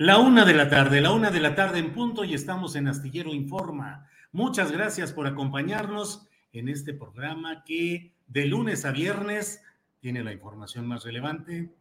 La 0.00 0.18
una 0.18 0.44
de 0.44 0.54
la 0.54 0.70
tarde, 0.70 1.00
la 1.00 1.10
una 1.10 1.32
de 1.32 1.40
la 1.40 1.56
tarde 1.56 1.80
en 1.80 1.92
punto 1.92 2.22
y 2.22 2.32
estamos 2.32 2.76
en 2.76 2.86
Astillero 2.86 3.34
Informa. 3.34 4.06
Muchas 4.30 4.70
gracias 4.70 5.12
por 5.12 5.26
acompañarnos 5.26 6.28
en 6.52 6.68
este 6.68 6.94
programa 6.94 7.64
que 7.64 8.14
de 8.28 8.46
lunes 8.46 8.84
a 8.84 8.92
viernes 8.92 9.60
tiene 9.98 10.22
la 10.22 10.32
información 10.32 10.86
más 10.86 11.02
relevante, 11.02 11.74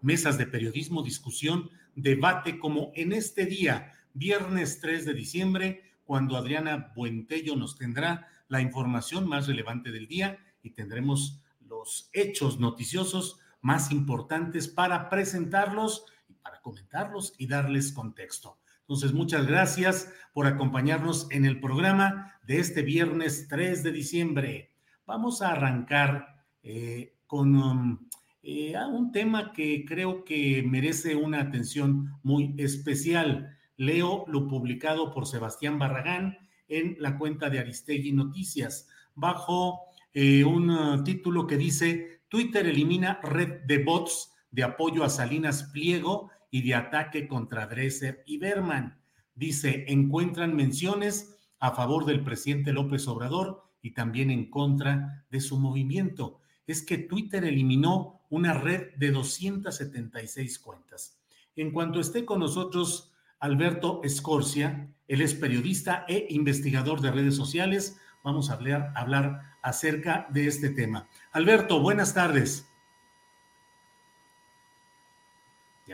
mesas 0.00 0.38
de 0.38 0.46
periodismo, 0.46 1.02
discusión, 1.02 1.68
debate, 1.94 2.58
como 2.58 2.90
en 2.94 3.12
este 3.12 3.44
día, 3.44 3.92
viernes 4.14 4.80
3 4.80 5.04
de 5.04 5.12
diciembre, 5.12 5.82
cuando 6.06 6.38
Adriana 6.38 6.90
Buentello 6.96 7.54
nos 7.54 7.76
tendrá 7.76 8.28
la 8.48 8.62
información 8.62 9.28
más 9.28 9.46
relevante 9.46 9.92
del 9.92 10.06
día 10.06 10.38
y 10.62 10.70
tendremos 10.70 11.38
los 11.60 12.08
hechos 12.14 12.58
noticiosos 12.58 13.40
más 13.60 13.90
importantes 13.92 14.68
para 14.68 15.10
presentarlos 15.10 16.06
para 16.42 16.60
comentarlos 16.60 17.34
y 17.38 17.46
darles 17.46 17.92
contexto. 17.92 18.58
Entonces, 18.80 19.12
muchas 19.12 19.46
gracias 19.46 20.12
por 20.32 20.46
acompañarnos 20.46 21.26
en 21.30 21.44
el 21.44 21.60
programa 21.60 22.34
de 22.46 22.58
este 22.58 22.82
viernes 22.82 23.46
3 23.48 23.82
de 23.82 23.92
diciembre. 23.92 24.74
Vamos 25.06 25.40
a 25.40 25.52
arrancar 25.52 26.44
eh, 26.62 27.16
con 27.26 27.56
um, 27.56 28.08
eh, 28.42 28.74
un 28.90 29.12
tema 29.12 29.52
que 29.52 29.84
creo 29.86 30.24
que 30.24 30.62
merece 30.62 31.14
una 31.14 31.40
atención 31.40 32.18
muy 32.22 32.54
especial. 32.58 33.56
Leo 33.76 34.24
lo 34.28 34.48
publicado 34.48 35.12
por 35.12 35.26
Sebastián 35.26 35.78
Barragán 35.78 36.38
en 36.68 36.96
la 36.98 37.18
cuenta 37.18 37.50
de 37.50 37.60
Aristegui 37.60 38.12
Noticias, 38.12 38.88
bajo 39.14 39.80
eh, 40.12 40.44
un 40.44 40.70
uh, 40.70 41.04
título 41.04 41.46
que 41.46 41.56
dice, 41.56 42.22
Twitter 42.28 42.66
elimina 42.66 43.20
red 43.22 43.60
de 43.66 43.78
bots 43.78 44.31
de 44.52 44.62
apoyo 44.62 45.02
a 45.02 45.08
Salinas 45.08 45.64
Pliego 45.64 46.30
y 46.50 46.62
de 46.62 46.76
ataque 46.76 47.26
contra 47.26 47.66
Dresser 47.66 48.22
y 48.26 48.38
Berman. 48.38 49.00
Dice, 49.34 49.86
encuentran 49.88 50.54
menciones 50.54 51.36
a 51.58 51.72
favor 51.72 52.04
del 52.04 52.22
presidente 52.22 52.72
López 52.72 53.08
Obrador 53.08 53.64
y 53.80 53.92
también 53.92 54.30
en 54.30 54.50
contra 54.50 55.24
de 55.30 55.40
su 55.40 55.58
movimiento. 55.58 56.40
Es 56.66 56.82
que 56.82 56.98
Twitter 56.98 57.44
eliminó 57.44 58.20
una 58.30 58.52
red 58.52 58.94
de 58.96 59.10
276 59.10 60.58
cuentas. 60.58 61.18
En 61.56 61.70
cuanto 61.72 62.00
esté 62.00 62.24
con 62.24 62.40
nosotros 62.40 63.12
Alberto 63.40 64.00
Escorcia, 64.04 64.88
él 65.08 65.20
es 65.20 65.34
periodista 65.34 66.04
e 66.08 66.26
investigador 66.30 67.00
de 67.00 67.10
redes 67.10 67.34
sociales, 67.34 67.98
vamos 68.22 68.50
a 68.50 68.54
hablar, 68.54 68.92
hablar 68.94 69.56
acerca 69.62 70.26
de 70.30 70.46
este 70.46 70.70
tema. 70.70 71.08
Alberto, 71.32 71.80
buenas 71.80 72.14
tardes. 72.14 72.71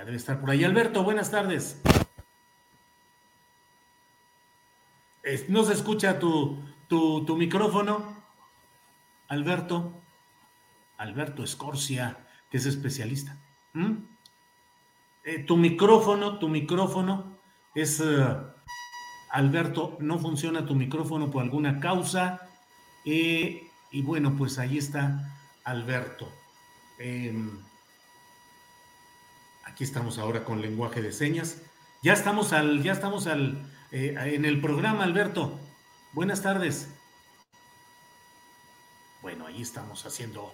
Debe 0.04 0.16
estar 0.16 0.40
por 0.40 0.50
ahí. 0.50 0.64
Alberto, 0.64 1.02
buenas 1.02 1.30
tardes. 1.30 1.82
No 5.48 5.64
se 5.64 5.74
escucha 5.74 6.18
tu, 6.18 6.62
tu, 6.88 7.36
micrófono. 7.36 8.16
Alberto. 9.28 9.92
Alberto 10.96 11.44
Escorcia, 11.44 12.26
que 12.50 12.56
es 12.56 12.66
especialista. 12.66 13.36
¿Mm? 13.74 13.92
Eh, 15.24 15.40
tu 15.40 15.56
micrófono, 15.56 16.38
tu 16.38 16.48
micrófono 16.48 17.36
es... 17.74 18.00
Eh, 18.00 18.36
Alberto, 19.30 19.98
no 20.00 20.18
funciona 20.18 20.64
tu 20.64 20.74
micrófono 20.74 21.30
por 21.30 21.42
alguna 21.42 21.80
causa. 21.80 22.48
Eh, 23.04 23.68
y 23.90 24.02
bueno, 24.02 24.34
pues 24.36 24.58
ahí 24.58 24.78
está 24.78 25.38
Alberto. 25.64 26.32
Em, 26.98 27.67
Aquí 29.78 29.84
estamos 29.84 30.18
ahora 30.18 30.42
con 30.42 30.60
lenguaje 30.60 31.00
de 31.00 31.12
señas. 31.12 31.62
Ya 32.02 32.12
estamos 32.12 32.52
al, 32.52 32.82
ya 32.82 32.90
estamos 32.90 33.28
al, 33.28 33.64
eh, 33.92 34.16
en 34.34 34.44
el 34.44 34.60
programa, 34.60 35.04
Alberto. 35.04 35.56
Buenas 36.14 36.42
tardes. 36.42 36.92
Bueno, 39.22 39.46
ahí 39.46 39.62
estamos 39.62 40.04
haciendo. 40.04 40.52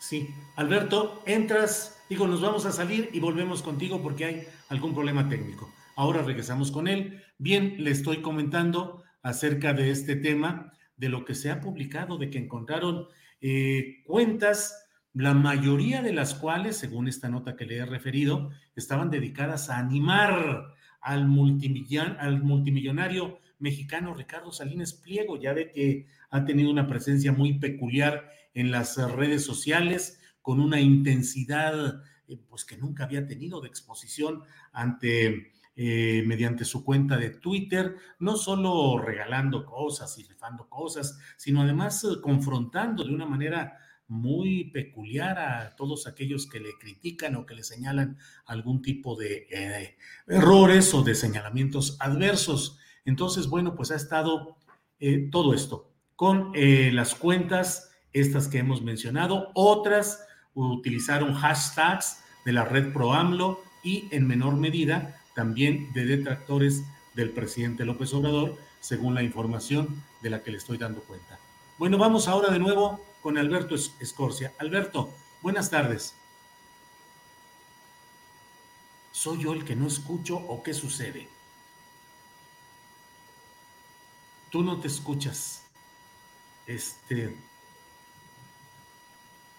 Sí, 0.00 0.34
Alberto, 0.56 1.22
entras, 1.26 2.02
digo, 2.08 2.26
nos 2.26 2.40
vamos 2.40 2.66
a 2.66 2.72
salir 2.72 3.08
y 3.12 3.20
volvemos 3.20 3.62
contigo 3.62 4.02
porque 4.02 4.24
hay 4.24 4.48
algún 4.68 4.94
problema 4.94 5.28
técnico. 5.28 5.72
Ahora 5.94 6.22
regresamos 6.22 6.72
con 6.72 6.88
él. 6.88 7.22
Bien, 7.38 7.76
le 7.84 7.92
estoy 7.92 8.20
comentando 8.20 9.04
acerca 9.22 9.74
de 9.74 9.92
este 9.92 10.16
tema, 10.16 10.72
de 10.96 11.08
lo 11.08 11.24
que 11.24 11.36
se 11.36 11.52
ha 11.52 11.60
publicado, 11.60 12.18
de 12.18 12.30
que 12.30 12.38
encontraron 12.38 13.06
eh, 13.40 14.02
cuentas 14.04 14.81
la 15.14 15.34
mayoría 15.34 16.02
de 16.02 16.12
las 16.12 16.34
cuales, 16.34 16.76
según 16.76 17.08
esta 17.08 17.28
nota 17.28 17.56
que 17.56 17.66
le 17.66 17.76
he 17.76 17.86
referido, 17.86 18.50
estaban 18.74 19.10
dedicadas 19.10 19.68
a 19.68 19.78
animar 19.78 20.74
al, 21.00 21.22
al 21.22 22.42
multimillonario 22.42 23.38
mexicano 23.58 24.14
Ricardo 24.14 24.52
Salinas 24.52 24.94
Pliego. 24.94 25.38
Ya 25.38 25.52
ve 25.52 25.70
que 25.70 26.06
ha 26.30 26.44
tenido 26.44 26.70
una 26.70 26.86
presencia 26.86 27.32
muy 27.32 27.58
peculiar 27.58 28.30
en 28.54 28.70
las 28.70 28.96
redes 29.12 29.44
sociales, 29.44 30.20
con 30.40 30.60
una 30.60 30.80
intensidad 30.80 32.02
eh, 32.26 32.38
pues 32.48 32.64
que 32.64 32.76
nunca 32.76 33.04
había 33.04 33.26
tenido 33.26 33.60
de 33.60 33.68
exposición 33.68 34.42
ante 34.72 35.52
eh, 35.74 36.22
mediante 36.26 36.64
su 36.64 36.84
cuenta 36.84 37.16
de 37.16 37.30
Twitter, 37.30 37.96
no 38.18 38.36
solo 38.36 38.98
regalando 38.98 39.64
cosas 39.64 40.18
y 40.18 40.24
rifando 40.24 40.68
cosas, 40.68 41.18
sino 41.36 41.62
además 41.62 42.04
eh, 42.04 42.20
confrontando 42.20 43.04
de 43.04 43.14
una 43.14 43.26
manera 43.26 43.78
muy 44.12 44.64
peculiar 44.64 45.38
a 45.38 45.74
todos 45.74 46.06
aquellos 46.06 46.46
que 46.46 46.60
le 46.60 46.76
critican 46.78 47.34
o 47.34 47.46
que 47.46 47.54
le 47.54 47.64
señalan 47.64 48.18
algún 48.44 48.82
tipo 48.82 49.16
de 49.16 49.46
eh, 49.50 49.96
errores 50.26 50.92
o 50.92 51.02
de 51.02 51.14
señalamientos 51.14 51.96
adversos. 51.98 52.78
Entonces, 53.06 53.48
bueno, 53.48 53.74
pues 53.74 53.90
ha 53.90 53.96
estado 53.96 54.56
eh, 55.00 55.28
todo 55.32 55.54
esto 55.54 55.90
con 56.14 56.52
eh, 56.54 56.90
las 56.92 57.14
cuentas, 57.14 57.90
estas 58.12 58.48
que 58.48 58.58
hemos 58.58 58.82
mencionado, 58.82 59.50
otras 59.54 60.26
utilizaron 60.52 61.32
hashtags 61.32 62.22
de 62.44 62.52
la 62.52 62.66
red 62.66 62.92
ProAMLO 62.92 63.60
y 63.82 64.08
en 64.12 64.26
menor 64.26 64.56
medida 64.56 65.16
también 65.34 65.90
de 65.94 66.04
detractores 66.04 66.82
del 67.14 67.30
presidente 67.30 67.86
López 67.86 68.12
Obrador, 68.12 68.58
según 68.80 69.14
la 69.14 69.22
información 69.22 69.88
de 70.22 70.28
la 70.28 70.42
que 70.42 70.50
le 70.50 70.58
estoy 70.58 70.76
dando 70.76 71.00
cuenta. 71.00 71.38
Bueno, 71.78 71.96
vamos 71.96 72.28
ahora 72.28 72.52
de 72.52 72.58
nuevo 72.58 73.00
con 73.22 73.38
Alberto 73.38 73.74
Escorcia. 73.74 74.52
Alberto, 74.58 75.10
buenas 75.40 75.70
tardes. 75.70 76.14
¿Soy 79.12 79.42
yo 79.44 79.52
el 79.52 79.64
que 79.64 79.76
no 79.76 79.86
escucho 79.86 80.36
o 80.36 80.62
qué 80.62 80.74
sucede? 80.74 81.28
Tú 84.50 84.62
no 84.62 84.80
te 84.80 84.88
escuchas. 84.88 85.62
Este. 86.66 87.36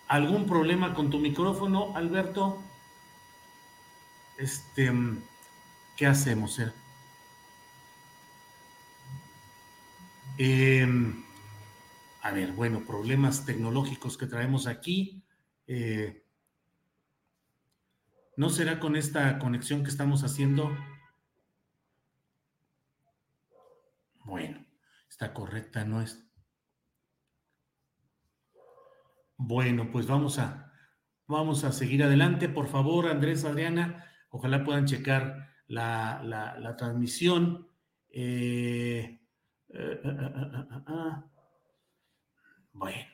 ¿Algún 0.07 0.45
problema 0.45 0.94
con 0.94 1.10
tu 1.10 1.19
micrófono, 1.19 1.95
Alberto? 1.95 2.62
Este. 4.38 4.92
¿Qué 5.95 6.06
hacemos? 6.06 6.60
Eh? 6.60 6.71
Em, 10.38 11.23
a 12.24 12.31
ver, 12.31 12.54
bueno, 12.54 12.86
problemas 12.88 13.46
tecnológicos 13.46 14.18
que 14.18 14.28
traemos 14.28 14.66
aquí. 14.66 15.22
Eh, 15.68 16.25
¿No 18.38 18.50
será 18.50 18.80
con 18.80 18.96
esta 18.96 19.38
conexión 19.40 19.84
que 19.84 19.90
estamos 19.90 20.24
haciendo? 20.24 20.72
Bueno, 24.24 24.66
está 25.10 25.34
correcta, 25.34 25.84
¿no 25.84 26.02
es? 26.02 26.25
Bueno, 29.36 29.92
pues 29.92 30.08
vamos 30.08 30.40
a, 30.40 30.72
vamos 31.28 31.66
a 31.66 31.74
seguir 31.74 32.04
adelante. 32.04 32.48
Por 32.48 32.70
favor, 32.70 33.10
Andrés, 33.10 33.44
Adriana, 33.44 34.10
ojalá 34.30 34.64
puedan 34.64 34.86
checar 34.86 35.50
la, 35.68 36.75
transmisión. 36.78 37.68
Eh, 38.10 39.20
eh, 39.68 40.02
eh, 40.06 41.32
bueno, 42.74 43.08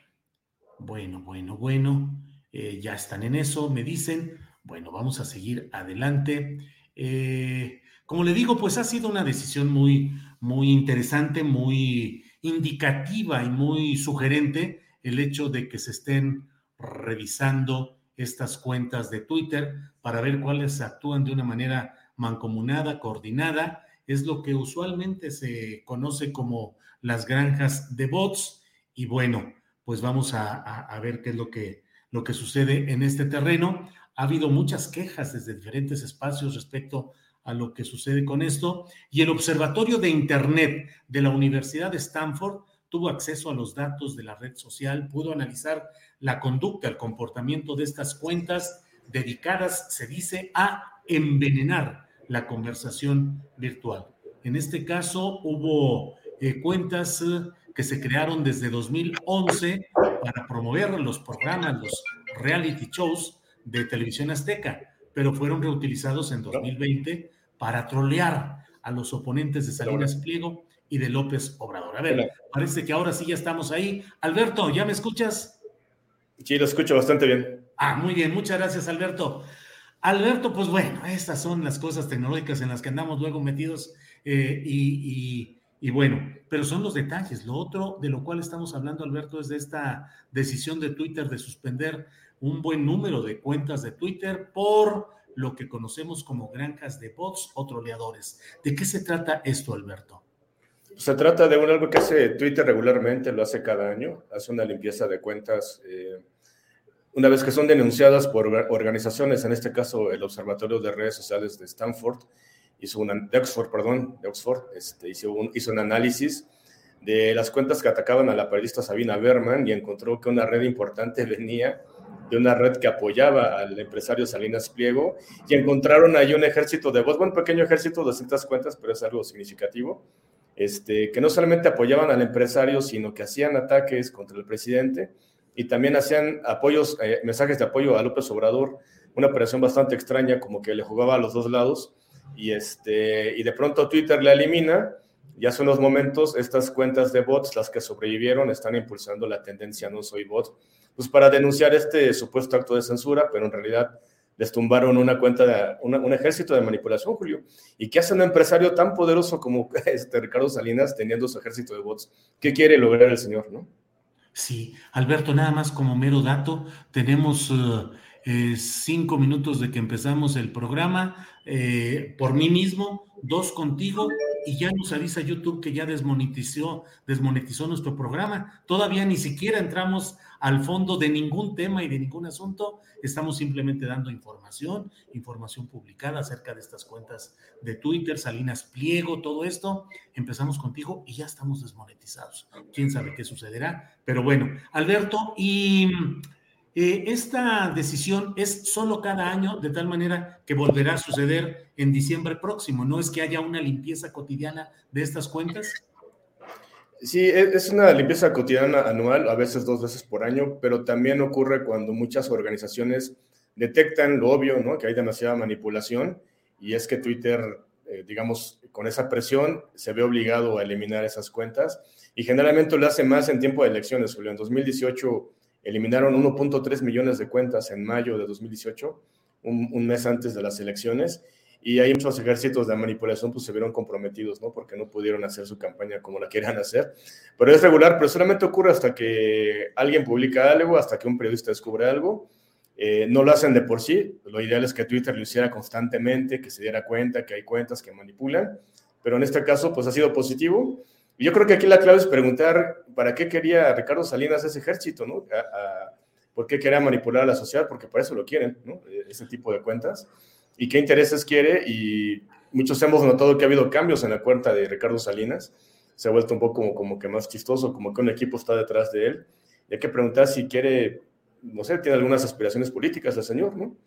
bueno, 0.78 1.20
bueno, 1.20 1.56
bueno. 1.56 2.22
ya 2.52 2.94
están 2.94 3.22
en 3.22 3.36
eso, 3.36 3.70
me 3.70 3.84
dicen. 3.84 4.38
Bueno, 4.64 4.90
vamos 4.90 5.20
a 5.20 5.24
seguir 5.24 5.70
adelante. 5.72 6.58
Eh, 6.96 7.82
como 8.04 8.24
le 8.24 8.34
digo, 8.34 8.56
pues 8.58 8.76
ha 8.76 8.84
sido 8.84 9.08
una 9.08 9.24
decisión 9.24 9.68
muy, 9.68 10.12
muy 10.40 10.70
interesante, 10.70 11.42
muy 11.42 12.24
indicativa 12.42 13.42
y 13.44 13.50
muy 13.50 13.96
sugerente 13.96 14.82
el 15.02 15.18
hecho 15.18 15.48
de 15.48 15.68
que 15.68 15.78
se 15.78 15.92
estén 15.92 16.48
revisando 16.78 17.98
estas 18.16 18.58
cuentas 18.58 19.10
de 19.10 19.20
Twitter 19.20 19.76
para 20.02 20.20
ver 20.20 20.40
cuáles 20.40 20.80
actúan 20.80 21.24
de 21.24 21.32
una 21.32 21.44
manera 21.44 21.94
mancomunada, 22.16 23.00
coordinada. 23.00 23.84
Es 24.06 24.24
lo 24.24 24.42
que 24.42 24.54
usualmente 24.54 25.30
se 25.30 25.84
conoce 25.84 26.32
como 26.32 26.76
las 27.00 27.26
granjas 27.26 27.96
de 27.96 28.06
bots. 28.06 28.59
Y 28.94 29.06
bueno, 29.06 29.54
pues 29.84 30.00
vamos 30.00 30.34
a, 30.34 30.98
ver 31.02 31.22
qué 31.22 31.30
es 31.30 31.36
lo 31.36 31.50
que, 31.50 31.84
lo 32.10 32.24
que 32.24 32.34
sucede 32.34 32.92
en 32.92 33.02
este 33.02 33.24
terreno. 33.24 33.88
Ha 34.16 34.24
habido 34.24 34.48
muchas 34.48 34.88
quejas 34.88 35.32
desde 35.32 35.54
diferentes 35.54 36.02
espacios 36.02 36.54
respecto 36.54 37.12
a 37.44 37.54
lo 37.54 37.72
que 37.72 37.84
sucede 37.84 38.24
con 38.24 38.42
esto 38.42 38.86
y 39.10 39.22
el 39.22 39.30
Observatorio 39.30 39.98
de 39.98 40.10
Internet 40.10 40.90
de 41.08 41.22
la 41.22 41.30
Universidad 41.30 41.90
de 41.90 41.96
Stanford 41.96 42.62
tuvo 42.90 43.08
acceso 43.08 43.50
a 43.50 43.54
los 43.54 43.74
datos 43.74 44.16
de 44.16 44.24
la 44.24 44.34
red 44.34 44.56
social, 44.56 45.08
pudo 45.08 45.32
analizar 45.32 45.88
la 46.18 46.40
conducta, 46.40 46.88
el 46.88 46.96
comportamiento 46.96 47.76
de 47.76 47.84
estas 47.84 48.14
cuentas 48.14 48.84
dedicadas, 49.06 49.94
se 49.94 50.06
dice, 50.06 50.50
a 50.54 51.00
envenenar 51.06 52.08
la 52.28 52.46
conversación 52.46 53.42
virtual. 53.56 54.06
En 54.44 54.56
este 54.56 54.84
caso 54.84 55.40
hubo 55.42 56.16
eh, 56.40 56.60
cuentas 56.60 57.22
eh, 57.22 57.40
que 57.74 57.82
se 57.82 58.00
crearon 58.00 58.44
desde 58.44 58.70
2011 58.70 59.88
para 60.22 60.46
promover 60.46 60.98
los 61.00 61.18
programas, 61.18 61.80
los 61.80 62.02
reality 62.40 62.88
shows 62.90 63.40
de 63.64 63.84
Televisión 63.84 64.30
Azteca, 64.30 64.80
pero 65.14 65.32
fueron 65.32 65.62
reutilizados 65.62 66.32
en 66.32 66.42
2020 66.42 67.30
para 67.58 67.86
trolear 67.86 68.64
a 68.82 68.90
los 68.90 69.12
oponentes 69.12 69.66
de 69.66 69.72
Salinas 69.72 70.16
Pliego 70.16 70.64
y 70.88 70.98
de 70.98 71.08
López 71.08 71.56
Obrador. 71.58 71.96
A 71.96 72.02
ver, 72.02 72.32
parece 72.52 72.84
que 72.84 72.92
ahora 72.92 73.12
sí 73.12 73.26
ya 73.26 73.34
estamos 73.34 73.70
ahí. 73.70 74.04
Alberto, 74.20 74.70
¿ya 74.70 74.84
me 74.84 74.92
escuchas? 74.92 75.60
Sí, 76.44 76.58
lo 76.58 76.64
escucho 76.64 76.96
bastante 76.96 77.26
bien. 77.26 77.66
Ah, 77.76 77.96
muy 77.96 78.14
bien, 78.14 78.34
muchas 78.34 78.58
gracias, 78.58 78.88
Alberto. 78.88 79.44
Alberto, 80.00 80.52
pues 80.52 80.68
bueno, 80.68 81.04
estas 81.06 81.42
son 81.42 81.62
las 81.62 81.78
cosas 81.78 82.08
tecnológicas 82.08 82.62
en 82.62 82.70
las 82.70 82.80
que 82.80 82.88
andamos 82.88 83.20
luego 83.20 83.40
metidos 83.40 83.92
eh, 84.24 84.62
y, 84.64 84.78
y, 85.04 85.59
bueno, 85.88 86.36
pero 86.50 86.62
son 86.64 86.82
los 86.82 86.92
detalles. 86.92 87.46
Lo 87.46 87.54
otro 87.54 87.96
de 88.02 88.10
lo 88.10 88.22
cual 88.22 88.40
estamos 88.40 88.74
hablando, 88.74 89.02
Alberto, 89.02 89.40
es 89.40 89.48
de 89.48 89.56
esta 89.56 90.10
decisión 90.30 90.78
de 90.78 90.90
Twitter 90.90 91.30
de 91.30 91.38
suspender 91.38 92.06
un 92.40 92.60
buen 92.60 92.84
número 92.84 93.22
de 93.22 93.40
cuentas 93.40 93.82
de 93.82 93.92
Twitter 93.92 94.50
por 94.52 95.08
lo 95.36 95.54
que 95.54 95.68
conocemos 95.68 96.22
como 96.22 96.50
granjas 96.50 97.00
de 97.00 97.10
bots 97.10 97.50
o 97.54 97.66
troleadores. 97.66 98.40
¿De 98.62 98.74
qué 98.74 98.84
se 98.84 99.02
trata 99.04 99.40
esto, 99.44 99.72
Alberto? 99.72 100.22
Se 100.96 101.14
trata 101.14 101.48
de 101.48 101.56
un, 101.56 101.70
algo 101.70 101.88
que 101.88 101.96
hace 101.96 102.30
Twitter 102.30 102.66
regularmente, 102.66 103.32
lo 103.32 103.42
hace 103.42 103.62
cada 103.62 103.90
año, 103.90 104.24
hace 104.30 104.52
una 104.52 104.66
limpieza 104.66 105.08
de 105.08 105.20
cuentas. 105.20 105.80
Eh, 105.86 106.18
una 107.14 107.28
vez 107.28 107.42
que 107.42 107.50
son 107.50 107.66
denunciadas 107.66 108.28
por 108.28 108.46
organizaciones, 108.46 109.44
en 109.44 109.52
este 109.52 109.72
caso 109.72 110.12
el 110.12 110.22
Observatorio 110.22 110.78
de 110.78 110.92
Redes 110.92 111.16
Sociales 111.16 111.58
de 111.58 111.64
Stanford, 111.64 112.18
hizo 112.80 113.00
una, 113.00 113.14
de 113.14 113.38
Oxford, 113.38 113.70
perdón, 113.70 114.18
Oxford, 114.26 114.64
este, 114.74 115.08
hizo, 115.08 115.32
un, 115.32 115.50
hizo 115.54 115.70
un 115.72 115.78
análisis 115.78 116.46
de 117.00 117.34
las 117.34 117.50
cuentas 117.50 117.82
que 117.82 117.88
atacaban 117.88 118.28
a 118.28 118.34
la 118.34 118.48
periodista 118.50 118.82
Sabina 118.82 119.16
Berman 119.16 119.66
y 119.66 119.72
encontró 119.72 120.20
que 120.20 120.28
una 120.28 120.46
red 120.46 120.62
importante 120.62 121.24
venía 121.24 121.82
de 122.30 122.36
una 122.36 122.54
red 122.54 122.76
que 122.76 122.86
apoyaba 122.86 123.58
al 123.58 123.78
empresario 123.78 124.24
Salinas 124.26 124.68
Pliego 124.68 125.16
y 125.48 125.54
encontraron 125.54 126.16
ahí 126.16 126.32
un 126.32 126.44
ejército 126.44 126.92
de 126.92 127.02
bueno, 127.02 127.24
un 127.24 127.32
pequeño 127.32 127.64
ejército 127.64 128.04
de 128.04 128.12
ciertas 128.12 128.46
cuentas, 128.46 128.76
pero 128.76 128.92
es 128.92 129.02
algo 129.02 129.24
significativo, 129.24 130.04
este, 130.54 131.10
que 131.10 131.20
no 131.20 131.28
solamente 131.28 131.68
apoyaban 131.68 132.10
al 132.10 132.22
empresario, 132.22 132.82
sino 132.82 133.12
que 133.14 133.24
hacían 133.24 133.56
ataques 133.56 134.10
contra 134.10 134.38
el 134.38 134.44
presidente 134.44 135.10
y 135.54 135.64
también 135.64 135.96
hacían 135.96 136.40
apoyos, 136.44 136.96
eh, 137.02 137.20
mensajes 137.24 137.58
de 137.58 137.64
apoyo 137.64 137.98
a 137.98 138.02
López 138.02 138.30
Obrador, 138.30 138.78
una 139.16 139.26
operación 139.26 139.60
bastante 139.60 139.96
extraña, 139.96 140.38
como 140.38 140.62
que 140.62 140.74
le 140.74 140.84
jugaba 140.84 141.16
a 141.16 141.18
los 141.18 141.34
dos 141.34 141.50
lados, 141.50 141.94
y, 142.40 142.52
este, 142.52 143.36
y 143.36 143.42
de 143.42 143.52
pronto 143.52 143.88
Twitter 143.88 144.22
la 144.22 144.32
elimina, 144.32 144.96
y 145.38 145.46
hace 145.46 145.62
unos 145.62 145.78
momentos 145.78 146.36
estas 146.36 146.70
cuentas 146.70 147.12
de 147.12 147.20
bots, 147.20 147.54
las 147.54 147.70
que 147.70 147.80
sobrevivieron, 147.80 148.50
están 148.50 148.74
impulsando 148.76 149.26
la 149.26 149.42
tendencia 149.42 149.90
no 149.90 150.02
soy 150.02 150.24
bot, 150.24 150.56
pues 150.94 151.08
para 151.08 151.30
denunciar 151.30 151.74
este 151.74 152.12
supuesto 152.14 152.56
acto 152.56 152.74
de 152.74 152.82
censura, 152.82 153.28
pero 153.32 153.46
en 153.46 153.52
realidad 153.52 153.98
les 154.36 154.52
tumbaron 154.52 154.96
una 154.96 155.18
cuenta, 155.18 155.44
de, 155.44 155.76
un 155.82 156.12
ejército 156.14 156.54
de 156.54 156.62
manipulación, 156.62 157.14
Julio. 157.14 157.42
¿Y 157.76 157.90
qué 157.90 157.98
hace 157.98 158.14
un 158.14 158.22
empresario 158.22 158.74
tan 158.74 158.94
poderoso 158.94 159.38
como 159.38 159.68
este 159.84 160.18
Ricardo 160.18 160.48
Salinas 160.48 160.96
teniendo 160.96 161.28
su 161.28 161.38
ejército 161.38 161.74
de 161.74 161.80
bots? 161.80 162.10
¿Qué 162.40 162.54
quiere 162.54 162.78
lograr 162.78 163.10
el 163.10 163.18
señor, 163.18 163.52
no? 163.52 163.68
Sí, 164.32 164.74
Alberto, 164.92 165.34
nada 165.34 165.50
más 165.50 165.70
como 165.70 165.94
mero 165.94 166.22
dato, 166.22 166.64
tenemos 166.90 167.50
eh, 167.50 167.98
eh, 168.24 168.56
cinco 168.56 169.18
minutos 169.18 169.60
de 169.60 169.70
que 169.70 169.78
empezamos 169.78 170.36
el 170.36 170.52
programa, 170.52 171.26
eh, 171.44 172.14
por 172.18 172.34
mí 172.34 172.50
mismo, 172.50 173.06
dos 173.22 173.52
contigo, 173.52 174.08
y 174.46 174.58
ya 174.58 174.70
nos 174.72 174.92
avisa 174.92 175.20
YouTube 175.20 175.60
que 175.60 175.72
ya 175.72 175.86
desmonetizó, 175.86 176.84
desmonetizó 177.06 177.66
nuestro 177.66 177.96
programa. 177.96 178.62
Todavía 178.66 179.04
ni 179.04 179.16
siquiera 179.16 179.58
entramos 179.58 180.16
al 180.40 180.64
fondo 180.64 180.96
de 180.96 181.10
ningún 181.10 181.54
tema 181.54 181.84
y 181.84 181.88
de 181.88 181.98
ningún 181.98 182.26
asunto. 182.26 182.80
Estamos 183.02 183.36
simplemente 183.36 183.86
dando 183.86 184.10
información, 184.10 184.90
información 185.12 185.66
publicada 185.66 186.20
acerca 186.20 186.54
de 186.54 186.60
estas 186.60 186.84
cuentas 186.84 187.36
de 187.62 187.74
Twitter, 187.74 188.18
Salinas 188.18 188.64
Pliego, 188.64 189.20
todo 189.20 189.44
esto. 189.44 189.86
Empezamos 190.14 190.58
contigo 190.58 191.04
y 191.06 191.14
ya 191.14 191.26
estamos 191.26 191.60
desmonetizados. 191.62 192.48
Quién 192.72 192.90
sabe 192.90 193.14
qué 193.14 193.24
sucederá. 193.24 193.94
Pero 194.04 194.22
bueno, 194.22 194.48
Alberto, 194.72 195.34
y 195.36 195.90
eh, 196.74 197.04
esta 197.08 197.72
decisión 197.74 198.32
es 198.36 198.72
solo 198.72 199.00
cada 199.00 199.30
año, 199.30 199.58
de 199.58 199.70
tal 199.70 199.88
manera 199.88 200.40
que 200.46 200.54
volverá 200.54 200.94
a 200.94 200.98
suceder 200.98 201.72
en 201.76 201.92
diciembre 201.92 202.36
próximo. 202.36 202.84
¿No 202.84 203.00
es 203.00 203.10
que 203.10 203.22
haya 203.22 203.40
una 203.40 203.60
limpieza 203.60 204.12
cotidiana 204.12 204.70
de 204.92 205.02
estas 205.02 205.26
cuentas? 205.26 205.72
Sí, 207.02 207.20
e, 207.20 207.40
es 207.40 207.70
una 207.70 207.92
limpieza 207.92 208.32
cotidiana 208.32 208.82
anual, 208.82 209.28
a 209.28 209.34
veces 209.34 209.64
dos 209.64 209.82
veces 209.82 210.02
por 210.02 210.22
año, 210.22 210.58
pero 210.60 210.84
también 210.84 211.20
ocurre 211.20 211.64
cuando 211.64 211.92
muchas 211.92 212.30
organizaciones 212.30 213.16
detectan 213.56 214.20
lo 214.20 214.30
obvio, 214.30 214.60
¿no? 214.60 214.78
Que 214.78 214.86
hay 214.86 214.94
demasiada 214.94 215.34
manipulación 215.34 216.20
y 216.60 216.74
es 216.74 216.86
que 216.86 216.98
Twitter, 216.98 217.60
eh, 217.86 218.04
digamos, 218.06 218.60
con 218.70 218.86
esa 218.86 219.08
presión 219.08 219.64
se 219.74 219.92
ve 219.92 220.02
obligado 220.02 220.58
a 220.58 220.62
eliminar 220.62 221.04
esas 221.04 221.30
cuentas 221.30 221.80
y 222.14 222.22
generalmente 222.22 222.76
lo 222.76 222.86
hace 222.86 223.02
más 223.02 223.28
en 223.28 223.40
tiempo 223.40 223.64
de 223.64 223.70
elecciones, 223.70 224.14
Julio. 224.14 224.30
En 224.30 224.36
2018 224.36 225.32
eliminaron 225.62 226.14
1.3 226.22 226.82
millones 226.82 227.18
de 227.18 227.28
cuentas 227.28 227.70
en 227.70 227.84
mayo 227.84 228.18
de 228.18 228.26
2018, 228.26 229.02
un, 229.42 229.68
un 229.72 229.86
mes 229.86 230.06
antes 230.06 230.34
de 230.34 230.42
las 230.42 230.60
elecciones 230.60 231.22
y 231.62 231.78
hay 231.78 231.92
muchos 231.92 232.18
ejércitos 232.18 232.66
de 232.66 232.74
manipulación 232.74 233.32
pues 233.32 233.44
se 233.44 233.52
vieron 233.52 233.72
comprometidos, 233.72 234.40
¿no? 234.40 234.52
Porque 234.52 234.76
no 234.76 234.88
pudieron 234.88 235.24
hacer 235.24 235.46
su 235.46 235.58
campaña 235.58 236.00
como 236.00 236.18
la 236.18 236.28
querían 236.28 236.56
hacer. 236.56 236.94
Pero 237.36 237.52
es 237.52 237.60
regular, 237.60 237.96
pero 237.98 238.08
solamente 238.08 238.46
ocurre 238.46 238.70
hasta 238.70 238.94
que 238.94 239.68
alguien 239.76 240.04
publica 240.04 240.50
algo, 240.50 240.78
hasta 240.78 240.98
que 240.98 241.06
un 241.06 241.18
periodista 241.18 241.50
descubre 241.50 241.86
algo. 241.86 242.28
Eh, 242.76 243.06
no 243.10 243.22
lo 243.22 243.32
hacen 243.32 243.52
de 243.52 243.60
por 243.60 243.82
sí, 243.82 244.18
lo 244.24 244.40
ideal 244.40 244.64
es 244.64 244.72
que 244.72 244.86
Twitter 244.86 245.14
lo 245.14 245.20
hiciera 245.20 245.50
constantemente, 245.50 246.40
que 246.40 246.48
se 246.48 246.62
diera 246.62 246.86
cuenta 246.86 247.26
que 247.26 247.34
hay 247.34 247.42
cuentas 247.42 247.82
que 247.82 247.92
manipulan, 247.92 248.58
pero 249.02 249.18
en 249.18 249.22
este 249.22 249.44
caso 249.44 249.74
pues 249.74 249.86
ha 249.86 249.92
sido 249.92 250.14
positivo. 250.14 250.82
Yo 251.18 251.34
creo 251.34 251.46
que 251.46 251.52
aquí 251.52 251.66
la 251.66 251.78
clave 251.78 251.98
es 251.98 252.06
preguntar 252.06 252.84
para 253.00 253.14
qué 253.14 253.30
quería 253.30 253.72
Ricardo 253.72 254.04
Salinas 254.04 254.44
ese 254.44 254.58
ejército, 254.58 255.06
¿no? 255.06 255.24
¿Por 256.34 256.46
qué 256.46 256.58
quería 256.58 256.80
manipular 256.80 257.22
a 257.22 257.26
la 257.26 257.34
sociedad? 257.34 257.66
Porque 257.66 257.86
por 257.86 257.98
eso 257.98 258.14
lo 258.14 258.26
quieren, 258.26 258.58
¿no? 258.66 258.82
Ese 259.08 259.24
tipo 259.24 259.50
de 259.54 259.62
cuentas 259.62 260.06
y 260.58 260.68
qué 260.68 260.78
intereses 260.78 261.24
quiere. 261.24 261.62
Y 261.66 262.24
muchos 262.52 262.82
hemos 262.82 263.02
notado 263.02 263.38
que 263.38 263.44
ha 263.44 263.46
habido 263.46 263.70
cambios 263.70 264.04
en 264.04 264.10
la 264.10 264.20
cuenta 264.20 264.52
de 264.52 264.68
Ricardo 264.68 264.98
Salinas. 264.98 265.54
Se 265.94 266.08
ha 266.08 266.10
vuelto 266.10 266.34
un 266.34 266.40
poco 266.40 266.56
como, 266.56 266.74
como 266.74 266.98
que 266.98 267.08
más 267.08 267.26
chistoso, 267.26 267.72
como 267.72 267.94
que 267.94 268.02
un 268.02 268.10
equipo 268.10 268.36
está 268.36 268.54
detrás 268.54 268.92
de 268.92 269.06
él. 269.06 269.26
Y 269.70 269.74
hay 269.76 269.80
que 269.80 269.88
preguntar 269.88 270.26
si 270.26 270.46
quiere, 270.46 271.00
no 271.40 271.64
sé, 271.64 271.78
tiene 271.78 271.96
algunas 271.96 272.22
aspiraciones 272.22 272.70
políticas 272.70 273.16
el 273.16 273.22
señor, 273.22 273.56
¿no? 273.56 273.78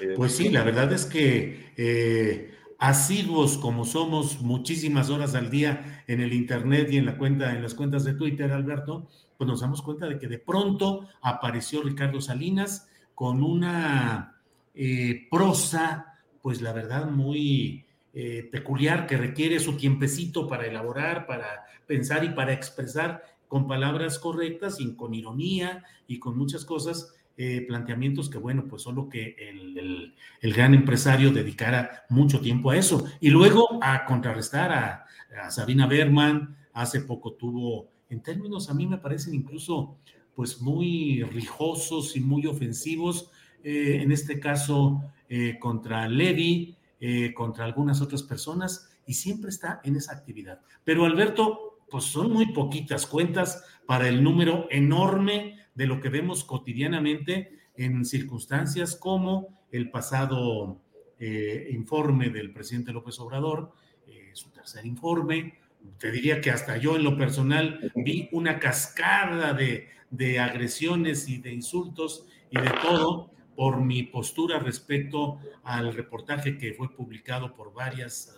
Eh, 0.00 0.14
pues 0.16 0.32
sí, 0.32 0.48
la 0.48 0.64
verdad 0.64 0.92
es 0.92 1.06
que 1.06 1.72
eh, 1.76 2.50
asiduos 2.78 3.58
como 3.58 3.84
somos 3.84 4.40
muchísimas 4.40 5.10
horas 5.10 5.34
al 5.34 5.50
día 5.50 6.04
en 6.06 6.20
el 6.20 6.32
internet 6.32 6.88
y 6.90 6.98
en 6.98 7.06
la 7.06 7.16
cuenta, 7.16 7.54
en 7.54 7.62
las 7.62 7.74
cuentas 7.74 8.04
de 8.04 8.14
Twitter, 8.14 8.52
Alberto, 8.52 9.08
pues 9.36 9.48
nos 9.48 9.60
damos 9.60 9.82
cuenta 9.82 10.06
de 10.06 10.18
que 10.18 10.28
de 10.28 10.38
pronto 10.38 11.06
apareció 11.22 11.82
Ricardo 11.82 12.20
Salinas 12.20 12.88
con 13.14 13.42
una 13.42 14.40
eh, 14.74 15.26
prosa 15.30 16.16
pues 16.46 16.62
la 16.62 16.72
verdad, 16.72 17.10
muy 17.10 17.86
eh, 18.14 18.48
peculiar, 18.52 19.08
que 19.08 19.16
requiere 19.16 19.58
su 19.58 19.76
tiempecito 19.76 20.46
para 20.46 20.64
elaborar, 20.64 21.26
para 21.26 21.66
pensar 21.88 22.22
y 22.22 22.28
para 22.28 22.52
expresar 22.52 23.24
con 23.48 23.66
palabras 23.66 24.20
correctas 24.20 24.78
y 24.78 24.94
con 24.94 25.12
ironía 25.12 25.82
y 26.06 26.20
con 26.20 26.38
muchas 26.38 26.64
cosas, 26.64 27.16
eh, 27.38 27.66
planteamientos 27.68 28.30
que, 28.30 28.38
bueno, 28.38 28.64
pues 28.66 28.80
solo 28.80 29.10
que 29.10 29.36
el, 29.38 30.14
gran 30.54 30.72
empresario 30.72 31.30
dedicara 31.30 32.04
mucho 32.08 32.40
tiempo 32.40 32.70
a 32.70 32.78
eso. 32.78 33.04
Y 33.20 33.28
luego 33.28 33.78
a 33.82 34.06
contrarrestar 34.06 34.72
a, 34.72 35.50
Sabina 35.50 35.86
Berman, 35.86 36.56
hace 36.72 37.02
poco 37.02 37.34
tuvo, 37.34 37.90
en 38.08 38.22
términos 38.22 38.70
a 38.70 38.74
mí 38.74 38.86
me 38.86 38.96
parecen 38.96 39.34
incluso 39.34 39.98
pues 40.34 40.62
muy 40.62 41.22
rijosos 41.24 42.16
y 42.16 42.20
muy 42.20 42.46
ofensivos, 42.46 43.30
eh, 43.62 44.00
en 44.00 44.12
este 44.12 44.40
caso 44.40 45.02
eh, 45.28 45.58
contra 45.60 46.08
Levi, 46.08 46.74
contra 47.34 47.66
algunas 47.66 48.00
otras 48.00 48.22
personas, 48.22 48.88
y 49.06 49.12
siempre 49.12 49.50
está 49.50 49.80
en 49.84 49.96
esa 49.96 50.14
actividad. 50.14 50.60
Pero 50.84 51.04
Alberto, 51.04 51.80
pues 51.90 52.04
son 52.04 52.32
muy 52.32 52.52
poquitas 52.52 53.06
cuentas 53.06 53.62
para 53.86 54.08
el 54.08 54.22
número 54.22 54.66
enorme 54.70 55.65
de 55.76 55.86
lo 55.86 56.00
que 56.00 56.08
vemos 56.08 56.42
cotidianamente 56.42 57.50
en 57.76 58.04
circunstancias 58.04 58.96
como 58.96 59.66
el 59.70 59.90
pasado 59.90 60.80
informe 61.70 62.28
del 62.30 62.52
presidente 62.52 62.92
López 62.92 63.18
Obrador, 63.20 63.72
su 64.36 64.50
tercer 64.50 64.84
informe. 64.84 65.54
Te 65.98 66.10
diría 66.10 66.40
que 66.40 66.50
hasta 66.50 66.76
yo 66.76 66.96
en 66.96 67.04
lo 67.04 67.16
personal 67.16 67.92
vi 67.94 68.28
una 68.32 68.58
cascada 68.58 69.52
de, 69.52 69.88
de 70.10 70.38
agresiones 70.38 71.28
y 71.28 71.38
de 71.38 71.52
insultos 71.52 72.26
y 72.50 72.60
de 72.60 72.70
todo 72.82 73.30
por 73.54 73.80
mi 73.80 74.02
postura 74.02 74.58
respecto 74.58 75.38
al 75.64 75.94
reportaje 75.94 76.58
que 76.58 76.74
fue 76.74 76.94
publicado 76.94 77.54
por 77.54 77.72
varias, 77.72 78.36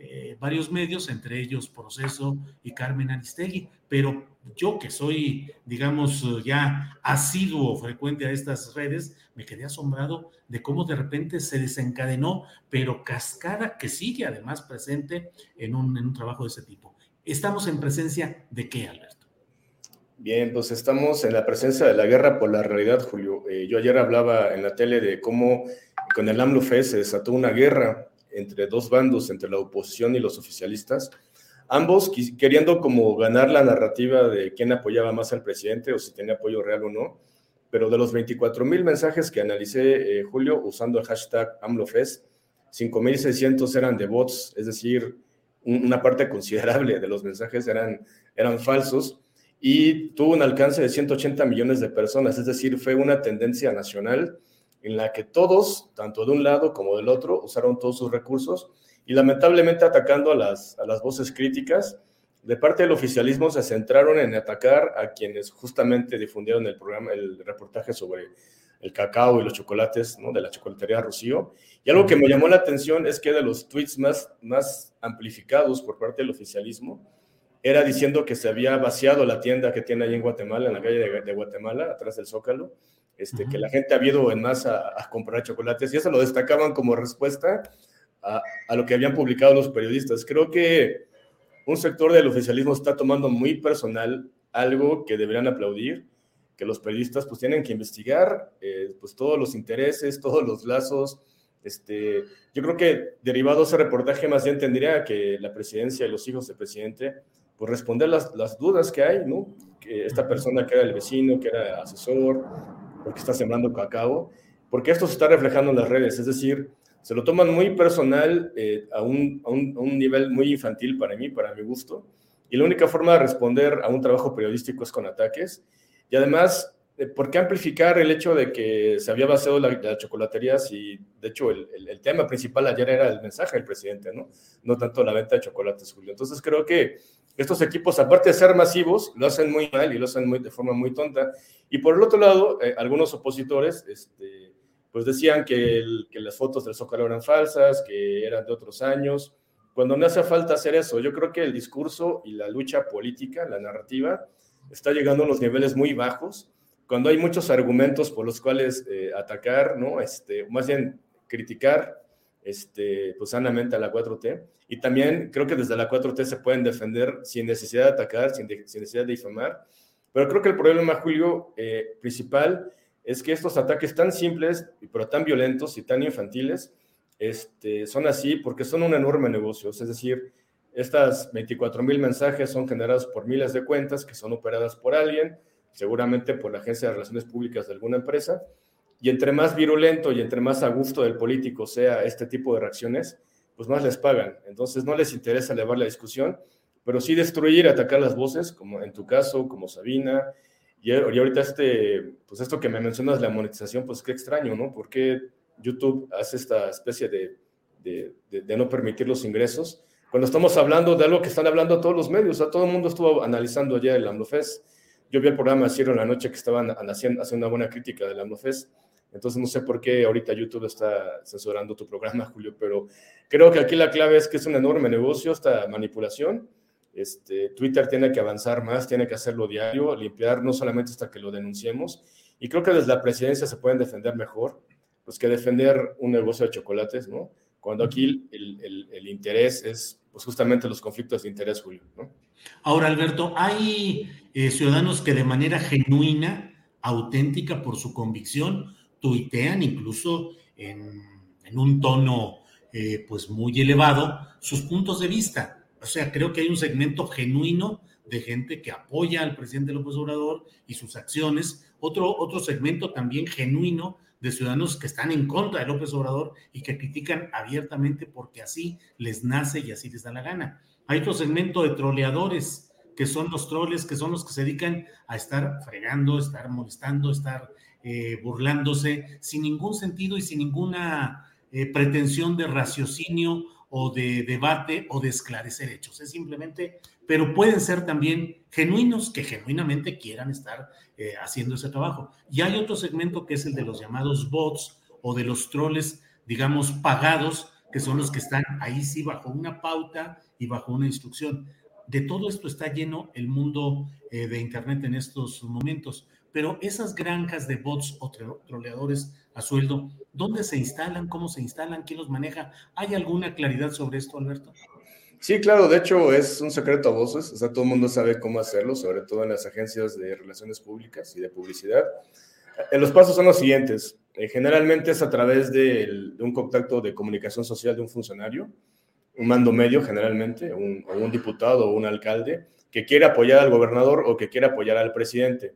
eh, 0.00 0.36
varios 0.40 0.72
medios, 0.72 1.08
entre 1.10 1.40
ellos 1.40 1.68
Proceso 1.68 2.38
y 2.62 2.72
Carmen 2.72 3.10
Aristegui. 3.10 3.68
Pero 3.88 4.24
yo 4.56 4.78
que 4.78 4.90
soy, 4.90 5.52
digamos, 5.66 6.42
ya 6.42 6.98
asiduo, 7.02 7.76
frecuente 7.76 8.26
a 8.26 8.30
estas 8.30 8.74
redes, 8.74 9.14
me 9.34 9.44
quedé 9.44 9.64
asombrado 9.64 10.30
de 10.48 10.62
cómo 10.62 10.84
de 10.84 10.96
repente 10.96 11.38
se 11.38 11.58
desencadenó, 11.58 12.44
pero 12.70 13.04
cascada 13.04 13.76
que 13.76 13.88
sigue 13.88 14.24
además 14.24 14.62
presente 14.62 15.30
en 15.56 15.74
un, 15.74 15.96
un 15.96 16.14
trabajo 16.14 16.44
de 16.44 16.48
ese 16.48 16.62
tipo. 16.62 16.96
¿Estamos 17.24 17.68
en 17.68 17.78
presencia 17.78 18.46
de 18.50 18.68
qué, 18.68 18.88
Alberto? 18.88 19.26
Bien, 20.22 20.52
pues 20.52 20.70
estamos 20.70 21.24
en 21.24 21.32
la 21.32 21.46
presencia 21.46 21.86
de 21.86 21.94
la 21.94 22.04
guerra 22.04 22.38
por 22.38 22.50
la 22.50 22.62
realidad, 22.62 23.00
Julio. 23.00 23.44
Eh, 23.48 23.68
yo 23.68 23.78
ayer 23.78 23.96
hablaba 23.96 24.54
en 24.54 24.62
la 24.62 24.74
tele 24.74 25.00
de 25.00 25.18
cómo 25.18 25.64
con 26.14 26.28
el 26.28 26.38
AMLO 26.38 26.60
se 26.60 26.98
desató 26.98 27.32
una 27.32 27.48
guerra 27.50 28.09
entre 28.32 28.66
dos 28.66 28.90
bandos, 28.90 29.30
entre 29.30 29.50
la 29.50 29.58
oposición 29.58 30.14
y 30.14 30.20
los 30.20 30.38
oficialistas, 30.38 31.10
ambos 31.68 32.10
queriendo 32.38 32.80
como 32.80 33.16
ganar 33.16 33.50
la 33.50 33.62
narrativa 33.64 34.28
de 34.28 34.52
quién 34.54 34.72
apoyaba 34.72 35.12
más 35.12 35.32
al 35.32 35.42
presidente 35.42 35.92
o 35.92 35.98
si 35.98 36.12
tenía 36.12 36.34
apoyo 36.34 36.62
real 36.62 36.84
o 36.84 36.90
no. 36.90 37.20
Pero 37.70 37.88
de 37.88 37.98
los 37.98 38.12
24 38.12 38.64
mil 38.64 38.82
mensajes 38.82 39.30
que 39.30 39.40
analicé, 39.40 40.18
eh, 40.18 40.24
Julio, 40.24 40.60
usando 40.64 40.98
el 40.98 41.06
hashtag 41.06 41.56
AMLOFest, 41.62 42.24
5.600 42.72 43.76
eran 43.76 43.96
de 43.96 44.06
bots, 44.06 44.54
es 44.56 44.66
decir, 44.66 45.16
una 45.62 46.02
parte 46.02 46.28
considerable 46.28 46.98
de 46.98 47.08
los 47.08 47.22
mensajes 47.22 47.68
eran, 47.68 48.04
eran 48.34 48.58
falsos 48.58 49.20
y 49.60 50.10
tuvo 50.10 50.32
un 50.32 50.42
alcance 50.42 50.80
de 50.80 50.88
180 50.88 51.44
millones 51.44 51.80
de 51.80 51.90
personas, 51.90 52.38
es 52.38 52.46
decir, 52.46 52.78
fue 52.78 52.94
una 52.94 53.20
tendencia 53.20 53.72
nacional 53.72 54.38
en 54.82 54.96
la 54.96 55.12
que 55.12 55.24
todos, 55.24 55.90
tanto 55.94 56.24
de 56.24 56.32
un 56.32 56.42
lado 56.42 56.72
como 56.72 56.96
del 56.96 57.08
otro, 57.08 57.42
usaron 57.42 57.78
todos 57.78 57.98
sus 57.98 58.10
recursos 58.10 58.70
y 59.06 59.14
lamentablemente 59.14 59.84
atacando 59.84 60.32
a 60.32 60.34
las, 60.34 60.78
a 60.78 60.86
las 60.86 61.02
voces 61.02 61.32
críticas. 61.32 61.98
De 62.42 62.56
parte 62.56 62.84
del 62.84 62.92
oficialismo 62.92 63.50
se 63.50 63.62
centraron 63.62 64.18
en 64.18 64.34
atacar 64.34 64.94
a 64.96 65.12
quienes 65.12 65.50
justamente 65.50 66.18
difundieron 66.18 66.66
el 66.66 66.76
programa, 66.78 67.12
el 67.12 67.44
reportaje 67.44 67.92
sobre 67.92 68.28
el 68.80 68.92
cacao 68.92 69.40
y 69.40 69.44
los 69.44 69.52
chocolates 69.52 70.18
¿no? 70.18 70.32
de 70.32 70.40
la 70.40 70.50
chocolatería 70.50 71.00
Rocío. 71.00 71.52
Y 71.84 71.90
algo 71.90 72.06
que 72.06 72.16
me 72.16 72.28
llamó 72.28 72.48
la 72.48 72.56
atención 72.56 73.06
es 73.06 73.20
que 73.20 73.32
de 73.32 73.42
los 73.42 73.68
tweets 73.68 73.98
más, 73.98 74.32
más 74.40 74.94
amplificados 75.00 75.82
por 75.82 75.98
parte 75.98 76.22
del 76.22 76.30
oficialismo, 76.30 77.06
era 77.62 77.82
diciendo 77.82 78.24
que 78.24 78.34
se 78.34 78.48
había 78.48 78.76
vaciado 78.78 79.26
la 79.26 79.40
tienda 79.40 79.72
que 79.72 79.82
tiene 79.82 80.06
ahí 80.06 80.14
en 80.14 80.22
Guatemala, 80.22 80.68
en 80.68 80.74
la 80.74 80.82
calle 80.82 80.98
de, 80.98 81.34
Guatemala, 81.34 81.90
atrás 81.92 82.16
del 82.16 82.26
Zócalo, 82.26 82.72
este, 83.20 83.46
que 83.46 83.58
la 83.58 83.68
gente 83.68 83.94
había 83.94 84.12
ido 84.12 84.32
en 84.32 84.40
masa 84.40 84.92
a, 84.96 85.10
comprar 85.10 85.42
chocolates 85.42 85.92
y 85.92 85.98
eso 85.98 86.10
lo 86.10 86.20
destacaban 86.20 86.72
como 86.72 86.96
respuesta 86.96 87.62
a, 88.22 88.42
a, 88.68 88.76
lo 88.76 88.86
que 88.86 88.94
habían 88.94 89.14
publicado 89.14 89.54
los 89.54 89.68
periodistas. 89.68 90.24
Creo 90.24 90.50
que 90.50 91.08
un 91.66 91.76
sector 91.76 92.12
del 92.12 92.26
oficialismo 92.26 92.72
está 92.72 92.96
tomando 92.96 93.28
muy 93.28 93.60
personal 93.60 94.30
algo 94.52 95.04
que 95.04 95.16
deberían 95.16 95.46
aplaudir, 95.46 96.06
que 96.56 96.64
los 96.64 96.80
periodistas 96.80 97.26
pues 97.26 97.40
tienen 97.40 97.62
que 97.62 97.72
investigar 97.72 98.52
eh, 98.60 98.94
pues 98.98 99.14
todos 99.14 99.38
los 99.38 99.54
intereses, 99.54 100.20
todos 100.20 100.42
los 100.42 100.64
lazos. 100.64 101.20
Este, 101.62 102.24
yo 102.54 102.62
creo 102.62 102.76
que 102.76 103.04
derivado 103.22 103.58
de 103.58 103.64
ese 103.64 103.76
reportaje 103.76 104.28
más 104.28 104.44
bien 104.44 104.58
tendría 104.58 105.04
que 105.04 105.36
la 105.40 105.52
presidencia 105.52 106.06
y 106.06 106.10
los 106.10 106.26
hijos 106.26 106.46
del 106.46 106.56
presidente 106.56 107.16
pues 107.56 107.70
responder 107.70 108.08
las, 108.08 108.34
las 108.34 108.58
dudas 108.58 108.90
que 108.90 109.02
hay, 109.02 109.26
¿no? 109.26 109.54
Que 109.78 110.06
esta 110.06 110.26
persona 110.26 110.66
que 110.66 110.74
era 110.74 110.82
el 110.82 110.94
vecino, 110.94 111.38
que 111.38 111.48
era 111.48 111.82
asesor, 111.82 112.44
porque 113.04 113.20
está 113.20 113.34
sembrando 113.34 113.72
cacao, 113.72 114.30
porque 114.70 114.90
esto 114.90 115.06
se 115.06 115.14
está 115.14 115.28
reflejando 115.28 115.70
en 115.70 115.76
las 115.76 115.88
redes, 115.88 116.18
es 116.18 116.26
decir, 116.26 116.70
se 117.02 117.14
lo 117.14 117.24
toman 117.24 117.52
muy 117.52 117.74
personal 117.74 118.52
eh, 118.56 118.86
a, 118.92 119.02
un, 119.02 119.40
a, 119.44 119.50
un, 119.50 119.74
a, 119.76 119.80
un, 119.80 119.98
nivel 119.98 120.30
muy 120.30 120.52
infantil 120.52 120.98
para 120.98 121.16
mí, 121.16 121.28
para 121.28 121.54
mi 121.54 121.62
gusto, 121.62 122.06
y 122.50 122.56
la 122.56 122.64
única 122.64 122.86
forma 122.86 123.14
de 123.14 123.20
responder 123.20 123.80
a 123.82 123.88
un 123.88 124.00
trabajo 124.00 124.34
periodístico 124.34 124.84
es 124.84 124.92
con 124.92 125.06
ataques, 125.06 125.64
y 126.10 126.16
además 126.16 126.74
¿por 127.06 127.30
qué 127.30 127.38
amplificar 127.38 127.98
el 127.98 128.10
hecho 128.10 128.34
de 128.34 128.52
que 128.52 128.98
se 128.98 129.10
había 129.10 129.26
vaciado 129.26 129.58
la, 129.58 129.70
la 129.70 129.96
chocolatería 129.96 130.58
si, 130.58 130.98
de 131.20 131.28
hecho, 131.28 131.50
el, 131.50 131.68
el, 131.74 131.88
el, 131.88 132.00
tema 132.00 132.26
principal 132.26 132.66
ayer 132.66 132.90
era 132.90 133.08
el 133.08 133.22
mensaje 133.22 133.56
del 133.56 133.64
presidente, 133.64 134.12
¿no? 134.12 134.28
No 134.62 134.76
tanto 134.76 135.02
la 135.02 135.12
venta 135.12 135.36
de 135.36 135.40
chocolates, 135.40 135.92
Julio. 135.92 136.10
Entonces 136.10 136.42
creo 136.42 136.64
que 136.66 136.96
estos 137.36 137.62
equipos, 137.62 137.98
aparte 137.98 138.30
de 138.30 138.34
ser 138.34 138.54
masivos, 138.54 139.12
lo 139.16 139.26
hacen 139.26 139.50
muy 139.50 139.70
mal 139.72 139.94
y 139.94 139.98
lo 139.98 140.04
hacen 140.04 140.28
muy, 140.28 140.40
de 140.40 140.50
forma 140.50 140.72
muy 140.72 140.92
tonta. 140.92 141.32
Y 141.70 141.78
por 141.78 141.94
el 141.94 142.02
otro 142.02 142.18
lado, 142.18 142.58
eh, 142.60 142.74
algunos 142.76 143.14
opositores, 143.14 143.84
este, 143.88 144.52
pues 144.90 145.04
decían 145.04 145.44
que, 145.44 145.78
el, 145.78 146.08
que 146.10 146.20
las 146.20 146.36
fotos 146.36 146.64
del 146.64 146.74
Zócalo 146.74 147.06
eran 147.06 147.22
falsas, 147.22 147.82
que 147.86 148.26
eran 148.26 148.44
de 148.44 148.52
otros 148.52 148.82
años, 148.82 149.34
cuando 149.72 149.96
no 149.96 150.04
hace 150.04 150.22
falta 150.22 150.54
hacer 150.54 150.74
eso. 150.74 151.00
Yo 151.00 151.12
creo 151.14 151.32
que 151.32 151.42
el 151.42 151.52
discurso 151.52 152.20
y 152.26 152.32
la 152.32 152.48
lucha 152.48 152.86
política, 152.86 153.48
la 153.48 153.58
narrativa, 153.58 154.26
está 154.70 154.92
llegando 154.92 155.22
a 155.22 155.26
unos 155.26 155.40
niveles 155.40 155.74
muy 155.74 155.94
bajos 155.94 156.50
cuando 156.90 157.08
hay 157.08 157.18
muchos 157.18 157.50
argumentos 157.50 158.10
por 158.10 158.26
los 158.26 158.40
cuales 158.40 158.84
eh, 158.90 159.12
atacar, 159.16 159.78
¿no? 159.78 160.00
Este, 160.00 160.44
más 160.50 160.66
bien 160.66 161.00
criticar 161.28 162.02
este, 162.42 163.14
pues 163.16 163.30
sanamente 163.30 163.76
a 163.76 163.78
la 163.78 163.92
4T. 163.92 164.42
Y 164.66 164.80
también 164.80 165.30
creo 165.32 165.46
que 165.46 165.54
desde 165.54 165.76
la 165.76 165.88
4T 165.88 166.24
se 166.24 166.38
pueden 166.38 166.64
defender 166.64 167.20
sin 167.22 167.46
necesidad 167.46 167.84
de 167.84 167.90
atacar, 167.90 168.34
sin, 168.34 168.48
de, 168.48 168.66
sin 168.66 168.80
necesidad 168.80 169.04
de 169.04 169.12
difamar. 169.12 169.64
Pero 170.12 170.26
creo 170.28 170.42
que 170.42 170.48
el 170.48 170.56
problema, 170.56 170.96
Julio, 170.96 171.54
eh, 171.56 171.96
principal 172.00 172.72
es 173.04 173.22
que 173.22 173.30
estos 173.30 173.56
ataques 173.56 173.94
tan 173.94 174.10
simples, 174.10 174.68
pero 174.92 175.08
tan 175.08 175.22
violentos 175.22 175.78
y 175.78 175.82
tan 175.82 176.02
infantiles, 176.02 176.74
este, 177.20 177.86
son 177.86 178.08
así 178.08 178.34
porque 178.34 178.64
son 178.64 178.82
un 178.82 178.94
enorme 178.94 179.28
negocio. 179.28 179.70
Es 179.70 179.78
decir, 179.78 180.32
estas 180.72 181.32
24 181.32 181.84
mil 181.84 182.00
mensajes 182.00 182.50
son 182.50 182.66
generados 182.66 183.06
por 183.06 183.28
miles 183.28 183.52
de 183.52 183.64
cuentas 183.64 184.04
que 184.04 184.16
son 184.16 184.32
operadas 184.32 184.74
por 184.74 184.96
alguien, 184.96 185.38
seguramente 185.72 186.34
por 186.34 186.52
la 186.52 186.58
Agencia 186.58 186.88
de 186.88 186.94
Relaciones 186.94 187.24
Públicas 187.24 187.66
de 187.66 187.74
alguna 187.74 187.96
empresa. 187.96 188.42
Y 189.00 189.08
entre 189.08 189.32
más 189.32 189.56
virulento 189.56 190.12
y 190.12 190.20
entre 190.20 190.40
más 190.40 190.62
a 190.62 190.68
gusto 190.68 191.02
del 191.02 191.16
político 191.16 191.66
sea 191.66 192.02
este 192.04 192.26
tipo 192.26 192.54
de 192.54 192.60
reacciones, 192.60 193.18
pues 193.56 193.68
más 193.68 193.82
les 193.82 193.96
pagan. 193.96 194.38
Entonces 194.46 194.84
no 194.84 194.94
les 194.94 195.12
interesa 195.12 195.52
elevar 195.52 195.78
la 195.78 195.86
discusión, 195.86 196.38
pero 196.84 197.00
sí 197.00 197.14
destruir, 197.14 197.68
atacar 197.68 198.00
las 198.00 198.14
voces, 198.14 198.52
como 198.52 198.82
en 198.82 198.92
tu 198.92 199.06
caso, 199.06 199.48
como 199.48 199.68
Sabina. 199.68 200.32
Y, 200.82 200.92
ahorita 200.92 201.40
este, 201.40 202.14
pues 202.26 202.40
esto 202.40 202.60
que 202.60 202.68
me 202.68 202.80
mencionas, 202.80 203.20
la 203.20 203.28
monetización, 203.28 203.84
pues 203.86 204.02
qué 204.02 204.12
extraño, 204.12 204.54
¿no? 204.56 204.72
¿Por 204.72 204.88
qué 204.88 205.20
YouTube 205.58 206.08
hace 206.18 206.36
esta 206.36 206.70
especie 206.70 207.08
de, 207.08 207.36
de, 207.82 208.14
de 208.30 208.56
no 208.56 208.68
permitir 208.68 209.08
los 209.08 209.24
ingresos? 209.24 209.84
cuando 210.10 210.26
estamos 210.26 210.56
hablando 210.56 210.96
de 210.96 211.04
algo 211.04 211.22
que 211.22 211.28
están 211.28 211.46
hablando 211.46 211.80
todos 211.80 211.94
los 211.94 212.10
medios, 212.10 212.40
o 212.40 212.50
todo 212.50 212.64
el 212.64 212.72
mundo 212.72 212.88
estuvo 212.88 213.22
analizando 213.22 213.76
ayer 213.76 213.96
el 213.96 214.08
AMLOFES. 214.08 214.64
Yo 215.10 215.20
vi 215.20 215.28
el 215.28 215.34
programa 215.34 215.66
ayer 215.66 215.88
en 215.88 215.96
la 215.96 216.04
noche 216.04 216.28
que 216.30 216.36
estaban 216.36 216.70
haciendo, 216.70 217.22
haciendo 217.22 217.46
una 217.46 217.50
buena 217.50 217.68
crítica 217.68 218.06
del 218.06 218.20
AMLOFES. 218.20 218.70
Entonces 219.12 219.40
no 219.40 219.46
sé 219.48 219.62
por 219.62 219.80
qué 219.80 220.04
ahorita 220.04 220.32
YouTube 220.32 220.66
está 220.66 221.20
censurando 221.24 221.74
tu 221.74 221.86
programa, 221.86 222.24
Julio, 222.34 222.54
pero 222.58 222.86
creo 223.28 223.50
que 223.50 223.58
aquí 223.58 223.74
la 223.74 223.90
clave 223.90 224.16
es 224.16 224.28
que 224.28 224.36
es 224.36 224.46
un 224.46 224.54
enorme 224.54 224.88
negocio 224.88 225.32
esta 225.32 225.66
manipulación. 225.66 226.48
Este, 226.92 227.50
Twitter 227.50 227.88
tiene 227.88 228.12
que 228.12 228.20
avanzar 228.20 228.62
más, 228.62 228.86
tiene 228.86 229.08
que 229.08 229.14
hacerlo 229.14 229.48
diario, 229.48 229.96
limpiar 229.96 230.44
no 230.44 230.52
solamente 230.52 230.92
hasta 230.92 231.10
que 231.10 231.18
lo 231.18 231.32
denunciemos. 231.32 232.04
Y 232.38 232.48
creo 232.48 232.62
que 232.62 232.72
desde 232.72 232.88
la 232.88 233.02
presidencia 233.02 233.46
se 233.46 233.56
pueden 233.56 233.78
defender 233.78 234.14
mejor, 234.14 234.60
pues 235.04 235.18
que 235.18 235.28
defender 235.28 235.96
un 235.98 236.12
negocio 236.12 236.46
de 236.46 236.52
chocolates, 236.52 237.08
¿no? 237.08 237.30
Cuando 237.58 237.84
aquí 237.84 238.28
el, 238.30 238.60
el, 238.62 238.88
el 238.92 239.08
interés 239.08 239.64
es 239.64 239.99
pues 240.12 240.24
justamente 240.24 240.68
los 240.68 240.80
conflictos 240.80 241.22
de 241.22 241.28
interés, 241.28 241.62
Julio. 241.62 241.82
Ahora, 242.62 242.88
Alberto, 242.88 243.32
hay 243.36 244.10
eh, 244.34 244.50
ciudadanos 244.50 245.00
que 245.00 245.14
de 245.14 245.24
manera 245.24 245.58
genuina, 245.58 246.46
auténtica 246.82 247.62
por 247.62 247.76
su 247.76 247.94
convicción, 247.94 248.74
tuitean 249.00 249.62
incluso 249.62 250.32
en, 250.56 251.02
un 251.52 251.80
tono 251.80 252.38
eh, 252.72 253.04
pues 253.08 253.28
muy 253.28 253.60
elevado 253.60 254.20
sus 254.40 254.62
puntos 254.62 255.00
de 255.00 255.08
vista. 255.08 255.64
O 255.80 255.86
sea, 255.86 256.12
creo 256.12 256.32
que 256.32 256.42
hay 256.42 256.48
un 256.48 256.56
segmento 256.56 257.06
genuino 257.06 257.80
de 258.06 258.20
gente 258.20 258.60
que 258.62 258.72
apoya 258.72 259.22
al 259.22 259.36
presidente 259.36 259.72
López 259.72 259.94
Obrador 259.96 260.44
y 260.66 260.74
sus 260.74 260.96
acciones. 260.96 261.72
Otro, 261.80 262.14
otro 262.16 262.40
segmento 262.40 262.92
también 262.92 263.26
genuino 263.26 263.98
de 264.20 264.32
ciudadanos 264.32 264.76
que 264.76 264.86
están 264.86 265.12
en 265.12 265.26
contra 265.26 265.60
de 265.60 265.66
López 265.66 265.92
Obrador 265.94 266.34
y 266.52 266.62
que 266.62 266.76
critican 266.76 267.30
abiertamente 267.32 268.06
porque 268.06 268.42
así 268.42 268.78
les 268.98 269.24
nace 269.24 269.60
y 269.60 269.72
así 269.72 269.88
les 269.90 270.02
da 270.02 270.12
la 270.12 270.22
gana. 270.22 270.60
Hay 270.86 270.98
otro 270.98 271.12
segmento 271.12 271.62
de 271.62 271.70
troleadores, 271.70 272.72
que 272.96 273.06
son 273.06 273.30
los 273.30 273.48
troles, 273.48 273.86
que 273.86 273.96
son 273.96 274.10
los 274.10 274.24
que 274.24 274.32
se 274.32 274.44
dedican 274.44 274.86
a 275.06 275.16
estar 275.16 275.60
fregando, 275.64 276.18
estar 276.18 276.48
molestando, 276.50 277.10
estar 277.10 277.50
eh, 277.82 278.20
burlándose 278.22 279.18
sin 279.20 279.42
ningún 279.42 279.74
sentido 279.74 280.18
y 280.18 280.20
sin 280.20 280.38
ninguna 280.38 281.24
eh, 281.50 281.66
pretensión 281.72 282.36
de 282.36 282.46
raciocinio 282.46 283.44
o 283.70 283.90
de 283.90 284.24
debate 284.24 284.86
o 284.90 285.00
de 285.00 285.08
esclarecer 285.08 285.70
hechos. 285.70 286.00
Es 286.00 286.10
simplemente, 286.10 286.80
pero 287.10 287.34
pueden 287.34 287.60
ser 287.60 287.84
también 287.84 288.44
genuinos 288.52 289.10
que 289.10 289.24
genuinamente 289.24 289.98
quieran 289.98 290.30
estar 290.30 290.70
eh, 290.96 291.14
haciendo 291.20 291.56
ese 291.56 291.68
trabajo. 291.68 292.12
Y 292.30 292.42
hay 292.42 292.54
otro 292.54 292.76
segmento 292.76 293.26
que 293.26 293.34
es 293.34 293.44
el 293.46 293.54
de 293.54 293.64
los 293.64 293.80
llamados 293.80 294.30
bots 294.30 294.80
o 295.02 295.12
de 295.12 295.24
los 295.24 295.50
troles, 295.50 296.04
digamos, 296.24 296.70
pagados, 296.70 297.52
que 297.72 297.80
son 297.80 297.98
los 297.98 298.12
que 298.12 298.20
están 298.20 298.44
ahí 298.60 298.84
sí 298.84 299.02
bajo 299.02 299.28
una 299.28 299.60
pauta 299.60 300.20
y 300.38 300.46
bajo 300.46 300.72
una 300.72 300.86
instrucción. 300.86 301.48
De 301.88 302.02
todo 302.02 302.28
esto 302.28 302.46
está 302.46 302.72
lleno 302.72 303.10
el 303.14 303.26
mundo 303.26 303.88
eh, 304.12 304.28
de 304.28 304.38
Internet 304.38 304.84
en 304.84 304.94
estos 304.94 305.42
momentos. 305.42 306.06
Pero 306.30 306.60
esas 306.62 306.94
granjas 306.94 307.48
de 307.48 307.56
bots 307.56 307.96
o 307.98 308.12
troleadores 308.46 309.16
a 309.34 309.42
sueldo, 309.42 309.90
¿dónde 310.12 310.44
se 310.44 310.58
instalan? 310.58 311.08
¿Cómo 311.08 311.26
se 311.26 311.42
instalan? 311.42 311.82
¿Quién 311.82 311.98
los 311.98 312.08
maneja? 312.08 312.52
¿Hay 312.76 312.94
alguna 312.94 313.34
claridad 313.34 313.72
sobre 313.72 313.98
esto, 313.98 314.16
Alberto? 314.16 314.52
Sí, 315.20 315.38
claro, 315.38 315.68
de 315.68 315.76
hecho 315.76 316.14
es 316.14 316.40
un 316.40 316.50
secreto 316.50 316.88
a 316.88 316.92
voces, 316.92 317.30
o 317.30 317.36
sea, 317.36 317.52
todo 317.52 317.64
el 317.64 317.68
mundo 317.68 317.88
sabe 317.88 318.18
cómo 318.18 318.40
hacerlo, 318.40 318.74
sobre 318.74 319.02
todo 319.02 319.22
en 319.22 319.28
las 319.28 319.44
agencias 319.44 319.98
de 319.98 320.16
relaciones 320.16 320.60
públicas 320.60 321.14
y 321.14 321.20
de 321.20 321.28
publicidad. 321.28 321.84
Eh, 322.72 322.78
los 322.78 322.90
pasos 322.90 323.16
son 323.16 323.26
los 323.26 323.38
siguientes. 323.38 323.98
Eh, 324.14 324.28
generalmente 324.30 324.92
es 324.92 325.02
a 325.02 325.10
través 325.10 325.52
de, 325.52 326.14
un 326.20 326.32
contacto 326.32 326.80
de 326.80 326.94
comunicación 326.94 327.44
social 327.44 327.76
de 327.76 327.82
un 327.82 327.88
funcionario, 327.90 328.48
un 329.18 329.28
mando 329.28 329.52
medio 329.52 329.82
generalmente, 329.82 330.54
un, 330.54 330.86
o 330.88 330.94
un 330.94 331.10
diputado 331.10 331.68
o 331.68 331.74
un 331.74 331.84
alcalde, 331.84 332.46
que 332.70 332.86
quiere 332.86 333.04
apoyar 333.04 333.40
al 333.40 333.50
gobernador 333.50 334.04
o 334.06 334.16
que 334.16 334.30
quiere 334.30 334.46
apoyar 334.46 334.78
al 334.78 334.94
presidente. 334.94 335.52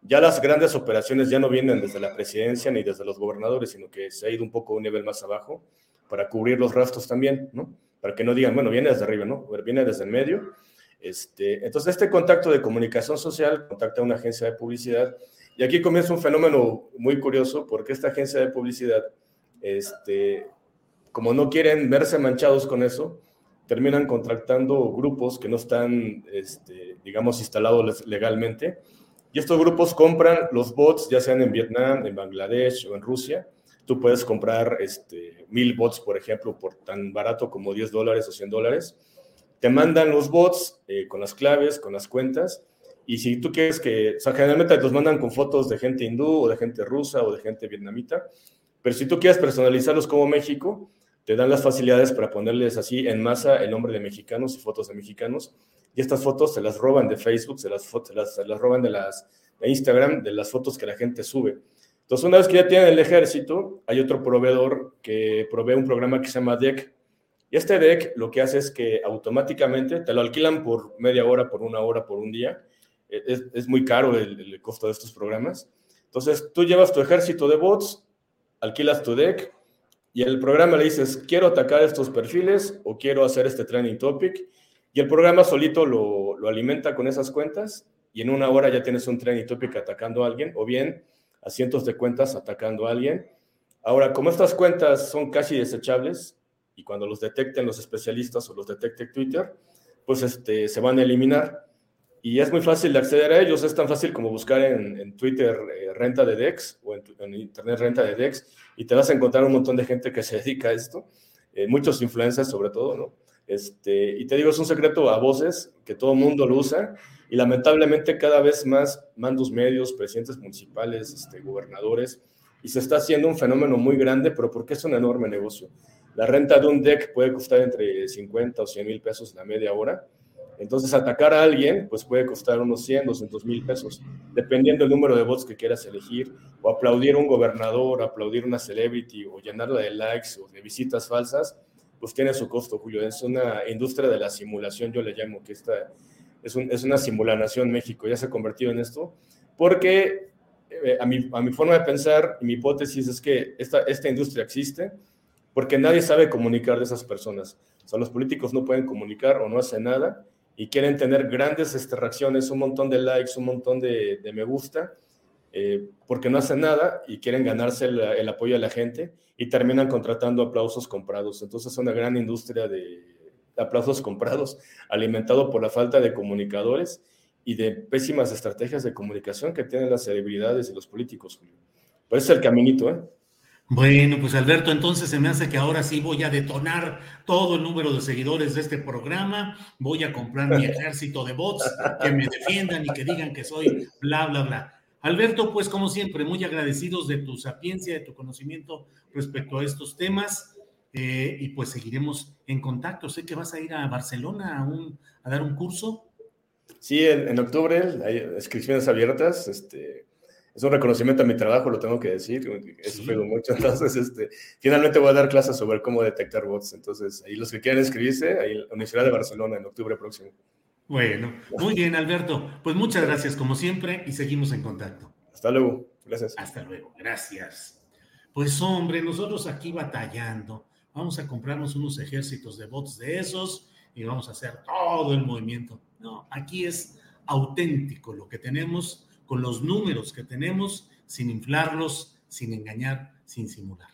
Ya 0.00 0.20
las 0.20 0.40
grandes 0.40 0.76
operaciones 0.76 1.28
ya 1.28 1.40
no 1.40 1.48
vienen 1.48 1.80
desde 1.80 1.98
la 1.98 2.14
presidencia 2.14 2.70
ni 2.70 2.84
desde 2.84 3.04
los 3.04 3.18
gobernadores, 3.18 3.70
sino 3.70 3.90
que 3.90 4.12
se 4.12 4.28
ha 4.28 4.30
ido 4.30 4.44
un 4.44 4.52
poco 4.52 4.74
a 4.74 4.76
un 4.76 4.84
nivel 4.84 5.02
más 5.02 5.24
abajo 5.24 5.60
para 6.08 6.28
cubrir 6.28 6.56
los 6.60 6.72
rastros 6.72 7.08
también, 7.08 7.50
¿no? 7.52 7.68
Para 8.00 8.14
que 8.14 8.24
no 8.24 8.34
digan, 8.34 8.54
bueno, 8.54 8.70
viene 8.70 8.90
desde 8.90 9.04
arriba, 9.04 9.24
¿no? 9.24 9.46
Viene 9.64 9.84
desde 9.84 10.04
el 10.04 10.10
medio. 10.10 10.54
Este, 11.00 11.64
entonces, 11.64 11.94
este 11.94 12.10
contacto 12.10 12.50
de 12.50 12.60
comunicación 12.60 13.18
social 13.18 13.66
contacta 13.68 14.00
a 14.00 14.04
una 14.04 14.16
agencia 14.16 14.46
de 14.46 14.56
publicidad 14.56 15.16
y 15.56 15.62
aquí 15.62 15.80
comienza 15.80 16.12
un 16.12 16.20
fenómeno 16.20 16.88
muy 16.98 17.18
curioso 17.20 17.66
porque 17.66 17.92
esta 17.92 18.08
agencia 18.08 18.40
de 18.40 18.48
publicidad, 18.48 19.04
este, 19.60 20.46
como 21.12 21.34
no 21.34 21.50
quieren 21.50 21.88
verse 21.90 22.18
manchados 22.18 22.66
con 22.66 22.82
eso, 22.82 23.20
terminan 23.66 24.06
contratando 24.06 24.92
grupos 24.92 25.38
que 25.38 25.48
no 25.48 25.56
están, 25.56 26.24
este, 26.32 26.96
digamos, 27.04 27.40
instalados 27.40 28.06
legalmente 28.06 28.78
y 29.32 29.38
estos 29.38 29.58
grupos 29.58 29.94
compran 29.94 30.48
los 30.52 30.74
bots, 30.74 31.08
ya 31.10 31.20
sean 31.20 31.42
en 31.42 31.52
Vietnam, 31.52 32.06
en 32.06 32.14
Bangladesh 32.14 32.86
o 32.86 32.94
en 32.94 33.02
Rusia. 33.02 33.46
Tú 33.88 33.98
puedes 33.98 34.22
comprar 34.22 34.76
este, 34.80 35.46
mil 35.48 35.72
bots, 35.72 36.00
por 36.00 36.18
ejemplo, 36.18 36.58
por 36.58 36.74
tan 36.74 37.10
barato 37.14 37.48
como 37.48 37.72
10 37.72 37.90
dólares 37.90 38.28
o 38.28 38.32
100 38.32 38.50
dólares. 38.50 38.94
Te 39.60 39.70
mandan 39.70 40.10
los 40.10 40.28
bots 40.28 40.82
eh, 40.86 41.08
con 41.08 41.20
las 41.20 41.34
claves, 41.34 41.80
con 41.80 41.94
las 41.94 42.06
cuentas. 42.06 42.62
Y 43.06 43.16
si 43.16 43.40
tú 43.40 43.50
quieres 43.50 43.80
que, 43.80 44.16
o 44.18 44.20
sea, 44.20 44.34
generalmente 44.34 44.76
los 44.76 44.92
mandan 44.92 45.16
con 45.16 45.32
fotos 45.32 45.70
de 45.70 45.78
gente 45.78 46.04
hindú 46.04 46.42
o 46.42 46.48
de 46.50 46.58
gente 46.58 46.84
rusa 46.84 47.22
o 47.22 47.32
de 47.32 47.40
gente 47.40 47.66
vietnamita. 47.66 48.26
Pero 48.82 48.94
si 48.94 49.06
tú 49.06 49.18
quieres 49.18 49.38
personalizarlos 49.38 50.06
como 50.06 50.26
México, 50.26 50.90
te 51.24 51.34
dan 51.34 51.48
las 51.48 51.62
facilidades 51.62 52.12
para 52.12 52.28
ponerles 52.28 52.76
así 52.76 53.08
en 53.08 53.22
masa 53.22 53.56
el 53.56 53.70
nombre 53.70 53.94
de 53.94 54.00
mexicanos 54.00 54.54
y 54.54 54.58
fotos 54.58 54.88
de 54.88 54.94
mexicanos 54.94 55.56
y 55.94 56.02
estas 56.02 56.22
fotos 56.22 56.52
se 56.52 56.60
las 56.60 56.76
roban 56.76 57.08
de 57.08 57.16
Facebook, 57.16 57.58
se 57.58 57.70
las, 57.70 57.82
se 57.82 58.14
las, 58.14 58.34
se 58.34 58.44
las 58.44 58.60
roban 58.60 58.82
de, 58.82 58.90
las, 58.90 59.26
de 59.58 59.68
Instagram, 59.68 60.22
de 60.22 60.32
las 60.32 60.50
fotos 60.50 60.76
que 60.76 60.86
la 60.86 60.94
gente 60.94 61.24
sube. 61.24 61.58
Entonces, 62.08 62.24
una 62.24 62.38
vez 62.38 62.48
que 62.48 62.54
ya 62.54 62.66
tienen 62.66 62.88
el 62.88 62.98
ejército, 62.98 63.82
hay 63.86 64.00
otro 64.00 64.22
proveedor 64.22 64.94
que 65.02 65.46
provee 65.50 65.74
un 65.74 65.84
programa 65.84 66.22
que 66.22 66.28
se 66.28 66.38
llama 66.38 66.56
DEC. 66.56 66.90
Y 67.50 67.56
este 67.58 67.78
DEC 67.78 68.14
lo 68.16 68.30
que 68.30 68.40
hace 68.40 68.56
es 68.56 68.70
que 68.70 69.02
automáticamente 69.04 70.00
te 70.00 70.14
lo 70.14 70.22
alquilan 70.22 70.64
por 70.64 70.98
media 70.98 71.26
hora, 71.26 71.50
por 71.50 71.60
una 71.60 71.80
hora, 71.80 72.06
por 72.06 72.16
un 72.16 72.32
día. 72.32 72.62
E, 73.10 73.22
es, 73.26 73.44
es 73.52 73.68
muy 73.68 73.84
caro 73.84 74.16
el, 74.16 74.40
el, 74.40 74.62
costo 74.62 74.86
de 74.86 74.92
estos 74.92 75.12
programas. 75.12 75.68
Entonces, 76.06 76.50
tú 76.54 76.64
llevas 76.64 76.94
tu 76.94 77.02
ejército 77.02 77.46
de 77.46 77.56
bots, 77.56 78.02
alquilas 78.60 79.02
tu 79.02 79.14
DEC 79.14 79.52
y 80.14 80.22
el 80.22 80.40
programa 80.40 80.78
le 80.78 80.84
dices, 80.84 81.22
quiero 81.28 81.48
atacar 81.48 81.82
estos 81.82 82.08
perfiles 82.08 82.80
o 82.84 82.96
quiero 82.96 83.22
hacer 83.22 83.46
este 83.46 83.66
trending 83.66 83.98
topic 83.98 84.48
y 84.94 85.00
el 85.00 85.08
programa 85.08 85.44
solito 85.44 85.84
lo, 85.84 86.38
lo, 86.38 86.48
alimenta 86.48 86.94
con 86.94 87.06
esas 87.06 87.30
cuentas 87.30 87.86
y 88.14 88.22
en 88.22 88.30
una 88.30 88.48
hora 88.48 88.70
ya 88.70 88.82
tienes 88.82 89.06
un 89.06 89.18
trending 89.18 89.46
topic 89.46 89.76
atacando 89.76 90.24
a 90.24 90.28
alguien 90.28 90.52
o 90.56 90.64
bien 90.64 91.04
a 91.48 91.50
cientos 91.50 91.86
de 91.86 91.96
cuentas 91.96 92.36
atacando 92.36 92.86
a 92.86 92.90
alguien. 92.90 93.26
Ahora, 93.82 94.12
como 94.12 94.28
estas 94.28 94.54
cuentas 94.54 95.10
son 95.10 95.30
casi 95.30 95.56
desechables 95.56 96.38
y 96.76 96.84
cuando 96.84 97.06
los 97.06 97.20
detecten 97.20 97.64
los 97.64 97.78
especialistas 97.78 98.48
o 98.50 98.54
los 98.54 98.66
detecte 98.66 99.06
Twitter, 99.06 99.56
pues 100.04 100.22
este, 100.22 100.68
se 100.68 100.80
van 100.80 100.98
a 100.98 101.02
eliminar. 101.02 101.66
Y 102.20 102.40
es 102.40 102.52
muy 102.52 102.60
fácil 102.60 102.92
de 102.92 102.98
acceder 102.98 103.32
a 103.32 103.40
ellos, 103.40 103.62
es 103.64 103.74
tan 103.74 103.88
fácil 103.88 104.12
como 104.12 104.28
buscar 104.28 104.60
en, 104.60 105.16
Twitter 105.16 105.56
eh, 105.74 105.94
renta 105.94 106.26
de 106.26 106.36
DEX 106.36 106.80
o 106.82 106.94
en, 106.94 107.02
en, 107.18 107.34
Internet 107.34 107.78
renta 107.78 108.02
de 108.02 108.14
DEX 108.14 108.46
y 108.76 108.84
te 108.84 108.94
vas 108.94 109.08
a 109.08 109.14
encontrar 109.14 109.44
un 109.44 109.52
montón 109.52 109.76
de 109.76 109.86
gente 109.86 110.12
que 110.12 110.22
se 110.22 110.36
dedica 110.36 110.68
a 110.68 110.72
esto, 110.72 111.06
eh, 111.54 111.66
muchos 111.66 112.02
influencers 112.02 112.50
sobre 112.50 112.68
todo, 112.70 112.94
¿no? 112.94 113.14
Este, 113.46 114.18
y 114.18 114.26
te 114.26 114.36
digo, 114.36 114.50
es 114.50 114.58
un 114.58 114.66
secreto 114.66 115.08
a 115.08 115.18
voces 115.18 115.72
que 115.86 115.94
todo 115.94 116.12
el 116.12 116.18
mundo 116.18 116.46
lo 116.46 116.56
usa 116.56 116.94
y 117.30 117.36
lamentablemente 117.36 118.16
cada 118.16 118.40
vez 118.40 118.64
más 118.64 119.04
mandos 119.16 119.50
medios, 119.50 119.92
presidentes 119.92 120.38
municipales, 120.38 121.12
este, 121.12 121.40
gobernadores, 121.40 122.22
y 122.62 122.68
se 122.68 122.78
está 122.78 122.96
haciendo 122.96 123.28
un 123.28 123.38
fenómeno 123.38 123.76
muy 123.76 123.96
grande, 123.96 124.30
pero 124.30 124.50
porque 124.50 124.74
es 124.74 124.84
un 124.84 124.94
enorme 124.94 125.28
negocio. 125.28 125.68
La 126.16 126.26
renta 126.26 126.58
de 126.58 126.66
un 126.66 126.82
deck 126.82 127.12
puede 127.12 127.32
costar 127.32 127.60
entre 127.60 128.08
50 128.08 128.62
o 128.62 128.66
100 128.66 128.86
mil 128.86 129.00
pesos 129.00 129.34
la 129.34 129.44
media 129.44 129.72
hora 129.72 130.04
Entonces, 130.58 130.92
atacar 130.92 131.32
a 131.32 131.44
alguien, 131.44 131.86
pues 131.88 132.04
puede 132.04 132.26
costar 132.26 132.58
unos 132.60 132.84
100, 132.84 133.06
200 133.06 133.44
mil 133.44 133.64
pesos, 133.64 134.02
dependiendo 134.34 134.84
del 134.84 134.90
número 134.90 135.14
de 135.14 135.22
votos 135.22 135.44
que 135.44 135.54
quieras 135.54 135.86
elegir, 135.86 136.34
o 136.60 136.68
aplaudir 136.68 137.14
a 137.14 137.18
un 137.18 137.28
gobernador, 137.28 138.02
aplaudir 138.02 138.42
a 138.42 138.46
una 138.48 138.58
celebrity, 138.58 139.24
o 139.26 139.38
llenarla 139.38 139.80
de 139.80 139.90
likes 139.90 140.30
o 140.42 140.48
de 140.48 140.60
visitas 140.60 141.06
falsas, 141.06 141.56
pues 142.00 142.12
tiene 142.12 142.34
su 142.34 142.48
costo, 142.48 142.78
Julio. 142.78 143.06
Es 143.06 143.22
una 143.22 143.68
industria 143.68 144.08
de 144.08 144.18
la 144.18 144.30
simulación, 144.30 144.92
yo 144.92 145.00
le 145.00 145.12
llamo, 145.12 145.44
que 145.44 145.52
esta 145.52 145.92
es, 146.42 146.56
es 146.56 146.84
una 146.84 146.98
simulación 146.98 147.70
México, 147.70 148.06
ya 148.08 148.16
se 148.16 148.26
ha 148.26 148.30
convertido 148.30 148.70
en 148.70 148.78
esto, 148.78 149.14
porque 149.56 150.30
eh, 150.70 150.98
a, 151.00 151.06
mi, 151.06 151.28
a 151.32 151.40
mi 151.40 151.52
forma 151.52 151.74
de 151.74 151.84
pensar 151.84 152.38
mi 152.40 152.54
hipótesis 152.54 153.08
es 153.08 153.20
que 153.20 153.54
esta, 153.58 153.80
esta 153.80 154.08
industria 154.08 154.44
existe 154.44 154.92
porque 155.58 155.76
nadie 155.76 156.02
sabe 156.02 156.30
comunicar 156.30 156.78
de 156.78 156.84
esas 156.84 157.02
personas. 157.02 157.58
O 157.84 157.88
sea, 157.88 157.98
los 157.98 158.10
políticos 158.10 158.54
no 158.54 158.64
pueden 158.64 158.86
comunicar 158.86 159.38
o 159.38 159.48
no 159.48 159.58
hacen 159.58 159.82
nada 159.84 160.24
y 160.56 160.68
quieren 160.68 160.96
tener 160.96 161.28
grandes 161.28 161.74
este, 161.74 161.96
reacciones, 161.96 162.50
un 162.50 162.60
montón 162.60 162.88
de 162.90 162.98
likes, 162.98 163.32
un 163.36 163.46
montón 163.46 163.80
de, 163.80 164.20
me 164.32 164.44
gusta, 164.44 164.92
eh, 165.52 165.88
porque 166.06 166.30
no 166.30 166.38
hacen 166.38 166.60
nada 166.60 167.02
y 167.08 167.18
quieren 167.18 167.44
ganarse 167.44 167.86
el, 167.86 168.28
apoyo 168.28 168.54
de 168.54 168.60
la 168.60 168.70
gente 168.70 169.12
y 169.36 169.48
terminan 169.48 169.88
contratando 169.88 170.42
aplausos 170.42 170.86
comprados. 170.86 171.42
Entonces 171.42 171.72
es 171.72 171.78
una 171.78 171.92
gran 171.92 172.16
industria 172.16 172.68
de 172.68 173.17
aplausos 173.58 174.00
comprados, 174.00 174.58
alimentado 174.88 175.50
por 175.50 175.62
la 175.62 175.70
falta 175.70 176.00
de 176.00 176.14
comunicadores 176.14 177.02
y 177.44 177.54
de 177.54 177.72
pésimas 177.72 178.32
estrategias 178.32 178.82
de 178.82 178.94
comunicación 178.94 179.54
que 179.54 179.64
tienen 179.64 179.90
las 179.90 180.04
celebridades 180.04 180.70
y 180.70 180.74
los 180.74 180.86
políticos. 180.86 181.40
Pues 182.08 182.24
es 182.24 182.30
el 182.30 182.40
caminito, 182.40 182.90
¿eh? 182.90 183.00
Bueno, 183.70 184.16
pues 184.18 184.34
Alberto, 184.34 184.72
entonces 184.72 185.10
se 185.10 185.20
me 185.20 185.28
hace 185.28 185.50
que 185.50 185.58
ahora 185.58 185.82
sí 185.82 186.00
voy 186.00 186.22
a 186.22 186.30
detonar 186.30 187.00
todo 187.26 187.56
el 187.56 187.62
número 187.62 187.92
de 187.92 188.00
seguidores 188.00 188.54
de 188.54 188.62
este 188.62 188.78
programa, 188.78 189.58
voy 189.78 190.04
a 190.04 190.12
comprar 190.12 190.48
mi 190.48 190.64
ejército 190.64 191.22
de 191.22 191.34
bots 191.34 191.70
que 192.02 192.10
me 192.10 192.26
defiendan 192.26 192.86
y 192.86 192.88
que 192.88 193.04
digan 193.04 193.34
que 193.34 193.44
soy 193.44 193.86
bla, 194.00 194.26
bla, 194.26 194.42
bla. 194.42 194.74
Alberto, 195.02 195.52
pues 195.52 195.68
como 195.68 195.90
siempre, 195.90 196.24
muy 196.24 196.42
agradecidos 196.44 197.08
de 197.08 197.18
tu 197.18 197.36
sapiencia, 197.36 197.92
de 197.92 198.00
tu 198.00 198.14
conocimiento 198.14 198.88
respecto 199.12 199.58
a 199.58 199.64
estos 199.64 199.96
temas 199.98 200.56
eh, 200.92 201.36
y 201.40 201.50
pues 201.50 201.70
seguiremos 201.70 202.36
en 202.46 202.60
contacto. 202.60 203.08
Sé 203.08 203.24
que 203.24 203.34
vas 203.34 203.54
a 203.54 203.60
ir 203.60 203.74
a 203.74 203.86
Barcelona 203.88 204.66
a, 205.22 205.30
dar 205.30 205.42
un 205.42 205.54
curso. 205.54 206.04
Sí, 206.80 207.04
en, 207.06 207.28
en 207.28 207.38
octubre 207.38 208.00
hay 208.04 208.18
inscripciones 208.36 208.88
abiertas. 208.88 209.48
Este, 209.48 210.08
es 210.58 210.64
un 210.64 210.72
reconocimiento 210.72 211.22
a 211.22 211.26
mi 211.26 211.36
trabajo, 211.36 211.70
lo 211.70 211.78
tengo 211.78 212.00
que 212.00 212.08
decir, 212.10 212.76
he 212.82 212.90
sufrido 212.90 213.24
mucho, 213.24 213.52
entonces 213.56 213.94
este, 213.94 214.28
finalmente 214.58 214.98
voy 214.98 215.10
a 215.10 215.12
dar 215.12 215.28
clases 215.28 215.56
sobre 215.56 215.80
cómo 215.80 216.02
detectar 216.02 216.46
bots, 216.46 216.72
entonces 216.72 217.22
ahí 217.24 217.36
los 217.36 217.52
que 217.52 217.60
quieran 217.60 217.78
inscribirse, 217.78 218.40
ahí 218.40 218.52
en 218.52 218.60
la 218.62 218.66
Universidad 218.72 219.04
de 219.04 219.12
Barcelona 219.12 219.56
en 219.56 219.66
octubre 219.66 219.96
próximo. 219.96 220.30
Bueno, 220.88 221.32
muy 221.56 221.74
bien 221.74 221.94
Alberto, 221.94 222.50
pues 222.64 222.74
muchas 222.74 223.04
gracias 223.04 223.36
como 223.36 223.54
siempre 223.54 224.02
y 224.04 224.12
seguimos 224.12 224.50
en 224.50 224.62
contacto. 224.62 225.14
Hasta 225.32 225.52
luego, 225.52 225.86
gracias. 226.04 226.34
Hasta 226.36 226.64
luego, 226.64 226.92
gracias. 226.98 227.80
Pues 228.32 228.60
hombre, 228.60 229.00
nosotros 229.00 229.46
aquí 229.46 229.70
batallando, 229.70 230.66
vamos 230.94 231.18
a 231.18 231.26
comprarnos 231.26 231.76
unos 231.76 231.98
ejércitos 231.98 232.58
de 232.58 232.66
bots 232.66 232.98
de 232.98 233.18
esos 233.18 233.68
y 233.94 234.04
vamos 234.04 234.28
a 234.28 234.32
hacer 234.32 234.60
todo 234.64 235.14
el 235.14 235.24
movimiento. 235.24 235.80
No, 235.98 236.26
aquí 236.30 236.64
es 236.64 236.98
auténtico 237.26 238.12
lo 238.12 238.28
que 238.28 238.38
tenemos 238.38 239.06
con 239.26 239.42
los 239.42 239.62
números 239.62 240.12
que 240.12 240.24
tenemos, 240.24 240.88
sin 241.06 241.30
inflarlos, 241.30 242.18
sin 242.28 242.52
engañar, 242.52 243.12
sin 243.24 243.48
simular. 243.48 243.90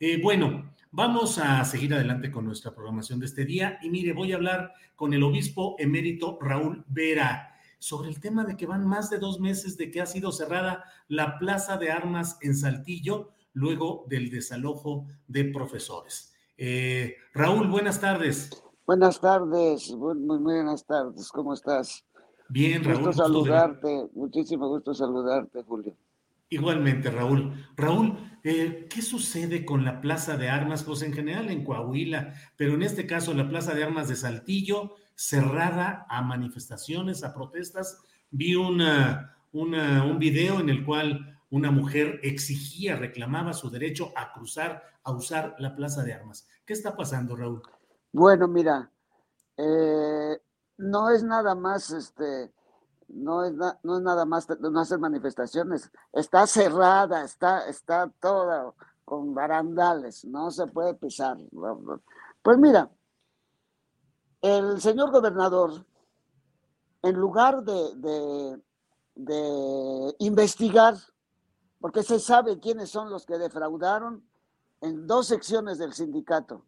Eh, 0.00 0.20
bueno, 0.22 0.74
vamos 0.90 1.38
a 1.38 1.64
seguir 1.64 1.92
adelante 1.92 2.30
con 2.30 2.44
nuestra 2.44 2.74
programación 2.74 3.20
de 3.20 3.26
este 3.26 3.44
día 3.44 3.78
y 3.82 3.90
mire, 3.90 4.12
voy 4.12 4.32
a 4.32 4.36
hablar 4.36 4.72
con 4.96 5.12
el 5.12 5.22
obispo 5.22 5.76
emérito 5.78 6.38
Raúl 6.40 6.84
Vera 6.88 7.54
sobre 7.78 8.08
el 8.08 8.20
tema 8.20 8.44
de 8.44 8.56
que 8.56 8.66
van 8.66 8.86
más 8.86 9.10
de 9.10 9.18
dos 9.18 9.40
meses 9.40 9.76
de 9.76 9.90
que 9.90 10.00
ha 10.00 10.06
sido 10.06 10.32
cerrada 10.32 10.84
la 11.08 11.38
plaza 11.38 11.76
de 11.76 11.90
armas 11.90 12.38
en 12.40 12.56
Saltillo 12.56 13.32
luego 13.52 14.06
del 14.08 14.30
desalojo 14.30 15.06
de 15.26 15.44
profesores. 15.44 16.34
Eh, 16.60 17.14
Raúl, 17.34 17.68
buenas 17.68 18.00
tardes. 18.00 18.50
Buenas 18.84 19.20
tardes, 19.20 19.92
muy, 19.92 20.16
muy 20.16 20.38
buenas 20.38 20.84
tardes, 20.84 21.30
¿cómo 21.30 21.54
estás? 21.54 22.04
Bien, 22.48 22.82
Raúl. 22.82 23.04
Gusto 23.04 23.22
saludarte, 23.22 24.08
muchísimo 24.12 24.68
gusto 24.68 24.92
saludarte, 24.92 25.62
Julio. 25.62 25.94
Igualmente, 26.48 27.12
Raúl. 27.12 27.52
Raúl, 27.76 28.18
eh, 28.42 28.88
¿qué 28.90 29.02
sucede 29.02 29.64
con 29.64 29.84
la 29.84 30.00
Plaza 30.00 30.36
de 30.36 30.48
Armas? 30.48 30.82
Pues 30.82 31.02
en 31.02 31.12
general 31.12 31.48
en 31.48 31.62
Coahuila, 31.62 32.34
pero 32.56 32.74
en 32.74 32.82
este 32.82 33.06
caso 33.06 33.34
la 33.34 33.48
Plaza 33.48 33.72
de 33.74 33.84
Armas 33.84 34.08
de 34.08 34.16
Saltillo, 34.16 34.96
cerrada 35.14 36.06
a 36.08 36.22
manifestaciones, 36.22 37.22
a 37.22 37.34
protestas. 37.34 38.02
Vi 38.30 38.56
una, 38.56 39.36
una, 39.52 40.04
un 40.04 40.18
video 40.18 40.58
en 40.58 40.70
el 40.70 40.84
cual 40.84 41.37
una 41.50 41.70
mujer 41.70 42.20
exigía, 42.22 42.96
reclamaba 42.96 43.52
su 43.52 43.70
derecho 43.70 44.12
a 44.16 44.32
cruzar, 44.32 44.82
a 45.02 45.12
usar 45.12 45.54
la 45.58 45.74
Plaza 45.74 46.02
de 46.02 46.12
Armas. 46.12 46.46
¿Qué 46.66 46.72
está 46.72 46.96
pasando, 46.96 47.36
Raúl? 47.36 47.62
Bueno, 48.12 48.48
mira, 48.48 48.90
eh, 49.56 50.40
no 50.76 51.10
es 51.10 51.22
nada 51.22 51.54
más, 51.54 51.90
este, 51.90 52.52
no 53.08 53.44
es, 53.44 53.52
no 53.54 53.96
es 53.96 54.02
nada 54.02 54.24
más 54.24 54.46
no 54.60 54.80
hacer 54.80 54.98
manifestaciones, 54.98 55.90
está 56.12 56.46
cerrada, 56.46 57.24
está, 57.24 57.66
está 57.68 58.10
toda 58.20 58.72
con 59.04 59.34
barandales, 59.34 60.24
no 60.26 60.50
se 60.50 60.66
puede 60.66 60.94
pisar. 60.94 61.38
Pues 62.42 62.58
mira, 62.58 62.90
el 64.42 64.80
señor 64.80 65.10
gobernador, 65.10 65.86
en 67.02 67.16
lugar 67.16 67.62
de, 67.64 67.94
de, 67.96 68.62
de 69.14 70.14
investigar, 70.18 70.94
porque 71.80 72.02
se 72.02 72.18
sabe 72.18 72.58
quiénes 72.58 72.90
son 72.90 73.10
los 73.10 73.24
que 73.24 73.38
defraudaron 73.38 74.24
en 74.80 75.06
dos 75.06 75.26
secciones 75.26 75.78
del 75.78 75.92
sindicato, 75.92 76.64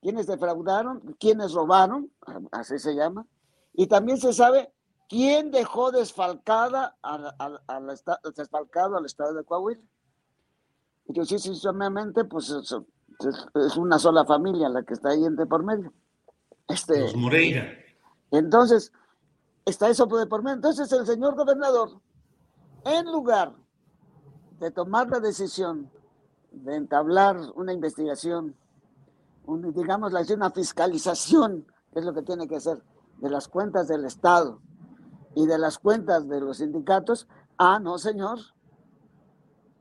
quiénes 0.00 0.26
defraudaron, 0.26 1.16
quiénes 1.18 1.52
robaron, 1.52 2.10
así 2.50 2.78
se 2.78 2.94
llama, 2.94 3.26
y 3.74 3.86
también 3.86 4.18
se 4.18 4.32
sabe 4.32 4.72
quién 5.08 5.50
dejó 5.50 5.90
desfalcada 5.90 6.96
al, 7.02 7.34
desfalcado 8.34 8.96
al 8.96 9.06
estado 9.06 9.34
de 9.34 9.44
Coahuila. 9.44 9.82
Y 11.08 11.24
sí, 11.26 11.38
sí, 11.38 11.54
solamente, 11.54 12.24
pues 12.24 12.50
es, 12.50 13.76
una 13.76 13.98
sola 13.98 14.24
familia 14.24 14.68
la 14.68 14.82
que 14.82 14.94
está 14.94 15.10
ahí 15.10 15.24
entre 15.24 15.46
por 15.46 15.64
medio. 15.64 15.92
Este, 16.68 17.00
Los 17.00 17.16
Moreira. 17.16 17.66
Entonces, 18.30 18.92
está 19.66 19.90
eso 19.90 20.06
de 20.06 20.26
por 20.26 20.42
medio. 20.42 20.56
Entonces, 20.56 20.90
el 20.92 21.06
señor 21.06 21.34
gobernador, 21.34 22.00
en 22.84 23.06
lugar 23.06 23.54
de 24.62 24.70
tomar 24.70 25.10
la 25.10 25.18
decisión 25.18 25.90
de 26.52 26.76
entablar 26.76 27.36
una 27.56 27.72
investigación 27.72 28.54
digamos, 29.74 30.12
una 30.30 30.50
fiscalización, 30.52 31.66
que 31.92 31.98
es 31.98 32.04
lo 32.04 32.14
que 32.14 32.22
tiene 32.22 32.46
que 32.46 32.56
hacer, 32.56 32.80
de 33.18 33.28
las 33.28 33.48
cuentas 33.48 33.88
del 33.88 34.04
Estado 34.04 34.60
y 35.34 35.46
de 35.46 35.58
las 35.58 35.78
cuentas 35.78 36.28
de 36.28 36.40
los 36.40 36.58
sindicatos. 36.58 37.26
Ah, 37.58 37.80
no, 37.80 37.98
señor. 37.98 38.38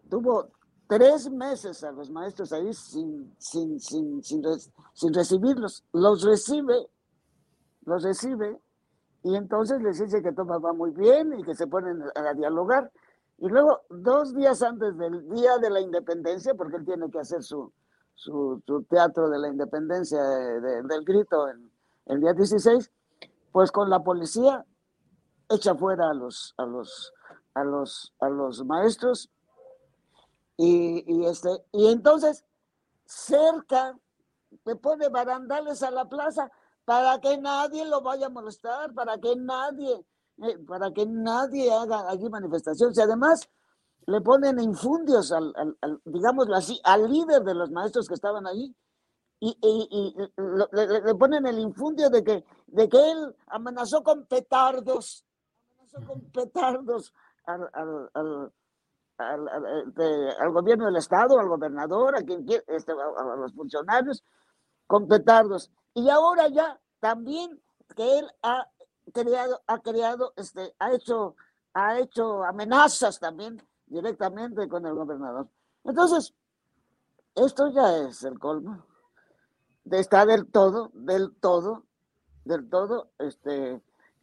Tuvo 0.09 0.49
tres 0.87 1.29
meses 1.29 1.83
a 1.83 1.91
los 1.91 2.09
maestros 2.09 2.51
ahí 2.51 2.73
sin, 2.73 3.35
sin, 3.37 3.79
sin, 3.79 4.23
sin, 4.23 5.13
recibirlos. 5.13 5.83
Los 5.93 6.23
recibe, 6.23 6.89
los 7.85 8.01
recibe, 8.01 8.59
y 9.23 9.35
entonces 9.35 9.79
les 9.83 9.99
dice 9.99 10.23
que 10.23 10.31
todo 10.31 10.59
va 10.59 10.73
muy 10.73 10.89
bien 10.89 11.39
y 11.39 11.43
que 11.43 11.53
se 11.53 11.67
ponen 11.67 12.01
a 12.15 12.33
dialogar. 12.33 12.91
Y 13.41 13.49
luego, 13.49 13.81
dos 13.89 14.35
días 14.35 14.61
antes 14.61 14.95
del 14.99 15.27
día 15.27 15.57
de 15.57 15.71
la 15.71 15.81
independencia, 15.81 16.53
porque 16.53 16.77
él 16.77 16.85
tiene 16.85 17.09
que 17.09 17.17
hacer 17.17 17.41
su, 17.41 17.73
su, 18.13 18.61
teatro 18.87 19.31
de 19.31 19.39
la 19.39 19.47
independencia 19.47 20.21
del 20.21 21.03
grito 21.03 21.49
en, 21.49 21.71
el 22.05 22.21
día 22.21 22.33
16, 22.33 22.91
pues 23.51 23.71
con 23.71 23.89
la 23.89 24.03
policía 24.03 24.63
echa 25.49 25.73
fuera 25.73 26.11
a 26.11 26.13
los, 26.13 26.53
a 26.57 26.65
los, 26.65 27.13
a 27.55 27.63
los, 27.63 28.13
a 28.19 28.29
los 28.29 28.63
maestros. 28.63 29.31
Y, 30.57 31.25
este, 31.25 31.49
y 31.71 31.87
entonces 31.87 32.45
cerca 33.05 33.97
te 34.63 34.75
pone 34.75 35.09
barandales 35.09 35.81
a 35.81 35.89
la 35.89 36.07
plaza 36.07 36.51
para 36.85 37.19
que 37.19 37.39
nadie 37.39 37.85
lo 37.85 38.01
vaya 38.01 38.27
a 38.27 38.29
molestar, 38.29 38.93
para 38.93 39.17
que 39.17 39.35
nadie, 39.35 40.05
eh, 40.37 40.57
para 40.67 40.91
que 40.91 41.05
nadie 41.05 41.71
haga 41.71 42.09
aquí 42.11 42.29
manifestaciones. 42.29 42.97
Y 42.97 43.01
además, 43.01 43.49
le 44.07 44.21
ponen 44.21 44.59
infundios 44.59 45.31
al, 45.31 45.53
digámoslo 46.05 46.55
así, 46.55 46.79
al 46.83 47.09
líder 47.09 47.43
de 47.43 47.53
los 47.53 47.71
maestros 47.71 48.07
que 48.07 48.15
estaban 48.15 48.47
ahí, 48.47 48.75
y, 49.43 50.15
le, 50.37 51.15
ponen 51.15 51.47
el 51.47 51.57
infundio 51.57 52.11
de 52.11 52.23
que, 52.23 52.45
de 52.67 52.87
que 52.87 53.11
él 53.11 53.35
amenazó 53.47 54.03
con 54.03 54.27
petardos, 54.27 55.25
amenazó 55.71 56.07
con 56.07 56.21
petardos 56.31 57.11
al, 57.45 57.67
al, 59.17 60.51
gobierno 60.51 60.85
del 60.85 60.97
Estado, 60.97 61.39
al 61.39 61.47
gobernador, 61.47 62.15
a 62.15 62.21
quien 62.21 62.45
este, 62.67 62.91
a 62.91 63.35
los 63.35 63.53
funcionarios, 63.53 64.23
con 64.85 65.07
petardos. 65.07 65.71
Y 65.95 66.07
ahora 66.09 66.47
ya 66.47 66.79
también 66.99 67.59
que 67.95 68.19
él 68.19 68.31
ha 68.43 68.67
creado, 69.11 69.61
ha 69.67 69.79
creado, 69.79 70.33
este, 70.35 70.73
ha 70.79 70.91
hecho, 70.93 71.35
ha 71.73 71.99
hecho 71.99 72.43
amenazas 72.43 73.19
también 73.19 73.61
directamente 73.87 74.67
con 74.67 74.85
el 74.85 74.93
gobernador. 74.95 75.47
Entonces, 75.83 76.33
esto 77.35 77.69
ya 77.69 77.97
es 77.97 78.23
el 78.23 78.39
colmo. 78.39 78.85
Está 79.89 80.25
del 80.25 80.47
todo, 80.47 80.91
del 80.93 81.33
todo, 81.35 81.83
del 82.45 82.69
todo, 82.69 83.11
este, 83.17 83.81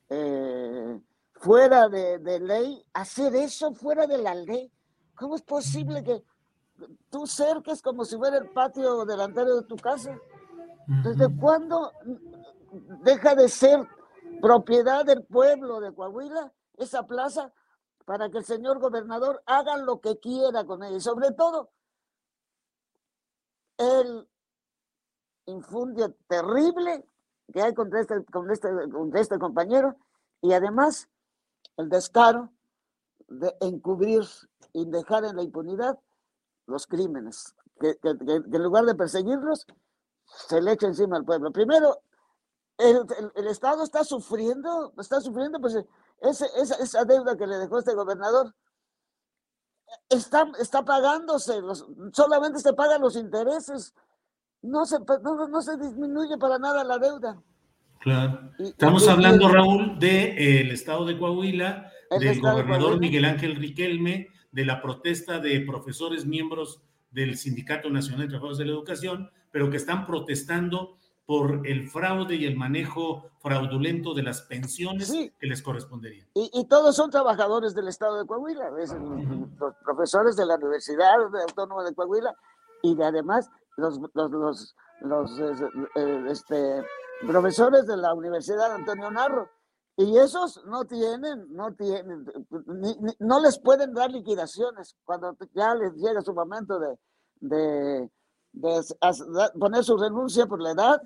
eh, 0.09 1.01
fuera 1.35 1.89
de, 1.89 2.41
ley, 2.41 2.85
hacer 2.93 3.35
eso 3.35 3.73
fuera 3.75 4.07
de 4.07 4.19
la 4.19 4.35
ley. 4.35 4.71
¿Cómo 5.15 5.37
es 5.37 5.43
posible 5.43 6.03
que 6.03 6.23
tú 7.11 7.27
cerques 7.27 7.83
como 7.83 8.05
si 8.05 8.17
fuera 8.17 8.39
el 8.39 8.51
patio 8.51 9.05
delantero 9.05 9.57
de 9.57 9.63
tu 9.65 9.77
casa? 9.77 10.17
¿Desde 11.05 11.29
cuándo 11.37 11.93
deja 13.03 13.35
de 13.35 13.49
ser 13.49 13.87
propiedad 14.41 15.05
del 15.05 15.25
pueblo 15.25 15.81
de 15.81 15.95
Coahuila 15.95 16.53
esa 16.77 17.07
plaza 17.07 17.53
para 18.05 18.31
que 18.31 18.39
el 18.39 18.45
señor 18.45 18.79
gobernador 18.79 19.43
haga 19.47 19.77
lo 19.77 20.01
que 20.01 20.19
quiera 20.19 20.65
con 20.65 20.83
ella? 20.83 20.97
Y 20.97 21.01
sobre 21.01 21.33
todo, 21.33 21.71
el 23.77 24.29
infundio 25.47 26.15
terrible 26.27 27.07
que 27.53 27.63
hay 27.63 27.75
contra 27.75 28.01
este, 28.01 28.17
este, 28.53 28.91
contra 28.91 29.21
este 29.21 29.39
compañero 29.39 29.97
y 30.43 30.53
además 30.53 31.09
el 31.77 31.89
descaro 31.89 32.53
de 33.29 33.55
encubrir 33.61 34.25
y 34.73 34.85
dejar 34.87 35.25
en 35.25 35.37
la 35.37 35.43
impunidad 35.43 35.99
los 36.67 36.87
crímenes, 36.87 37.55
que, 37.81 37.99
en 38.03 38.63
lugar 38.63 38.85
de 38.85 38.95
perseguirlos, 38.95 39.67
se 40.27 40.61
le 40.61 40.73
echa 40.73 40.87
encima 40.87 41.17
al 41.17 41.25
pueblo. 41.25 41.51
Primero, 41.51 42.03
el, 42.79 43.47
Estado 43.49 43.83
está 43.83 44.05
sufriendo, 44.05 44.93
está 44.99 45.21
sufriendo, 45.21 45.61
pues 45.61 45.77
esa, 46.21 46.47
esa, 46.81 47.05
deuda 47.05 47.37
que 47.37 47.47
le 47.47 47.59
dejó 47.59 47.79
este 47.79 47.95
gobernador 47.95 48.55
está, 50.09 50.51
está 50.61 50.85
pagándose, 50.85 51.55
solamente 52.13 52.61
se 52.61 52.73
pagan 52.73 53.03
los 53.03 53.17
intereses, 53.17 53.95
no 54.63 54.87
se, 54.87 54.99
no 55.23 55.63
se 55.63 55.77
disminuye 55.77 56.39
para 56.39 56.59
nada 56.59 56.85
la 56.85 56.99
deuda. 56.99 57.43
Claro. 58.01 58.53
Estamos 58.59 59.09
hablando, 59.09 59.49
Raúl, 59.49 59.99
del 59.99 60.39
el 60.39 60.71
estado 60.71 61.05
de 61.05 61.19
Coahuila, 61.19 61.91
del 62.19 62.41
gobernador 62.41 62.99
Miguel 63.01 63.25
Ángel 63.25 63.57
Riquelme, 63.57 64.29
de 64.53 64.65
la 64.65 64.81
protesta 64.81 65.41
de 65.41 65.61
profesores 65.61 66.25
miembros 66.25 66.81
del 67.11 67.37
Sindicato 67.37 67.91
Nacional 67.91 68.23
de 68.23 68.29
Trabajadores 68.29 68.59
de 68.59 68.65
la 68.67 68.73
Educación, 68.73 69.31
pero 69.51 69.71
que 69.71 69.77
están 69.77 70.07
protestando 70.07 70.97
por 71.29 71.67
el 71.67 71.91
fraude 71.91 72.37
y 72.37 72.47
el 72.47 72.57
manejo 72.57 73.27
fraudulento 73.41 74.15
de 74.15 74.23
las 74.23 74.41
pensiones 74.41 75.13
que 75.39 75.47
les 75.47 75.61
corresponderían. 75.61 76.27
Y, 76.33 76.65
todos 76.71 76.97
son 76.97 77.11
trabajadores 77.11 77.75
del 77.75 77.89
estado 77.89 78.19
de 78.19 78.27
Coahuila, 78.27 78.71
los 78.71 79.75
profesores 79.85 80.37
de 80.37 80.47
la 80.47 80.55
Universidad 80.55 81.21
Autónoma 81.43 81.85
de 81.85 81.95
Coahuila 81.95 82.35
y 82.83 82.95
de, 82.95 83.05
además 83.05 83.51
los, 83.77 84.01
los, 84.15 84.75
los, 85.03 85.39
eh, 85.39 86.25
este, 86.31 86.83
profesores 87.27 87.87
de 87.87 87.99
la 87.99 88.15
Universidad 88.15 88.73
Antonio 88.73 89.11
Narro. 89.11 89.51
Y 89.99 90.17
esos 90.17 90.65
no 90.65 90.87
tienen, 90.87 91.45
no 91.55 91.75
tienen, 91.75 92.25
no 93.19 93.41
les 93.41 93.59
pueden 93.59 93.93
dar 93.93 94.11
liquidaciones 94.11 94.97
cuando 95.05 95.37
ya 95.53 95.75
les 95.75 95.93
llega 95.93 96.23
su 96.23 96.33
momento 96.33 96.79
de, 96.79 96.97
de, 97.41 98.11
poner 99.61 99.85
su 99.85 99.99
renuncia 99.99 100.47
por 100.47 100.63
la 100.63 100.71
edad, 100.71 101.03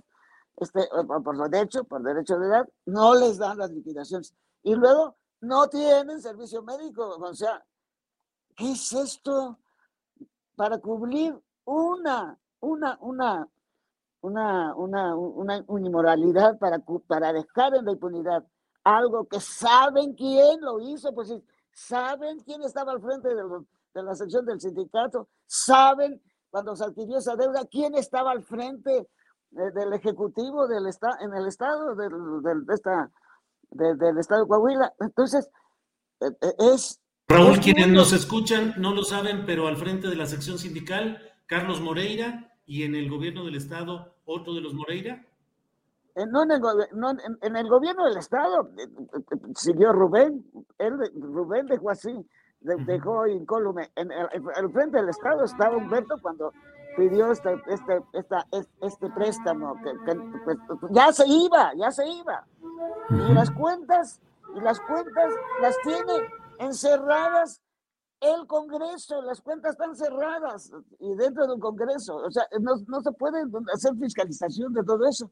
este, 0.62 0.88
por 1.06 1.50
derecho, 1.50 1.84
por 1.84 2.02
derecho 2.02 2.38
de 2.38 2.46
edad, 2.46 2.68
no 2.86 3.14
les 3.14 3.38
dan 3.38 3.58
las 3.58 3.70
liquidaciones. 3.70 4.34
Y 4.62 4.74
luego 4.74 5.16
no 5.40 5.68
tienen 5.68 6.20
servicio 6.20 6.62
médico. 6.62 7.16
O 7.16 7.34
sea, 7.34 7.64
¿qué 8.56 8.72
es 8.72 8.92
esto? 8.92 9.58
Para 10.56 10.78
cubrir 10.78 11.38
una, 11.64 12.38
una, 12.60 12.98
una, 13.00 13.48
una, 14.20 14.74
una, 14.74 15.16
una, 15.16 15.56
inmoralidad 15.68 16.58
para, 16.58 16.78
para 17.06 17.32
dejar 17.32 17.74
en 17.74 17.84
la 17.84 17.92
impunidad 17.92 18.44
algo 18.84 19.26
que 19.26 19.40
saben 19.40 20.14
quién 20.14 20.60
lo 20.60 20.80
hizo, 20.80 21.14
pues 21.14 21.32
saben 21.72 22.40
quién 22.40 22.62
estaba 22.62 22.92
al 22.92 23.00
frente 23.00 23.28
de, 23.34 23.42
de 23.94 24.02
la 24.02 24.14
sección 24.14 24.44
del 24.44 24.60
sindicato, 24.60 25.28
saben 25.46 26.20
cuando 26.50 26.76
se 26.76 26.84
adquirió 26.84 27.18
esa 27.18 27.34
deuda 27.36 27.64
quién 27.64 27.94
estaba 27.94 28.30
al 28.30 28.42
frente 28.42 29.08
del 29.52 29.92
ejecutivo 29.92 30.66
del 30.66 30.86
esta, 30.86 31.18
en 31.20 31.34
el 31.34 31.46
estado 31.46 31.94
del, 31.94 32.42
del, 32.42 32.66
de 32.66 32.74
esta, 32.74 33.10
del 33.70 34.18
estado 34.18 34.42
de 34.42 34.48
Coahuila. 34.48 34.92
Entonces, 35.00 35.50
e, 36.20 36.26
e, 36.26 36.74
es... 36.74 37.00
Raúl, 37.28 37.60
quienes 37.60 37.88
nos 37.88 38.12
escuchan 38.12 38.74
no 38.78 38.94
lo 38.94 39.04
saben, 39.04 39.44
pero 39.46 39.68
al 39.68 39.76
frente 39.76 40.08
de 40.08 40.16
la 40.16 40.26
sección 40.26 40.58
sindical, 40.58 41.18
Carlos 41.46 41.80
Moreira, 41.80 42.52
y 42.66 42.84
en 42.84 42.94
el 42.94 43.10
gobierno 43.10 43.44
del 43.44 43.56
estado 43.56 44.14
otro 44.24 44.54
de 44.54 44.60
los 44.60 44.74
Moreira? 44.74 45.26
Eh, 46.14 46.26
no, 46.26 46.42
en 46.42 46.50
el, 46.50 46.60
en, 47.42 47.56
el 47.56 47.68
gobierno 47.68 48.04
del 48.04 48.18
estado 48.18 48.70
eh, 48.78 48.82
eh, 48.84 49.36
siguió 49.54 49.92
Rubén, 49.92 50.44
él, 50.78 50.98
Rubén 51.14 51.66
dejó 51.66 51.90
así, 51.90 52.14
dejó 52.60 53.26
incólume. 53.26 53.90
En 53.96 54.10
el, 54.12 54.72
frente 54.72 54.98
del 54.98 55.08
estado 55.08 55.44
estaba 55.44 55.76
Humberto 55.76 56.16
cuando 56.20 56.52
pidió 56.96 57.32
este, 57.32 57.60
este, 57.68 58.02
esta, 58.12 58.46
este 58.80 59.10
préstamo, 59.10 59.74
que, 59.82 59.92
pues, 60.44 60.58
ya 60.90 61.12
se 61.12 61.26
iba, 61.26 61.72
ya 61.76 61.90
se 61.90 62.06
iba. 62.06 62.46
Y 63.10 63.32
las 63.32 63.50
cuentas, 63.50 64.20
y 64.56 64.60
las 64.60 64.80
cuentas 64.80 65.32
las 65.60 65.76
tiene 65.82 66.28
encerradas 66.58 67.62
el 68.22 68.46
Congreso, 68.46 69.20
las 69.22 69.40
cuentas 69.40 69.72
están 69.72 69.96
cerradas 69.96 70.72
y 71.00 71.14
dentro 71.16 71.46
de 71.46 71.54
un 71.54 71.60
Congreso, 71.60 72.16
o 72.16 72.30
sea, 72.30 72.46
no, 72.60 73.00
se 73.00 73.12
puede 73.12 73.42
hacer 73.74 73.96
fiscalización 73.96 74.72
de 74.72 74.84
todo 74.84 75.06
eso. 75.08 75.28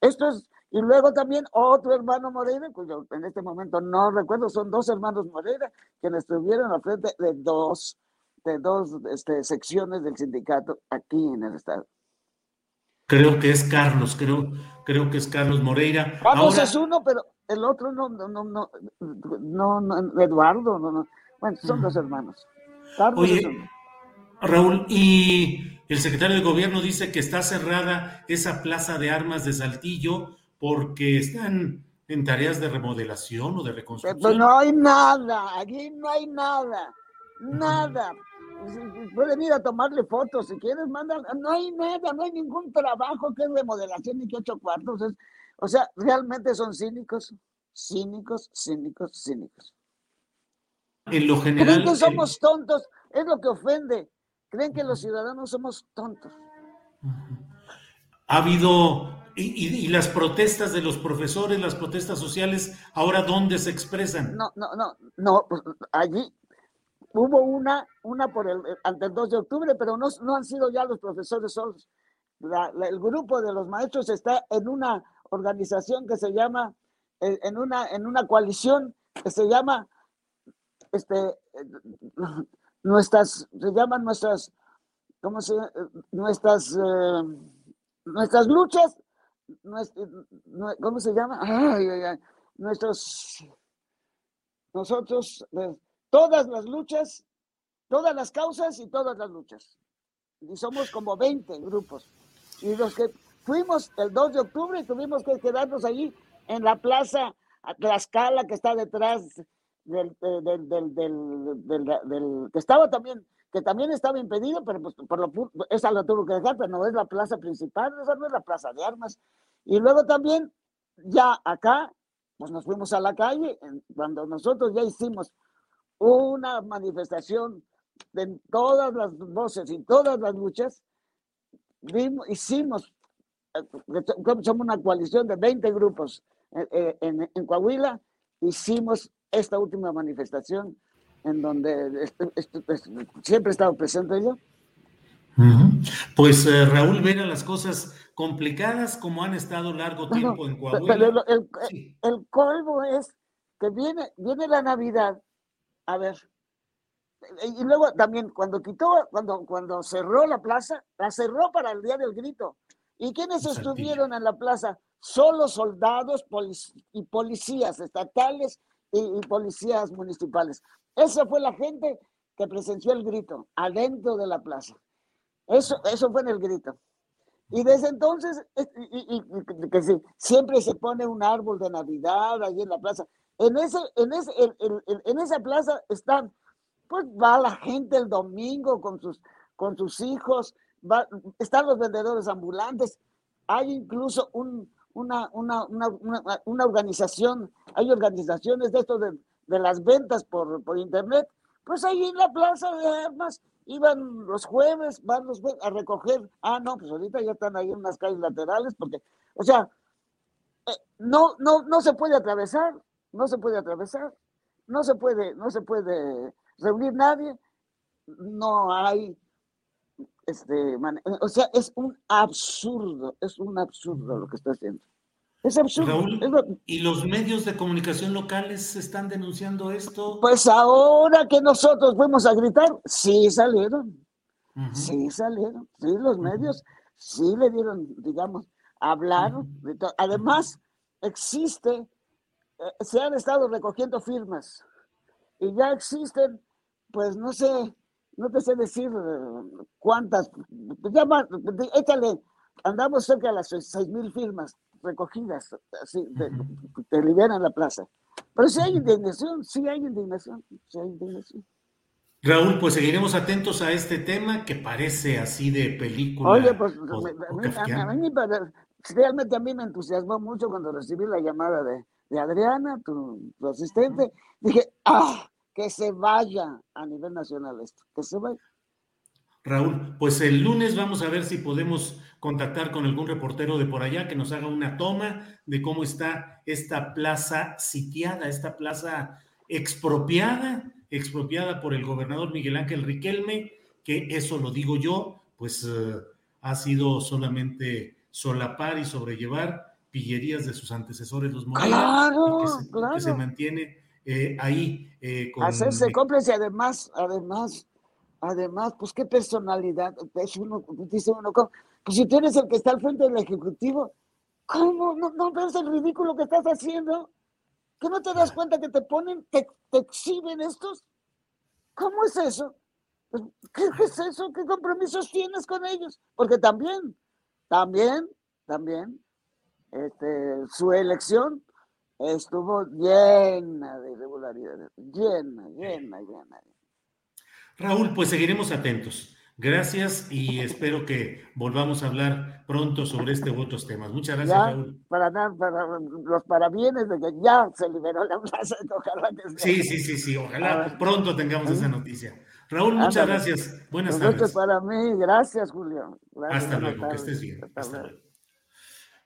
Esto 0.00 0.28
es, 0.28 0.48
y 0.70 0.80
luego 0.80 1.12
también 1.12 1.44
otro 1.50 1.92
hermano 1.92 2.30
Moreira, 2.30 2.70
cuyo 2.72 3.06
en 3.10 3.24
este 3.24 3.42
momento 3.42 3.80
no 3.80 4.12
recuerdo, 4.12 4.48
son 4.48 4.70
dos 4.70 4.88
hermanos 4.88 5.26
Moreira, 5.26 5.72
quienes 6.00 6.20
estuvieron 6.20 6.70
al 6.72 6.80
frente 6.80 7.12
de 7.18 7.32
dos, 7.34 7.98
de 8.48 8.58
dos 8.58 8.90
este, 9.12 9.44
secciones 9.44 10.02
del 10.02 10.16
sindicato 10.16 10.78
aquí 10.90 11.16
en 11.16 11.44
el 11.44 11.54
Estado. 11.54 11.86
Creo 13.06 13.38
que 13.38 13.50
es 13.50 13.64
Carlos, 13.64 14.16
creo, 14.18 14.52
creo 14.84 15.10
que 15.10 15.16
es 15.16 15.26
Carlos 15.26 15.62
Moreira. 15.62 16.18
Carlos 16.22 16.58
es 16.58 16.74
uno, 16.74 17.02
pero 17.02 17.22
el 17.48 17.64
otro 17.64 17.92
no, 17.92 18.08
no, 18.08 18.28
no, 18.28 18.44
no, 18.44 18.70
no, 19.00 19.80
no 19.80 20.20
Eduardo, 20.20 20.78
no, 20.78 20.92
no. 20.92 21.08
Bueno, 21.40 21.56
son 21.62 21.80
dos 21.80 21.96
hermanos. 21.96 22.46
Oye, 23.16 23.68
Raúl, 24.42 24.84
y 24.88 25.80
el 25.88 25.98
secretario 25.98 26.36
de 26.36 26.42
gobierno 26.42 26.82
dice 26.82 27.10
que 27.10 27.18
está 27.18 27.42
cerrada 27.42 28.24
esa 28.28 28.62
plaza 28.62 28.98
de 28.98 29.10
armas 29.10 29.44
de 29.44 29.52
Saltillo 29.52 30.36
porque 30.58 31.16
están 31.16 31.84
en 32.08 32.24
tareas 32.24 32.60
de 32.60 32.68
remodelación 32.68 33.58
o 33.58 33.62
de 33.62 33.72
reconstrucción. 33.72 34.20
Pero 34.20 34.38
no 34.38 34.58
hay 34.58 34.72
nada, 34.72 35.58
aquí 35.58 35.90
no 35.90 36.10
hay 36.10 36.26
nada, 36.26 36.94
nada. 37.40 38.12
Pueden 39.14 39.42
ir 39.42 39.52
a 39.52 39.62
tomarle 39.62 40.04
fotos 40.04 40.48
si 40.48 40.58
quieres, 40.58 40.88
mandan. 40.88 41.22
No 41.40 41.50
hay 41.50 41.72
nada, 41.72 42.12
no 42.12 42.22
hay 42.22 42.32
ningún 42.32 42.72
trabajo 42.72 43.34
que 43.34 43.44
es 43.44 43.50
remodelación 43.50 44.18
ni 44.18 44.28
que 44.28 44.36
ocho 44.36 44.58
cuartos. 44.58 45.02
o 45.56 45.68
sea, 45.68 45.88
realmente 45.96 46.54
son 46.54 46.74
cínicos, 46.74 47.34
cínicos, 47.74 48.50
cínicos, 48.54 49.12
cínicos 49.12 49.74
en 51.12 51.26
lo 51.26 51.40
general. 51.40 51.74
Creen 51.74 51.88
que 51.88 51.96
somos 51.96 52.38
tontos, 52.38 52.88
es 53.10 53.26
lo 53.26 53.40
que 53.40 53.48
ofende. 53.48 54.10
Creen 54.48 54.72
que 54.72 54.84
los 54.84 55.00
ciudadanos 55.00 55.50
somos 55.50 55.86
tontos. 55.94 56.32
Ha 58.26 58.36
habido, 58.38 59.14
y, 59.36 59.88
las 59.88 60.08
protestas 60.08 60.72
de 60.72 60.82
los 60.82 60.98
profesores, 60.98 61.60
las 61.60 61.74
protestas 61.74 62.18
sociales, 62.18 62.78
ahora 62.94 63.22
dónde 63.22 63.58
se 63.58 63.70
expresan? 63.70 64.36
No, 64.36 64.52
no, 64.56 64.74
no, 64.74 64.96
no, 65.16 65.46
pues, 65.48 65.62
allí 65.92 66.32
hubo 67.12 67.40
una, 67.40 67.86
una 68.02 68.32
por 68.32 68.48
el, 68.48 68.62
ante 68.84 69.06
el 69.06 69.14
2 69.14 69.30
de 69.30 69.36
octubre, 69.38 69.74
pero 69.74 69.96
no, 69.96 70.08
no 70.22 70.36
han 70.36 70.44
sido 70.44 70.70
ya 70.70 70.84
los 70.84 70.98
profesores 70.98 71.52
solos. 71.52 71.88
el 72.40 73.00
grupo 73.00 73.40
de 73.40 73.52
los 73.52 73.66
maestros 73.66 74.08
está 74.08 74.44
en 74.50 74.68
una 74.68 75.02
organización 75.30 76.06
que 76.06 76.16
se 76.16 76.32
llama, 76.32 76.74
en 77.20 77.56
una, 77.56 77.88
en 77.88 78.06
una 78.06 78.26
coalición 78.26 78.94
que 79.22 79.30
se 79.30 79.48
llama 79.48 79.88
este, 80.92 81.14
nuestras, 82.82 83.48
se 83.50 83.72
llaman 83.72 84.04
nuestras, 84.04 84.52
¿cómo 85.20 85.40
se 85.40 85.54
Nuestras, 86.12 86.74
eh, 86.74 87.38
nuestras 88.04 88.46
luchas, 88.46 88.96
¿cómo 90.80 91.00
se 91.00 91.12
llama? 91.12 91.40
Nuestros, 92.56 93.44
nosotros, 94.72 95.46
eh, 95.52 95.76
todas 96.10 96.46
las 96.48 96.64
luchas, 96.64 97.24
todas 97.88 98.14
las 98.14 98.30
causas 98.30 98.78
y 98.78 98.88
todas 98.88 99.16
las 99.18 99.30
luchas. 99.30 99.78
Y 100.40 100.56
somos 100.56 100.90
como 100.90 101.16
20 101.16 101.58
grupos. 101.60 102.10
Y 102.60 102.76
los 102.76 102.94
que 102.94 103.10
fuimos 103.42 103.90
el 103.96 104.12
2 104.12 104.32
de 104.32 104.40
octubre 104.40 104.84
tuvimos 104.84 105.22
que 105.22 105.38
quedarnos 105.40 105.84
allí 105.84 106.14
en 106.46 106.62
la 106.64 106.76
plaza 106.76 107.34
Tlaxcala 107.78 108.44
que 108.46 108.54
está 108.54 108.74
detrás 108.74 109.42
del, 109.84 110.16
del, 110.20 110.68
del, 110.68 110.94
del, 110.94 112.50
que 112.52 112.58
estaba 112.58 112.88
también, 112.90 113.26
que 113.52 113.62
también 113.62 113.90
estaba 113.90 114.18
impedido, 114.18 114.64
pero 114.64 114.80
pues 114.80 114.94
por 114.94 115.18
lo 115.18 115.52
esa 115.70 115.90
la 115.90 116.04
tuvo 116.04 116.24
que 116.24 116.34
dejar, 116.34 116.56
pero 116.56 116.68
no 116.68 116.86
es 116.86 116.92
la 116.94 117.06
plaza 117.06 117.38
principal, 117.38 117.92
esa 118.02 118.14
no 118.14 118.26
es 118.26 118.32
la 118.32 118.40
plaza 118.40 118.72
de 118.72 118.84
armas. 118.84 119.18
Y 119.64 119.78
luego 119.80 120.04
también, 120.06 120.52
ya 120.96 121.40
acá, 121.44 121.92
pues 122.36 122.50
nos 122.50 122.64
fuimos 122.64 122.92
a 122.92 123.00
la 123.00 123.14
calle, 123.14 123.58
cuando 123.94 124.26
nosotros 124.26 124.72
ya 124.74 124.82
hicimos 124.82 125.32
una 125.98 126.60
manifestación 126.60 127.62
de 128.12 128.38
todas 128.50 128.94
las 128.94 129.16
voces 129.16 129.70
y 129.70 129.80
todas 129.80 130.18
las 130.18 130.34
luchas, 130.34 130.82
vimos, 131.82 132.28
hicimos, 132.28 132.92
eh, 133.54 133.64
somos 134.42 134.64
una 134.64 134.80
coalición 134.80 135.26
de 135.26 135.36
20 135.36 135.70
grupos 135.72 136.22
eh, 136.52 136.68
eh, 136.70 136.98
en, 137.00 137.30
en 137.34 137.46
Coahuila, 137.46 138.00
hicimos 138.40 139.10
esta 139.30 139.58
última 139.58 139.92
manifestación 139.92 140.76
en 141.24 141.42
donde 141.42 142.12
siempre 143.22 143.50
he 143.50 143.52
estado 143.52 143.74
presente 143.74 144.22
yo. 144.22 144.36
Pues 146.16 146.46
eh, 146.46 146.64
Raúl, 146.64 147.00
ver 147.00 147.20
a 147.20 147.26
las 147.26 147.44
cosas 147.44 147.94
complicadas 148.14 148.96
como 148.96 149.22
han 149.22 149.34
estado 149.34 149.72
largo 149.72 150.08
tiempo 150.10 150.48
en 150.48 150.58
Coahuila. 150.58 150.94
Pero 150.94 151.26
el, 151.26 151.48
el, 152.02 152.26
colmo 152.28 152.82
es 152.82 153.14
que 153.60 153.70
viene, 153.70 154.12
viene 154.16 154.48
la 154.48 154.62
Navidad, 154.62 155.22
a 155.88 155.96
ver, 155.96 156.16
y 157.42 157.64
luego 157.64 157.90
también 157.92 158.28
cuando 158.28 158.60
quitó, 158.60 159.08
cuando, 159.10 159.46
cuando 159.46 159.82
cerró 159.82 160.26
la 160.26 160.40
plaza, 160.40 160.84
la 160.98 161.10
cerró 161.10 161.50
para 161.50 161.72
el 161.72 161.80
día 161.80 161.96
del 161.96 162.12
grito. 162.12 162.58
¿Y 162.98 163.14
quiénes 163.14 163.46
estuvieron 163.46 164.12
en 164.12 164.22
la 164.22 164.34
plaza? 164.34 164.78
Solo 165.00 165.48
soldados 165.48 166.26
y 166.92 167.04
policías 167.04 167.80
estatales 167.80 168.60
y, 168.92 169.20
policías 169.26 169.90
municipales. 169.90 170.62
Esa 170.94 171.24
fue 171.24 171.40
la 171.40 171.54
gente 171.54 171.98
que 172.36 172.46
presenció 172.46 172.92
el 172.92 173.02
grito 173.02 173.48
adentro 173.56 174.16
de 174.16 174.26
la 174.26 174.42
plaza. 174.42 174.76
Eso, 175.46 175.80
eso 175.90 176.10
fue 176.12 176.20
en 176.20 176.28
el 176.28 176.38
grito. 176.38 176.76
Y 177.48 177.64
desde 177.64 177.88
entonces, 177.88 178.44
y, 178.76 179.22
que 179.70 179.80
siempre 180.18 180.60
se 180.60 180.74
pone 180.74 181.06
un 181.06 181.22
árbol 181.22 181.58
de 181.58 181.70
Navidad 181.70 182.42
allí 182.42 182.60
en 182.60 182.68
la 182.68 182.78
plaza. 182.78 183.06
En, 183.38 183.56
ese, 183.56 183.78
en, 183.96 184.12
ese, 184.12 184.32
en, 185.04 185.18
esa 185.20 185.38
plaza 185.38 185.80
están, 185.88 186.32
pues 186.88 187.06
va 187.06 187.38
la 187.38 187.56
gente 187.56 187.96
el 187.96 188.08
domingo 188.08 188.80
con 188.80 189.00
sus, 189.00 189.20
con 189.54 189.76
sus 189.76 190.00
hijos, 190.00 190.54
va, 190.84 191.06
están 191.38 191.66
los 191.66 191.78
vendedores 191.78 192.26
ambulantes, 192.26 192.98
hay 193.46 193.70
incluso 193.70 194.28
un, 194.32 194.72
una, 194.94 195.30
una, 195.32 195.64
una, 195.66 195.88
una, 196.44 196.64
organización, 196.64 197.52
hay 197.74 197.90
organizaciones 197.90 198.72
de 198.72 198.80
esto 198.80 198.98
de, 198.98 199.16
de 199.46 199.58
las 199.60 199.84
ventas 199.84 200.24
por, 200.24 200.62
por, 200.64 200.76
internet, 200.78 201.28
pues 201.64 201.84
ahí 201.84 202.04
en 202.04 202.16
la 202.16 202.32
plaza 202.32 202.74
de 202.74 202.88
armas 203.04 203.40
iban 203.66 204.26
los 204.26 204.46
jueves, 204.46 205.00
van 205.04 205.26
los 205.26 205.40
jueves 205.40 205.62
a 205.62 205.70
recoger, 205.70 206.28
ah, 206.42 206.58
no, 206.58 206.76
pues 206.76 206.90
ahorita 206.90 207.20
ya 207.20 207.32
están 207.32 207.56
ahí 207.56 207.70
en 207.70 207.76
unas 207.76 207.98
calles 207.98 208.18
laterales, 208.18 208.74
porque, 208.76 209.00
o 209.34 209.44
sea, 209.44 209.68
eh, 210.66 210.72
no, 210.98 211.36
no, 211.38 211.62
no 211.62 211.80
se 211.80 211.92
puede 211.92 212.16
atravesar, 212.16 212.74
no 213.12 213.26
se 213.26 213.38
puede 213.38 213.58
atravesar, 213.58 214.14
no 214.66 214.82
se 214.82 214.94
puede, 214.94 215.34
no 215.34 215.50
se 215.50 215.62
puede 215.62 216.34
reunir 216.58 216.92
nadie, 216.92 217.38
no 218.06 218.72
hay 218.72 219.16
este, 220.28 220.76
o 221.22 221.28
sea, 221.28 221.48
es 221.54 221.72
un 221.74 221.96
absurdo, 222.06 223.16
es 223.20 223.38
un 223.38 223.58
absurdo 223.58 224.18
lo 224.18 224.28
que 224.28 224.36
está 224.36 224.50
haciendo. 224.50 224.80
Es 225.42 225.56
absurdo. 225.56 226.04
¿y 226.66 226.80
los 226.80 227.06
medios 227.06 227.46
de 227.46 227.56
comunicación 227.56 228.12
locales 228.12 228.76
están 228.76 229.08
denunciando 229.08 229.70
esto? 229.70 230.18
Pues 230.20 230.46
ahora 230.46 231.26
que 231.26 231.40
nosotros 231.40 231.94
fuimos 231.96 232.26
a 232.26 232.34
gritar, 232.34 232.68
sí 232.84 233.30
salieron. 233.30 234.06
Sí 234.74 235.08
salieron. 235.10 235.66
Sí, 235.78 235.86
los 235.98 236.18
medios 236.18 236.62
sí 236.96 237.34
le 237.38 237.48
dieron, 237.48 237.86
digamos, 238.02 238.46
hablaron. 238.80 239.48
Además, 239.96 240.58
existe, 241.00 241.86
eh, 242.58 242.84
se 242.84 243.00
han 243.00 243.14
estado 243.14 243.48
recogiendo 243.48 244.00
firmas 244.00 244.64
y 245.38 245.54
ya 245.54 245.72
existen, 245.72 246.40
pues 246.92 247.16
no 247.16 247.32
sé, 247.32 247.74
no 248.16 248.30
te 248.30 248.40
sé 248.40 248.56
decir 248.56 248.90
eh, 248.90 249.64
cuántas, 249.78 250.30
llama, 250.90 251.26
échale, 251.74 252.20
andamos 252.64 253.04
cerca 253.04 253.28
de 253.28 253.34
las 253.34 253.48
seis 253.48 253.88
mil 253.88 254.12
firmas 254.12 254.56
recogidas, 254.82 255.54
así, 255.82 256.04
te 256.90 257.02
liberan 257.02 257.42
la 257.42 257.50
plaza. 257.50 257.86
Pero 258.34 258.48
si 258.48 258.60
hay 258.60 258.76
indignación, 258.76 259.44
sí 259.44 259.66
hay 259.68 259.78
indignación, 259.78 260.44
sí 260.68 260.78
hay 260.78 260.88
indignación. 260.88 261.44
Raúl, 262.22 262.58
pues 262.58 262.74
seguiremos 262.74 263.14
atentos 263.14 263.62
a 263.62 263.70
este 263.70 263.98
tema 263.98 264.44
que 264.44 264.56
parece 264.56 265.18
así 265.18 265.50
de 265.50 265.76
película. 265.78 266.30
Oye, 266.30 266.52
pues 266.54 266.74
a, 266.76 267.94
mí, 267.94 268.10
realmente 268.94 269.36
a 269.36 269.38
mí 269.38 269.54
me 269.54 269.62
entusiasmó 269.62 270.18
mucho 270.18 270.48
cuando 270.48 270.72
recibí 270.72 271.06
la 271.06 271.20
llamada 271.20 271.62
de, 271.62 271.84
de 272.10 272.20
Adriana, 272.20 272.80
tu, 272.84 273.32
tu 273.38 273.48
asistente. 273.48 274.12
Dije, 274.40 274.68
¡ah! 274.84 275.28
que 275.58 275.70
se 275.70 275.90
vaya 275.90 276.60
a 276.72 276.86
nivel 276.86 277.12
nacional 277.12 277.56
esto, 277.60 277.82
que 277.92 278.04
se 278.04 278.16
vaya. 278.16 278.38
Raúl, 279.42 279.96
pues 279.98 280.20
el 280.20 280.44
lunes 280.44 280.76
vamos 280.76 281.02
a 281.02 281.08
ver 281.08 281.24
si 281.24 281.38
podemos 281.38 282.00
contactar 282.20 282.70
con 282.70 282.84
algún 282.84 283.08
reportero 283.08 283.58
de 283.58 283.64
por 283.64 283.82
allá 283.82 284.06
que 284.06 284.14
nos 284.14 284.30
haga 284.30 284.46
una 284.46 284.76
toma 284.76 285.26
de 285.46 285.60
cómo 285.60 285.82
está 285.82 286.42
esta 286.46 286.94
plaza 286.94 287.56
sitiada, 287.58 288.28
esta 288.28 288.56
plaza 288.56 289.18
expropiada, 289.48 290.72
expropiada 290.90 291.60
por 291.60 291.74
el 291.74 291.84
gobernador 291.84 292.32
Miguel 292.32 292.56
Ángel 292.56 292.84
Riquelme, 292.84 293.52
que 293.82 294.06
eso 294.10 294.38
lo 294.38 294.52
digo 294.52 294.76
yo, 294.76 295.24
pues 295.36 295.64
eh, 295.64 295.96
ha 296.40 296.54
sido 296.54 297.00
solamente 297.00 297.96
solapar 298.12 298.78
y 298.78 298.84
sobrellevar 298.84 299.67
pillerías 299.98 300.46
de 300.46 300.54
sus 300.54 300.70
antecesores, 300.70 301.32
los 301.32 301.44
Morales, 301.44 301.74
claro, 302.70 302.94
que 302.94 303.00
se 303.00 303.14
mantiene 303.14 303.78
eh, 304.04 304.36
ahí. 304.38 304.88
Eh, 305.00 305.32
con... 305.32 305.42
Hacerse 305.42 305.90
cómplice, 305.90 306.32
además, 306.32 306.90
además, 306.94 307.66
además, 308.20 308.74
pues 308.78 308.92
qué 308.92 309.04
personalidad. 309.04 309.96
Uno, 310.38 310.64
dice 310.90 311.10
uno, 311.10 311.32
pues 311.32 311.96
si 311.96 312.06
tú 312.06 312.18
eres 312.18 312.36
el 312.36 312.46
que 312.46 312.56
está 312.56 312.70
al 312.70 312.80
frente 312.80 313.04
del 313.04 313.18
Ejecutivo, 313.18 313.92
¿cómo 314.46 314.94
no, 314.94 315.10
no 315.10 315.32
ves 315.32 315.54
el 315.56 315.66
ridículo 315.66 316.14
que 316.14 316.22
estás 316.22 316.44
haciendo? 316.44 317.10
¿Que 317.80 317.88
no 317.88 318.00
te 318.00 318.14
das 318.14 318.30
cuenta 318.30 318.60
que 318.60 318.68
te 318.68 318.82
ponen, 318.82 319.26
te, 319.30 319.48
exhiben 319.72 320.40
estos? 320.42 320.84
¿Cómo 321.74 322.04
es 322.04 322.16
eso? 322.16 322.54
Pues, 323.10 323.24
¿Qué, 323.52 323.64
es 323.82 323.98
eso? 323.98 324.32
¿Qué 324.32 324.44
compromisos 324.44 325.10
tienes 325.10 325.44
con 325.44 325.66
ellos? 325.66 325.98
Porque 326.14 326.38
también, 326.38 326.96
también, 327.48 328.08
también, 328.46 329.04
este, 329.72 330.46
su 330.48 330.72
elección 330.72 331.42
estuvo 331.98 332.64
llena 332.64 333.78
de 333.80 333.92
irregularidades, 333.92 334.70
llena, 334.76 335.48
llena, 335.48 336.00
llena. 336.00 336.40
Raúl, 337.56 337.92
pues 337.94 338.08
seguiremos 338.08 338.52
atentos. 338.52 339.16
Gracias 339.40 340.08
y 340.10 340.40
espero 340.40 340.84
que 340.84 341.22
volvamos 341.36 341.84
a 341.84 341.86
hablar 341.86 342.44
pronto 342.48 342.86
sobre 342.86 343.12
este 343.12 343.30
u 343.30 343.40
otros 343.40 343.68
temas. 343.68 343.92
Muchas 343.92 344.16
gracias, 344.16 344.36
Raúl. 344.36 344.80
Para, 344.88 345.12
para 345.12 345.78
los 345.78 346.24
parabienes 346.24 346.88
de 346.88 346.98
que 346.98 347.12
ya 347.22 347.48
se 347.54 347.68
liberó 347.68 348.02
la 348.04 348.20
plaza, 348.20 348.56
ojalá 348.76 349.10
que 349.10 349.38
Sí, 349.38 349.62
sí, 349.62 349.78
sí, 349.78 349.96
sí, 349.96 350.16
ojalá 350.16 350.76
pronto 350.76 351.14
tengamos 351.14 351.52
esa 351.52 351.68
noticia. 351.68 352.14
Raúl, 352.50 352.74
muchas 352.74 353.06
gracias. 353.06 353.70
Buenas 353.70 353.98
tardes. 354.00 354.32
para 354.32 354.60
mí, 354.60 354.94
gracias, 354.98 355.52
Julio. 355.52 356.00
Hasta 356.30 356.58
luego, 356.58 356.88
que 356.88 356.96
estés 356.96 357.20
bien. 357.20 357.40
Hasta 357.54 357.82
luego. 357.82 357.98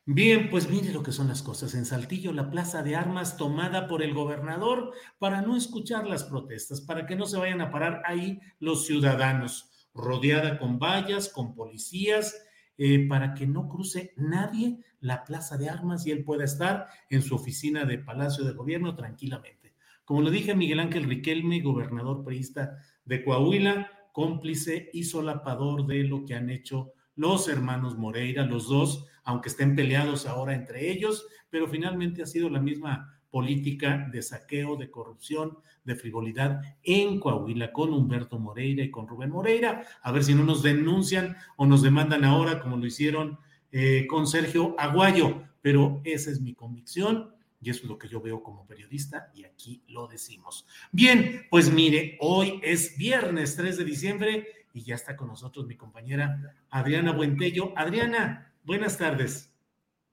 Bien, 0.05 0.51
pues 0.51 0.69
mire 0.69 0.93
lo 0.93 1.05
que 1.05 1.13
son 1.13 1.29
las 1.29 1.43
cosas. 1.43 1.77
En 1.77 1.85
Saltillo, 1.85 2.33
la 2.33 2.51
plaza 2.51 2.83
de 2.83 2.97
armas 2.97 3.37
tomada 3.37 3.87
por 3.87 4.03
el 4.03 4.15
gobernador 4.15 4.93
para 5.21 5.43
no 5.43 5.57
escuchar 5.57 6.09
las 6.09 6.25
protestas, 6.25 6.81
para 6.81 7.07
que 7.07 7.15
no 7.15 7.25
se 7.25 7.37
vayan 7.37 7.61
a 7.61 7.71
parar 7.71 8.03
ahí 8.05 8.41
los 8.59 8.85
ciudadanos, 8.85 9.71
rodeada 9.95 10.59
con 10.59 10.81
vallas, 10.81 11.29
con 11.29 11.55
policías, 11.55 12.35
eh, 12.79 13.07
para 13.07 13.33
que 13.35 13.47
no 13.47 13.69
cruce 13.69 14.13
nadie 14.17 14.81
la 14.99 15.23
plaza 15.23 15.57
de 15.57 15.69
armas 15.69 16.05
y 16.05 16.11
él 16.11 16.25
pueda 16.25 16.45
estar 16.45 16.89
en 17.09 17.23
su 17.23 17.37
oficina 17.37 17.85
de 17.85 17.99
Palacio 17.99 18.45
de 18.45 18.55
Gobierno 18.55 18.97
tranquilamente. 18.97 19.77
Como 20.05 20.21
lo 20.23 20.31
dije, 20.31 20.57
Miguel 20.57 20.81
Ángel 20.81 21.05
Riquelme, 21.05 21.61
gobernador 21.61 22.25
priista 22.25 22.77
de 23.05 23.23
Coahuila, 23.23 23.89
cómplice 24.13 24.91
y 24.93 25.05
solapador 25.05 25.87
de 25.87 26.03
lo 26.03 26.25
que 26.25 26.35
han 26.35 26.51
hecho 26.51 26.93
los 27.15 27.49
hermanos 27.49 27.97
Moreira, 27.97 28.45
los 28.45 28.69
dos, 28.69 29.07
aunque 29.25 29.49
estén 29.49 29.75
peleados 29.77 30.27
ahora 30.27 30.55
entre 30.55 30.91
ellos, 30.91 31.27
pero 31.51 31.69
finalmente 31.69 32.23
ha 32.23 32.27
sido 32.27 32.49
la 32.49 32.61
misma 32.61 33.21
política 33.31 34.09
de 34.13 34.23
saqueo, 34.23 34.77
de 34.77 34.91
corrupción, 34.91 35.59
de 35.85 35.97
frivolidad 35.97 36.61
en 36.83 37.19
Coahuila 37.19 37.73
con 37.73 37.93
Humberto 37.93 38.39
Moreira 38.39 38.85
y 38.85 38.91
con 38.91 39.09
Rubén 39.09 39.31
Moreira. 39.31 39.85
A 40.03 40.13
ver 40.13 40.23
si 40.23 40.35
no 40.35 40.45
nos 40.45 40.63
denuncian 40.63 41.37
o 41.57 41.67
nos 41.67 41.83
demandan 41.83 42.25
ahora 42.25 42.61
como 42.61 42.77
lo 42.77 42.87
hicieron 42.87 43.39
eh, 43.73 44.07
con 44.07 44.27
Sergio 44.27 44.77
Aguayo, 44.79 45.43
pero 45.63 46.01
esa 46.05 46.31
es 46.31 46.41
mi 46.41 46.55
convicción 46.55 47.35
y 47.61 47.71
eso 47.71 47.85
es 47.85 47.89
lo 47.89 47.99
que 47.99 48.09
yo 48.09 48.21
veo 48.21 48.43
como 48.43 48.67
periodista 48.67 49.31
y 49.35 49.45
aquí 49.45 49.83
lo 49.89 50.09
decimos. 50.09 50.67
Bien, 50.91 51.47
pues 51.49 51.73
mire, 51.73 52.19
hoy 52.21 52.61
es 52.63 52.99
viernes 52.99 53.57
3 53.57 53.79
de 53.79 53.85
diciembre 53.85 54.47
y 54.75 54.83
ya 54.83 54.95
está 54.95 55.17
con 55.17 55.29
nosotros 55.29 55.67
mi 55.67 55.77
compañera 55.77 56.57
Adriana 56.71 57.13
Buentello. 57.13 57.73
Adriana, 57.77 58.52
buenas 58.65 58.99
tardes. 58.99 59.53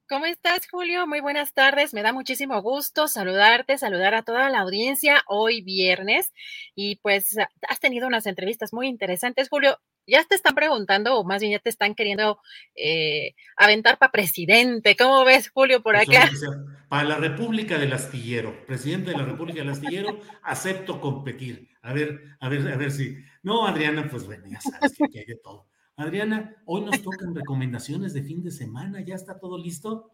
¿Cómo 0.10 0.26
estás, 0.26 0.68
Julio? 0.68 1.06
Muy 1.06 1.20
buenas 1.20 1.54
tardes. 1.54 1.94
Me 1.94 2.02
da 2.02 2.12
muchísimo 2.12 2.60
gusto 2.64 3.08
saludarte, 3.08 3.78
saludar 3.78 4.16
a 4.16 4.24
toda 4.24 4.50
la 4.50 4.62
audiencia 4.62 5.22
hoy 5.28 5.62
viernes. 5.62 6.34
Y 6.74 6.96
pues 6.96 7.38
has 7.38 7.80
tenido 7.80 8.08
unas 8.08 8.26
entrevistas 8.26 8.74
muy 8.74 8.88
interesantes, 8.88 9.50
Julio. 9.50 9.78
Ya 10.08 10.24
te 10.24 10.34
están 10.34 10.56
preguntando, 10.56 11.16
o 11.16 11.24
más 11.24 11.42
bien 11.42 11.52
ya 11.52 11.60
te 11.60 11.70
están 11.70 11.94
queriendo 11.94 12.40
eh, 12.74 13.36
aventar 13.56 14.00
para 14.00 14.12
presidente. 14.12 14.96
¿Cómo 14.96 15.24
ves, 15.26 15.52
Julio, 15.52 15.84
por 15.84 15.96
acá? 15.96 16.28
Para 16.90 17.04
la 17.04 17.18
República 17.18 17.78
del 17.78 17.94
Astillero, 17.94 18.66
presidente 18.66 19.12
de 19.12 19.18
la 19.18 19.26
República 19.26 19.60
del 19.60 19.70
Astillero, 19.70 20.20
acepto 20.42 21.00
competir. 21.00 21.70
A 21.84 21.94
ver, 21.94 22.36
a 22.40 22.50
ver, 22.50 22.68
a 22.68 22.78
ver 22.78 22.90
si. 22.90 23.16
No, 23.44 23.68
Adriana, 23.68 24.08
pues 24.10 24.26
bueno, 24.26 24.46
ya 24.50 24.60
sabes 24.60 24.98
que 24.98 25.20
hay 25.20 25.26
de 25.26 25.36
todo. 25.36 25.69
Adriana, 26.00 26.56
hoy 26.66 26.82
nos 26.82 27.02
tocan 27.04 27.36
recomendaciones 27.36 28.14
de 28.14 28.24
fin 28.24 28.42
de 28.42 28.52
semana, 28.52 29.02
¿ya 29.02 29.16
está 29.16 29.38
todo 29.38 29.58
listo? 29.58 30.12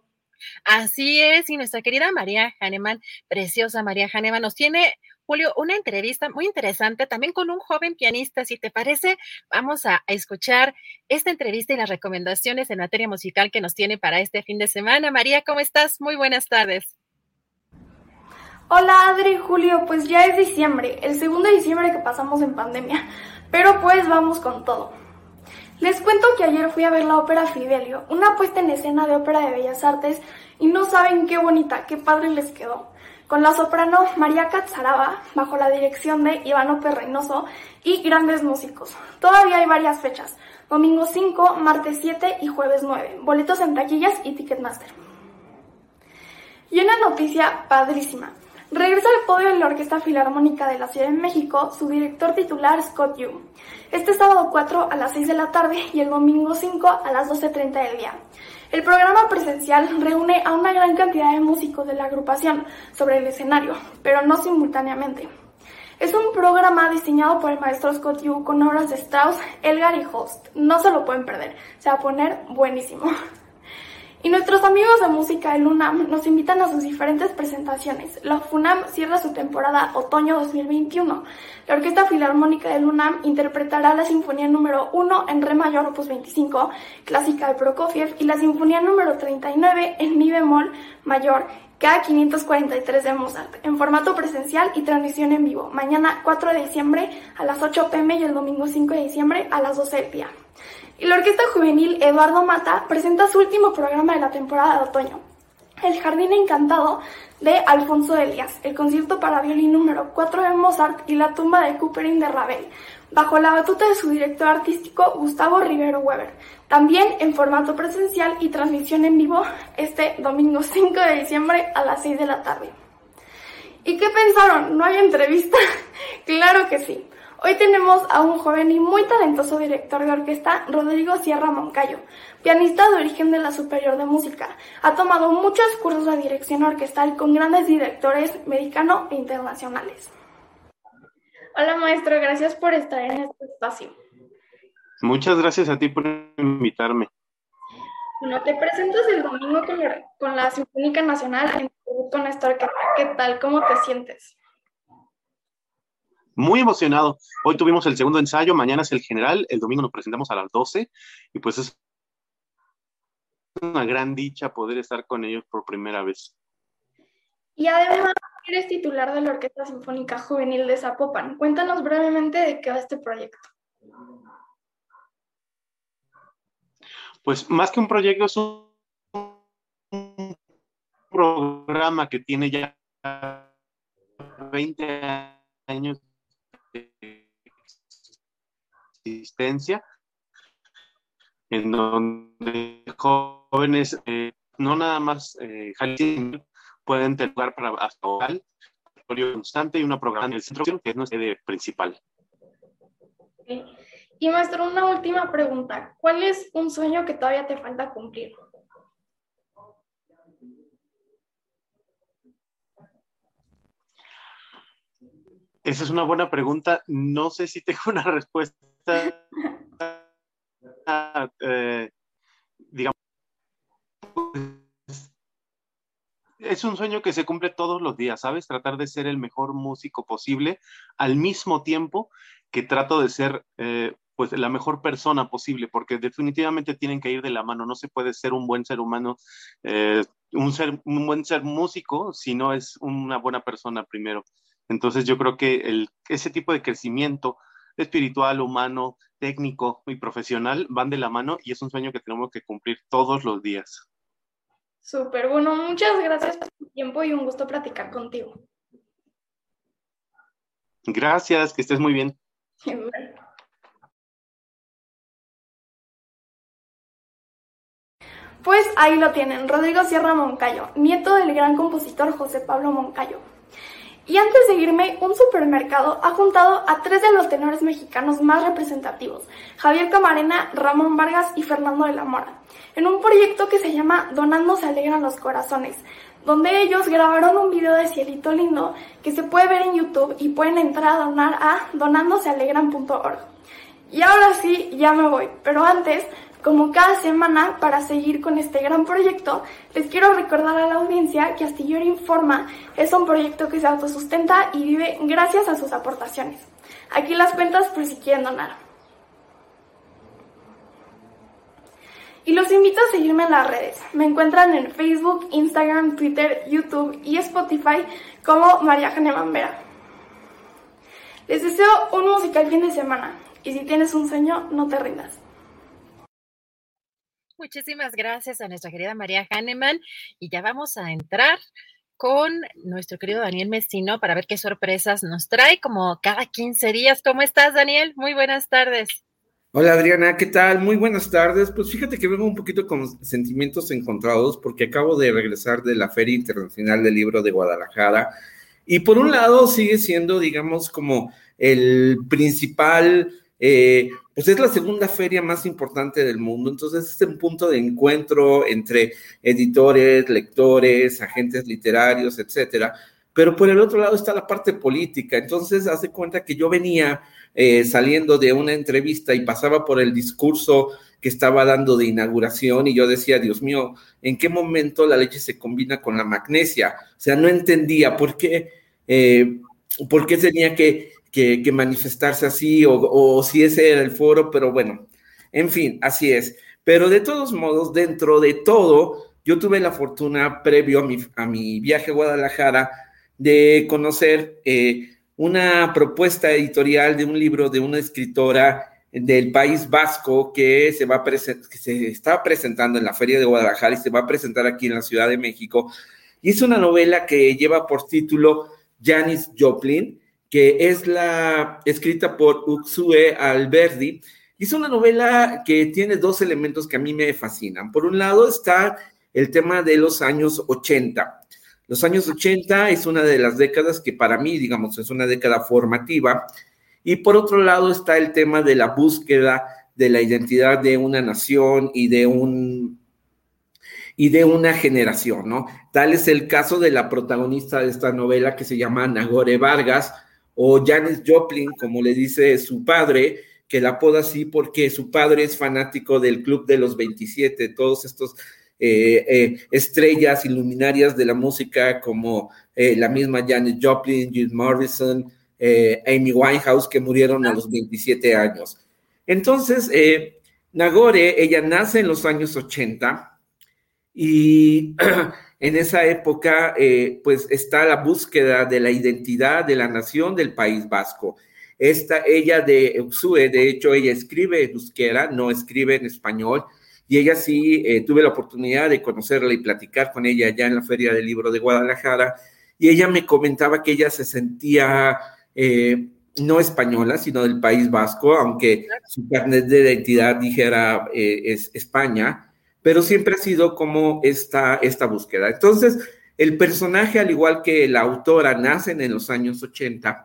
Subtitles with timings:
[0.63, 6.29] Así es, y nuestra querida María Hahnemann, preciosa María Hahnemann, nos tiene, Julio, una entrevista
[6.29, 8.43] muy interesante también con un joven pianista.
[8.45, 9.17] Si te parece,
[9.49, 10.75] vamos a, escuchar
[11.07, 14.67] esta entrevista y las recomendaciones en materia musical que nos tiene para este fin de
[14.67, 15.11] semana.
[15.11, 16.01] María, ¿cómo estás?
[16.01, 16.97] Muy buenas tardes.
[18.67, 23.07] Hola Adri, Julio, pues ya es diciembre, el segundo de diciembre que pasamos en pandemia,
[23.51, 25.04] pero pues vamos con todo.
[25.79, 29.17] Les cuento que ayer fui a ver la ópera Fidelio, una puesta en escena de
[29.17, 30.21] ópera de Bellas Artes,
[30.57, 32.87] y no saben qué bonita, qué padre les quedó.
[33.27, 37.45] Con la soprano María Catzaraba, bajo la dirección de Ivano Reynoso
[37.83, 38.95] y grandes músicos.
[39.19, 40.37] Todavía hay varias fechas,
[40.69, 43.19] domingo 5, martes 7 y jueves 9.
[43.23, 44.87] Boletos en taquillas y Ticketmaster.
[46.71, 48.31] Y una noticia padrísima.
[48.75, 52.83] Regresa al podio de la Orquesta Filarmónica de la Ciudad de México su director titular
[52.83, 53.39] Scott Yu.
[53.89, 57.29] Este sábado 4 a las 6 de la tarde y el domingo 5 a las
[57.29, 58.15] 12.30 del día.
[58.73, 63.27] El programa presencial reúne a una gran cantidad de músicos de la agrupación sobre el
[63.27, 65.29] escenario, pero no simultáneamente.
[65.97, 70.05] Es un programa diseñado por el maestro Scott Yu con obras de Strauss, Elgar y
[70.11, 70.47] Host.
[70.53, 73.05] No se lo pueden perder, se va a poner buenísimo.
[74.25, 78.19] Y nuestros amigos de música del UNAM nos invitan a sus diferentes presentaciones.
[78.23, 81.23] La FUNAM cierra su temporada otoño 2021.
[81.67, 86.71] La Orquesta Filarmónica del UNAM interpretará la Sinfonía número 1 en Re mayor opus 25,
[87.03, 90.71] clásica de Prokofiev, y la Sinfonía número 39 en Mi bemol
[91.03, 91.45] mayor
[91.79, 97.45] K543 de Mozart, en formato presencial y transmisión en vivo, mañana 4 de diciembre a
[97.45, 100.29] las 8 pm y el domingo 5 de diciembre a las 12 del día.
[100.97, 105.19] Y la Orquesta Juvenil Eduardo Mata presenta su último programa de la temporada de otoño,
[105.83, 107.01] El Jardín Encantado
[107.41, 111.77] de Alfonso Elias, el concierto para violín número 4 de Mozart y la tumba de
[111.77, 112.69] Couperin de Ravel,
[113.11, 116.33] bajo la batuta de su director artístico Gustavo Rivero Weber,
[116.69, 119.43] también en formato presencial y transmisión en vivo
[119.75, 122.69] este domingo 5 de diciembre a las 6 de la tarde.
[123.83, 124.77] ¿Y qué pensaron?
[124.77, 125.57] ¿No hay entrevista?
[126.25, 127.05] claro que sí.
[127.43, 131.99] Hoy tenemos a un joven y muy talentoso director de orquesta, Rodrigo Sierra Moncayo,
[132.41, 134.55] pianista de origen de la Superior de Música.
[134.81, 140.11] Ha tomado muchos cursos de dirección orquestal con grandes directores americanos e internacionales.
[141.57, 143.89] Hola maestro, gracias por estar en este espacio.
[145.01, 146.05] Muchas gracias a ti por
[146.37, 147.07] invitarme.
[148.21, 151.69] Bueno, te presentas el domingo con la, con la Sinfónica Nacional en
[152.11, 152.73] con esta orquesta.
[152.95, 153.39] ¿Qué tal?
[153.39, 154.37] ¿Cómo te sientes?
[156.35, 157.17] Muy emocionado.
[157.43, 160.51] Hoy tuvimos el segundo ensayo, mañana es el general, el domingo nos presentamos a las
[160.51, 160.89] 12
[161.33, 161.77] y pues es
[163.61, 166.35] una gran dicha poder estar con ellos por primera vez.
[167.55, 168.13] Y además
[168.47, 171.37] eres titular de la Orquesta Sinfónica Juvenil de Zapopan.
[171.37, 173.39] Cuéntanos brevemente de qué va este proyecto.
[177.23, 178.67] Pues más que un proyecto, es un
[181.09, 182.77] programa que tiene ya
[184.51, 185.01] 20
[185.67, 186.01] años
[189.03, 189.83] existencia,
[191.49, 195.73] en donde jóvenes, eh, no nada más eh,
[196.83, 198.07] pueden tener lugar para hasta
[199.07, 201.99] constante y una programa en el centro que es nuestra sede principal.
[204.17, 205.95] Y maestro, una última pregunta.
[205.99, 208.33] ¿Cuál es un sueño que todavía te falta cumplir?
[215.65, 216.83] Esa es una buena pregunta.
[216.85, 218.53] No sé si tengo una respuesta.
[221.41, 221.89] Eh,
[222.69, 222.95] digamos,
[226.37, 228.45] es un sueño que se cumple todos los días, ¿sabes?
[228.45, 230.59] Tratar de ser el mejor músico posible
[230.97, 232.11] al mismo tiempo
[232.51, 237.23] que trato de ser eh, pues la mejor persona posible, porque definitivamente tienen que ir
[237.23, 237.65] de la mano.
[237.65, 239.17] No se puede ser un buen ser humano,
[239.63, 244.23] eh, un, ser, un buen ser músico si no es una buena persona primero.
[244.69, 247.37] Entonces yo creo que el, ese tipo de crecimiento
[247.77, 252.29] espiritual, humano, técnico y profesional van de la mano y es un sueño que tenemos
[252.31, 253.89] que cumplir todos los días.
[254.81, 258.33] Súper, bueno, muchas gracias por tu tiempo y un gusto platicar contigo.
[260.83, 262.17] Gracias, que estés muy bien.
[268.43, 273.19] Pues ahí lo tienen, Rodrigo Sierra Moncayo, nieto del gran compositor José Pablo Moncayo.
[274.07, 278.43] Y antes de irme, un supermercado ha juntado a tres de los tenores mexicanos más
[278.43, 279.23] representativos,
[279.57, 282.39] Javier Camarena, Ramón Vargas y Fernando de la Mora,
[282.75, 285.75] en un proyecto que se llama Donando se alegran los corazones,
[286.23, 290.29] donde ellos grabaron un video de Cielito Lindo que se puede ver en YouTube y
[290.29, 293.19] pueden entrar a donar a donandosealegran.org.
[293.91, 296.05] Y ahora sí, ya me voy, pero antes
[296.45, 299.41] como cada semana, para seguir con este gran proyecto,
[299.73, 302.45] les quiero recordar a la audiencia que Astillero Informa
[302.77, 306.39] es un proyecto que se autosustenta y vive gracias a sus aportaciones.
[306.91, 308.57] Aquí las cuentas por si quieren donar.
[312.25, 313.81] Y los invito a seguirme en las redes.
[313.93, 317.87] Me encuentran en Facebook, Instagram, Twitter, YouTube y Spotify
[318.23, 319.61] como María Janeman Vera.
[321.27, 325.24] Les deseo un musical fin de semana y si tienes un sueño, no te rindas.
[327.37, 329.81] Muchísimas gracias a nuestra querida María Hahnemann
[330.19, 331.37] y ya vamos a entrar
[331.97, 332.31] con
[332.63, 337.01] nuestro querido Daniel Mesino para ver qué sorpresas nos trae como cada 15 días.
[337.03, 337.93] ¿Cómo estás, Daniel?
[337.97, 339.03] Muy buenas tardes.
[339.51, 340.59] Hola Adriana, ¿qué tal?
[340.61, 341.51] Muy buenas tardes.
[341.51, 345.89] Pues fíjate que vengo un poquito con sentimientos encontrados porque acabo de regresar de la
[345.89, 348.11] Feria Internacional del Libro de Guadalajara
[348.65, 354.87] y por un lado sigue siendo, digamos, como el principal eh, pues es la segunda
[354.87, 361.45] feria más importante del mundo, entonces es un punto de encuentro entre editores, lectores, agentes
[361.45, 362.73] literarios, etcétera.
[363.13, 367.01] Pero por el otro lado está la parte política, entonces hace cuenta que yo venía
[367.33, 370.71] eh, saliendo de una entrevista y pasaba por el discurso
[371.01, 375.19] que estaba dando de inauguración y yo decía, Dios mío, ¿en qué momento la leche
[375.19, 376.75] se combina con la magnesia?
[376.91, 378.49] O sea, no entendía por qué,
[378.87, 379.39] eh,
[379.89, 384.87] por qué tenía que que, manifestarse así o, si ese era el foro, pero bueno,
[385.31, 386.35] en fin, así es.
[386.65, 391.25] Pero de todos modos, dentro de todo, yo tuve la fortuna previo a mi, a
[391.25, 392.69] mi viaje a Guadalajara
[393.17, 400.33] de conocer eh, una propuesta editorial de un libro de una escritora del País Vasco
[400.33, 404.01] que se, va que se está presentando en la Feria de Guadalajara y se va
[404.01, 405.71] a presentar aquí en la Ciudad de México.
[406.21, 408.49] Y es una novela que lleva por título
[408.83, 410.01] Janis Joplin
[410.35, 414.01] que es la escrita por Uxue Alberdi.
[414.37, 417.71] Es una novela que tiene dos elementos que a mí me fascinan.
[417.71, 418.77] Por un lado está
[419.13, 421.21] el tema de los años 80.
[421.67, 425.39] Los años 80 es una de las décadas que para mí, digamos, es una década
[425.39, 426.27] formativa.
[426.83, 431.01] Y por otro lado está el tema de la búsqueda de la identidad de una
[431.01, 432.77] nación y de un
[433.95, 435.45] y de una generación, ¿no?
[435.71, 439.93] Tal es el caso de la protagonista de esta novela que se llama Nagore Vargas,
[440.35, 445.23] o Janis Joplin, como le dice su padre, que la apoda así porque su padre
[445.23, 448.15] es fanático del Club de los 27, todos estos
[448.59, 455.11] eh, eh, estrellas iluminarias de la música como eh, la misma Janis Joplin, Jim Morrison,
[455.85, 458.57] Amy Winehouse, que murieron a los 27 años.
[459.05, 459.69] Entonces,
[460.53, 463.14] Nagore, ella nace en los años 80
[463.95, 464.75] y
[465.39, 470.33] en esa época, eh, pues está la búsqueda de la identidad de la nación del
[470.33, 471.15] País Vasco.
[471.57, 476.43] Esta, ella de Uxue, de hecho, ella escribe en euskera, no escribe en español,
[476.87, 480.55] y ella sí eh, tuve la oportunidad de conocerla y platicar con ella ya en
[480.55, 482.15] la Feria del Libro de Guadalajara,
[482.59, 484.97] y ella me comentaba que ella se sentía
[485.33, 485.87] eh,
[486.17, 492.24] no española, sino del País Vasco, aunque su carnet de identidad dijera es España,
[492.65, 495.29] pero siempre ha sido como esta, esta búsqueda.
[495.29, 495.77] Entonces,
[496.17, 500.03] el personaje, al igual que la autora, nacen en los años 80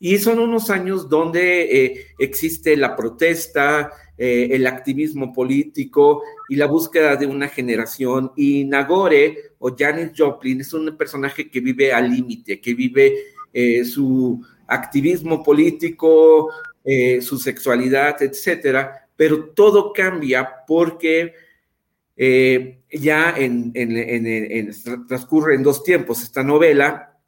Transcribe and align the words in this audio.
y 0.00 0.18
son 0.18 0.40
unos 0.40 0.68
años 0.68 1.08
donde 1.08 1.62
eh, 1.62 2.06
existe 2.18 2.76
la 2.76 2.96
protesta, 2.96 3.92
eh, 4.18 4.48
el 4.50 4.66
activismo 4.66 5.32
político 5.32 6.24
y 6.48 6.56
la 6.56 6.66
búsqueda 6.66 7.14
de 7.14 7.26
una 7.26 7.46
generación. 7.46 8.32
Y 8.34 8.64
Nagore 8.64 9.52
o 9.60 9.72
Janis 9.78 10.10
Joplin 10.18 10.60
es 10.60 10.72
un 10.72 10.96
personaje 10.96 11.48
que 11.48 11.60
vive 11.60 11.92
al 11.92 12.10
límite, 12.10 12.60
que 12.60 12.74
vive 12.74 13.16
eh, 13.52 13.84
su 13.84 14.44
activismo 14.66 15.40
político, 15.40 16.50
su 17.20 17.38
sexualidad, 17.38 18.20
etcétera, 18.20 19.06
pero 19.14 19.50
todo 19.50 19.92
cambia 19.92 20.64
porque 20.66 21.32
eh, 22.16 22.82
ya 22.90 23.34
transcurre 25.08 25.54
en 25.54 25.62
dos 25.62 25.82
tiempos 25.82 26.22
esta 26.22 26.42
novela. 26.42 27.18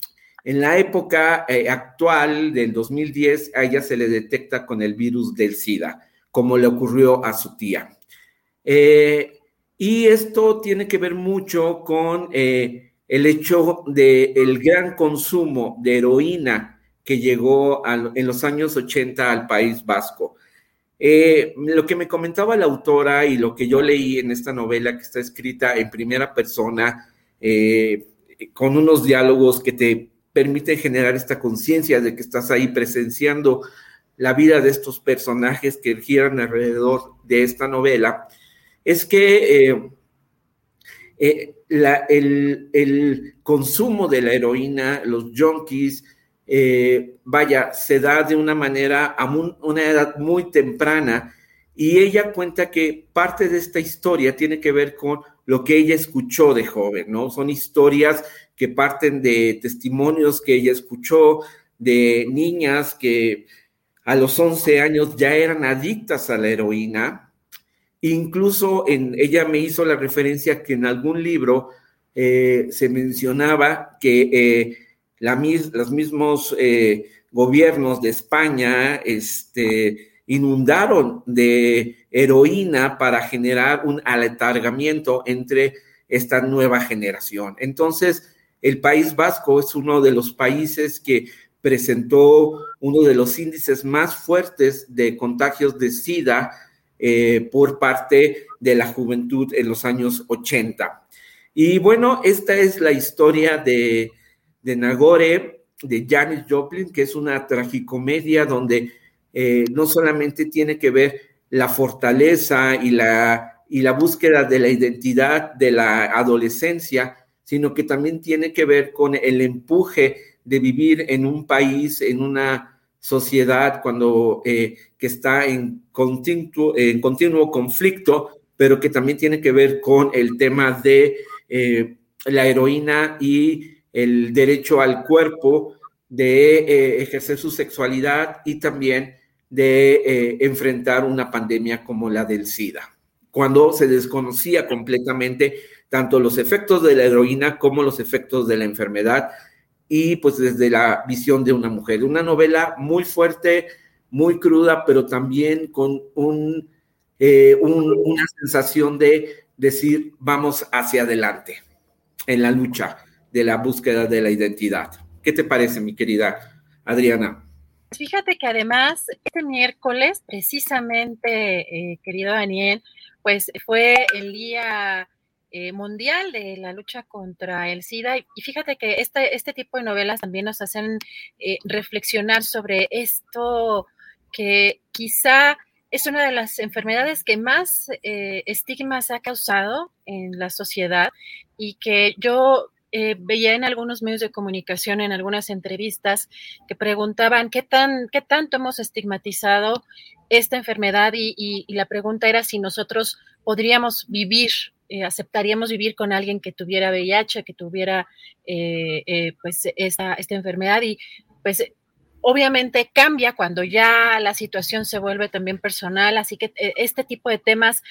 En 0.44 0.60
la 0.60 0.78
época 0.78 1.46
eh, 1.48 1.68
actual 1.68 2.52
del 2.52 2.72
2010, 2.72 3.52
a 3.54 3.64
ella 3.64 3.80
se 3.80 3.96
le 3.96 4.08
detecta 4.08 4.66
con 4.66 4.82
el 4.82 4.94
virus 4.94 5.34
del 5.34 5.54
SIDA, 5.54 6.00
como 6.30 6.58
le 6.58 6.66
ocurrió 6.66 7.24
a 7.24 7.32
su 7.32 7.56
tía. 7.56 7.96
Eh, 8.62 9.38
y 9.78 10.06
esto 10.06 10.60
tiene 10.60 10.86
que 10.86 10.98
ver 10.98 11.14
mucho 11.14 11.80
con 11.80 12.28
el 12.32 13.26
hecho 13.26 13.84
del 13.86 14.58
gran 14.58 14.94
consumo 14.94 15.78
de 15.82 15.98
heroína 15.98 16.80
que 17.02 17.18
llegó 17.18 17.82
en 17.86 18.26
los 18.26 18.44
años 18.44 18.76
80 18.76 19.30
al 19.30 19.46
País 19.46 19.84
Vasco. 19.84 20.36
Eh, 21.06 21.52
lo 21.58 21.84
que 21.84 21.96
me 21.96 22.08
comentaba 22.08 22.56
la 22.56 22.64
autora 22.64 23.26
y 23.26 23.36
lo 23.36 23.54
que 23.54 23.68
yo 23.68 23.82
leí 23.82 24.18
en 24.18 24.30
esta 24.30 24.54
novela 24.54 24.96
que 24.96 25.02
está 25.02 25.20
escrita 25.20 25.76
en 25.76 25.90
primera 25.90 26.32
persona, 26.32 27.12
eh, 27.42 28.06
con 28.54 28.78
unos 28.78 29.04
diálogos 29.04 29.62
que 29.62 29.72
te 29.72 30.08
permiten 30.32 30.78
generar 30.78 31.14
esta 31.14 31.38
conciencia 31.38 32.00
de 32.00 32.16
que 32.16 32.22
estás 32.22 32.50
ahí 32.50 32.68
presenciando 32.68 33.60
la 34.16 34.32
vida 34.32 34.62
de 34.62 34.70
estos 34.70 34.98
personajes 34.98 35.76
que 35.76 36.00
giran 36.00 36.40
alrededor 36.40 37.12
de 37.24 37.42
esta 37.42 37.68
novela, 37.68 38.26
es 38.82 39.04
que 39.04 39.68
eh, 39.68 39.90
eh, 41.18 41.54
el, 41.68 43.34
consumo 43.42 44.08
de 44.08 44.22
la 44.22 44.32
heroína, 44.32 45.02
los 45.04 45.32
junkies, 45.36 46.02
eh, 46.46 47.16
vaya, 47.24 47.72
se 47.72 48.00
da 48.00 48.22
de 48.22 48.36
una 48.36 48.54
manera 48.54 49.06
a 49.06 49.24
una 49.24 49.82
edad 49.82 50.16
muy 50.18 50.50
temprana 50.50 51.34
y 51.74 51.98
ella 51.98 52.32
cuenta 52.32 52.70
que 52.70 53.06
parte 53.12 53.48
de 53.48 53.58
esta 53.58 53.80
historia 53.80 54.36
tiene 54.36 54.60
que 54.60 54.72
ver 54.72 54.94
con 54.94 55.20
lo 55.46 55.64
que 55.64 55.76
ella 55.76 55.94
escuchó 55.94 56.54
de 56.54 56.64
joven, 56.64 57.06
¿no? 57.08 57.30
Son 57.30 57.50
historias 57.50 58.24
que 58.56 58.68
parten 58.68 59.20
de 59.20 59.58
testimonios 59.60 60.40
que 60.40 60.54
ella 60.54 60.72
escuchó, 60.72 61.40
de 61.78 62.26
niñas 62.30 62.94
que 62.94 63.46
a 64.04 64.14
los 64.14 64.38
11 64.38 64.80
años 64.80 65.16
ya 65.16 65.34
eran 65.34 65.64
adictas 65.64 66.30
a 66.30 66.38
la 66.38 66.48
heroína. 66.48 67.32
Incluso 68.00 68.84
en, 68.86 69.14
ella 69.18 69.46
me 69.46 69.58
hizo 69.58 69.84
la 69.84 69.96
referencia 69.96 70.62
que 70.62 70.74
en 70.74 70.86
algún 70.86 71.22
libro 71.22 71.70
eh, 72.14 72.68
se 72.70 72.88
mencionaba 72.88 73.96
que 74.00 74.30
eh, 74.32 74.78
los 75.72 75.90
mismos 75.90 76.54
eh, 76.58 77.10
gobiernos 77.30 78.00
de 78.00 78.10
España 78.10 78.96
este, 78.96 80.12
inundaron 80.26 81.22
de 81.26 81.96
heroína 82.10 82.98
para 82.98 83.26
generar 83.28 83.82
un 83.84 84.00
aletargamiento 84.04 85.22
entre 85.26 85.74
esta 86.08 86.40
nueva 86.40 86.80
generación. 86.80 87.56
Entonces, 87.58 88.34
el 88.62 88.80
País 88.80 89.16
Vasco 89.16 89.60
es 89.60 89.74
uno 89.74 90.00
de 90.00 90.12
los 90.12 90.32
países 90.32 91.00
que 91.00 91.26
presentó 91.60 92.60
uno 92.80 93.02
de 93.02 93.14
los 93.14 93.38
índices 93.38 93.84
más 93.84 94.16
fuertes 94.16 94.94
de 94.94 95.16
contagios 95.16 95.78
de 95.78 95.90
SIDA 95.90 96.50
eh, 96.98 97.48
por 97.50 97.78
parte 97.78 98.46
de 98.60 98.74
la 98.74 98.86
juventud 98.86 99.52
en 99.54 99.68
los 99.68 99.84
años 99.84 100.24
80. 100.28 101.06
Y 101.54 101.78
bueno, 101.78 102.20
esta 102.22 102.54
es 102.54 102.80
la 102.80 102.92
historia 102.92 103.58
de, 103.58 104.12
de 104.64 104.76
Nagore, 104.76 105.66
de 105.82 106.06
Janis 106.08 106.44
Joplin, 106.48 106.90
que 106.90 107.02
es 107.02 107.14
una 107.14 107.46
tragicomedia 107.46 108.46
donde 108.46 108.92
eh, 109.32 109.64
no 109.70 109.86
solamente 109.86 110.46
tiene 110.46 110.78
que 110.78 110.90
ver 110.90 111.20
la 111.50 111.68
fortaleza 111.68 112.74
y 112.74 112.90
la, 112.90 113.62
y 113.68 113.82
la 113.82 113.92
búsqueda 113.92 114.44
de 114.44 114.58
la 114.58 114.68
identidad 114.68 115.52
de 115.54 115.70
la 115.70 116.06
adolescencia, 116.06 117.16
sino 117.44 117.74
que 117.74 117.84
también 117.84 118.20
tiene 118.20 118.52
que 118.52 118.64
ver 118.64 118.92
con 118.92 119.14
el 119.14 119.40
empuje 119.40 120.38
de 120.44 120.58
vivir 120.58 121.04
en 121.08 121.26
un 121.26 121.46
país, 121.46 122.00
en 122.00 122.22
una 122.22 122.80
sociedad 122.98 123.82
cuando 123.82 124.40
eh, 124.46 124.76
que 124.96 125.06
está 125.06 125.44
en 125.44 125.82
continuo, 125.92 126.74
en 126.74 127.00
continuo 127.00 127.50
conflicto, 127.50 128.30
pero 128.56 128.80
que 128.80 128.88
también 128.88 129.18
tiene 129.18 129.40
que 129.40 129.52
ver 129.52 129.80
con 129.80 130.10
el 130.14 130.38
tema 130.38 130.72
de 130.72 131.16
eh, 131.48 131.96
la 132.26 132.46
heroína 132.46 133.18
y 133.20 133.74
el 133.94 134.34
derecho 134.34 134.82
al 134.82 135.04
cuerpo 135.04 135.76
de 136.10 136.58
eh, 136.58 137.02
ejercer 137.02 137.38
su 137.38 137.50
sexualidad 137.50 138.42
y 138.44 138.60
también 138.60 139.16
de 139.48 140.36
enfrentar 140.40 141.04
una 141.04 141.30
pandemia 141.30 141.84
como 141.84 142.10
la 142.10 142.24
del 142.24 142.46
SIDA, 142.46 142.92
cuando 143.30 143.72
se 143.72 143.86
desconocía 143.86 144.66
completamente 144.66 145.54
tanto 145.88 146.18
los 146.18 146.38
efectos 146.38 146.82
de 146.82 146.96
la 146.96 147.04
heroína 147.04 147.56
como 147.56 147.82
los 147.84 148.00
efectos 148.00 148.48
de 148.48 148.56
la 148.56 148.64
enfermedad 148.64 149.30
y 149.88 150.16
pues 150.16 150.38
desde 150.38 150.68
la 150.68 151.04
visión 151.06 151.44
de 151.44 151.52
una 151.52 151.68
mujer. 151.68 152.02
Una 152.02 152.20
novela 152.20 152.74
muy 152.78 153.04
fuerte, 153.04 153.68
muy 154.10 154.40
cruda, 154.40 154.84
pero 154.84 155.06
también 155.06 155.68
con 155.68 156.02
un, 156.16 156.68
eh, 157.20 157.56
una 157.60 158.24
sensación 158.40 158.98
de 158.98 159.46
decir 159.56 160.14
vamos 160.18 160.66
hacia 160.72 161.02
adelante 161.02 161.62
en 162.26 162.42
la 162.42 162.50
lucha 162.50 162.96
de 163.34 163.42
la 163.42 163.56
búsqueda 163.56 164.06
de 164.06 164.20
la 164.20 164.30
identidad. 164.30 164.92
¿Qué 165.20 165.32
te 165.32 165.42
parece, 165.42 165.80
mi 165.80 165.96
querida 165.96 166.62
Adriana? 166.84 167.44
Fíjate 167.90 168.38
que 168.38 168.46
además 168.46 169.06
este 169.24 169.42
miércoles, 169.42 170.22
precisamente, 170.24 171.92
eh, 171.92 171.98
querido 172.04 172.32
Daniel, 172.32 172.80
pues 173.22 173.50
fue 173.66 174.06
el 174.14 174.32
día 174.32 175.08
eh, 175.50 175.72
mundial 175.72 176.30
de 176.30 176.56
la 176.58 176.72
lucha 176.72 177.02
contra 177.02 177.70
el 177.72 177.82
SIDA. 177.82 178.16
Y 178.18 178.42
fíjate 178.42 178.76
que 178.76 179.00
este, 179.00 179.34
este 179.34 179.52
tipo 179.52 179.78
de 179.78 179.84
novelas 179.84 180.20
también 180.20 180.44
nos 180.44 180.62
hacen 180.62 180.98
eh, 181.40 181.58
reflexionar 181.64 182.44
sobre 182.44 182.86
esto 182.92 183.88
que 184.32 184.80
quizá 184.92 185.58
es 185.90 186.06
una 186.06 186.24
de 186.24 186.32
las 186.32 186.60
enfermedades 186.60 187.24
que 187.24 187.36
más 187.36 187.88
eh, 188.04 188.44
estigmas 188.46 189.10
ha 189.10 189.18
causado 189.18 189.90
en 190.06 190.38
la 190.38 190.50
sociedad 190.50 191.10
y 191.56 191.74
que 191.74 192.14
yo 192.18 192.70
veía 193.18 193.54
en 193.54 193.64
algunos 193.64 194.02
medios 194.02 194.20
de 194.20 194.30
comunicación, 194.30 195.00
en 195.00 195.12
algunas 195.12 195.50
entrevistas, 195.50 196.28
que 196.68 196.76
preguntaban 196.76 197.50
qué, 197.50 197.62
tan, 197.62 198.08
qué 198.12 198.20
tanto 198.22 198.56
hemos 198.56 198.78
estigmatizado 198.78 199.84
esta 200.28 200.56
enfermedad 200.56 201.12
y 201.14 201.66
la 201.68 201.86
pregunta 201.86 202.28
era 202.28 202.44
si 202.44 202.58
nosotros 202.58 203.18
podríamos 203.42 204.06
vivir 204.08 204.50
eh, 204.88 205.02
aceptaríamos 205.02 205.70
vivir 205.70 205.94
con 205.94 206.12
alguien 206.12 206.40
que 206.40 206.52
tuviera 206.52 206.90
VIH, 206.90 207.42
que 207.42 207.54
tuviera 207.54 208.06
eh, 208.46 209.02
eh, 209.06 209.32
pues 209.40 209.66
esta, 209.76 210.14
esta 210.14 210.34
enfermedad 210.34 210.82
y 210.82 210.98
pues 211.42 211.64
obviamente 212.26 212.90
cambia 212.90 213.34
cuando 213.34 213.62
ya 213.64 214.18
la 214.18 214.32
situación 214.32 214.86
se 214.86 214.98
vuelve 214.98 215.28
también 215.28 215.58
personal, 215.58 216.16
así 216.16 216.38
que 216.38 216.54
este 216.56 217.04
tipo 217.04 217.28
de 217.28 217.36
temas, 217.36 217.82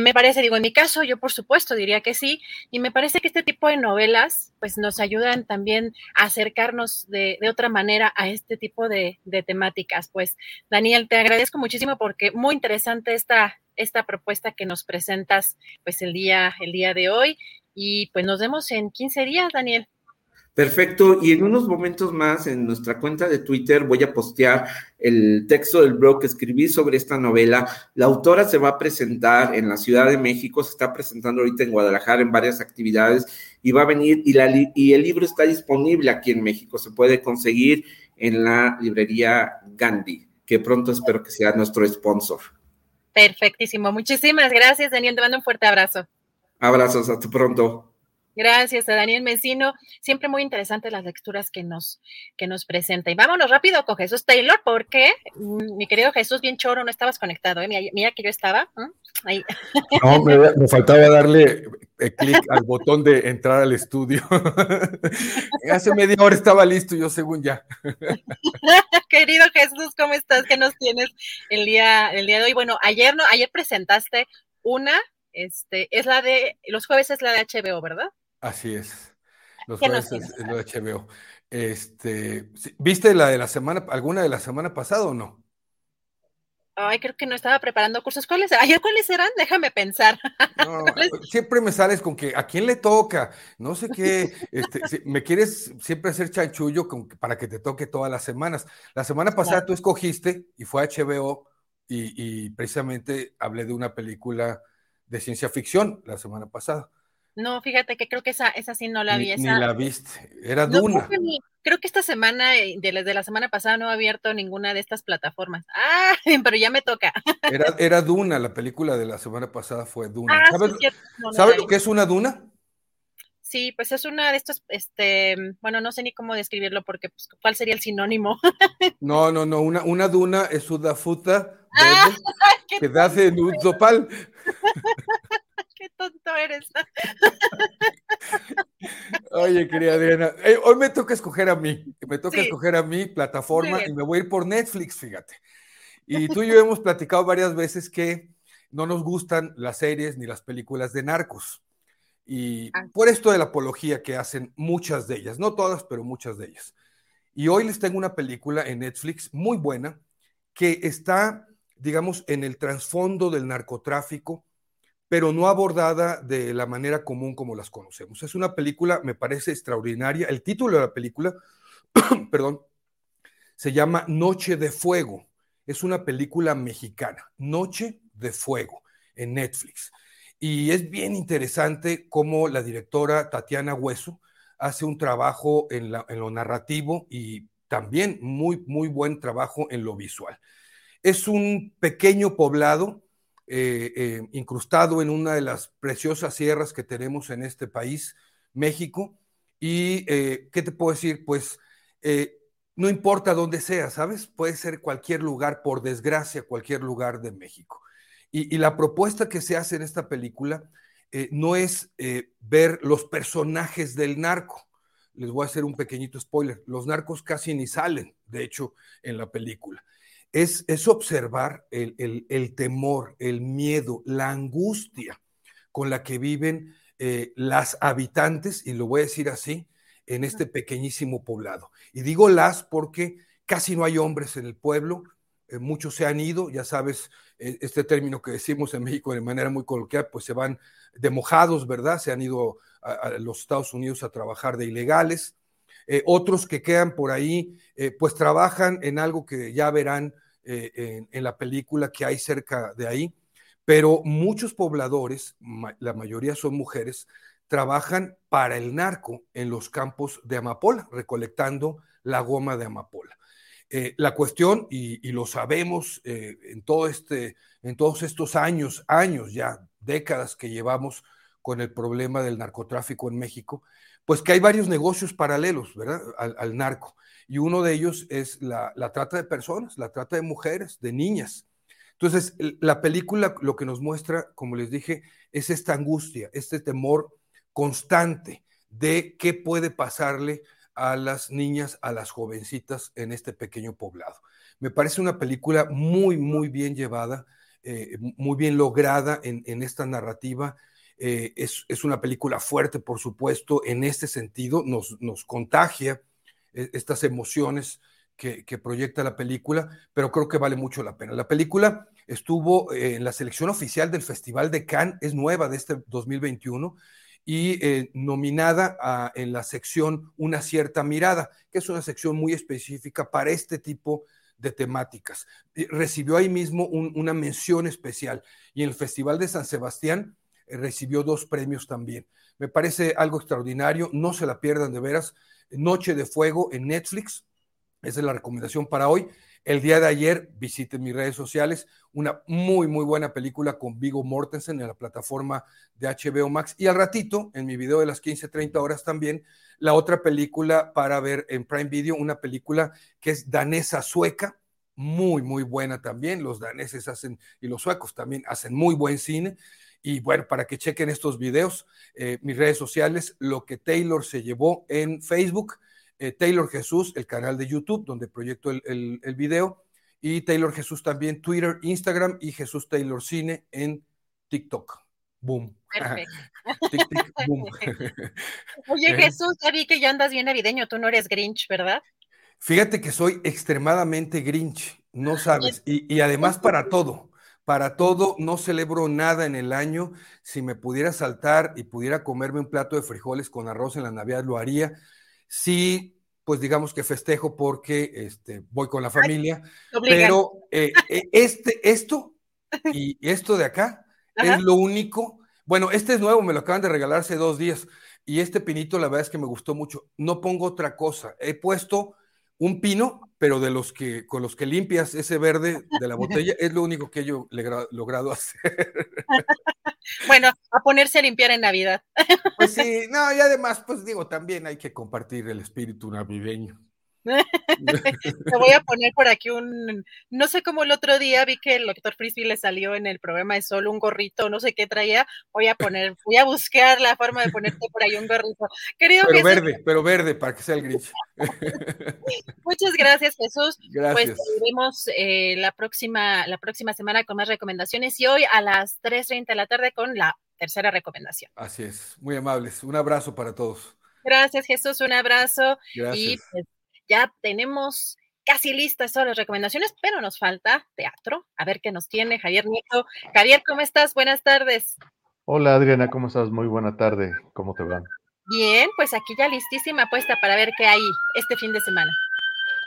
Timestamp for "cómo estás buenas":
463.46-464.22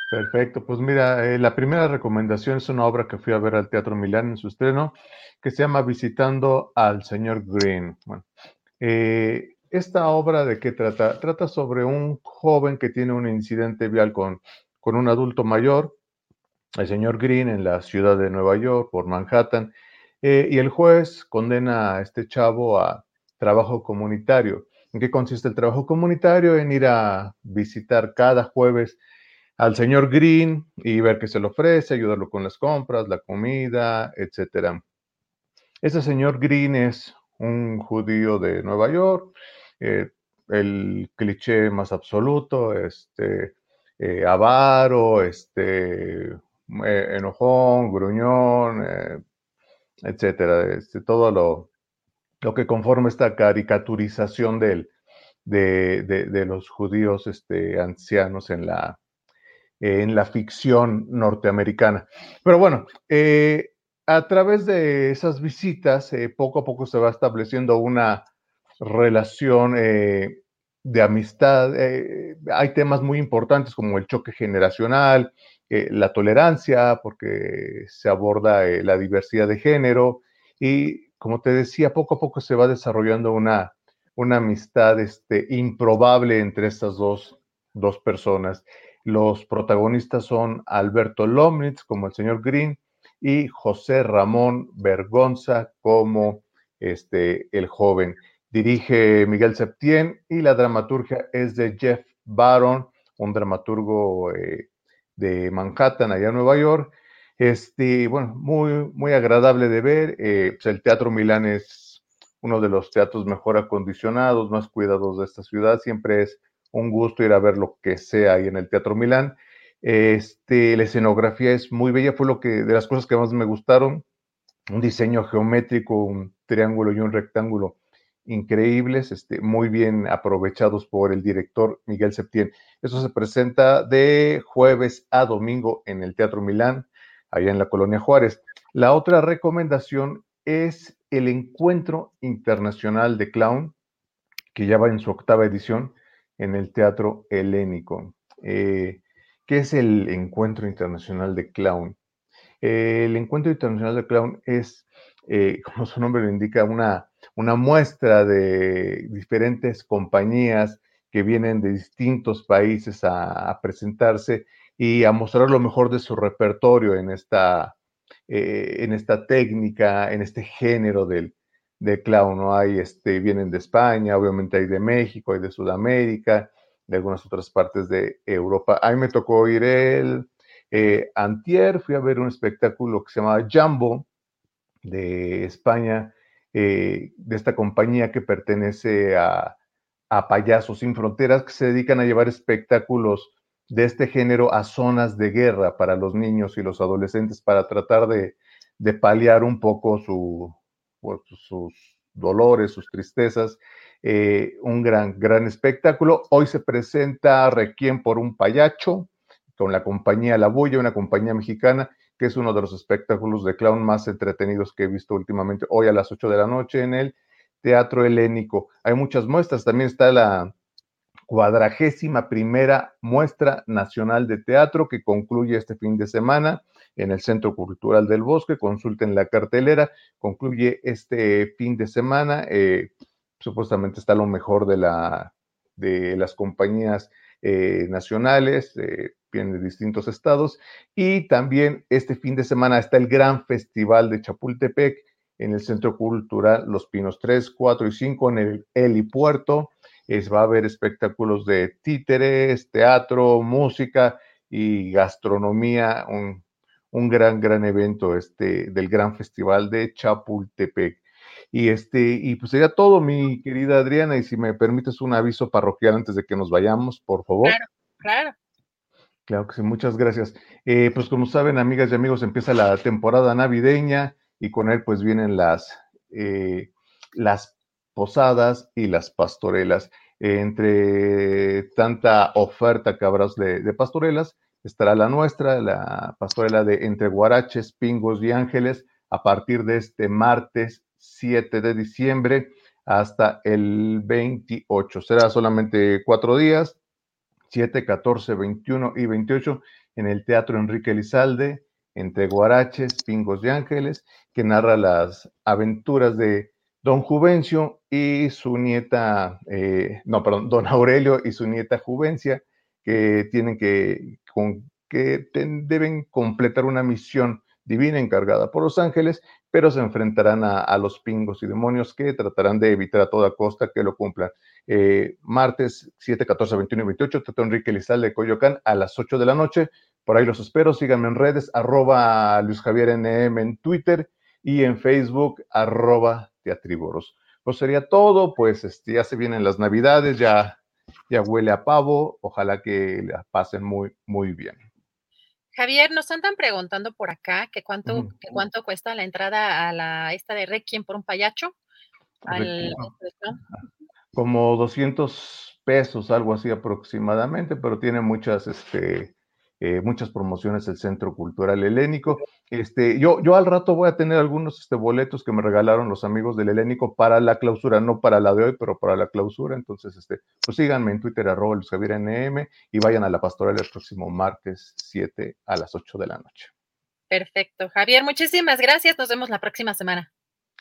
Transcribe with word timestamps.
Perfecto, 0.09 0.65
pues 0.65 0.80
mira, 0.80 1.23
eh, 1.26 1.38
la 1.38 1.55
primera 1.55 1.88
recomendación 1.88 2.57
es 2.57 2.69
una 2.69 2.86
obra 2.86 3.07
que 3.07 3.19
fui 3.19 3.32
a 3.32 3.38
ver 3.38 3.53
al 3.53 3.69
Teatro 3.69 3.95
Milán 3.95 4.30
en 4.30 4.38
su 4.38 4.47
estreno, 4.47 4.93
que 5.39 5.51
se 5.51 5.61
llama 5.61 5.84
Visitando 5.84 6.71
al 6.73 7.03
señor 7.03 7.43
Green. 7.45 7.95
Bueno, 8.05 8.23
eh, 8.80 9.55
esta 9.78 10.07
obra 10.07 10.45
de 10.45 10.59
qué 10.59 10.71
trata? 10.71 11.19
Trata 11.19 11.47
sobre 11.47 11.84
un 11.84 12.19
joven 12.23 12.78
que 12.78 12.89
tiene 12.89 13.13
un 13.13 13.28
incidente 13.28 13.88
vial 13.89 14.13
con, 14.13 14.41
con 14.80 14.95
un 14.95 15.07
adulto 15.07 15.43
mayor, 15.43 15.95
el 16.78 16.88
señor 16.88 17.17
Green, 17.17 17.49
en 17.49 17.63
la 17.63 17.82
ciudad 17.82 18.17
de 18.17 18.30
Nueva 18.30 18.57
York, 18.57 18.89
por 18.91 19.05
Manhattan, 19.07 19.73
eh, 20.21 20.47
y 20.49 20.57
el 20.57 20.69
juez 20.69 21.26
condena 21.26 21.95
a 21.95 22.01
este 22.01 22.28
chavo 22.28 22.80
a 22.80 23.05
trabajo 23.38 23.84
comunitario. 23.84 24.67
¿En 24.93 24.99
qué 24.99 25.11
consiste 25.11 25.47
el 25.47 25.55
trabajo 25.55 25.86
comunitario? 25.86 26.57
En 26.57 26.71
ir 26.71 26.86
a 26.86 27.36
visitar 27.43 28.13
cada 28.15 28.45
jueves 28.45 28.97
al 29.57 29.76
señor 29.76 30.09
Green 30.09 30.65
y 30.78 31.01
ver 31.01 31.19
qué 31.19 31.28
se 31.28 31.39
le 31.39 31.47
ofrece, 31.47 31.93
ayudarlo 31.93 32.30
con 32.30 32.43
las 32.43 32.57
compras, 32.57 33.07
la 33.07 33.19
comida, 33.19 34.11
etc. 34.15 34.82
Ese 35.82 36.01
señor 36.01 36.39
Green 36.39 36.76
es 36.76 37.13
un 37.38 37.80
judío 37.80 38.39
de 38.39 38.63
Nueva 38.63 38.91
York, 38.91 39.36
eh, 39.80 40.11
el 40.49 41.09
cliché 41.15 41.69
más 41.69 41.91
absoluto, 41.91 42.73
este, 42.73 43.55
eh, 43.99 44.26
avaro, 44.26 45.23
este, 45.23 46.32
eh, 46.32 46.38
enojón, 47.17 47.91
gruñón, 47.91 49.26
etcétera, 50.03 50.76
este, 50.76 51.01
todo 51.01 51.32
lo, 51.32 51.71
lo, 52.41 52.53
que 52.53 52.67
conforma 52.67 53.09
esta 53.09 53.36
caricaturización 53.36 54.59
de, 54.59 54.88
los 56.45 56.69
judíos 56.69 57.28
este, 57.28 57.80
ancianos 57.80 58.49
en 58.51 58.67
la, 58.67 58.99
en 59.80 60.15
la 60.15 60.26
ficción 60.26 61.07
norteamericana. 61.09 62.07
Pero 62.43 62.59
bueno, 62.59 62.86
a 64.07 64.28
través 64.28 64.65
de 64.65 65.11
esas 65.11 65.41
visitas, 65.41 66.11
poco 66.38 66.59
a 66.59 66.63
poco 66.63 66.86
se 66.86 66.99
va 66.99 67.09
estableciendo 67.09 67.78
una 67.78 68.26
relación 68.80 69.76
eh, 69.78 70.39
de 70.84 71.01
amistad. 71.01 71.73
Eh, 71.76 72.38
hay 72.51 72.73
temas 72.73 73.01
muy 73.01 73.19
importantes 73.19 73.73
como 73.76 73.97
el 73.97 74.07
choque 74.07 74.32
generacional, 74.32 75.34
eh, 75.69 75.88
la 75.91 76.13
tolerancia, 76.13 76.99
porque 77.01 77.86
se 77.88 78.09
aborda 78.09 78.63
la 78.84 78.97
diversidad 78.97 79.47
de 79.47 79.59
género 79.59 80.21
y, 80.59 81.09
como 81.17 81.41
te 81.41 81.51
decía, 81.51 81.93
poco 81.93 82.15
a 82.15 82.19
poco 82.19 82.41
se 82.41 82.55
va 82.55 82.67
desarrollando 82.67 83.32
una, 83.32 83.73
una 84.15 84.38
amistad 84.38 84.99
este, 84.99 85.47
improbable 85.49 86.39
entre 86.39 86.67
estas 86.67 86.97
dos, 86.97 87.39
dos 87.73 87.99
personas. 87.99 88.63
Los 89.03 89.45
protagonistas 89.45 90.26
son 90.26 90.63
Alberto 90.65 91.28
Lomnitz 91.28 91.84
como 91.84 92.07
el 92.07 92.13
señor 92.13 92.41
Green 92.41 92.80
y 93.21 93.47
José 93.47 94.03
Ramón 94.03 94.69
Bergonza 94.73 95.71
como 95.82 96.43
este, 96.80 97.49
el 97.51 97.67
joven 97.67 98.15
dirige 98.56 99.26
Miguel 99.28 99.53
Septién 99.53 100.22
y 100.30 100.41
la 100.41 100.53
dramaturgia 100.53 101.28
es 101.34 101.58
de 101.58 101.76
Jeff 101.78 101.99
Baron, 102.24 102.88
un 103.18 103.34
dramaturgo 103.34 104.34
eh, 104.34 104.70
de 105.18 105.51
Manhattan, 105.51 106.14
allá 106.14 106.30
en 106.30 106.36
Nueva 106.36 106.58
York. 106.58 106.93
Este, 107.38 108.08
bueno, 108.08 108.34
muy, 108.34 108.89
muy 108.93 109.12
agradable 109.12 109.68
de 109.68 109.82
ver. 109.82 110.16
Eh, 110.20 110.53
pues, 110.53 110.74
el 110.74 110.82
Teatro 110.82 111.12
Milán 111.12 111.45
es 111.45 112.01
uno 112.39 112.62
de 112.62 112.70
los 112.70 112.91
teatros 112.91 113.26
mejor 113.26 113.58
acondicionados, 113.58 114.49
más 114.49 114.70
cuidados 114.70 115.20
de 115.20 115.26
esta 115.26 115.43
ciudad. 115.43 115.80
Siempre 115.80 116.22
es 116.22 116.39
un 116.72 116.91
gusto 116.91 117.24
ir 117.24 117.34
a 117.34 117.39
ver 117.39 117.58
lo 117.58 117.78
que 117.84 117.97
sea 117.97 118.36
ahí 118.36 118.47
en 118.47 118.56
el 118.56 118.70
Teatro 118.70 118.95
Milán. 118.95 119.36
Este, 119.82 120.78
la 120.78 120.84
escenografía 120.84 121.51
es 121.51 121.74
muy 121.74 121.91
bella, 121.91 122.14
fue 122.14 122.26
lo 122.26 122.39
que 122.39 122.64
de 122.64 122.74
las 122.74 122.88
cosas 122.88 123.06
que 123.06 123.18
más 123.18 123.34
me 123.34 123.43
gustaron. 123.43 124.06
Un 124.72 124.80
diseño 124.80 125.26
geométrico, 125.26 126.06
un 126.06 126.34
triángulo 126.45 126.93
y 126.93 127.01
un 127.01 127.12
rectángulo 127.12 127.76
increíbles, 128.26 129.11
este, 129.11 129.41
muy 129.41 129.69
bien 129.69 130.07
aprovechados 130.07 130.86
por 130.88 131.13
el 131.13 131.23
director 131.23 131.82
Miguel 131.86 132.13
Septién. 132.13 132.51
Eso 132.82 133.01
se 133.01 133.09
presenta 133.09 133.84
de 133.84 134.41
jueves 134.45 135.07
a 135.11 135.26
domingo 135.26 135.84
en 135.86 136.03
el 136.03 136.15
Teatro 136.15 136.41
Milán, 136.41 136.88
allá 137.32 137.51
en 137.51 137.59
la 137.59 137.69
Colonia 137.69 137.99
Juárez. 137.99 138.41
La 138.73 138.93
otra 138.93 139.21
recomendación 139.21 140.23
es 140.45 140.97
el 141.09 141.28
Encuentro 141.28 142.13
Internacional 142.21 143.17
de 143.17 143.32
Clown, 143.32 143.73
que 144.53 144.67
ya 144.67 144.78
va 144.78 144.89
en 144.89 144.99
su 144.99 145.11
octava 145.11 145.45
edición 145.45 145.93
en 146.38 146.55
el 146.55 146.71
Teatro 146.71 147.26
Helénico. 147.30 148.13
Eh, 148.41 149.01
¿Qué 149.45 149.57
es 149.59 149.73
el 149.73 150.09
Encuentro 150.09 150.67
Internacional 150.67 151.36
de 151.36 151.51
Clown? 151.51 151.95
el 152.61 153.15
Encuentro 153.15 153.51
Internacional 153.51 153.95
de 153.95 154.07
Clown 154.07 154.41
es, 154.45 154.88
eh, 155.28 155.61
como 155.65 155.86
su 155.86 155.99
nombre 155.99 156.23
lo 156.23 156.30
indica, 156.30 156.63
una 156.63 157.09
una 157.36 157.56
muestra 157.56 158.26
de 158.26 159.08
diferentes 159.10 159.84
compañías 159.84 160.80
que 161.12 161.24
vienen 161.24 161.62
de 161.62 161.72
distintos 161.72 162.44
países 162.44 163.02
a, 163.04 163.60
presentarse 163.62 164.46
y 164.78 165.04
a 165.04 165.12
mostrar 165.12 165.50
lo 165.50 165.60
mejor 165.60 165.90
de 165.90 166.00
su 166.00 166.16
repertorio 166.16 166.96
en 166.96 167.10
esta, 167.10 167.76
eh, 168.28 168.78
en 168.80 168.94
esta 168.94 169.26
técnica, 169.26 170.12
en 170.12 170.22
este 170.22 170.44
género 170.44 171.06
del, 171.06 171.34
clown. 172.04 172.38
¿no? 172.38 172.56
Hay, 172.56 172.80
este, 172.80 173.20
vienen 173.20 173.52
de 173.52 173.60
España, 173.60 174.18
obviamente 174.18 174.58
hay 174.58 174.66
de 174.66 174.80
México, 174.80 175.34
hay 175.34 175.40
de 175.40 175.52
Sudamérica, 175.52 176.50
de 176.88 176.98
algunas 176.98 177.26
otras 177.26 177.50
partes 177.50 177.88
de 177.90 178.22
Europa. 178.26 178.80
A 178.82 178.92
mí 178.92 178.98
me 178.98 179.08
tocó 179.08 179.48
ir 179.48 179.64
el 179.64 180.30
eh, 180.72 181.12
antier, 181.16 181.80
fui 181.80 181.96
a 181.96 182.00
ver 182.00 182.20
un 182.20 182.28
espectáculo 182.28 183.04
que 183.04 183.12
se 183.12 183.20
llamaba 183.20 183.48
Jumbo 183.52 184.08
de 184.82 185.46
España, 185.46 186.14
eh, 186.58 187.12
de 187.18 187.36
esta 187.36 187.53
compañía 187.53 188.14
que 188.14 188.22
pertenece 188.22 189.18
a, 189.18 189.58
Payasos 190.30 190.80
Sin 190.80 190.95
Fronteras, 190.95 191.43
que 191.43 191.51
se 191.51 191.66
dedican 191.66 191.99
a 191.99 192.06
llevar 192.06 192.30
espectáculos 192.30 193.30
de 193.68 193.84
este 193.84 194.08
género 194.08 194.53
a 194.53 194.64
zonas 194.64 195.18
de 195.18 195.32
guerra 195.32 195.76
para 195.76 195.97
los 195.97 196.16
niños 196.16 196.58
y 196.58 196.64
los 196.64 196.80
adolescentes 196.80 197.41
para 197.41 197.68
tratar 197.68 198.08
de, 198.08 198.38
paliar 199.01 199.43
un 199.43 199.60
poco 199.60 200.01
pues, 201.01 201.20
sus 201.26 201.97
dolores, 202.14 202.72
sus 202.72 202.86
tristezas. 202.89 203.58
Eh, 204.01 204.53
un 204.62 204.82
gran, 204.82 205.20
gran 205.20 205.47
espectáculo. 205.47 206.24
Hoy 206.30 206.47
se 206.47 206.62
presenta 206.62 207.49
Requiem 207.49 208.01
por 208.01 208.18
un 208.18 208.38
payacho 208.38 209.10
con 209.58 209.74
la 209.74 209.84
compañía 209.84 210.38
La 210.38 210.47
Bulla, 210.47 210.80
una 210.80 210.93
compañía 210.93 211.34
mexicana, 211.34 211.89
que 212.18 212.28
es 212.28 212.38
uno 212.38 212.53
de 212.53 212.61
los 212.61 212.74
espectáculos 212.74 213.43
de 213.43 213.55
clown 213.55 213.84
más 213.84 214.07
entretenidos 214.07 214.74
que 214.74 214.84
he 214.84 214.88
visto 214.88 215.16
últimamente, 215.16 215.66
hoy 215.70 215.88
a 215.88 215.93
las 215.93 216.11
8 216.11 216.30
de 216.30 216.38
la 216.38 216.47
noche 216.47 216.82
en 216.82 216.93
el 216.93 217.16
Teatro 217.61 218.05
Helénico. 218.05 218.70
Hay 218.84 218.93
muchas 218.93 219.26
muestras, 219.26 219.63
también 219.63 219.88
está 219.88 220.11
la 220.11 220.53
cuadragésima 221.26 222.30
primera 222.30 222.95
muestra 223.01 223.63
nacional 223.68 224.28
de 224.28 224.38
teatro 224.38 224.88
que 224.88 225.03
concluye 225.03 225.57
este 225.57 225.76
fin 225.76 225.97
de 225.97 226.07
semana 226.07 226.61
en 226.95 227.11
el 227.11 227.22
Centro 227.22 227.55
Cultural 227.55 228.07
del 228.07 228.24
Bosque. 228.24 228.57
Consulten 228.57 229.16
la 229.16 229.26
cartelera, 229.26 229.91
concluye 230.20 230.80
este 230.84 231.55
fin 231.57 231.78
de 231.78 231.88
semana. 231.88 232.45
Eh, 232.49 232.91
supuestamente 233.39 233.99
está 233.99 234.16
lo 234.16 234.28
mejor 234.28 234.66
de, 234.66 234.78
la, 234.78 235.34
de 235.76 236.16
las 236.18 236.36
compañías 236.36 237.09
eh, 237.41 237.88
nacionales, 237.89 238.76
eh, 238.78 239.16
de 239.36 239.60
distintos 239.60 240.08
estados. 240.08 240.60
Y 240.96 241.28
también 241.28 241.86
este 241.90 242.16
fin 242.16 242.36
de 242.36 242.44
semana 242.44 242.80
está 242.80 242.98
el 242.98 243.08
gran 243.08 243.46
festival 243.46 244.10
de 244.10 244.22
Chapultepec 244.22 244.98
en 245.38 245.54
el 245.54 245.60
Centro 245.60 245.98
Cultural 245.98 246.66
Los 246.68 246.88
Pinos 246.88 247.20
3, 247.20 247.52
4 247.52 247.88
y 247.88 247.92
5 247.92 248.30
en 248.30 248.38
el 248.38 248.68
helipuerto. 248.74 249.70
Es, 250.08 250.32
va 250.32 250.42
a 250.42 250.44
haber 250.44 250.66
espectáculos 250.66 251.46
de 251.46 251.78
títeres, 251.82 252.70
teatro, 252.72 253.42
música 253.42 254.20
y 254.50 254.92
gastronomía, 254.92 256.06
un, 256.08 256.44
un 256.92 257.10
gran, 257.10 257.42
gran 257.42 257.66
evento 257.66 258.16
este, 258.16 258.70
del 258.72 258.88
gran 258.88 259.16
festival 259.16 259.70
de 259.70 259.94
Chapultepec. 259.94 261.02
Y 261.52 261.70
este, 261.70 262.20
y 262.22 262.36
pues 262.36 262.52
sería 262.52 262.70
todo, 262.70 263.02
mi 263.02 263.42
querida 263.42 263.80
Adriana, 263.80 264.18
y 264.18 264.24
si 264.24 264.38
me 264.38 264.54
permites 264.54 265.02
un 265.02 265.14
aviso 265.14 265.50
parroquial 265.50 265.96
antes 265.96 266.16
de 266.16 266.24
que 266.24 266.36
nos 266.36 266.50
vayamos, 266.50 267.00
por 267.00 267.24
favor. 267.24 267.48
Claro, 267.48 267.66
claro. 267.98 268.32
Claro 269.26 269.47
que 269.47 269.55
sí, 269.55 269.61
muchas 269.63 269.97
gracias. 269.97 270.36
Eh, 270.65 270.91
pues 270.93 271.09
como 271.09 271.26
saben, 271.26 271.57
amigas 271.57 271.91
y 271.91 271.95
amigos, 271.95 272.21
empieza 272.21 272.53
la 272.53 272.78
temporada 272.78 273.34
navideña 273.34 274.15
y 274.39 274.51
con 274.51 274.69
él 274.69 274.84
pues 274.84 275.03
vienen 275.03 275.36
las, 275.36 275.76
eh, 276.11 276.71
las 277.13 277.57
posadas 277.93 278.69
y 278.76 278.88
las 278.88 279.09
pastorelas. 279.11 279.89
entre 280.19 281.63
tanta 281.76 282.32
oferta 282.36 282.97
que 282.97 283.03
habrá 283.05 283.28
de, 283.36 283.59
de, 283.61 283.73
pastorelas, 283.73 284.38
estará 284.63 284.95
la 284.95 285.09
nuestra, 285.09 285.61
la 285.61 286.15
pastorela 286.19 286.63
de 286.63 286.86
Entre 286.86 287.09
Guaraches, 287.09 287.73
Pingos 287.73 288.23
y 288.23 288.32
Ángeles, 288.32 288.86
a 289.09 289.23
partir 289.23 289.65
de 289.65 289.78
este 289.78 290.07
martes 290.07 290.84
7 290.97 291.59
de 291.61 291.73
diciembre 291.73 292.49
hasta 292.86 293.41
el 293.43 294.01
28. 294.05 295.01
Será 295.01 295.30
solamente 295.30 296.01
cuatro 296.05 296.38
días, 296.38 296.78
7, 297.50 297.86
14, 297.86 298.36
21 298.36 298.93
y 298.96 299.06
28 299.06 299.62
en 299.96 300.08
el 300.08 300.26
Teatro 300.26 300.60
Enrique 300.60 300.91
Elizalde, 300.91 301.66
entre 301.93 302.28
Guaraches, 302.28 303.04
Pingos 303.04 303.43
y 303.43 303.50
Ángeles, 303.50 304.06
que 304.34 304.43
narra 304.43 304.78
las 304.78 305.32
aventuras 305.46 306.18
de 306.18 306.52
Don 306.84 307.02
Juvencio 307.02 307.82
y 307.89 308.30
su 308.30 308.58
nieta, 308.58 309.39
eh, 309.50 310.02
no, 310.06 310.22
perdón, 310.22 310.50
Don 310.50 310.68
Aurelio 310.68 311.20
y 311.24 311.32
su 311.32 311.48
nieta 311.48 311.80
Juvencia, 311.80 312.43
que 312.84 313.28
tienen 313.32 313.58
que, 313.58 314.20
con, 314.32 314.70
que 314.88 315.28
deben 315.34 316.04
completar 316.06 316.66
una 316.66 316.84
misión 316.84 317.41
divina 317.64 318.00
encargada 318.00 318.52
por 318.52 318.62
los 318.62 318.78
ángeles, 318.78 319.22
pero 319.56 319.72
se 319.72 319.80
enfrentarán 319.80 320.43
a, 320.43 320.78
los 320.78 320.99
pingos 320.99 321.41
y 321.41 321.47
demonios 321.47 321.93
que 321.93 322.12
tratarán 322.12 322.60
de 322.60 322.74
evitar 322.74 322.99
a 322.99 323.10
toda 323.10 323.34
costa 323.34 323.72
que 323.74 323.84
lo 323.84 323.95
cumplan. 323.95 324.30
Eh, 324.68 325.16
martes 325.22 325.93
7, 325.97 326.26
14, 326.26 326.58
21 326.58 326.84
y 326.84 326.88
28, 326.88 327.24
Teatro 327.24 327.45
Enrique 327.45 327.72
Lizalde 327.72 328.10
de 328.10 328.14
Coyoacán 328.14 328.60
a 328.66 328.76
las 328.76 328.99
8 328.99 329.18
de 329.18 329.26
la 329.26 329.34
noche. 329.34 329.70
Por 330.03 330.18
ahí 330.18 330.26
los 330.26 330.41
espero. 330.41 330.74
Síganme 330.74 331.08
en 331.08 331.16
redes, 331.16 331.51
arroba 331.53 332.41
Luis 332.41 332.60
Javier 332.60 332.97
NM 332.97 333.38
en 333.38 333.56
Twitter 333.56 334.10
y 334.43 334.66
en 334.66 334.78
Facebook, 334.78 335.41
arroba 335.49 336.34
Teatriboros. 336.43 337.16
Pues 337.41 337.58
sería 337.58 337.88
todo, 337.88 338.34
pues 338.34 338.66
este, 338.66 338.95
ya 338.95 339.06
se 339.06 339.16
vienen 339.16 339.45
las 339.45 339.58
navidades, 339.58 340.20
ya, 340.20 340.60
ya 341.10 341.22
huele 341.22 341.51
a 341.51 341.64
pavo. 341.64 342.18
Ojalá 342.20 342.62
que 342.62 343.03
la 343.08 343.26
pasen 343.32 343.64
muy, 343.64 343.95
muy 344.06 344.34
bien. 344.34 344.58
Javier, 345.56 345.91
nos 345.91 346.12
andan 346.12 346.36
preguntando 346.36 346.91
por 346.93 347.10
acá 347.10 347.47
que 347.51 347.64
cuánto, 347.64 348.10
que 348.20 348.28
cuánto 348.32 348.64
cuesta 348.64 348.93
la 348.93 349.03
entrada 349.03 349.70
a 349.70 349.74
la 349.74 350.14
esta 350.14 350.34
de 350.34 350.45
Requiem 350.45 350.84
por 350.84 350.95
un 350.95 351.03
payacho. 351.03 351.56
Al, 352.22 352.74
como 354.14 354.56
200 354.58 355.62
pesos, 355.64 356.12
algo 356.12 356.34
así 356.34 356.49
aproximadamente, 356.49 357.56
pero 357.56 357.80
tiene 357.80 358.01
muchas, 358.01 358.47
este, 358.47 359.14
eh, 359.66 359.82
muchas 359.82 360.09
promociones 360.09 360.68
el 360.68 360.78
Centro 360.78 361.16
Cultural 361.16 361.63
Helénico. 361.63 362.20
Este, 362.51 362.99
yo, 362.99 363.24
yo 363.24 363.36
al 363.36 363.47
rato 363.47 363.74
voy 363.74 363.89
a 363.89 363.97
tener 363.97 364.20
algunos 364.20 364.59
este, 364.59 364.76
boletos 364.76 365.24
que 365.24 365.32
me 365.32 365.41
regalaron 365.41 365.89
los 365.89 366.03
amigos 366.03 366.38
del 366.38 366.49
Helénico 366.49 366.93
para 366.93 367.20
la 367.20 367.39
clausura, 367.39 367.82
no 367.82 367.99
para 367.99 368.20
la 368.20 368.36
de 368.36 368.43
hoy, 368.43 368.55
pero 368.59 368.78
para 368.78 368.95
la 368.95 369.07
clausura. 369.07 369.55
Entonces, 369.55 369.97
este, 369.97 370.20
pues 370.45 370.57
síganme 370.57 370.91
en 370.91 371.01
Twitter, 371.01 371.28
arroba 371.28 371.55
Luis 371.55 371.70
Javier 371.70 371.99
NM, 371.99 372.47
y 372.72 372.78
vayan 372.78 373.03
a 373.03 373.09
la 373.09 373.20
pastoral 373.20 373.55
el 373.59 373.68
próximo 373.68 374.07
martes 374.11 374.76
7 374.78 375.38
a 375.47 375.57
las 375.57 375.74
8 375.74 375.97
de 375.97 376.05
la 376.05 376.18
noche. 376.18 376.49
Perfecto. 377.07 377.70
Javier, 377.70 378.03
muchísimas 378.03 378.59
gracias. 378.59 378.95
Nos 378.99 379.09
vemos 379.09 379.30
la 379.30 379.39
próxima 379.39 379.74
semana. 379.74 380.13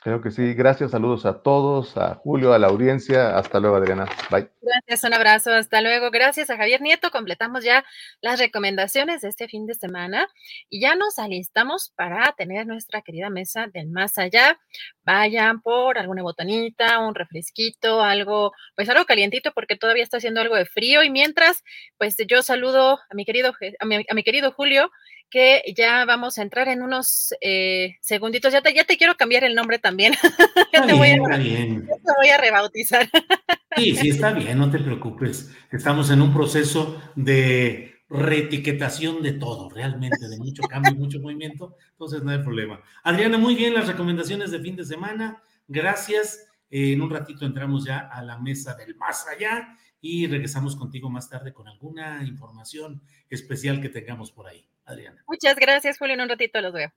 Creo 0.04 0.20
que 0.20 0.30
sí. 0.30 0.52
Gracias, 0.52 0.90
saludos 0.90 1.24
a 1.24 1.40
todos, 1.40 1.96
a 1.96 2.16
Julio, 2.16 2.52
a 2.52 2.58
la 2.58 2.66
audiencia. 2.66 3.38
Hasta 3.38 3.58
luego, 3.58 3.76
Adriana. 3.76 4.04
Bye. 4.30 4.50
Gracias, 4.60 5.02
un 5.02 5.14
abrazo. 5.14 5.50
Hasta 5.50 5.80
luego. 5.80 6.10
Gracias 6.10 6.50
a 6.50 6.58
Javier 6.58 6.82
Nieto. 6.82 7.10
Completamos 7.10 7.64
ya 7.64 7.86
las 8.20 8.38
recomendaciones 8.38 9.22
de 9.22 9.30
este 9.30 9.48
fin 9.48 9.64
de 9.64 9.72
semana 9.72 10.28
y 10.68 10.82
ya 10.82 10.94
nos 10.94 11.18
alistamos 11.18 11.90
para 11.96 12.34
tener 12.36 12.66
nuestra 12.66 13.00
querida 13.00 13.30
mesa 13.30 13.68
del 13.72 13.88
más 13.88 14.18
allá. 14.18 14.60
Vayan 15.04 15.62
por 15.62 15.96
alguna 15.96 16.22
botanita, 16.22 16.98
un 16.98 17.14
refresquito, 17.14 18.02
algo, 18.02 18.52
pues 18.76 18.90
algo 18.90 19.06
calientito 19.06 19.52
porque 19.52 19.74
todavía 19.74 20.02
está 20.02 20.18
haciendo 20.18 20.42
algo 20.42 20.56
de 20.56 20.66
frío. 20.66 21.02
Y 21.02 21.08
mientras, 21.08 21.64
pues 21.96 22.14
yo 22.28 22.42
saludo 22.42 22.98
a 23.08 23.14
mi 23.14 23.24
querido, 23.24 23.54
a 23.78 23.84
mi, 23.86 24.04
a 24.06 24.14
mi 24.14 24.22
querido 24.22 24.52
Julio 24.52 24.90
que 25.34 25.74
ya 25.76 26.04
vamos 26.04 26.38
a 26.38 26.42
entrar 26.42 26.68
en 26.68 26.80
unos 26.80 27.34
eh, 27.40 27.96
segunditos. 28.00 28.52
Ya 28.52 28.62
te, 28.62 28.72
ya 28.72 28.84
te 28.84 28.96
quiero 28.96 29.16
cambiar 29.16 29.42
el 29.42 29.56
nombre 29.56 29.80
también. 29.80 30.14
ya 30.72 30.86
te, 30.86 30.92
voy 30.92 31.08
a, 31.08 31.14
te 31.16 32.12
voy 32.16 32.28
a 32.32 32.38
rebautizar. 32.38 33.10
sí, 33.76 33.96
sí, 33.96 34.10
está 34.10 34.30
bien, 34.30 34.56
no 34.56 34.70
te 34.70 34.78
preocupes. 34.78 35.50
Estamos 35.72 36.12
en 36.12 36.22
un 36.22 36.32
proceso 36.32 37.02
de 37.16 37.96
reetiquetación 38.08 39.24
de 39.24 39.32
todo, 39.32 39.70
realmente, 39.70 40.28
de 40.28 40.38
mucho 40.38 40.62
cambio, 40.62 40.94
mucho 40.96 41.18
movimiento, 41.18 41.74
entonces 41.90 42.22
no 42.22 42.30
hay 42.30 42.38
problema. 42.38 42.80
Adriana, 43.02 43.36
muy 43.36 43.56
bien 43.56 43.74
las 43.74 43.88
recomendaciones 43.88 44.52
de 44.52 44.60
fin 44.60 44.76
de 44.76 44.84
semana, 44.84 45.42
gracias. 45.66 46.46
en 46.70 47.02
un 47.02 47.10
ratito 47.10 47.44
entramos 47.44 47.84
ya 47.84 47.98
a 47.98 48.22
la 48.22 48.38
mesa 48.38 48.76
del 48.76 48.94
más 48.94 49.26
allá 49.26 49.76
y 50.00 50.28
regresamos 50.28 50.76
contigo 50.76 51.10
más 51.10 51.28
tarde 51.28 51.52
con 51.52 51.66
alguna 51.66 52.22
información 52.22 53.02
especial 53.28 53.80
que 53.80 53.88
tengamos 53.88 54.30
por 54.30 54.46
ahí. 54.46 54.68
Adriana. 54.84 55.24
Muchas 55.26 55.56
gracias, 55.56 55.98
Julio. 55.98 56.14
En 56.14 56.20
un 56.20 56.28
ratito 56.28 56.60
los 56.60 56.72
veo. 56.72 56.92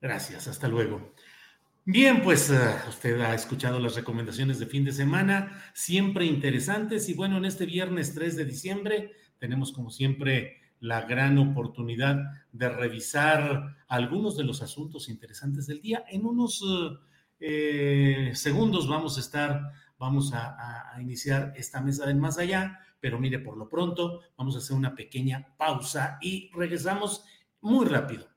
Gracias, 0.00 0.48
hasta 0.48 0.68
luego. 0.68 1.12
Bien, 1.84 2.22
pues 2.22 2.50
uh, 2.50 2.88
usted 2.88 3.20
ha 3.20 3.34
escuchado 3.34 3.78
las 3.80 3.96
recomendaciones 3.96 4.58
de 4.58 4.66
fin 4.66 4.84
de 4.84 4.92
semana, 4.92 5.62
siempre 5.74 6.24
interesantes. 6.26 7.08
Y 7.08 7.14
bueno, 7.14 7.38
en 7.38 7.44
este 7.44 7.66
viernes 7.66 8.14
3 8.14 8.36
de 8.36 8.44
diciembre 8.44 9.12
tenemos 9.38 9.72
como 9.72 9.90
siempre 9.90 10.60
la 10.80 11.02
gran 11.02 11.36
oportunidad 11.38 12.16
de 12.52 12.68
revisar 12.68 13.76
algunos 13.88 14.36
de 14.36 14.44
los 14.44 14.62
asuntos 14.62 15.08
interesantes 15.08 15.66
del 15.66 15.80
día. 15.80 16.04
En 16.08 16.26
unos 16.26 16.62
uh, 16.62 16.98
eh, 17.38 18.32
segundos 18.34 18.88
vamos 18.88 19.16
a 19.16 19.20
estar, 19.20 19.72
vamos 19.98 20.32
a, 20.32 20.94
a 20.94 21.02
iniciar 21.02 21.52
esta 21.56 21.80
mesa 21.80 22.06
del 22.06 22.16
más 22.16 22.38
allá 22.38 22.78
pero 23.00 23.18
mire, 23.18 23.38
por 23.38 23.56
lo 23.56 23.68
pronto 23.68 24.20
vamos 24.36 24.54
a 24.54 24.58
hacer 24.58 24.76
una 24.76 24.94
pequeña 24.94 25.56
pausa 25.56 26.18
y 26.20 26.50
regresamos 26.52 27.24
muy 27.60 27.86
rápido. 27.86 28.29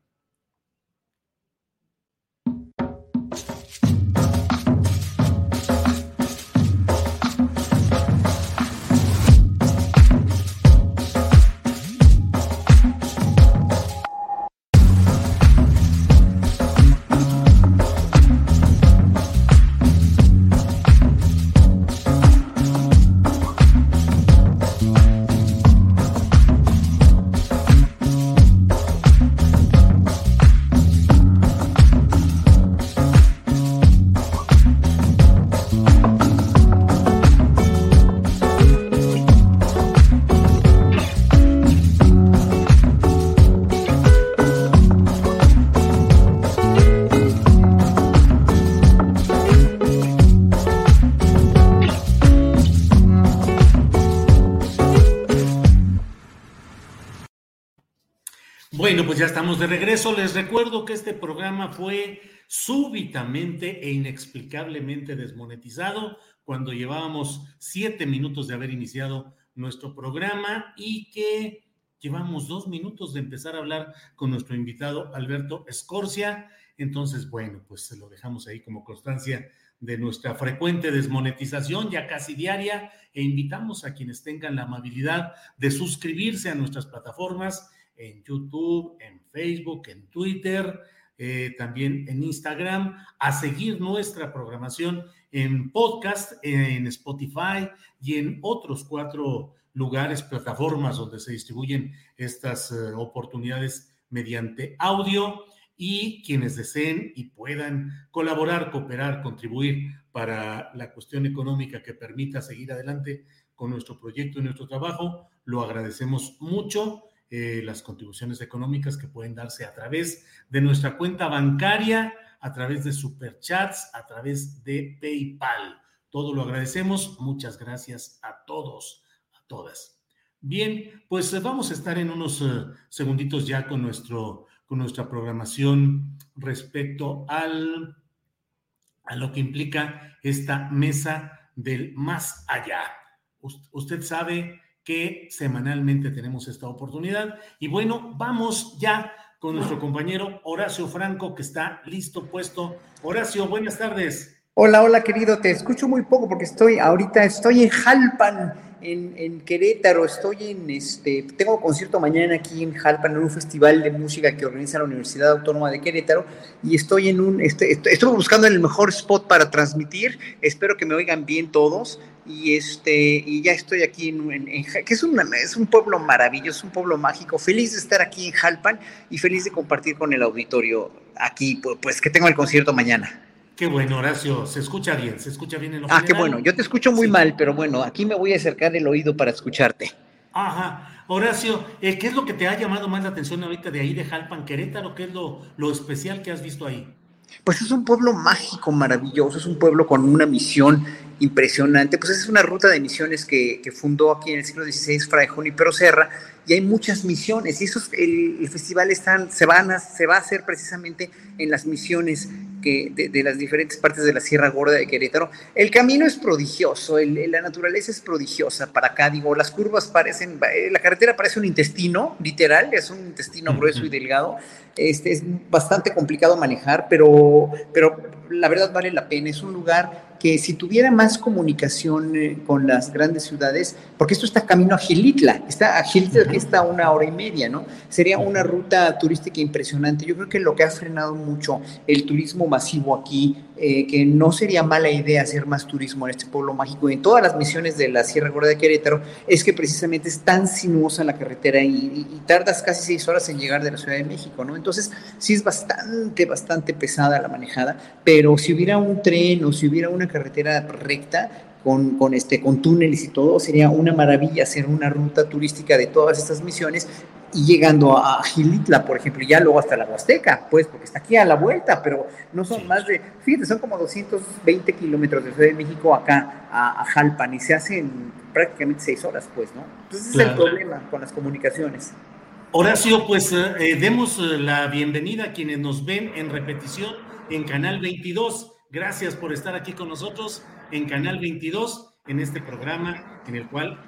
Pues 59.14 59.20
ya 59.20 59.28
estamos 59.28 59.60
de 59.60 59.68
regreso. 59.68 60.18
Les 60.18 60.34
recuerdo 60.34 60.86
que 60.86 60.94
este 60.94 61.14
programa 61.14 61.72
fue 61.72 62.20
súbitamente 62.48 63.88
e 63.88 63.92
inexplicablemente 63.92 65.16
desmonetizado 65.16 66.18
cuando 66.44 66.74
llevábamos 66.74 67.44
siete 67.60 68.08
minutos 68.08 68.48
de 68.48 68.56
haber 68.56 68.72
iniciado 68.72 69.36
nuestro 69.54 69.94
programa 69.94 70.74
y 70.78 71.12
que 71.12 71.64
llevamos 72.00 72.48
dos 72.48 72.68
minutos 72.68 73.14
de 73.14 73.20
empezar 73.20 73.54
a 73.54 73.60
hablar 73.60 73.94
con 74.16 74.32
nuestro 74.32 74.56
invitado 74.56 75.14
Alberto 75.14 75.64
Escorcia. 75.68 76.50
Entonces, 76.76 77.30
bueno, 77.30 77.64
pues 77.68 77.86
se 77.86 77.96
lo 77.98 78.10
dejamos 78.10 78.48
ahí 78.48 78.64
como 78.64 78.84
constancia 78.84 79.48
de 79.80 80.00
nuestra 80.00 80.34
frecuente 80.34 80.92
desmonetización, 80.92 81.92
ya 81.92 82.08
casi 82.08 82.34
diaria, 82.34 82.92
e 83.14 83.22
invitamos 83.22 83.86
a 83.86 83.94
quienes 83.94 84.24
tengan 84.24 84.56
la 84.56 84.64
amabilidad 84.64 85.34
de 85.58 85.70
suscribirse 85.70 86.50
a 86.50 86.56
nuestras 86.56 86.88
plataformas 86.88 87.70
en 87.96 88.24
YouTube, 88.24 88.98
en 89.00 89.22
Facebook, 89.32 89.88
en 89.90 90.08
Twitter, 90.08 90.80
eh, 91.18 91.56
también 91.58 92.06
en 92.08 92.24
Instagram, 92.24 92.98
a 93.20 93.32
seguir 93.32 93.80
nuestra 93.80 94.34
programación 94.34 95.06
en 95.32 95.72
podcast, 95.72 96.34
en 96.44 96.88
Spotify 96.88 97.70
y 98.02 98.16
en 98.16 98.40
otros 98.42 98.84
cuatro 98.84 99.54
lugares, 99.74 100.22
plataformas 100.22 100.98
donde 100.98 101.20
se 101.20 101.32
distribuyen 101.32 101.94
estas 102.18 102.72
eh, 102.72 102.94
oportunidades 102.96 103.96
mediante 104.10 104.76
audio 104.80 105.46
y 105.76 106.24
quienes 106.24 106.56
deseen 106.56 107.12
y 107.16 107.26
puedan 107.26 107.92
colaborar, 108.12 108.72
cooperar, 108.72 109.24
contribuir 109.24 109.92
para 110.12 110.72
la 110.76 110.92
cuestión 110.94 111.26
económica 111.26 111.82
que 111.82 111.96
permita 111.96 112.42
seguir 112.42 112.72
adelante 112.72 113.26
con 113.56 113.72
nuestro 113.72 114.00
proyecto 114.00 114.40
y 114.40 114.44
nuestro 114.44 114.68
trabajo, 114.68 115.30
lo 115.46 115.62
agradecemos 115.62 116.38
mucho. 116.40 117.04
Eh, 117.30 117.62
las 117.64 117.82
contribuciones 117.82 118.42
económicas 118.42 118.96
que 118.96 119.08
pueden 119.08 119.34
darse 119.34 119.66
a 119.66 119.74
través 119.74 120.26
de 120.50 120.62
nuestra 120.62 120.98
cuenta 120.98 121.28
bancaria, 121.28 122.14
a 122.40 122.54
través 122.54 122.84
de 122.84 122.92
superchats, 122.92 123.90
a 123.94 124.06
través 124.06 124.64
de 124.64 124.98
PayPal. 125.02 125.82
Todo 126.10 126.36
lo 126.36 126.44
agradecemos. 126.44 127.20
Muchas 127.20 127.58
gracias 127.58 128.20
a 128.22 128.44
todos, 128.46 129.04
a 129.34 129.42
todas. 129.48 130.00
Bien, 130.42 131.04
pues 131.08 131.34
eh, 131.34 131.40
vamos 131.40 131.72
a 131.72 131.74
estar 131.74 131.98
en 131.98 132.12
unos 132.12 132.42
eh, 132.42 132.66
segunditos 132.90 133.48
ya 133.48 133.66
con, 133.66 133.82
nuestro, 133.82 134.46
con 134.66 134.78
nuestra 134.78 135.10
programación 135.10 136.18
respecto 136.36 137.26
al, 137.30 137.98
a 139.06 139.16
lo 139.16 139.32
que 139.32 139.40
implica 139.40 140.18
esta 140.22 140.70
mesa 140.70 141.50
del 141.56 141.94
más 141.96 142.46
allá. 142.48 142.84
Usted 143.72 144.02
sabe 144.02 144.62
que 144.84 145.28
semanalmente 145.32 146.12
tenemos 146.12 146.48
esta 146.48 146.68
oportunidad. 146.68 147.36
Y 147.60 147.68
bueno, 147.68 148.14
vamos 148.18 148.78
ya 148.80 149.14
con 149.40 149.56
nuestro 149.56 149.80
compañero 149.80 150.42
Horacio 150.44 150.88
Franco, 150.88 151.36
que 151.36 151.42
está 151.42 151.82
listo, 151.86 152.26
puesto. 152.26 152.78
Horacio, 153.02 153.48
buenas 153.48 153.78
tardes. 153.78 154.38
Hola, 154.56 154.84
hola 154.84 155.04
querido, 155.04 155.40
te 155.40 155.50
escucho 155.50 155.88
muy 155.88 156.04
poco 156.04 156.30
porque 156.30 156.44
estoy 156.44 156.78
ahorita, 156.78 157.24
estoy 157.24 157.64
en 157.64 157.70
Jalpan, 157.70 158.54
en, 158.82 159.16
en, 159.18 159.42
Querétaro, 159.42 160.06
estoy 160.06 160.52
en 160.52 160.70
este, 160.70 161.26
tengo 161.36 161.60
concierto 161.60 162.00
mañana 162.00 162.36
aquí 162.36 162.62
en 162.62 162.72
Jalpan, 162.76 163.14
en 163.14 163.18
un 163.18 163.32
festival 163.32 163.82
de 163.82 163.90
música 163.90 164.38
que 164.38 164.46
organiza 164.46 164.78
la 164.78 164.84
Universidad 164.84 165.32
Autónoma 165.32 165.72
de 165.72 165.82
Querétaro, 165.82 166.28
y 166.62 166.76
estoy 166.76 167.10
en 167.10 167.20
un, 167.20 167.42
este, 167.42 167.72
estoy 167.72 168.14
buscando 168.14 168.46
el 168.46 168.60
mejor 168.60 168.90
spot 168.90 169.28
para 169.28 169.50
transmitir, 169.50 170.20
espero 170.42 170.78
que 170.78 170.86
me 170.86 170.94
oigan 170.94 171.26
bien 171.26 171.52
todos, 171.52 172.00
y 172.26 172.56
este 172.56 173.24
y 173.26 173.42
ya 173.42 173.52
estoy 173.52 173.84
aquí 173.84 174.10
en, 174.10 174.66
que 174.86 174.94
es 174.94 175.04
un, 175.04 175.20
es 175.34 175.56
un 175.56 175.68
pueblo 175.68 176.00
maravilloso, 176.00 176.68
un 176.68 176.74
pueblo 176.74 176.98
mágico, 176.98 177.38
feliz 177.38 177.74
de 177.74 177.80
estar 177.80 178.02
aquí 178.02 178.28
en 178.28 178.34
Jalpan 178.34 178.80
y 179.10 179.18
feliz 179.18 179.44
de 179.44 179.52
compartir 179.52 179.98
con 179.98 180.14
el 180.14 180.22
auditorio 180.22 180.92
aquí, 181.16 181.62
pues 181.82 182.02
que 182.02 182.10
tengo 182.10 182.28
el 182.28 182.36
concierto 182.36 182.74
mañana. 182.74 183.22
Qué 183.56 183.68
bueno, 183.68 184.00
Horacio, 184.00 184.48
se 184.48 184.60
escucha 184.60 184.96
bien, 184.96 185.20
se 185.20 185.30
escucha 185.30 185.58
bien 185.58 185.76
en 185.76 185.82
lo 185.82 185.88
Ah, 185.90 186.04
qué 186.06 186.14
bueno, 186.14 186.40
yo 186.40 186.56
te 186.56 186.62
escucho 186.64 186.92
muy 186.92 187.08
mal, 187.08 187.36
pero 187.38 187.54
bueno, 187.54 187.84
aquí 187.84 188.06
me 188.06 188.16
voy 188.16 188.34
a 188.34 188.38
acercar 188.38 188.76
el 188.76 188.88
oído 188.88 189.16
para 189.16 189.30
escucharte. 189.30 189.92
Ajá, 190.34 191.04
Horacio, 191.08 191.64
eh, 191.80 192.00
¿qué 192.00 192.08
es 192.08 192.14
lo 192.14 192.26
que 192.26 192.34
te 192.34 192.48
ha 192.48 192.58
llamado 192.58 192.88
más 192.88 193.04
la 193.04 193.10
atención 193.10 193.44
ahorita 193.44 193.70
de 193.70 193.82
ahí 193.82 193.94
de 193.94 194.06
Jalpan, 194.06 194.46
Querétaro? 194.46 194.96
¿Qué 194.96 195.04
es 195.04 195.14
lo, 195.14 195.44
lo 195.58 195.72
especial 195.72 196.24
que 196.24 196.32
has 196.32 196.42
visto 196.42 196.66
ahí? 196.66 196.92
Pues 197.44 197.62
es 197.62 197.72
un 197.72 197.84
pueblo 197.84 198.14
mágico, 198.14 198.72
maravilloso, 198.72 199.38
es 199.38 199.46
un 199.46 199.60
pueblo 199.60 199.86
con 199.86 200.04
una 200.08 200.26
misión 200.26 200.86
impresionante. 201.24 201.98
Pues 201.98 202.12
es 202.12 202.28
una 202.28 202.42
ruta 202.42 202.68
de 202.68 202.80
misiones 202.80 203.26
que, 203.26 203.62
fundó 203.74 204.12
aquí 204.12 204.32
en 204.32 204.40
el 204.40 204.46
siglo 204.46 204.66
XVI 204.66 205.00
Fray 205.00 205.28
Junipero 205.28 205.72
Serra 205.72 206.10
y 206.46 206.54
hay 206.54 206.62
muchas 206.62 207.06
misiones 207.06 207.62
y 207.62 207.66
eso 207.66 207.82
el, 207.94 208.48
festival 208.50 208.92
están, 208.92 209.32
se, 209.32 209.46
van 209.46 209.72
a, 209.72 209.80
se 209.80 210.06
va 210.06 210.16
a 210.16 210.20
hacer 210.20 210.44
precisamente 210.46 211.10
en 211.38 211.50
las 211.50 211.66
misiones 211.66 212.28
que, 212.62 212.92
de, 212.94 213.24
las 213.24 213.38
diferentes 213.38 213.78
partes 213.78 214.04
de 214.04 214.14
la 214.14 214.20
Sierra 214.20 214.50
Gorda 214.50 214.74
de 214.74 214.86
Querétaro. 214.86 215.32
El 215.56 215.72
camino 215.72 216.06
es 216.06 216.16
prodigioso, 216.16 216.98
la 217.00 217.42
naturaleza 217.42 217.92
es 217.92 218.02
prodigiosa 218.02 218.68
para 218.68 218.88
acá, 218.88 219.10
digo, 219.10 219.34
las 219.34 219.52
curvas 219.52 219.88
parecen, 219.88 220.40
eh, 220.54 220.70
la 220.72 220.80
carretera 220.80 221.16
parece 221.16 221.40
un 221.40 221.46
intestino, 221.46 222.16
literal, 222.22 222.74
es 222.74 222.90
un 222.90 223.00
intestino 223.00 223.56
grueso 223.56 223.86
y 223.86 223.90
delgado, 223.90 224.38
este, 224.76 225.12
es 225.12 225.24
bastante 225.50 225.94
complicado 225.94 226.36
manejar, 226.38 226.88
pero, 226.90 227.50
pero 227.74 227.98
la 228.30 228.50
verdad 228.50 228.72
vale 228.72 228.92
la 228.92 229.08
pena, 229.08 229.30
es 229.30 229.42
un 229.42 229.54
lugar 229.54 230.13
que 230.24 230.38
si 230.38 230.54
tuviera 230.54 230.90
más 230.90 231.18
comunicación 231.18 232.16
eh, 232.16 232.38
con 232.48 232.66
las 232.66 232.94
grandes 232.94 233.24
ciudades, 233.24 233.76
porque 233.98 234.14
esto 234.14 234.26
está 234.26 234.46
camino 234.46 234.74
a 234.74 234.78
Gilitla, 234.78 235.44
está 235.50 235.78
a 235.78 235.84
Gilitla 235.84 236.24
que 236.32 236.38
está 236.38 236.60
a 236.60 236.62
una 236.62 236.90
hora 236.92 237.04
y 237.04 237.12
media, 237.12 237.50
¿no? 237.50 237.66
Sería 237.90 238.18
una 238.18 238.42
ruta 238.42 238.98
turística 238.98 239.42
impresionante. 239.42 240.06
Yo 240.06 240.16
creo 240.16 240.30
que 240.30 240.40
lo 240.40 240.56
que 240.56 240.64
ha 240.64 240.70
frenado 240.70 241.14
mucho 241.14 241.60
el 241.88 242.06
turismo 242.06 242.48
masivo 242.48 242.96
aquí, 242.96 243.36
eh, 243.66 243.88
que 243.88 244.06
no 244.06 244.34
sería 244.34 244.62
mala 244.62 244.90
idea 244.90 245.22
hacer 245.22 245.46
más 245.46 245.66
turismo 245.66 246.06
en 246.06 246.12
este 246.12 246.26
pueblo 246.26 246.54
mágico 246.54 246.90
en 246.90 247.02
todas 247.02 247.24
las 247.24 247.38
misiones 247.38 247.78
de 247.78 247.88
la 247.88 248.04
Sierra 248.04 248.28
Gorda 248.28 248.50
de 248.50 248.58
Querétaro, 248.58 249.02
es 249.26 249.42
que 249.42 249.54
precisamente 249.54 250.10
es 250.10 250.20
tan 250.20 250.50
sinuosa 250.50 251.06
la 251.06 251.18
carretera 251.18 251.62
y, 251.62 252.06
y 252.14 252.22
tardas 252.28 252.62
casi 252.62 252.84
seis 252.84 253.08
horas 253.08 253.30
en 253.30 253.40
llegar 253.40 253.64
de 253.64 253.72
la 253.72 253.78
Ciudad 253.78 253.96
de 253.96 254.04
México, 254.04 254.44
¿no? 254.44 254.58
Entonces, 254.58 254.92
sí 255.18 255.34
es 255.34 255.46
bastante, 255.46 256.26
bastante 256.26 256.74
pesada 256.74 257.22
la 257.22 257.30
manejada, 257.30 257.78
pero 258.04 258.38
si 258.38 258.54
hubiera 258.54 258.78
un 258.78 259.02
tren 259.02 259.46
o 259.46 259.54
si 259.54 259.70
hubiera 259.70 259.88
una 259.88 260.10
carretera 260.10 260.60
recta, 260.60 261.32
con, 261.64 261.98
con, 261.98 262.14
este, 262.14 262.42
con 262.42 262.62
túneles 262.62 263.06
y 263.06 263.08
todo, 263.08 263.40
sería 263.40 263.70
una 263.70 263.94
maravilla 263.94 264.44
hacer 264.44 264.66
una 264.66 264.90
ruta 264.90 265.30
turística 265.30 265.78
de 265.78 265.88
todas 265.88 266.20
estas 266.20 266.44
misiones 266.44 266.90
y 267.34 267.46
llegando 267.46 267.98
a 267.98 268.24
Gilitla, 268.24 268.86
por 268.86 268.98
ejemplo, 268.98 269.24
y 269.24 269.28
ya 269.28 269.40
luego 269.40 269.60
hasta 269.60 269.78
la 269.78 269.86
Huasteca, 269.86 270.48
pues, 270.50 270.68
porque 270.68 270.86
está 270.86 271.00
aquí 271.00 271.16
a 271.16 271.26
la 271.26 271.36
vuelta, 271.36 271.82
pero 271.82 272.08
no 272.32 272.44
son 272.44 272.68
más 272.68 272.86
de, 272.86 273.02
fíjate, 273.22 273.46
son 273.46 273.60
como 273.60 273.78
220 273.78 274.74
kilómetros 274.74 275.24
de 275.24 275.34
Ciudad 275.34 275.50
de 275.50 275.56
México 275.56 275.94
acá 275.96 276.48
a, 276.52 276.86
Jalpan 276.86 277.34
y 277.34 277.40
se 277.40 277.54
hacen 277.54 278.12
prácticamente 278.34 278.84
seis 278.84 279.04
horas, 279.06 279.30
pues, 279.36 279.54
¿no? 279.56 279.64
Entonces 279.84 280.10
ese 280.10 280.22
es 280.24 280.30
el 280.30 280.36
problema 280.36 280.88
con 280.90 281.02
las 281.02 281.12
comunicaciones. 281.12 281.92
Horacio, 282.52 283.08
pues 283.08 283.32
eh, 283.32 283.54
eh, 283.60 283.76
demos 283.76 284.20
eh, 284.20 284.38
la 284.38 284.68
bienvenida 284.68 285.26
a 285.26 285.34
quienes 285.34 285.58
nos 285.60 285.86
ven 285.86 286.12
en 286.16 286.30
repetición 286.30 286.94
en 287.30 287.46
Canal 287.46 287.80
22 287.80 288.54
Gracias 288.74 289.16
por 289.16 289.32
estar 289.32 289.54
aquí 289.54 289.74
con 289.74 289.88
nosotros 289.88 290.44
en 290.72 290.90
Canal 290.90 291.20
22, 291.20 291.94
en 292.08 292.20
este 292.20 292.42
programa 292.42 293.22
en 293.28 293.36
el 293.36 293.48
cual... 293.48 293.80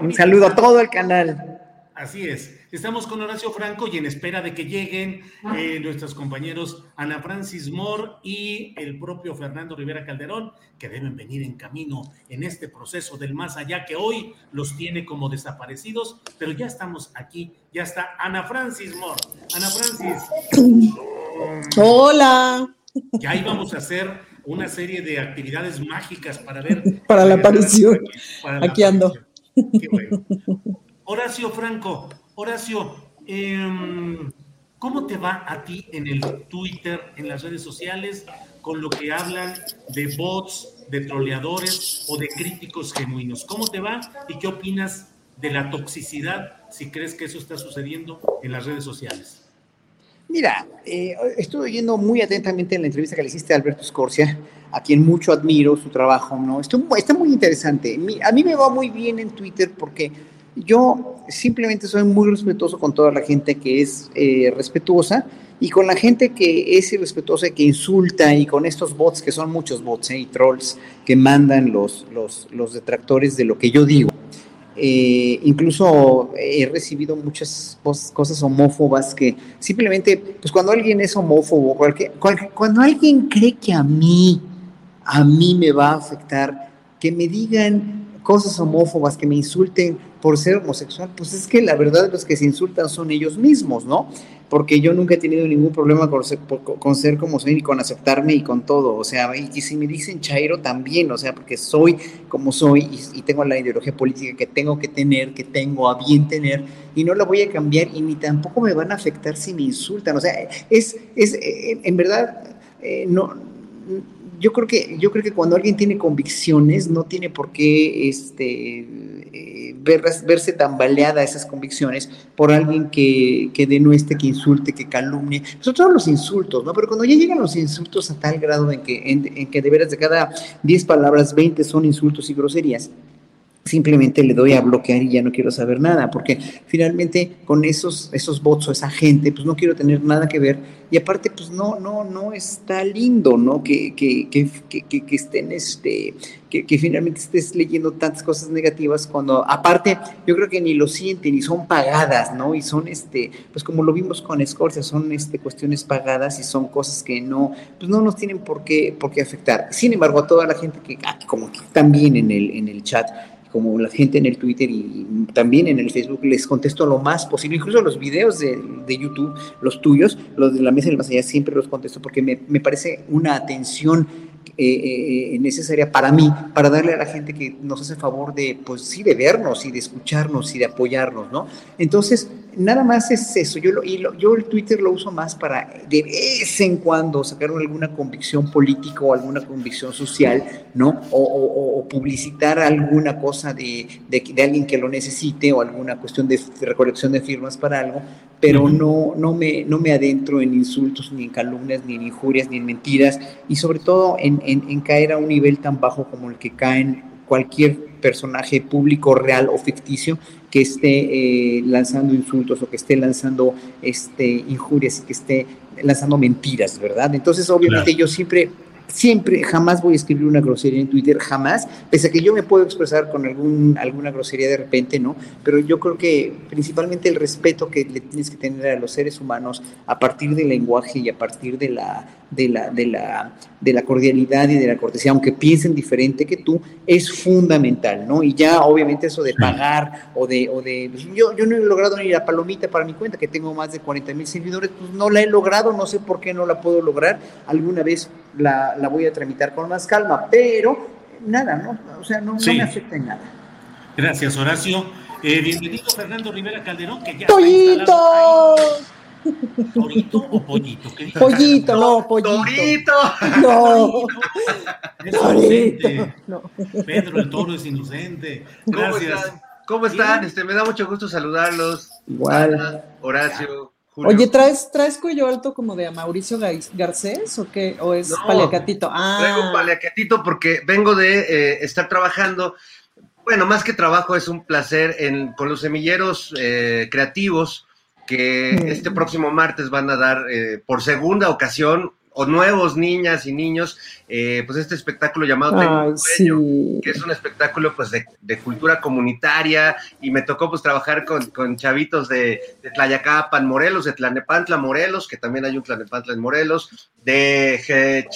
Un 0.00 0.14
saludo 0.14 0.46
a 0.46 0.54
todo 0.54 0.78
el 0.78 0.88
canal. 0.88 1.58
Así 1.96 2.28
es. 2.28 2.57
Estamos 2.70 3.06
con 3.06 3.22
Horacio 3.22 3.50
Franco 3.50 3.88
y 3.90 3.96
en 3.96 4.04
espera 4.04 4.42
de 4.42 4.52
que 4.52 4.66
lleguen 4.66 5.22
eh, 5.56 5.80
nuestros 5.80 6.14
compañeros 6.14 6.84
Ana 6.96 7.22
Francis 7.22 7.70
Moore 7.70 8.12
y 8.22 8.74
el 8.76 8.98
propio 8.98 9.34
Fernando 9.34 9.74
Rivera 9.74 10.04
Calderón, 10.04 10.52
que 10.78 10.90
deben 10.90 11.16
venir 11.16 11.42
en 11.42 11.54
camino 11.54 12.12
en 12.28 12.42
este 12.42 12.68
proceso 12.68 13.16
del 13.16 13.32
más 13.32 13.56
allá 13.56 13.86
que 13.86 13.96
hoy 13.96 14.34
los 14.52 14.76
tiene 14.76 15.06
como 15.06 15.30
desaparecidos, 15.30 16.20
pero 16.38 16.52
ya 16.52 16.66
estamos 16.66 17.10
aquí, 17.14 17.54
ya 17.72 17.84
está 17.84 18.10
Ana 18.18 18.44
Francis 18.44 18.94
Moore. 18.96 19.22
Ana 19.54 19.68
Francis. 19.70 20.22
Hola. 21.78 22.68
Ya 23.12 23.34
íbamos 23.34 23.72
a 23.72 23.78
hacer 23.78 24.10
una 24.44 24.68
serie 24.68 25.00
de 25.00 25.20
actividades 25.20 25.80
mágicas 25.80 26.38
para 26.38 26.60
ver. 26.60 27.02
Para 27.06 27.24
la 27.24 27.36
aparición. 27.36 27.98
Aquí 28.60 28.82
ando. 28.82 29.14
Horacio 31.04 31.48
Franco, 31.50 32.10
Horacio, 32.40 32.94
em, 33.26 34.30
¿cómo 34.78 35.06
te 35.06 35.16
va 35.16 35.44
a 35.44 35.64
ti 35.64 35.86
en 35.92 36.06
el 36.06 36.20
Twitter, 36.48 37.00
en 37.16 37.26
las 37.26 37.42
redes 37.42 37.62
sociales, 37.62 38.26
con 38.60 38.80
lo 38.80 38.90
que 38.90 39.12
hablan 39.12 39.54
de 39.88 40.14
bots, 40.16 40.86
de 40.88 41.00
troleadores 41.00 42.06
o 42.08 42.16
de 42.16 42.28
críticos 42.28 42.92
genuinos? 42.92 43.44
¿Cómo 43.44 43.66
te 43.66 43.80
va 43.80 44.00
y 44.28 44.38
qué 44.38 44.46
opinas 44.46 45.08
de 45.36 45.50
la 45.50 45.68
toxicidad 45.68 46.52
si 46.70 46.92
crees 46.92 47.14
que 47.14 47.24
eso 47.24 47.38
está 47.38 47.58
sucediendo 47.58 48.20
en 48.44 48.52
las 48.52 48.66
redes 48.66 48.84
sociales? 48.84 49.42
Mira, 50.28 50.64
eh, 50.86 51.16
estuve 51.38 51.64
oyendo 51.64 51.98
muy 51.98 52.22
atentamente 52.22 52.78
la 52.78 52.86
entrevista 52.86 53.16
que 53.16 53.22
le 53.22 53.28
hiciste 53.30 53.52
a 53.52 53.56
Alberto 53.56 53.82
Scorcia, 53.82 54.38
a 54.70 54.80
quien 54.80 55.04
mucho 55.04 55.32
admiro 55.32 55.76
su 55.76 55.88
trabajo, 55.88 56.36
¿no? 56.36 56.60
está 56.60 57.14
muy 57.14 57.32
interesante. 57.32 57.98
A 58.22 58.30
mí 58.30 58.44
me 58.44 58.54
va 58.54 58.68
muy 58.68 58.90
bien 58.90 59.18
en 59.18 59.30
Twitter 59.30 59.72
porque 59.76 60.12
Yo 60.56 61.16
simplemente 61.28 61.86
soy 61.86 62.04
muy 62.04 62.30
respetuoso 62.30 62.78
con 62.78 62.94
toda 62.94 63.12
la 63.12 63.20
gente 63.20 63.56
que 63.56 63.80
es 63.80 64.10
eh, 64.14 64.52
respetuosa 64.54 65.26
y 65.60 65.70
con 65.70 65.86
la 65.86 65.96
gente 65.96 66.30
que 66.30 66.78
es 66.78 66.92
irrespetuosa, 66.92 67.50
que 67.50 67.64
insulta 67.64 68.34
y 68.34 68.46
con 68.46 68.64
estos 68.64 68.96
bots, 68.96 69.22
que 69.22 69.32
son 69.32 69.50
muchos 69.50 69.82
bots 69.82 70.10
¿eh? 70.10 70.18
y 70.18 70.26
trolls 70.26 70.78
que 71.04 71.16
mandan 71.16 71.72
los, 71.72 72.06
los, 72.12 72.48
los 72.52 72.72
detractores 72.72 73.36
de 73.36 73.44
lo 73.44 73.58
que 73.58 73.70
yo 73.70 73.84
digo. 73.84 74.10
Eh, 74.80 75.40
incluso 75.42 76.32
he 76.36 76.64
recibido 76.66 77.16
muchas 77.16 77.80
cosas 78.12 78.40
homófobas 78.44 79.12
que 79.12 79.36
simplemente, 79.58 80.16
pues 80.16 80.52
cuando 80.52 80.70
alguien 80.70 81.00
es 81.00 81.16
homófobo, 81.16 81.74
cualquier, 81.74 82.12
cuando 82.54 82.80
alguien 82.80 83.22
cree 83.22 83.54
que 83.54 83.72
a 83.72 83.82
mí, 83.82 84.40
a 85.04 85.24
mí 85.24 85.56
me 85.56 85.72
va 85.72 85.90
a 85.90 85.96
afectar, 85.96 86.70
que 87.00 87.10
me 87.10 87.26
digan 87.26 88.20
cosas 88.22 88.60
homófobas, 88.60 89.16
que 89.16 89.26
me 89.26 89.34
insulten 89.34 89.98
por 90.20 90.36
ser 90.36 90.56
homosexual, 90.56 91.10
pues 91.16 91.32
es 91.32 91.46
que 91.46 91.62
la 91.62 91.76
verdad 91.76 92.10
los 92.10 92.24
que 92.24 92.36
se 92.36 92.44
insultan 92.44 92.88
son 92.88 93.10
ellos 93.10 93.38
mismos, 93.38 93.84
¿no? 93.84 94.08
Porque 94.48 94.80
yo 94.80 94.94
nunca 94.94 95.14
he 95.14 95.18
tenido 95.18 95.46
ningún 95.46 95.72
problema 95.72 96.08
con 96.08 96.24
ser, 96.24 96.38
con 96.78 96.94
ser 96.94 97.18
como 97.18 97.38
soy 97.38 97.58
y 97.58 97.60
con 97.60 97.78
aceptarme 97.78 98.32
y 98.32 98.42
con 98.42 98.64
todo, 98.64 98.96
o 98.96 99.04
sea, 99.04 99.36
y, 99.36 99.60
si 99.60 99.76
me 99.76 99.86
dicen 99.86 100.20
Chairo 100.20 100.60
también, 100.60 101.10
o 101.12 101.18
sea, 101.18 101.34
porque 101.34 101.56
soy 101.56 101.96
como 102.28 102.50
soy 102.50 102.88
y, 103.14 103.22
tengo 103.22 103.44
la 103.44 103.58
ideología 103.58 103.94
política 103.94 104.36
que 104.36 104.46
tengo 104.46 104.78
que 104.78 104.88
tener, 104.88 105.34
que 105.34 105.44
tengo 105.44 105.88
a 105.88 105.98
bien 105.98 106.26
tener, 106.28 106.64
y 106.94 107.04
no 107.04 107.14
la 107.14 107.24
voy 107.24 107.42
a 107.42 107.50
cambiar 107.50 107.88
y 107.94 108.00
ni 108.00 108.14
tampoco 108.14 108.62
me 108.62 108.72
van 108.72 108.90
a 108.90 108.94
afectar 108.94 109.36
si 109.36 109.52
me 109.52 109.62
insultan, 109.62 110.16
o 110.16 110.20
sea, 110.20 110.32
es, 110.70 110.96
es 111.14 111.34
eh, 111.34 111.80
en 111.84 111.96
verdad, 111.96 112.56
eh, 112.80 113.04
no 113.06 113.34
yo 114.38 114.52
creo 114.52 114.66
que 114.66 114.96
yo 114.98 115.10
creo 115.10 115.22
que 115.22 115.32
cuando 115.32 115.56
alguien 115.56 115.76
tiene 115.76 115.98
convicciones 115.98 116.88
no 116.88 117.04
tiene 117.04 117.30
por 117.30 117.50
qué 117.50 118.08
este 118.08 118.78
eh, 119.32 119.74
verse 119.82 120.52
tambaleada 120.52 121.22
esas 121.22 121.46
convicciones 121.46 122.08
por 122.36 122.52
alguien 122.52 122.90
que, 122.90 123.50
que 123.52 123.66
denueste, 123.66 124.16
que 124.16 124.28
insulte, 124.28 124.72
que 124.72 124.88
calumnie, 124.88 125.42
sobre 125.60 125.76
todo 125.76 125.90
los 125.90 126.08
insultos, 126.08 126.64
¿no? 126.64 126.72
Pero 126.72 126.88
cuando 126.88 127.04
ya 127.04 127.14
llegan 127.14 127.38
los 127.38 127.56
insultos 127.56 128.10
a 128.10 128.14
tal 128.14 128.38
grado 128.38 128.70
en 128.70 128.80
que, 128.82 129.02
en, 129.04 129.46
que 129.46 129.62
de 129.62 129.70
veras 129.70 129.90
de 129.90 129.96
cada 129.96 130.30
10 130.62 130.84
palabras, 130.84 131.34
20 131.34 131.64
son 131.64 131.84
insultos 131.84 132.30
y 132.30 132.34
groserías, 132.34 132.90
simplemente 133.68 134.22
le 134.22 134.34
doy 134.34 134.54
a 134.54 134.60
bloquear 134.60 135.02
y 135.02 135.10
ya 135.10 135.22
no 135.22 135.30
quiero 135.30 135.50
saber 135.50 135.80
nada, 135.80 136.10
porque 136.10 136.38
finalmente 136.66 137.32
con 137.44 137.64
esos, 137.64 138.10
esos 138.12 138.42
bots 138.42 138.68
o 138.68 138.72
esa 138.72 138.90
gente, 138.90 139.32
pues 139.32 139.44
no 139.44 139.56
quiero 139.56 139.74
tener 139.74 140.02
nada 140.02 140.28
que 140.28 140.38
ver, 140.38 140.58
y 140.90 140.96
aparte, 140.96 141.30
pues 141.30 141.50
no, 141.50 141.78
no, 141.78 142.02
no 142.02 142.32
está 142.32 142.82
lindo, 142.82 143.36
¿no? 143.36 143.62
Que, 143.62 143.94
que, 143.94 144.28
que, 144.30 144.48
que, 144.68 145.02
que 145.02 145.16
estén, 145.16 145.52
este, 145.52 146.14
que, 146.48 146.64
que, 146.64 146.78
finalmente 146.78 147.20
estés 147.20 147.54
leyendo 147.54 147.92
tantas 147.92 148.22
cosas 148.22 148.48
negativas 148.48 149.06
cuando, 149.06 149.44
aparte, 149.46 149.98
yo 150.26 150.34
creo 150.34 150.48
que 150.48 150.62
ni 150.62 150.72
lo 150.72 150.88
sienten 150.88 151.34
y 151.34 151.42
son 151.42 151.66
pagadas, 151.66 152.34
¿no? 152.34 152.54
Y 152.54 152.62
son, 152.62 152.88
este, 152.88 153.30
pues 153.52 153.62
como 153.62 153.82
lo 153.82 153.92
vimos 153.92 154.22
con 154.22 154.44
Scorsia, 154.46 154.82
son, 154.82 155.12
este, 155.12 155.38
cuestiones 155.38 155.84
pagadas 155.84 156.40
y 156.40 156.42
son 156.42 156.68
cosas 156.68 157.02
que 157.02 157.20
no, 157.20 157.52
pues 157.78 157.90
no 157.90 158.00
nos 158.00 158.16
tienen 158.16 158.38
por 158.38 158.64
qué, 158.64 158.96
por 158.98 159.10
qué 159.10 159.20
afectar. 159.20 159.68
Sin 159.70 159.92
embargo, 159.92 160.20
a 160.20 160.26
toda 160.26 160.46
la 160.46 160.54
gente 160.54 160.78
que, 160.80 160.98
ah, 161.04 161.18
como 161.26 161.52
que 161.52 161.60
también 161.70 162.16
en 162.16 162.30
el, 162.30 162.50
en 162.52 162.66
el 162.66 162.82
chat, 162.82 163.06
como 163.50 163.78
la 163.78 163.88
gente 163.88 164.18
en 164.18 164.26
el 164.26 164.38
Twitter 164.38 164.70
y 164.70 165.26
también 165.32 165.68
en 165.68 165.78
el 165.78 165.90
Facebook, 165.90 166.20
les 166.24 166.46
contesto 166.46 166.86
lo 166.86 166.98
más 166.98 167.26
posible, 167.26 167.56
incluso 167.56 167.80
los 167.80 167.98
videos 167.98 168.38
de, 168.38 168.58
de 168.86 168.98
YouTube, 168.98 169.34
los 169.60 169.80
tuyos, 169.80 170.18
los 170.36 170.54
de 170.54 170.62
la 170.62 170.70
mesa 170.70 170.88
del 170.88 170.98
más 170.98 171.08
allá, 171.08 171.22
siempre 171.22 171.54
los 171.54 171.68
contesto 171.68 172.00
porque 172.00 172.22
me, 172.22 172.40
me 172.48 172.60
parece 172.60 173.04
una 173.08 173.34
atención 173.34 174.06
eh, 174.60 175.34
eh, 175.34 175.38
necesaria 175.38 175.92
para 175.92 176.10
mí, 176.10 176.28
para 176.52 176.68
darle 176.68 176.92
a 176.92 176.96
la 176.96 177.06
gente 177.06 177.32
que 177.32 177.56
nos 177.62 177.80
hace 177.80 177.94
favor 177.94 178.34
de, 178.34 178.58
pues 178.66 178.82
sí, 178.82 179.04
de 179.04 179.14
vernos 179.14 179.64
y 179.64 179.70
de 179.70 179.78
escucharnos 179.78 180.52
y 180.52 180.58
de 180.58 180.64
apoyarnos, 180.64 181.30
¿no? 181.30 181.46
Entonces, 181.78 182.28
nada 182.56 182.82
más 182.82 183.10
es 183.10 183.36
eso. 183.36 183.58
Yo, 183.58 183.70
lo, 183.72 183.84
y 183.84 184.02
yo 184.18 184.34
el 184.34 184.44
Twitter 184.46 184.80
lo 184.80 184.90
uso 184.90 185.10
más 185.10 185.36
para 185.36 185.70
de 185.88 186.02
vez 186.02 186.60
en 186.60 186.78
cuando 186.78 187.22
sacar 187.22 187.50
alguna 187.50 187.94
convicción 187.94 188.50
política 188.50 189.00
o 189.02 189.14
alguna 189.14 189.46
convicción 189.46 189.92
social, 189.92 190.42
¿no? 190.74 191.00
O, 191.12 191.86
publicitar 191.88 192.58
alguna 192.58 193.18
cosa 193.18 193.54
de, 193.54 193.86
de, 194.08 194.42
alguien 194.42 194.66
que 194.66 194.76
lo 194.76 194.88
necesite 194.88 195.52
o 195.52 195.60
alguna 195.60 195.96
cuestión 195.98 196.26
de, 196.26 196.38
recolección 196.60 197.12
de 197.12 197.20
firmas 197.20 197.56
para 197.56 197.78
algo, 197.78 198.02
pero 198.40 198.68
no, 198.68 199.14
no, 199.16 199.34
me, 199.34 199.64
no 199.64 199.78
me 199.78 199.92
adentro 199.92 200.40
en 200.40 200.54
insultos, 200.54 201.12
ni 201.12 201.24
en 201.24 201.30
calumnias, 201.30 201.82
ni 201.84 201.96
en 201.96 202.02
injurias, 202.02 202.48
ni 202.48 202.58
en 202.58 202.66
mentiras, 202.66 203.18
y 203.48 203.56
sobre 203.56 203.78
todo 203.78 204.16
en, 204.18 204.40
en 204.44 204.80
caer 204.80 205.12
a 205.12 205.18
un 205.18 205.28
nivel 205.28 205.58
tan 205.58 205.80
bajo 205.80 206.04
como 206.04 206.30
el 206.30 206.36
que 206.36 206.50
caen 206.50 207.02
cualquier 207.26 207.76
personaje 208.00 208.60
público, 208.60 209.14
real 209.14 209.48
o 209.52 209.58
ficticio, 209.58 210.18
que 210.50 210.62
esté 210.62 211.58
eh, 211.58 211.62
lanzando 211.66 212.14
insultos 212.14 212.62
o 212.62 212.70
que 212.70 212.76
esté 212.76 212.96
lanzando 212.96 213.54
este, 213.82 214.26
injurias 214.26 215.00
y 215.00 215.06
que 215.06 215.12
esté 215.12 215.46
lanzando 215.82 216.16
mentiras, 216.16 216.78
¿verdad? 216.78 217.14
Entonces, 217.14 217.48
obviamente 217.50 217.94
yo 217.94 218.08
siempre 218.08 218.50
siempre, 218.88 219.42
jamás 219.42 219.82
voy 219.82 219.92
a 219.92 219.96
escribir 219.96 220.26
una 220.26 220.40
grosería 220.40 220.80
en 220.80 220.88
Twitter, 220.88 221.18
jamás, 221.18 221.68
pese 221.90 222.08
a 222.08 222.10
que 222.10 222.20
yo 222.20 222.32
me 222.32 222.42
puedo 222.42 222.64
expresar 222.64 223.10
con 223.10 223.26
algún, 223.26 223.78
alguna 223.78 224.10
grosería 224.10 224.48
de 224.48 224.56
repente, 224.56 224.98
¿no? 224.98 225.14
Pero 225.44 225.58
yo 225.58 225.78
creo 225.78 225.96
que 225.96 226.34
principalmente 226.48 227.08
el 227.08 227.14
respeto 227.14 227.70
que 227.70 227.84
le 227.84 228.00
tienes 228.00 228.30
que 228.30 228.36
tener 228.36 228.66
a 228.76 228.80
los 228.80 228.90
seres 228.90 229.20
humanos 229.20 229.62
a 229.86 229.98
partir 229.98 230.34
del 230.34 230.48
lenguaje 230.48 230.98
y 230.98 231.08
a 231.08 231.16
partir 231.16 231.58
de 231.58 231.68
la, 231.68 232.08
de 232.30 232.48
la, 232.48 232.70
de 232.70 232.86
la, 232.86 233.32
de 233.60 233.72
la 233.72 233.82
cordialidad 233.82 234.48
y 234.48 234.54
de 234.54 234.66
la 234.66 234.76
cortesía, 234.76 235.12
aunque 235.12 235.32
piensen 235.32 235.74
diferente 235.74 236.26
que 236.26 236.36
tú, 236.36 236.60
es 236.86 237.10
fundamental, 237.10 238.06
¿no? 238.06 238.22
Y 238.22 238.34
ya 238.34 238.60
obviamente 238.62 239.06
eso 239.06 239.22
de 239.22 239.34
pagar 239.34 240.10
o 240.14 240.26
de, 240.26 240.48
o 240.48 240.60
de 240.60 240.90
pues, 240.92 241.04
yo, 241.14 241.34
yo 241.36 241.46
no 241.46 241.56
he 241.56 241.60
logrado 241.60 241.96
ni 241.96 242.08
la 242.08 242.24
palomita 242.24 242.68
para 242.68 242.84
mi 242.84 242.94
cuenta, 242.94 243.16
que 243.16 243.28
tengo 243.28 243.54
más 243.54 243.72
de 243.72 243.80
40 243.80 244.14
mil 244.14 244.26
seguidores, 244.26 244.70
pues 244.78 244.90
no 244.92 245.10
la 245.10 245.22
he 245.22 245.26
logrado, 245.26 245.72
no 245.72 245.86
sé 245.86 246.00
por 246.00 246.20
qué 246.20 246.34
no 246.34 246.46
la 246.46 246.60
puedo 246.60 246.82
lograr, 246.82 247.18
alguna 247.46 247.82
vez 247.82 248.10
la, 248.36 248.76
la 248.76 248.88
voy 248.88 249.06
a 249.06 249.12
tramitar 249.12 249.54
con 249.54 249.68
más 249.68 249.86
calma, 249.86 250.26
pero 250.30 250.88
nada, 251.26 251.56
¿no? 251.56 251.78
O 252.00 252.04
sea, 252.04 252.20
no, 252.20 252.34
me 252.34 252.62
afecta 252.62 252.96
en 252.96 253.06
nada. 253.06 253.20
Gracias, 253.96 254.36
Horacio. 254.36 254.84
Eh, 255.22 255.40
bienvenido, 255.40 255.84
Fernando 255.90 256.30
Rivera 256.30 256.62
Calderón, 256.62 257.02
que 257.02 257.18
ya 257.18 257.26
¡Toyito! 257.26 258.54
¿Torito 259.74 260.18
o 260.18 260.44
pollito? 260.44 260.88
Pollito, 261.18 261.76
no, 261.76 262.06
pollito. 262.06 262.42
Torito. 262.44 262.92
No. 263.40 264.06
Es 265.04 265.14
inocente. 265.14 266.14
No. 266.26 266.42
Pedro 266.86 267.20
el 267.20 267.30
toro 267.30 267.54
es 267.54 267.66
inocente. 267.66 268.44
Gracias. 268.66 269.32
¿Cómo 269.66 269.86
están? 269.86 270.24
Este, 270.24 270.44
me 270.44 270.54
da 270.54 270.64
mucho 270.64 270.86
gusto 270.86 271.08
saludarlos. 271.08 271.90
Igual. 272.06 272.82
Horacio. 273.02 273.72
Oye, 273.94 274.28
¿traes, 274.28 274.70
¿traes 274.70 274.96
cuello 274.96 275.26
alto 275.26 275.52
como 275.52 275.74
de 275.74 275.90
Mauricio 275.90 276.38
Garcés 276.74 277.38
o 277.38 277.50
qué? 277.50 277.76
¿O 277.80 277.94
es 277.94 278.14
paliacatito? 278.26 278.88
Ah. 278.90 279.18
Traigo 279.20 279.52
paliacatito 279.52 280.22
porque 280.22 280.62
vengo 280.64 280.94
de 280.94 281.20
eh, 281.20 281.58
estar 281.62 281.88
trabajando. 281.88 282.54
Bueno, 283.24 283.44
más 283.44 283.62
que 283.62 283.74
trabajo, 283.74 284.16
es 284.16 284.28
un 284.28 284.46
placer 284.46 284.96
en, 284.98 285.32
con 285.32 285.48
los 285.48 285.60
semilleros 285.60 286.32
eh, 286.38 286.88
creativos 286.90 287.67
que 288.08 288.54
este 288.72 288.90
próximo 288.90 289.30
martes 289.30 289.68
van 289.68 289.90
a 289.90 289.96
dar 289.96 290.30
eh, 290.30 290.62
por 290.64 290.82
segunda 290.82 291.28
ocasión 291.28 291.92
o 292.14 292.24
nuevos 292.24 292.74
niñas 292.74 293.26
y 293.26 293.32
niños, 293.32 293.78
eh, 294.08 294.42
pues 294.46 294.58
este 294.58 294.74
espectáculo 294.74 295.26
llamado 295.26 295.94
que 296.82 296.90
es 296.90 297.02
un 297.02 297.10
espectáculo 297.12 297.76
pues 297.76 297.90
de, 297.90 298.38
cultura 298.38 298.80
comunitaria 298.80 299.76
y 300.00 300.10
me 300.10 300.22
tocó 300.22 300.48
pues 300.48 300.62
trabajar 300.62 301.04
con, 301.04 301.56
chavitos 301.56 302.08
de, 302.08 302.40
de, 302.62 302.70
Tlayacapan, 302.70 303.46
Morelos, 303.46 303.84
de 303.84 303.92
Tlanepantla, 303.92 304.56
Morelos, 304.56 305.06
que 305.06 305.18
también 305.18 305.44
hay 305.44 305.56
un 305.56 305.62
Tlanepantla 305.62 306.14
en 306.14 306.20
Morelos, 306.20 306.90
de 307.04 308.08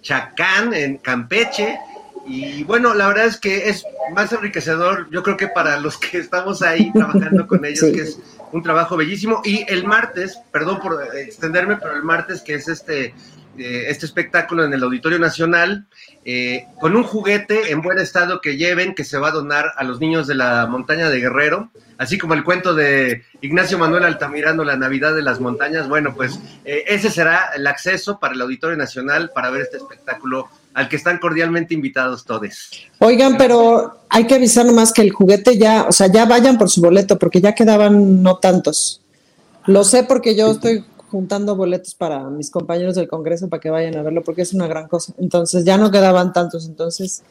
Chacán 0.00 0.74
en 0.74 0.96
Campeche, 0.96 1.78
y 2.26 2.62
bueno, 2.64 2.94
la 2.94 3.08
verdad 3.08 3.26
es 3.26 3.36
que 3.36 3.68
es 3.68 3.84
más 4.14 4.32
enriquecedor, 4.32 5.08
yo 5.10 5.22
creo 5.22 5.36
que 5.36 5.48
para 5.48 5.78
los 5.78 5.98
que 5.98 6.18
estamos 6.18 6.62
ahí 6.62 6.92
trabajando 6.92 7.46
con 7.46 7.64
ellos, 7.64 7.90
que 7.92 8.00
es 8.00 8.18
un 8.52 8.62
trabajo 8.62 8.96
bellísimo. 8.96 9.42
Y 9.44 9.64
el 9.68 9.84
martes, 9.84 10.38
perdón 10.52 10.78
por 10.80 11.00
extenderme, 11.16 11.76
pero 11.76 11.96
el 11.96 12.02
martes, 12.02 12.42
que 12.42 12.54
es 12.54 12.68
este, 12.68 13.14
eh, 13.58 13.84
este 13.88 14.06
espectáculo 14.06 14.64
en 14.64 14.72
el 14.72 14.82
Auditorio 14.82 15.18
Nacional, 15.18 15.86
eh, 16.24 16.66
con 16.80 16.96
un 16.96 17.02
juguete 17.02 17.70
en 17.70 17.82
buen 17.82 17.98
estado 17.98 18.40
que 18.40 18.56
lleven, 18.56 18.94
que 18.94 19.04
se 19.04 19.18
va 19.18 19.28
a 19.28 19.32
donar 19.32 19.72
a 19.76 19.84
los 19.84 20.00
niños 20.00 20.26
de 20.26 20.34
la 20.34 20.66
montaña 20.66 21.10
de 21.10 21.20
Guerrero, 21.20 21.70
así 21.98 22.16
como 22.16 22.34
el 22.34 22.44
cuento 22.44 22.74
de 22.74 23.24
Ignacio 23.40 23.78
Manuel 23.78 24.04
Altamirano, 24.04 24.64
La 24.64 24.76
Navidad 24.76 25.14
de 25.14 25.22
las 25.22 25.40
Montañas. 25.40 25.88
Bueno, 25.88 26.14
pues 26.14 26.40
eh, 26.64 26.84
ese 26.88 27.10
será 27.10 27.50
el 27.54 27.66
acceso 27.66 28.18
para 28.18 28.34
el 28.34 28.40
Auditorio 28.40 28.76
Nacional 28.76 29.30
para 29.34 29.50
ver 29.50 29.62
este 29.62 29.76
espectáculo 29.76 30.48
al 30.74 30.88
que 30.88 30.96
están 30.96 31.18
cordialmente 31.18 31.74
invitados 31.74 32.24
todos. 32.24 32.70
Oigan, 32.98 33.36
pero 33.36 33.98
hay 34.08 34.26
que 34.26 34.34
avisar 34.34 34.64
nomás 34.66 34.92
que 34.92 35.02
el 35.02 35.10
juguete 35.10 35.58
ya, 35.58 35.86
o 35.88 35.92
sea, 35.92 36.06
ya 36.06 36.24
vayan 36.24 36.58
por 36.58 36.70
su 36.70 36.80
boleto, 36.80 37.18
porque 37.18 37.40
ya 37.40 37.54
quedaban 37.54 38.22
no 38.22 38.38
tantos. 38.38 39.00
Lo 39.66 39.84
sé 39.84 40.04
porque 40.04 40.34
yo 40.34 40.50
estoy 40.50 40.84
juntando 41.10 41.54
boletos 41.56 41.94
para 41.94 42.30
mis 42.30 42.50
compañeros 42.50 42.94
del 42.94 43.06
Congreso 43.06 43.48
para 43.48 43.60
que 43.60 43.70
vayan 43.70 43.96
a 43.96 44.02
verlo, 44.02 44.22
porque 44.22 44.42
es 44.42 44.54
una 44.54 44.66
gran 44.66 44.88
cosa. 44.88 45.12
Entonces 45.18 45.64
ya 45.64 45.76
no 45.76 45.90
quedaban 45.90 46.32
tantos, 46.32 46.66
entonces 46.66 47.22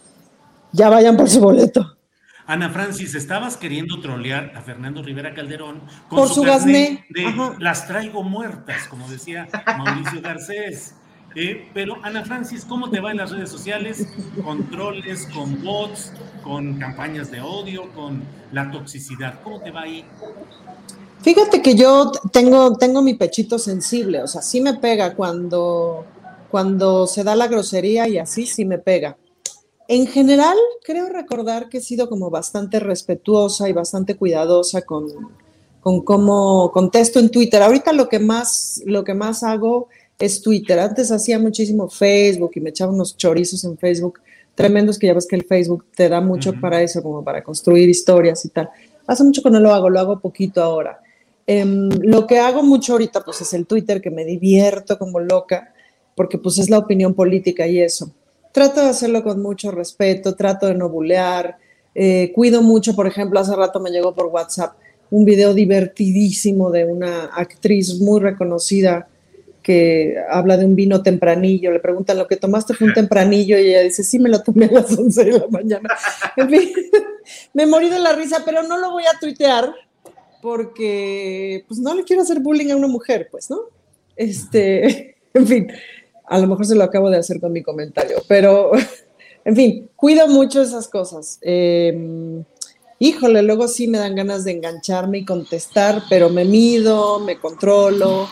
ya 0.72 0.90
vayan 0.90 1.18
por 1.18 1.30
su 1.30 1.40
boleto. 1.40 1.98
Ana 2.46 2.70
Francis, 2.70 3.16
estabas 3.16 3.58
queriendo 3.58 4.00
trolear 4.02 4.54
a 4.56 4.62
Fernando 4.62 5.02
Rivera 5.02 5.34
Calderón 5.34 5.82
con 6.10 6.20
Por 6.20 6.30
su, 6.30 6.42
gasné 6.42 7.06
de 7.10 7.34
las 7.60 7.88
traigo 7.88 8.24
muertas, 8.24 8.88
como 8.88 9.08
decía 9.08 9.48
Mauricio 9.66 10.22
Garcés. 10.22 10.96
Eh, 11.36 11.70
pero 11.74 11.96
Ana 12.04 12.26
Francis, 12.26 12.66
¿cómo 12.66 12.90
te 12.90 13.00
va 13.00 13.12
en 13.12 13.18
las 13.18 13.32
redes 13.32 13.50
sociales? 13.50 14.06
Con 14.44 14.70
troles, 14.70 15.28
con 15.34 15.64
bots, 15.64 16.12
con 16.44 16.78
campañas 16.78 17.32
de 17.32 17.40
odio, 17.40 17.92
con 17.94 18.22
la 18.52 18.70
toxicidad. 18.70 19.40
¿Cómo 19.44 19.62
te 19.62 19.72
va 19.72 19.84
ahí? 19.84 20.06
Fíjate 21.22 21.62
que 21.62 21.76
yo 21.76 22.12
tengo, 22.34 22.78
tengo 22.78 23.02
mi 23.02 23.14
pechito 23.14 23.60
sensible, 23.60 24.24
o 24.24 24.28
sea, 24.28 24.42
sí 24.42 24.60
me 24.60 24.74
pega 24.74 25.14
cuando, 25.14 26.04
cuando 26.50 27.06
se 27.06 27.24
da 27.24 27.36
la 27.36 27.48
grosería 27.48 28.08
y 28.08 28.18
así 28.18 28.48
sí 28.48 28.66
me 28.66 28.80
pega. 28.80 29.18
En 29.88 30.08
general, 30.08 30.58
creo 30.84 31.10
recordar 31.10 31.70
que 31.70 31.78
he 31.78 31.82
sido 31.82 32.10
como 32.10 32.30
bastante 32.30 32.80
respetuosa 32.80 33.70
y 33.70 33.74
bastante 33.74 34.16
cuidadosa 34.16 34.82
con, 34.82 35.06
con 35.82 36.02
cómo 36.02 36.72
contesto 36.72 37.20
en 37.20 37.30
Twitter. 37.30 37.62
Ahorita 37.62 37.94
lo 37.94 38.10
que 38.10 38.20
más, 38.20 38.82
lo 38.86 39.04
que 39.04 39.14
más 39.14 39.44
hago 39.44 39.90
es 39.90 40.01
Twitter. 40.42 40.80
Antes 40.80 41.12
hacía 41.12 41.40
muchísimo 41.40 41.90
Facebook 41.90 42.52
y 42.56 42.62
me 42.62 42.70
echaba 42.70 42.92
unos 42.92 43.18
chorizos 43.18 43.64
en 43.64 43.78
Facebook 43.78 44.20
tremendos 44.56 45.00
que 45.00 45.08
ya 45.08 45.14
ves 45.14 45.28
que 45.28 45.36
el 45.36 45.46
Facebook 45.46 45.86
te 45.96 46.10
da 46.10 46.22
mucho 46.22 46.54
para 46.54 46.82
eso, 46.82 47.02
como 47.02 47.24
para 47.24 47.44
construir 47.44 47.90
historias 47.90 48.46
y 48.46 48.50
tal. 48.50 48.70
Hace 49.08 49.24
mucho 49.24 49.42
que 49.42 49.50
no 49.50 49.60
lo 49.60 49.74
hago, 49.74 49.90
lo 49.90 50.00
hago 50.00 50.20
poquito 50.20 50.62
ahora. 50.62 51.00
Em, 51.48 51.90
lo 52.04 52.28
que 52.28 52.40
hago 52.40 52.62
mucho 52.64 52.94
ahorita 52.94 53.24
pues 53.24 53.42
es 53.42 53.54
el 53.54 53.66
Twitter, 53.66 54.02
que 54.02 54.12
me 54.12 54.24
divierto 54.26 54.98
como 54.98 55.20
loca, 55.20 55.74
porque 56.16 56.38
pues 56.38 56.60
es 56.60 56.70
la 56.70 56.78
opinión 56.78 57.14
política 57.14 57.66
y 57.68 57.80
eso. 57.80 58.12
Trato 58.52 58.82
de 58.82 58.90
hacerlo 58.90 59.24
con 59.24 59.42
mucho 59.42 59.72
respeto, 59.72 60.36
trato 60.36 60.68
de 60.68 60.76
no 60.76 60.90
bulear, 60.90 61.58
eh, 61.96 62.32
cuido 62.34 62.62
mucho, 62.62 62.96
por 62.96 63.08
ejemplo, 63.08 63.40
hace 63.40 63.56
rato 63.56 63.80
me 63.80 63.90
llegó 63.90 64.14
por 64.14 64.28
WhatsApp 64.28 64.76
un 65.10 65.26
video 65.26 65.54
divertidísimo 65.54 66.72
de 66.72 66.86
una 66.86 67.26
actriz 67.26 68.00
muy 68.00 68.22
reconocida 68.22 69.08
que 69.62 70.16
habla 70.30 70.58
de 70.58 70.66
un 70.66 70.76
vino 70.76 71.04
tempranillo, 71.04 71.72
le 71.72 71.80
preguntan 71.80 72.18
lo 72.18 72.28
que 72.28 72.38
tomaste 72.38 72.74
fue 72.74 72.88
un 72.88 72.94
tempranillo 72.94 73.58
y 73.58 73.70
ella 73.70 73.82
dice, 73.82 74.04
sí, 74.04 74.20
me 74.20 74.30
lo 74.30 74.42
tomé 74.42 74.66
a 74.66 74.72
las 74.72 74.98
11 74.98 75.24
de 75.24 75.40
la 75.40 75.48
mañana. 75.48 75.90
En 76.38 76.50
fin, 76.50 76.70
me 77.54 77.66
morí 77.66 77.90
de 77.90 78.00
la 78.00 78.14
risa, 78.14 78.44
pero 78.46 78.64
no 78.64 78.78
lo 78.78 78.92
voy 78.92 79.04
a 79.04 79.20
tuitear 79.20 79.74
porque 80.42 81.64
pues 81.68 81.80
no 81.80 81.94
le 81.94 82.04
quiero 82.04 82.24
hacer 82.24 82.40
bullying 82.40 82.72
a 82.72 82.76
una 82.76 82.88
mujer, 82.88 83.28
pues, 83.32 83.50
¿no? 83.50 83.60
Este, 84.16 85.18
en 85.34 85.48
fin, 85.48 85.68
a 86.26 86.40
lo 86.40 86.48
mejor 86.48 86.66
se 86.66 86.76
lo 86.76 86.84
acabo 86.84 87.10
de 87.10 87.18
hacer 87.18 87.40
con 87.40 87.52
mi 87.52 87.62
comentario, 87.62 88.24
pero, 88.28 88.72
en 89.46 89.56
fin, 89.56 89.90
cuido 89.96 90.28
mucho 90.28 90.62
esas 90.62 90.88
cosas. 90.88 91.38
Em, 91.42 92.44
híjole, 93.00 93.44
luego 93.44 93.68
sí 93.68 93.88
me 93.88 94.00
dan 94.00 94.16
ganas 94.16 94.44
de 94.44 94.52
engancharme 94.52 95.20
y 95.20 95.26
contestar, 95.26 96.04
pero 96.10 96.30
me 96.30 96.46
mido, 96.46 97.20
me 97.20 97.40
controlo. 97.40 98.28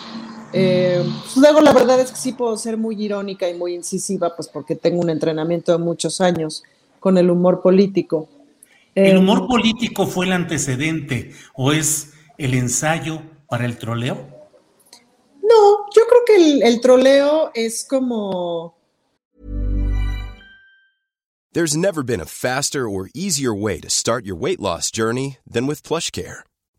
Eh, 0.51 1.03
pues 1.21 1.37
luego 1.37 1.61
la 1.61 1.73
verdad 1.73 1.99
es 1.99 2.11
que 2.11 2.17
sí 2.17 2.31
puedo 2.31 2.57
ser 2.57 2.77
muy 2.77 3.01
irónica 3.01 3.47
y 3.49 3.53
muy 3.53 3.75
incisiva, 3.75 4.35
pues 4.35 4.47
porque 4.47 4.75
tengo 4.75 5.01
un 5.01 5.09
entrenamiento 5.09 5.71
de 5.71 5.77
muchos 5.77 6.21
años 6.21 6.63
con 6.99 7.17
el 7.17 7.29
humor 7.29 7.61
político. 7.61 8.27
¿El 8.95 9.17
em, 9.17 9.19
humor 9.19 9.47
político 9.47 10.07
fue 10.07 10.25
el 10.25 10.33
antecedente 10.33 11.33
o 11.53 11.71
es 11.71 12.13
el 12.37 12.53
ensayo 12.53 13.21
para 13.47 13.65
el 13.65 13.77
troleo? 13.77 14.17
No, 15.41 15.85
yo 15.95 16.03
creo 16.07 16.21
que 16.25 16.35
el, 16.35 16.63
el 16.63 16.81
troleo 16.81 17.51
es 17.53 17.85
como... 17.87 18.75
There's 21.51 21.75
never 21.75 22.03
been 22.03 22.21
a 22.21 22.25
faster 22.25 22.87
or 22.87 23.09
easier 23.15 23.53
way 23.53 23.79
to 23.79 23.89
start 23.89 24.23
your 24.23 24.35
weight 24.35 24.59
loss 24.59 24.91
journey 24.91 25.37
than 25.49 25.65
with 25.65 25.81
PlushCare. 25.81 26.43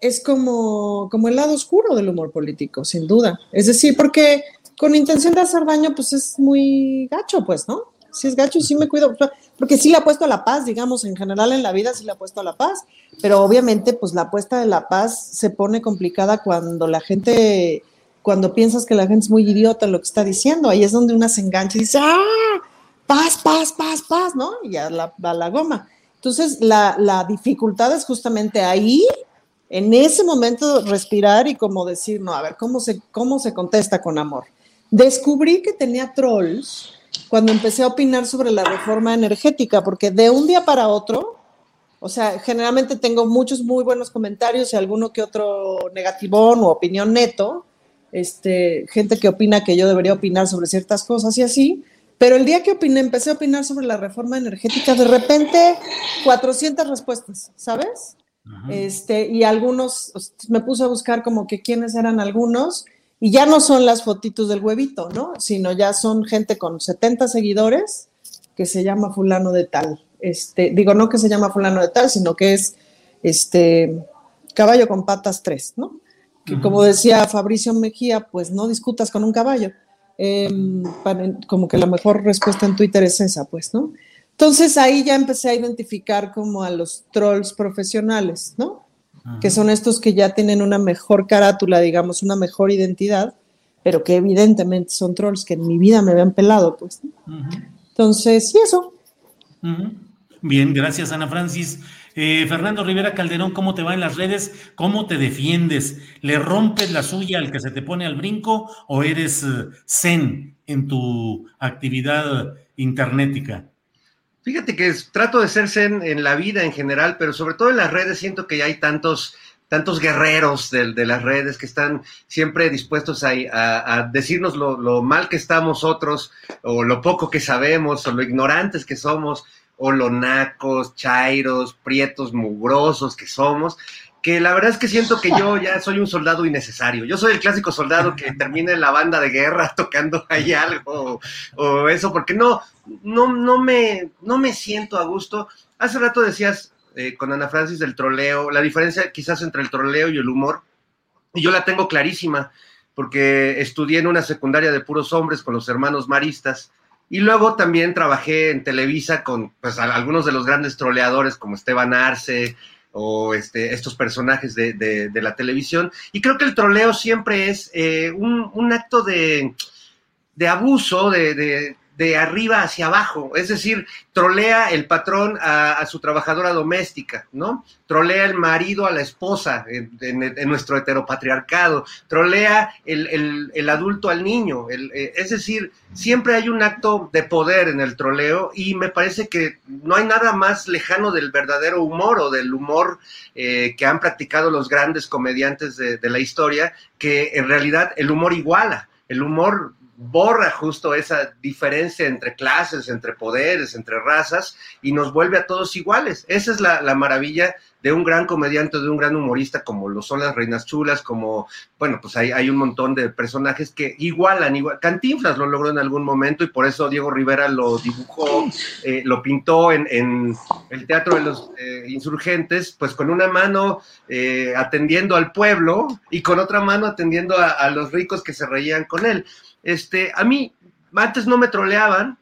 Es 0.00 0.22
como, 0.22 1.08
como 1.10 1.28
el 1.28 1.36
lado 1.36 1.54
oscuro 1.54 1.94
del 1.94 2.08
humor 2.08 2.30
político, 2.30 2.84
sin 2.84 3.06
duda. 3.06 3.38
Es 3.52 3.66
decir, 3.66 3.96
porque 3.96 4.44
con 4.78 4.94
intención 4.94 5.34
de 5.34 5.40
hacer 5.40 5.64
daño, 5.66 5.94
pues 5.94 6.12
es 6.12 6.38
muy 6.38 7.08
gacho, 7.10 7.44
pues, 7.44 7.66
¿no? 7.66 7.82
Si 8.12 8.28
es 8.28 8.36
gacho, 8.36 8.60
sí 8.60 8.74
me 8.74 8.88
cuido 8.88 9.14
porque 9.58 9.76
sí 9.76 9.90
le 9.90 9.96
ha 9.96 10.04
puesto 10.04 10.24
a 10.24 10.28
la 10.28 10.44
paz, 10.44 10.64
digamos, 10.64 11.04
en 11.04 11.16
general 11.16 11.52
en 11.52 11.62
la 11.62 11.72
vida 11.72 11.92
sí 11.92 12.04
le 12.04 12.12
ha 12.12 12.18
puesto 12.18 12.40
a 12.40 12.44
la 12.44 12.56
paz, 12.56 12.84
pero 13.20 13.42
obviamente 13.42 13.92
pues 13.92 14.14
la 14.14 14.22
apuesta 14.22 14.60
de 14.60 14.66
la 14.66 14.88
paz 14.88 15.30
se 15.32 15.50
pone 15.50 15.82
complicada 15.82 16.42
cuando 16.42 16.86
la 16.86 17.00
gente, 17.00 17.82
cuando 18.22 18.54
piensas 18.54 18.86
que 18.86 18.94
la 18.94 19.06
gente 19.06 19.24
es 19.24 19.30
muy 19.30 19.48
idiota 19.48 19.86
en 19.86 19.92
lo 19.92 19.98
que 19.98 20.04
está 20.04 20.24
diciendo, 20.24 20.68
ahí 20.68 20.84
es 20.84 20.92
donde 20.92 21.14
una 21.14 21.28
se 21.28 21.40
engancha 21.40 21.76
y 21.76 21.82
dice, 21.82 21.98
ah, 22.00 22.60
paz, 23.06 23.38
paz, 23.42 23.72
paz, 23.72 24.02
paz, 24.08 24.36
¿no? 24.36 24.52
Y 24.62 24.72
ya 24.72 24.90
la, 24.90 25.12
la 25.18 25.50
goma. 25.50 25.88
Entonces, 26.14 26.58
la, 26.60 26.96
la 26.98 27.24
dificultad 27.24 27.92
es 27.94 28.04
justamente 28.04 28.60
ahí, 28.60 29.04
en 29.70 29.92
ese 29.92 30.24
momento, 30.24 30.82
respirar 30.82 31.46
y 31.46 31.54
como 31.54 31.84
decir, 31.84 32.20
no, 32.20 32.32
a 32.32 32.42
ver, 32.42 32.56
¿cómo 32.56 32.80
se, 32.80 33.00
cómo 33.10 33.38
se 33.38 33.52
contesta 33.52 34.00
con 34.00 34.18
amor? 34.18 34.44
Descubrí 34.90 35.60
que 35.62 35.72
tenía 35.72 36.12
trolls 36.14 36.94
cuando 37.28 37.52
empecé 37.52 37.82
a 37.82 37.88
opinar 37.88 38.26
sobre 38.26 38.50
la 38.50 38.64
reforma 38.64 39.12
energética, 39.12 39.84
porque 39.84 40.10
de 40.10 40.30
un 40.30 40.46
día 40.46 40.64
para 40.64 40.88
otro, 40.88 41.36
o 42.00 42.08
sea, 42.08 42.38
generalmente 42.38 42.96
tengo 42.96 43.26
muchos 43.26 43.62
muy 43.62 43.84
buenos 43.84 44.10
comentarios 44.10 44.72
y 44.72 44.76
alguno 44.76 45.12
que 45.12 45.22
otro 45.22 45.90
negativón 45.94 46.60
o 46.60 46.68
opinión 46.68 47.12
neto, 47.12 47.66
este, 48.12 48.86
gente 48.90 49.18
que 49.18 49.28
opina 49.28 49.64
que 49.64 49.76
yo 49.76 49.86
debería 49.86 50.14
opinar 50.14 50.46
sobre 50.46 50.66
ciertas 50.66 51.04
cosas 51.04 51.36
y 51.36 51.42
así, 51.42 51.84
pero 52.16 52.36
el 52.36 52.44
día 52.44 52.62
que 52.62 52.72
opiné, 52.72 53.00
empecé 53.00 53.30
a 53.30 53.34
opinar 53.34 53.64
sobre 53.64 53.86
la 53.86 53.96
reforma 53.96 54.38
energética, 54.38 54.94
de 54.94 55.04
repente 55.04 55.76
400 56.24 56.88
respuestas, 56.88 57.52
¿sabes? 57.56 58.16
Este, 58.68 59.26
y 59.26 59.44
algunos, 59.44 60.12
me 60.48 60.60
puse 60.60 60.84
a 60.84 60.86
buscar 60.86 61.22
como 61.22 61.46
que 61.46 61.62
quiénes 61.62 61.94
eran 61.94 62.20
algunos, 62.20 62.86
y 63.20 63.30
ya 63.30 63.46
no 63.46 63.60
son 63.60 63.84
las 63.84 64.04
fotitos 64.04 64.48
del 64.48 64.60
huevito, 64.60 65.08
¿no? 65.10 65.32
Sino 65.38 65.72
ya 65.72 65.92
son 65.92 66.24
gente 66.24 66.56
con 66.56 66.80
70 66.80 67.28
seguidores 67.28 68.08
que 68.56 68.66
se 68.66 68.84
llama 68.84 69.12
fulano 69.12 69.52
de 69.52 69.64
tal. 69.64 70.04
Este, 70.20 70.70
digo, 70.70 70.94
no 70.94 71.08
que 71.08 71.18
se 71.18 71.28
llama 71.28 71.50
fulano 71.50 71.80
de 71.80 71.88
tal, 71.88 72.10
sino 72.10 72.34
que 72.34 72.54
es 72.54 72.76
este 73.22 74.04
caballo 74.54 74.88
con 74.88 75.04
patas 75.04 75.42
tres, 75.42 75.74
¿no? 75.76 76.00
Que 76.44 76.60
como 76.60 76.82
decía 76.82 77.26
Fabricio 77.26 77.74
Mejía, 77.74 78.20
pues 78.20 78.50
no 78.50 78.68
discutas 78.68 79.10
con 79.10 79.22
un 79.22 79.32
caballo. 79.32 79.72
Em, 80.16 80.82
como 81.46 81.68
que 81.68 81.78
la 81.78 81.86
mejor 81.86 82.24
respuesta 82.24 82.66
en 82.66 82.74
Twitter 82.74 83.02
es 83.04 83.20
esa, 83.20 83.44
pues, 83.44 83.74
¿no? 83.74 83.92
Entonces 84.40 84.78
ahí 84.78 85.02
ya 85.02 85.16
empecé 85.16 85.50
a 85.50 85.54
identificar 85.54 86.32
como 86.32 86.62
a 86.62 86.70
los 86.70 87.06
trolls 87.10 87.52
profesionales, 87.52 88.54
¿no? 88.56 88.86
que 89.40 89.50
son 89.50 89.68
estos 89.68 90.00
que 90.00 90.14
ya 90.14 90.32
tienen 90.32 90.62
una 90.62 90.78
mejor 90.78 91.26
carátula, 91.26 91.80
digamos, 91.80 92.22
una 92.22 92.36
mejor 92.36 92.70
identidad, 92.70 93.34
pero 93.82 94.04
que 94.04 94.14
evidentemente 94.14 94.90
son 94.90 95.14
trolls 95.14 95.44
que 95.44 95.54
en 95.54 95.66
mi 95.66 95.76
vida 95.76 96.02
me 96.02 96.12
habían 96.12 96.32
pelado, 96.32 96.76
pues. 96.76 97.00
Entonces, 97.88 98.50
sí, 98.50 98.58
eso. 98.64 98.94
Bien, 100.40 100.72
gracias, 100.72 101.10
Ana 101.10 101.26
Francis. 101.26 101.80
Eh, 102.14 102.46
Fernando 102.48 102.84
Rivera 102.84 103.14
Calderón, 103.14 103.50
¿cómo 103.50 103.74
te 103.74 103.82
va 103.82 103.92
en 103.92 104.00
las 104.00 104.16
redes? 104.16 104.70
¿Cómo 104.76 105.06
te 105.06 105.18
defiendes? 105.18 105.98
¿Le 106.20 106.38
rompes 106.38 106.92
la 106.92 107.02
suya 107.02 107.38
al 107.38 107.50
que 107.50 107.60
se 107.60 107.72
te 107.72 107.82
pone 107.82 108.06
al 108.06 108.14
brinco 108.14 108.70
o 108.86 109.02
eres 109.02 109.42
eh, 109.42 109.66
zen 109.84 110.56
en 110.66 110.86
tu 110.86 111.46
actividad 111.58 112.54
internetica? 112.76 113.66
Fíjate 114.48 114.76
que 114.76 114.94
trato 115.12 115.40
de 115.40 115.48
ser 115.48 115.68
zen 115.68 116.02
en 116.02 116.24
la 116.24 116.34
vida 116.34 116.62
en 116.64 116.72
general, 116.72 117.16
pero 117.18 117.34
sobre 117.34 117.52
todo 117.52 117.68
en 117.68 117.76
las 117.76 117.92
redes 117.92 118.18
siento 118.18 118.46
que 118.46 118.62
hay 118.62 118.76
tantos 118.76 119.36
tantos 119.68 120.00
guerreros 120.00 120.70
de, 120.70 120.94
de, 120.94 121.04
las 121.04 121.22
redes 121.22 121.58
que 121.58 121.66
están 121.66 122.00
siempre 122.28 122.70
dispuestos 122.70 123.24
a, 123.24 123.32
a, 123.52 123.94
a 123.94 124.02
decirnos 124.04 124.56
lo, 124.56 124.80
lo, 124.80 125.02
mal 125.02 125.28
que 125.28 125.36
estamos 125.36 125.84
otros, 125.84 126.32
o 126.62 126.82
lo 126.82 127.02
poco 127.02 127.28
que 127.28 127.40
sabemos, 127.40 128.06
o 128.06 128.12
lo 128.12 128.22
ignorantes 128.22 128.86
que 128.86 128.96
somos, 128.96 129.44
o 129.76 129.92
lo 129.92 130.08
nacos, 130.08 130.94
chairos, 130.94 131.74
prietos, 131.84 132.32
mugrosos 132.32 133.16
que 133.16 133.26
somos, 133.26 133.76
que 134.28 134.40
la 134.42 134.52
verdad 134.52 134.72
es 134.72 134.76
que 134.76 134.88
siento 134.88 135.22
que 135.22 135.30
yo 135.30 135.56
ya 135.56 135.80
soy 135.80 135.98
un 135.98 136.06
soldado 136.06 136.44
innecesario. 136.44 137.06
Yo 137.06 137.16
soy 137.16 137.32
el 137.32 137.40
clásico 137.40 137.72
soldado 137.72 138.14
que 138.14 138.30
termina 138.38 138.74
en 138.74 138.80
la 138.82 138.90
banda 138.90 139.20
de 139.20 139.30
guerra 139.30 139.72
tocando 139.76 140.26
ahí 140.28 140.52
algo, 140.52 140.82
o, 140.92 141.20
o 141.56 141.88
eso, 141.88 142.12
porque 142.12 142.34
no, 142.34 142.60
no, 143.04 143.32
no, 143.32 143.56
me, 143.56 144.10
no 144.20 144.36
me 144.36 144.52
siento 144.52 144.98
a 144.98 145.04
gusto. 145.04 145.48
Hace 145.78 145.98
rato 145.98 146.20
decías, 146.20 146.74
eh, 146.94 147.16
con 147.16 147.32
Ana 147.32 147.48
Francis 147.48 147.78
del 147.78 147.94
troleo, 147.94 148.50
la 148.50 148.60
diferencia 148.60 149.10
quizás 149.12 149.40
entre 149.40 149.62
el 149.62 149.70
troleo 149.70 150.10
y 150.10 150.18
el 150.18 150.28
humor, 150.28 150.60
y 151.32 151.40
yo 151.40 151.50
la 151.50 151.64
tengo 151.64 151.88
clarísima, 151.88 152.52
porque 152.94 153.62
estudié 153.62 153.98
en 153.98 154.08
una 154.08 154.20
secundaria 154.20 154.70
de 154.70 154.80
puros 154.80 155.14
hombres 155.14 155.42
con 155.42 155.54
los 155.54 155.70
hermanos 155.70 156.06
maristas, 156.06 156.70
y 157.08 157.20
luego 157.20 157.56
también 157.56 157.94
trabajé 157.94 158.50
en 158.50 158.62
Televisa 158.62 159.24
con 159.24 159.54
pues, 159.62 159.78
algunos 159.78 160.26
de 160.26 160.32
los 160.32 160.44
grandes 160.44 160.76
troleadores 160.76 161.36
como 161.36 161.54
Esteban 161.54 161.94
Arce 161.94 162.58
o 162.92 163.34
este, 163.34 163.72
estos 163.72 163.94
personajes 163.94 164.54
de, 164.54 164.72
de, 164.72 165.08
de 165.08 165.22
la 165.22 165.36
televisión, 165.36 165.90
y 166.12 166.20
creo 166.20 166.38
que 166.38 166.44
el 166.44 166.54
troleo 166.54 166.92
siempre 166.92 167.50
es 167.50 167.70
eh, 167.74 168.10
un, 168.10 168.50
un, 168.54 168.72
acto 168.72 169.02
de, 169.02 169.54
de 170.34 170.48
abuso, 170.48 171.10
de, 171.10 171.76
de 171.98 172.16
arriba 172.16 172.62
hacia 172.62 172.86
abajo, 172.86 173.32
es 173.34 173.48
decir, 173.48 173.84
trolea 174.12 174.70
el 174.70 174.86
patrón 174.86 175.36
a, 175.40 175.84
su 175.86 175.98
trabajadora 175.98 176.52
doméstica, 176.52 177.26
¿no? 177.32 177.64
Trolea 177.86 178.24
el 178.24 178.34
marido 178.34 178.86
a 178.86 178.92
la 178.92 179.00
esposa 179.00 179.64
en, 179.68 180.48
nuestro 180.48 180.76
heteropatriarcado, 180.76 181.84
trolea 182.06 182.72
el, 182.84 183.68
adulto 183.68 184.10
al 184.10 184.22
niño, 184.22 184.70
eh, 184.70 185.12
es 185.16 185.30
decir, 185.30 185.72
siempre 185.92 186.36
hay 186.36 186.48
un 186.48 186.62
acto 186.62 187.10
de 187.12 187.24
poder 187.24 187.66
en 187.66 187.80
el 187.80 187.96
troleo 187.96 188.52
y 188.54 188.76
me 188.76 188.90
parece 188.90 189.26
que 189.26 189.58
no 189.66 189.96
hay 189.96 190.04
nada 190.04 190.32
más 190.32 190.68
lejano 190.68 191.10
del 191.10 191.32
verdadero 191.32 191.82
humor 191.82 192.20
o 192.20 192.30
del 192.30 192.54
humor 192.54 193.00
eh, 193.34 193.74
que 193.76 193.86
han 193.86 193.98
practicado 193.98 194.52
los 194.52 194.68
grandes 194.68 195.08
comediantes 195.08 195.76
de 195.76 195.98
la 196.10 196.20
historia, 196.20 196.74
que 196.96 197.32
en 197.34 197.48
realidad 197.48 197.90
el 197.96 198.12
humor 198.12 198.34
iguala, 198.34 198.88
el 199.08 199.22
humor 199.22 199.72
borra 200.00 200.52
justo 200.52 200.94
esa 200.94 201.34
diferencia 201.42 202.06
entre 202.06 202.36
clases, 202.36 202.88
entre 202.88 203.14
poderes, 203.14 203.74
entre 203.74 203.98
razas 203.98 204.56
y 204.80 204.92
nos 204.92 205.12
vuelve 205.12 205.38
a 205.38 205.46
todos 205.46 205.74
iguales. 205.74 206.24
Esa 206.28 206.52
es 206.52 206.60
la, 206.60 206.80
la, 206.82 206.94
maravilla 206.94 207.56
de 207.82 207.92
un 207.92 208.04
gran 208.04 208.24
comediante, 208.24 208.78
de 208.78 208.88
un 208.88 208.96
gran 208.96 209.16
humorista 209.16 209.64
como 209.64 209.88
lo 209.88 210.00
son 210.00 210.20
las 210.20 210.36
Reinas 210.36 210.66
Chulas, 210.66 211.02
como, 211.02 211.48
bueno, 211.80 211.98
pues 212.00 212.16
hay, 212.16 212.30
hay 212.30 212.48
un 212.48 212.56
montón 212.56 212.94
de 212.94 213.08
personajes 213.08 213.72
que 213.72 213.96
igualan, 213.98 214.54
igual. 214.54 214.78
Cantinflas 214.80 215.36
lo 215.36 215.46
logró 215.46 215.70
en 215.70 215.78
algún 215.78 216.04
momento 216.04 216.44
y 216.44 216.48
por 216.48 216.66
eso 216.66 216.88
Diego 216.88 217.10
Rivera 217.10 217.48
lo 217.48 217.78
dibujó, 217.78 218.48
eh, 218.84 219.02
lo 219.04 219.20
pintó 219.20 219.72
en, 219.72 219.88
en, 219.90 220.36
el 220.70 220.86
Teatro 220.86 221.16
de 221.16 221.22
los 221.22 221.50
eh, 221.58 221.86
Insurgentes, 221.88 222.70
pues 222.70 222.94
con 222.94 223.10
una 223.10 223.26
mano 223.26 223.80
eh, 224.08 224.54
atendiendo 224.56 225.16
al 225.16 225.32
pueblo 225.32 225.88
y 226.08 226.22
con 226.22 226.38
otra 226.38 226.60
mano 226.60 226.86
atendiendo 226.86 227.36
a, 227.36 227.48
a 227.48 227.70
los 227.70 227.90
ricos 227.90 228.22
que 228.22 228.32
se 228.32 228.46
reían 228.46 228.84
con 228.84 229.04
él. 229.04 229.26
Este, 229.68 230.12
a 230.14 230.24
mí, 230.24 230.54
antes 230.96 231.26
no 231.26 231.36
me 231.36 231.48
troleaban, 231.48 232.16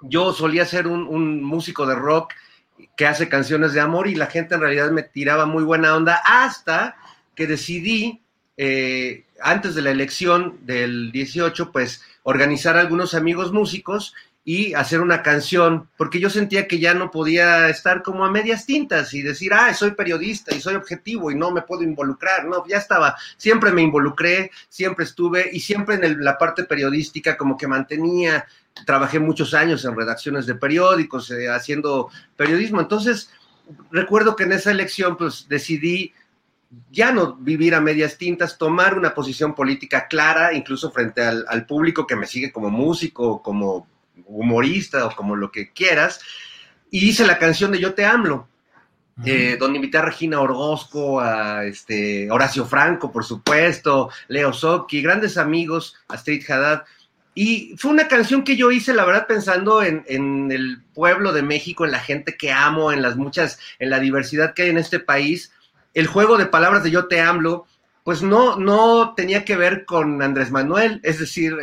yo 0.00 0.32
solía 0.32 0.64
ser 0.64 0.86
un, 0.86 1.42
músico 1.42 1.84
de 1.84 1.94
rock 1.94 2.32
que 2.96 3.06
hace 3.06 3.28
canciones 3.28 3.74
de 3.74 3.82
amor 3.82 4.08
y 4.08 4.14
la 4.14 4.28
gente 4.28 4.54
en 4.54 4.62
realidad 4.62 4.90
me 4.90 5.02
tiraba 5.02 5.44
muy 5.44 5.62
buena 5.62 5.94
onda 5.94 6.22
hasta 6.24 6.96
que 7.34 7.46
decidí, 7.46 8.22
eh, 8.56 9.26
antes 9.42 9.74
de 9.74 9.82
la 9.82 9.90
elección 9.90 10.60
del 10.62 11.12
18, 11.12 11.70
pues 11.70 12.02
organizar 12.22 12.78
algunos 12.78 13.12
amigos 13.12 13.52
músicos 13.52 14.14
y 14.42 14.72
hacer 14.72 15.00
una 15.00 15.22
canción, 15.22 15.88
porque 15.96 16.18
yo 16.18 16.30
sentía 16.30 16.66
que 16.66 16.78
ya 16.78 16.94
no 16.94 17.10
podía 17.10 17.68
estar 17.68 18.02
como 18.02 18.24
a 18.24 18.30
medias 18.30 18.64
tintas 18.64 19.12
y 19.12 19.20
decir, 19.20 19.52
ah, 19.52 19.72
soy 19.74 19.92
periodista 19.92 20.54
y 20.54 20.60
soy 20.60 20.76
objetivo 20.76 21.30
y 21.30 21.34
no 21.34 21.50
me 21.50 21.62
puedo 21.62 21.82
involucrar, 21.82 22.46
no, 22.46 22.66
ya 22.66 22.78
estaba, 22.78 23.16
siempre 23.36 23.70
me 23.70 23.82
involucré, 23.82 24.50
siempre 24.68 25.04
estuve 25.04 25.50
y 25.52 25.60
siempre 25.60 25.96
en 25.96 26.24
la 26.24 26.38
parte 26.38 26.64
periodística 26.64 27.36
como 27.36 27.56
que 27.56 27.68
mantenía, 27.68 28.46
trabajé 28.86 29.18
muchos 29.18 29.52
años 29.52 29.84
en 29.84 29.94
redacciones 29.94 30.46
de 30.46 30.54
periódicos, 30.54 31.30
eh, 31.30 31.50
haciendo 31.50 32.08
periodismo, 32.34 32.80
entonces 32.80 33.30
recuerdo 33.90 34.36
que 34.36 34.44
en 34.44 34.52
esa 34.52 34.70
elección 34.70 35.18
pues 35.18 35.46
decidí 35.48 36.14
ya 36.90 37.12
no 37.12 37.34
vivir 37.34 37.74
a 37.74 37.80
medias 37.80 38.16
tintas, 38.16 38.56
tomar 38.56 38.96
una 38.96 39.12
posición 39.12 39.54
política 39.54 40.08
clara, 40.08 40.54
incluso 40.54 40.90
frente 40.90 41.22
al, 41.22 41.44
al 41.46 41.66
público 41.66 42.06
que 42.06 42.16
me 42.16 42.26
sigue 42.26 42.52
como 42.52 42.70
músico, 42.70 43.42
como 43.42 43.89
humorista 44.30 45.06
o 45.06 45.14
como 45.14 45.36
lo 45.36 45.50
que 45.50 45.72
quieras, 45.72 46.20
y 46.90 47.08
hice 47.08 47.26
la 47.26 47.38
canción 47.38 47.72
de 47.72 47.78
Yo 47.78 47.94
te 47.94 48.04
amo, 48.04 48.48
eh, 49.24 49.56
donde 49.60 49.76
invité 49.76 49.98
a 49.98 50.02
Regina 50.02 50.40
Orozco, 50.40 51.20
a 51.20 51.64
este, 51.64 52.30
Horacio 52.30 52.64
Franco, 52.64 53.12
por 53.12 53.24
supuesto, 53.24 54.08
Leo 54.28 54.52
Socki, 54.52 55.02
grandes 55.02 55.36
amigos, 55.36 55.94
Astrid 56.08 56.42
Haddad. 56.50 56.84
Y 57.34 57.74
fue 57.76 57.90
una 57.90 58.08
canción 58.08 58.42
que 58.42 58.56
yo 58.56 58.70
hice, 58.70 58.94
la 58.94 59.04
verdad, 59.04 59.26
pensando 59.26 59.82
en, 59.82 60.04
en, 60.08 60.50
el 60.50 60.82
pueblo 60.94 61.32
de 61.32 61.42
México, 61.42 61.84
en 61.84 61.92
la 61.92 62.00
gente 62.00 62.36
que 62.36 62.50
amo, 62.50 62.92
en 62.92 63.02
las 63.02 63.16
muchas, 63.16 63.58
en 63.78 63.90
la 63.90 64.00
diversidad 64.00 64.54
que 64.54 64.62
hay 64.62 64.70
en 64.70 64.78
este 64.78 65.00
país. 65.00 65.52
El 65.92 66.06
juego 66.06 66.38
de 66.38 66.46
palabras 66.46 66.82
de 66.82 66.90
Yo 66.90 67.06
te 67.06 67.20
amo 67.20 67.66
pues 68.10 68.24
no, 68.24 68.56
no 68.56 69.14
tenía 69.14 69.44
que 69.44 69.54
ver 69.54 69.84
con 69.84 70.20
Andrés 70.20 70.50
Manuel, 70.50 70.98
es 71.04 71.20
decir, 71.20 71.56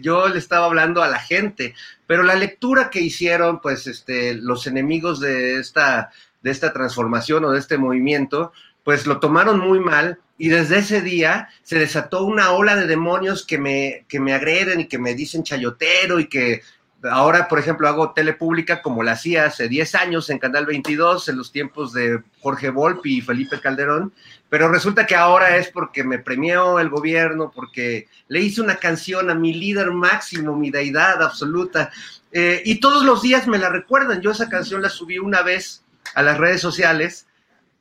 yo 0.00 0.26
le 0.26 0.36
estaba 0.40 0.66
hablando 0.66 1.00
a 1.00 1.08
la 1.08 1.20
gente, 1.20 1.76
pero 2.08 2.24
la 2.24 2.34
lectura 2.34 2.90
que 2.90 3.00
hicieron, 3.00 3.60
pues, 3.60 3.86
este, 3.86 4.34
los 4.34 4.66
enemigos 4.66 5.20
de 5.20 5.60
esta, 5.60 6.10
de 6.42 6.50
esta 6.50 6.72
transformación 6.72 7.44
o 7.44 7.52
de 7.52 7.60
este 7.60 7.78
movimiento, 7.78 8.52
pues 8.82 9.06
lo 9.06 9.20
tomaron 9.20 9.60
muy 9.60 9.78
mal 9.78 10.18
y 10.38 10.48
desde 10.48 10.78
ese 10.78 11.02
día 11.02 11.50
se 11.62 11.78
desató 11.78 12.24
una 12.24 12.50
ola 12.50 12.74
de 12.74 12.88
demonios 12.88 13.46
que 13.46 13.58
me, 13.58 14.04
que 14.08 14.18
me 14.18 14.34
agreden 14.34 14.80
y 14.80 14.88
que 14.88 14.98
me 14.98 15.14
dicen 15.14 15.44
chayotero 15.44 16.18
y 16.18 16.26
que 16.26 16.62
ahora, 17.10 17.48
por 17.48 17.58
ejemplo, 17.58 17.88
hago 17.88 18.12
tele 18.12 18.32
pública 18.32 18.82
como 18.82 19.02
la 19.02 19.12
hacía 19.12 19.46
hace 19.46 19.68
10 19.68 19.94
años 19.96 20.30
en 20.30 20.38
Canal 20.38 20.66
22, 20.66 21.28
en 21.28 21.38
los 21.38 21.50
tiempos 21.50 21.92
de 21.92 22.22
Jorge 22.40 22.70
Volpi 22.70 23.18
y 23.18 23.20
Felipe 23.20 23.60
Calderón, 23.60 24.12
pero 24.48 24.68
resulta 24.68 25.06
que 25.06 25.16
ahora 25.16 25.56
es 25.56 25.68
porque 25.68 26.04
me 26.04 26.18
premió 26.18 26.78
el 26.78 26.88
gobierno, 26.88 27.50
porque 27.54 28.08
le 28.28 28.40
hice 28.40 28.60
una 28.60 28.76
canción 28.76 29.30
a 29.30 29.34
mi 29.34 29.54
líder 29.54 29.90
máximo, 29.90 30.56
mi 30.56 30.70
deidad 30.70 31.22
absoluta, 31.22 31.90
eh, 32.30 32.62
y 32.64 32.80
todos 32.80 33.04
los 33.04 33.22
días 33.22 33.46
me 33.46 33.58
la 33.58 33.68
recuerdan. 33.68 34.20
Yo 34.20 34.30
esa 34.30 34.48
canción 34.48 34.82
la 34.82 34.88
subí 34.88 35.18
una 35.18 35.42
vez 35.42 35.82
a 36.14 36.22
las 36.22 36.38
redes 36.38 36.60
sociales 36.60 37.26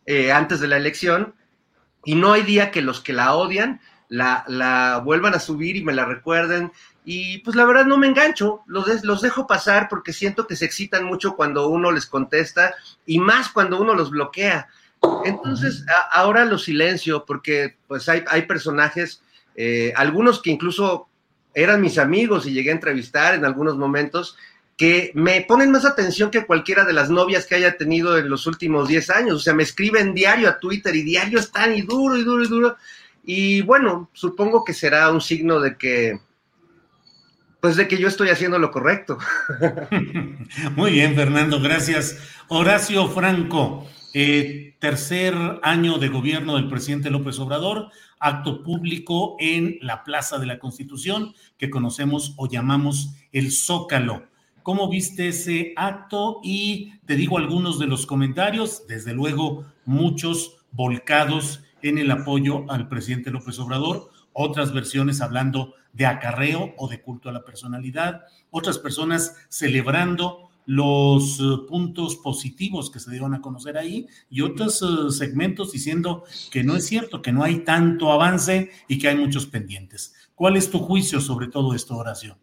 eh, 0.06 0.32
antes 0.32 0.60
de 0.60 0.68
la 0.68 0.78
elección, 0.78 1.36
y 2.04 2.16
no 2.16 2.34
hay 2.34 2.42
día 2.44 2.72
que 2.72 2.82
los 2.82 3.02
que 3.02 3.14
la 3.14 3.36
odian 3.36 3.80
la, 4.10 4.44
la 4.48 5.02
vuelvan 5.04 5.36
a 5.36 5.40
subir 5.40 5.78
y 5.78 5.84
me 5.84 5.94
la 5.94 6.04
recuerden 6.04 6.72
y 7.04 7.40
pues 7.40 7.56
la 7.56 7.66
verdad 7.66 7.86
no 7.86 7.98
me 7.98 8.08
engancho, 8.08 8.62
los, 8.68 9.04
los, 9.04 9.22
dejo 9.22 9.48
pasar 9.48 9.88
porque 9.90 10.14
siento 10.14 10.46
que 10.46 10.56
se 10.56 10.66
excitan 10.66 11.04
mucho 11.04 11.36
cuando 11.36 11.68
uno 11.68 11.92
les 11.92 12.06
contesta 12.06 12.76
y 13.06 13.20
más 13.20 13.50
cuando 13.50 13.82
uno 13.82 13.96
los 13.96 14.12
bloquea. 14.12 14.68
Entonces, 15.26 15.84
a, 15.90 16.20
ahora 16.20 16.46
lo 16.46 16.60
silencio 16.60 17.26
porque 17.26 17.78
pues 17.88 18.08
hay, 18.08 18.24
hay 18.28 18.44
personajes, 18.44 19.24
eh, 19.56 19.94
algunos 19.96 20.42
que 20.42 20.52
incluso 20.52 21.08
eran 21.56 21.82
mis 21.82 21.98
amigos 21.98 22.46
y 22.46 22.54
llegué 22.54 22.70
a 22.70 22.74
entrevistar 22.76 23.34
en 23.34 23.46
algunos 23.46 23.78
momentos, 23.78 24.38
que 24.78 25.12
me 25.16 25.42
ponen 25.42 25.72
más 25.72 25.86
atención 25.86 26.32
que 26.32 26.46
cualquiera 26.46 26.86
de 26.86 26.94
las 26.94 27.10
novias 27.10 27.46
que 27.46 27.56
haya 27.56 27.78
tenido 27.78 28.18
en 28.18 28.30
los 28.30 28.48
últimos 28.48 28.88
10 28.88 29.10
años. 29.12 29.36
O 29.36 29.40
sea, 29.40 29.54
me 29.54 29.64
escriben 29.64 30.14
diario 30.14 30.50
a 30.50 30.60
Twitter 30.60 30.96
y 30.96 31.04
diario 31.04 31.40
están 31.40 31.76
y 31.76 31.82
duro 31.82 32.18
y 32.18 32.24
duro 32.24 32.44
y 32.44 32.48
duro. 32.48 32.78
Y 33.24 33.62
bueno, 33.62 34.10
supongo 34.14 34.64
que 34.64 34.74
será 34.74 35.12
un 35.12 35.22
signo 35.22 35.60
de 35.60 35.78
que 35.78 36.20
pues 37.62 37.76
de 37.76 37.88
que 37.88 38.00
yo 38.00 38.08
estoy 38.08 38.30
haciendo 38.30 38.58
lo 38.58 38.72
correcto. 38.72 39.20
Muy 40.76 40.92
bien, 40.92 41.16
Fernando, 41.16 41.62
gracias. 41.62 42.18
Horacio 42.48 43.08
Franco, 43.08 43.88
eh, 44.14 44.76
tercer 44.80 45.36
año 45.62 46.00
de 46.00 46.10
gobierno 46.10 46.56
del 46.56 46.68
presidente 46.68 47.12
López 47.12 47.40
Obrador, 47.40 47.90
acto 48.20 48.64
público 48.64 49.38
en 49.40 49.78
la 49.82 50.04
Plaza 50.04 50.40
de 50.40 50.48
la 50.48 50.58
Constitución, 50.58 51.36
que 51.60 51.70
conocemos 51.70 52.34
o 52.38 52.50
llamamos 52.50 53.14
el 53.32 53.52
Zócalo. 53.52 54.24
¿Cómo 54.64 54.90
viste 54.90 55.28
ese 55.28 55.74
acto? 55.76 56.40
Y 56.44 56.94
te 57.06 57.16
digo 57.16 57.38
algunos 57.38 57.78
de 57.78 57.88
los 57.88 58.08
comentarios, 58.08 58.88
desde 58.88 59.14
luego 59.14 59.66
muchos 59.86 60.58
volcados 60.72 61.64
en 61.84 62.00
el 62.00 62.10
apoyo 62.10 62.66
al 62.72 62.88
presidente 62.90 63.30
López 63.30 63.60
Obrador, 63.60 64.10
otras 64.34 64.74
versiones 64.74 65.22
hablando 65.22 65.76
de 65.94 66.06
acarreo 66.06 66.74
o 66.78 66.88
de 66.88 67.02
culto 67.02 67.30
a 67.30 67.34
la 67.34 67.44
personalidad, 67.44 68.22
otras 68.50 68.78
personas 68.78 69.36
celebrando 69.50 70.52
los 70.66 71.40
eh, 71.40 71.68
puntos 71.68 72.16
positivos 72.18 72.92
que 72.92 73.00
se 73.00 73.12
dieron 73.12 73.34
a 73.34 73.42
conocer 73.42 73.78
ahí 73.78 74.08
y 74.30 74.42
otros 74.42 74.82
eh, 74.82 75.12
segmentos 75.12 75.72
diciendo 75.72 76.24
que 76.52 76.64
no 76.64 76.76
es 76.76 76.86
cierto, 76.86 77.22
que 77.22 77.32
no 77.32 77.44
hay 77.44 77.60
tanto 77.60 78.12
avance 78.12 78.70
y 78.88 79.00
que 79.00 79.08
hay 79.08 79.16
muchos 79.16 79.48
pendientes. 79.48 80.14
¿Cuál 80.36 80.58
es 80.58 80.70
tu 80.70 80.80
juicio 80.80 81.20
sobre 81.20 81.48
todo 81.48 81.74
esto, 81.74 81.98
Horacio? 81.98 82.38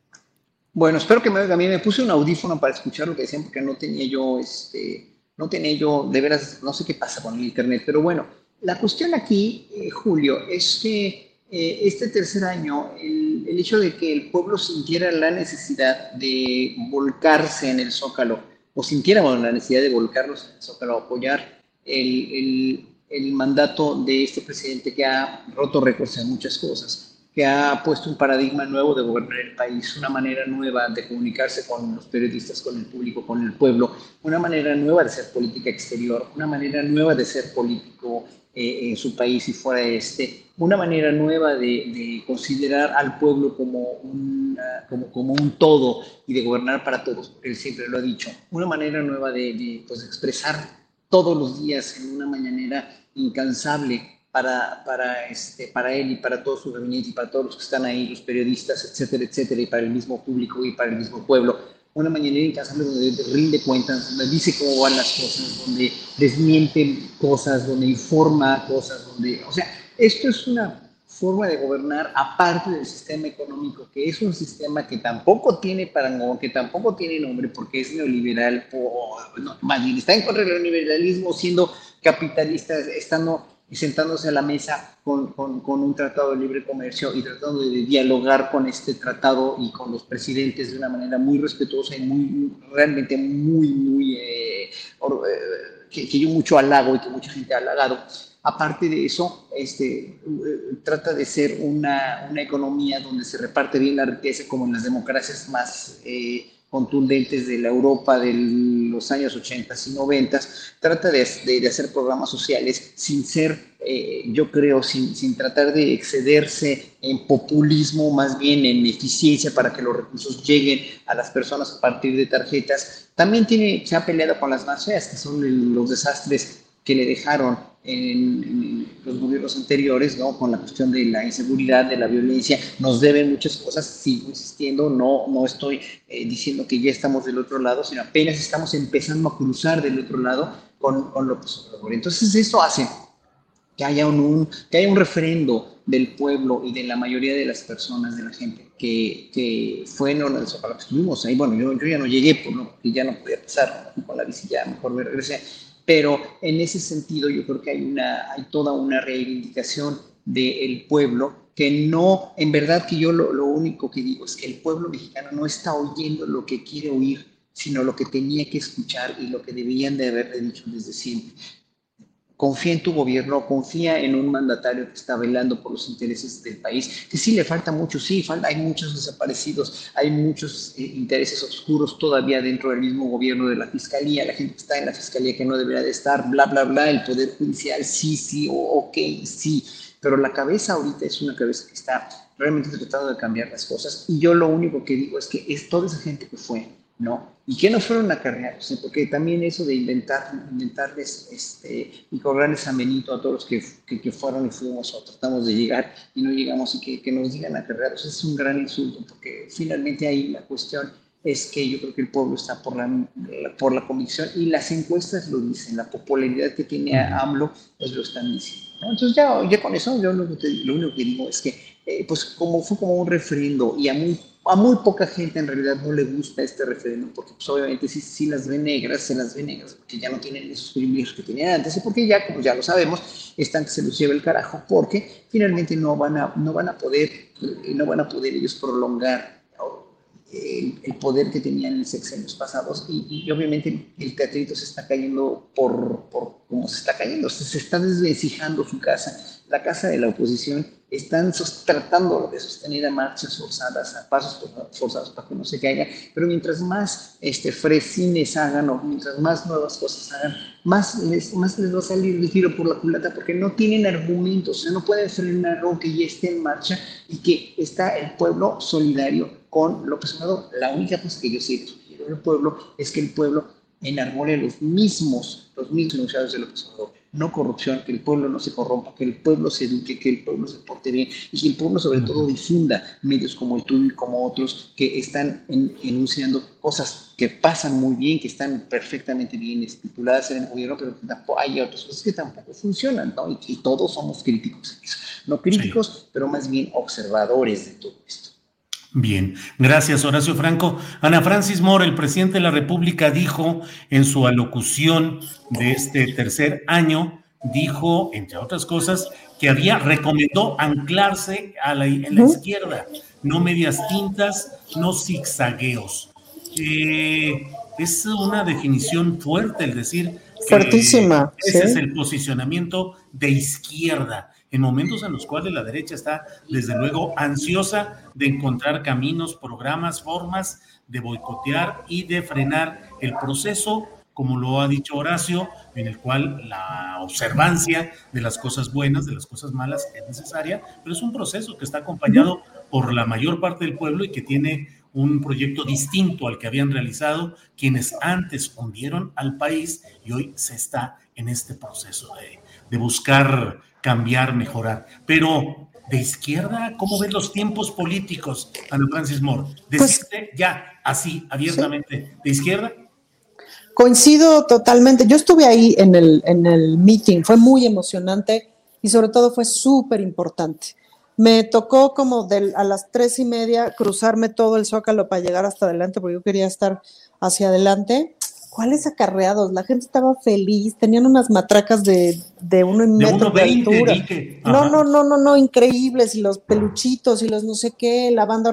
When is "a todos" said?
203.15-203.35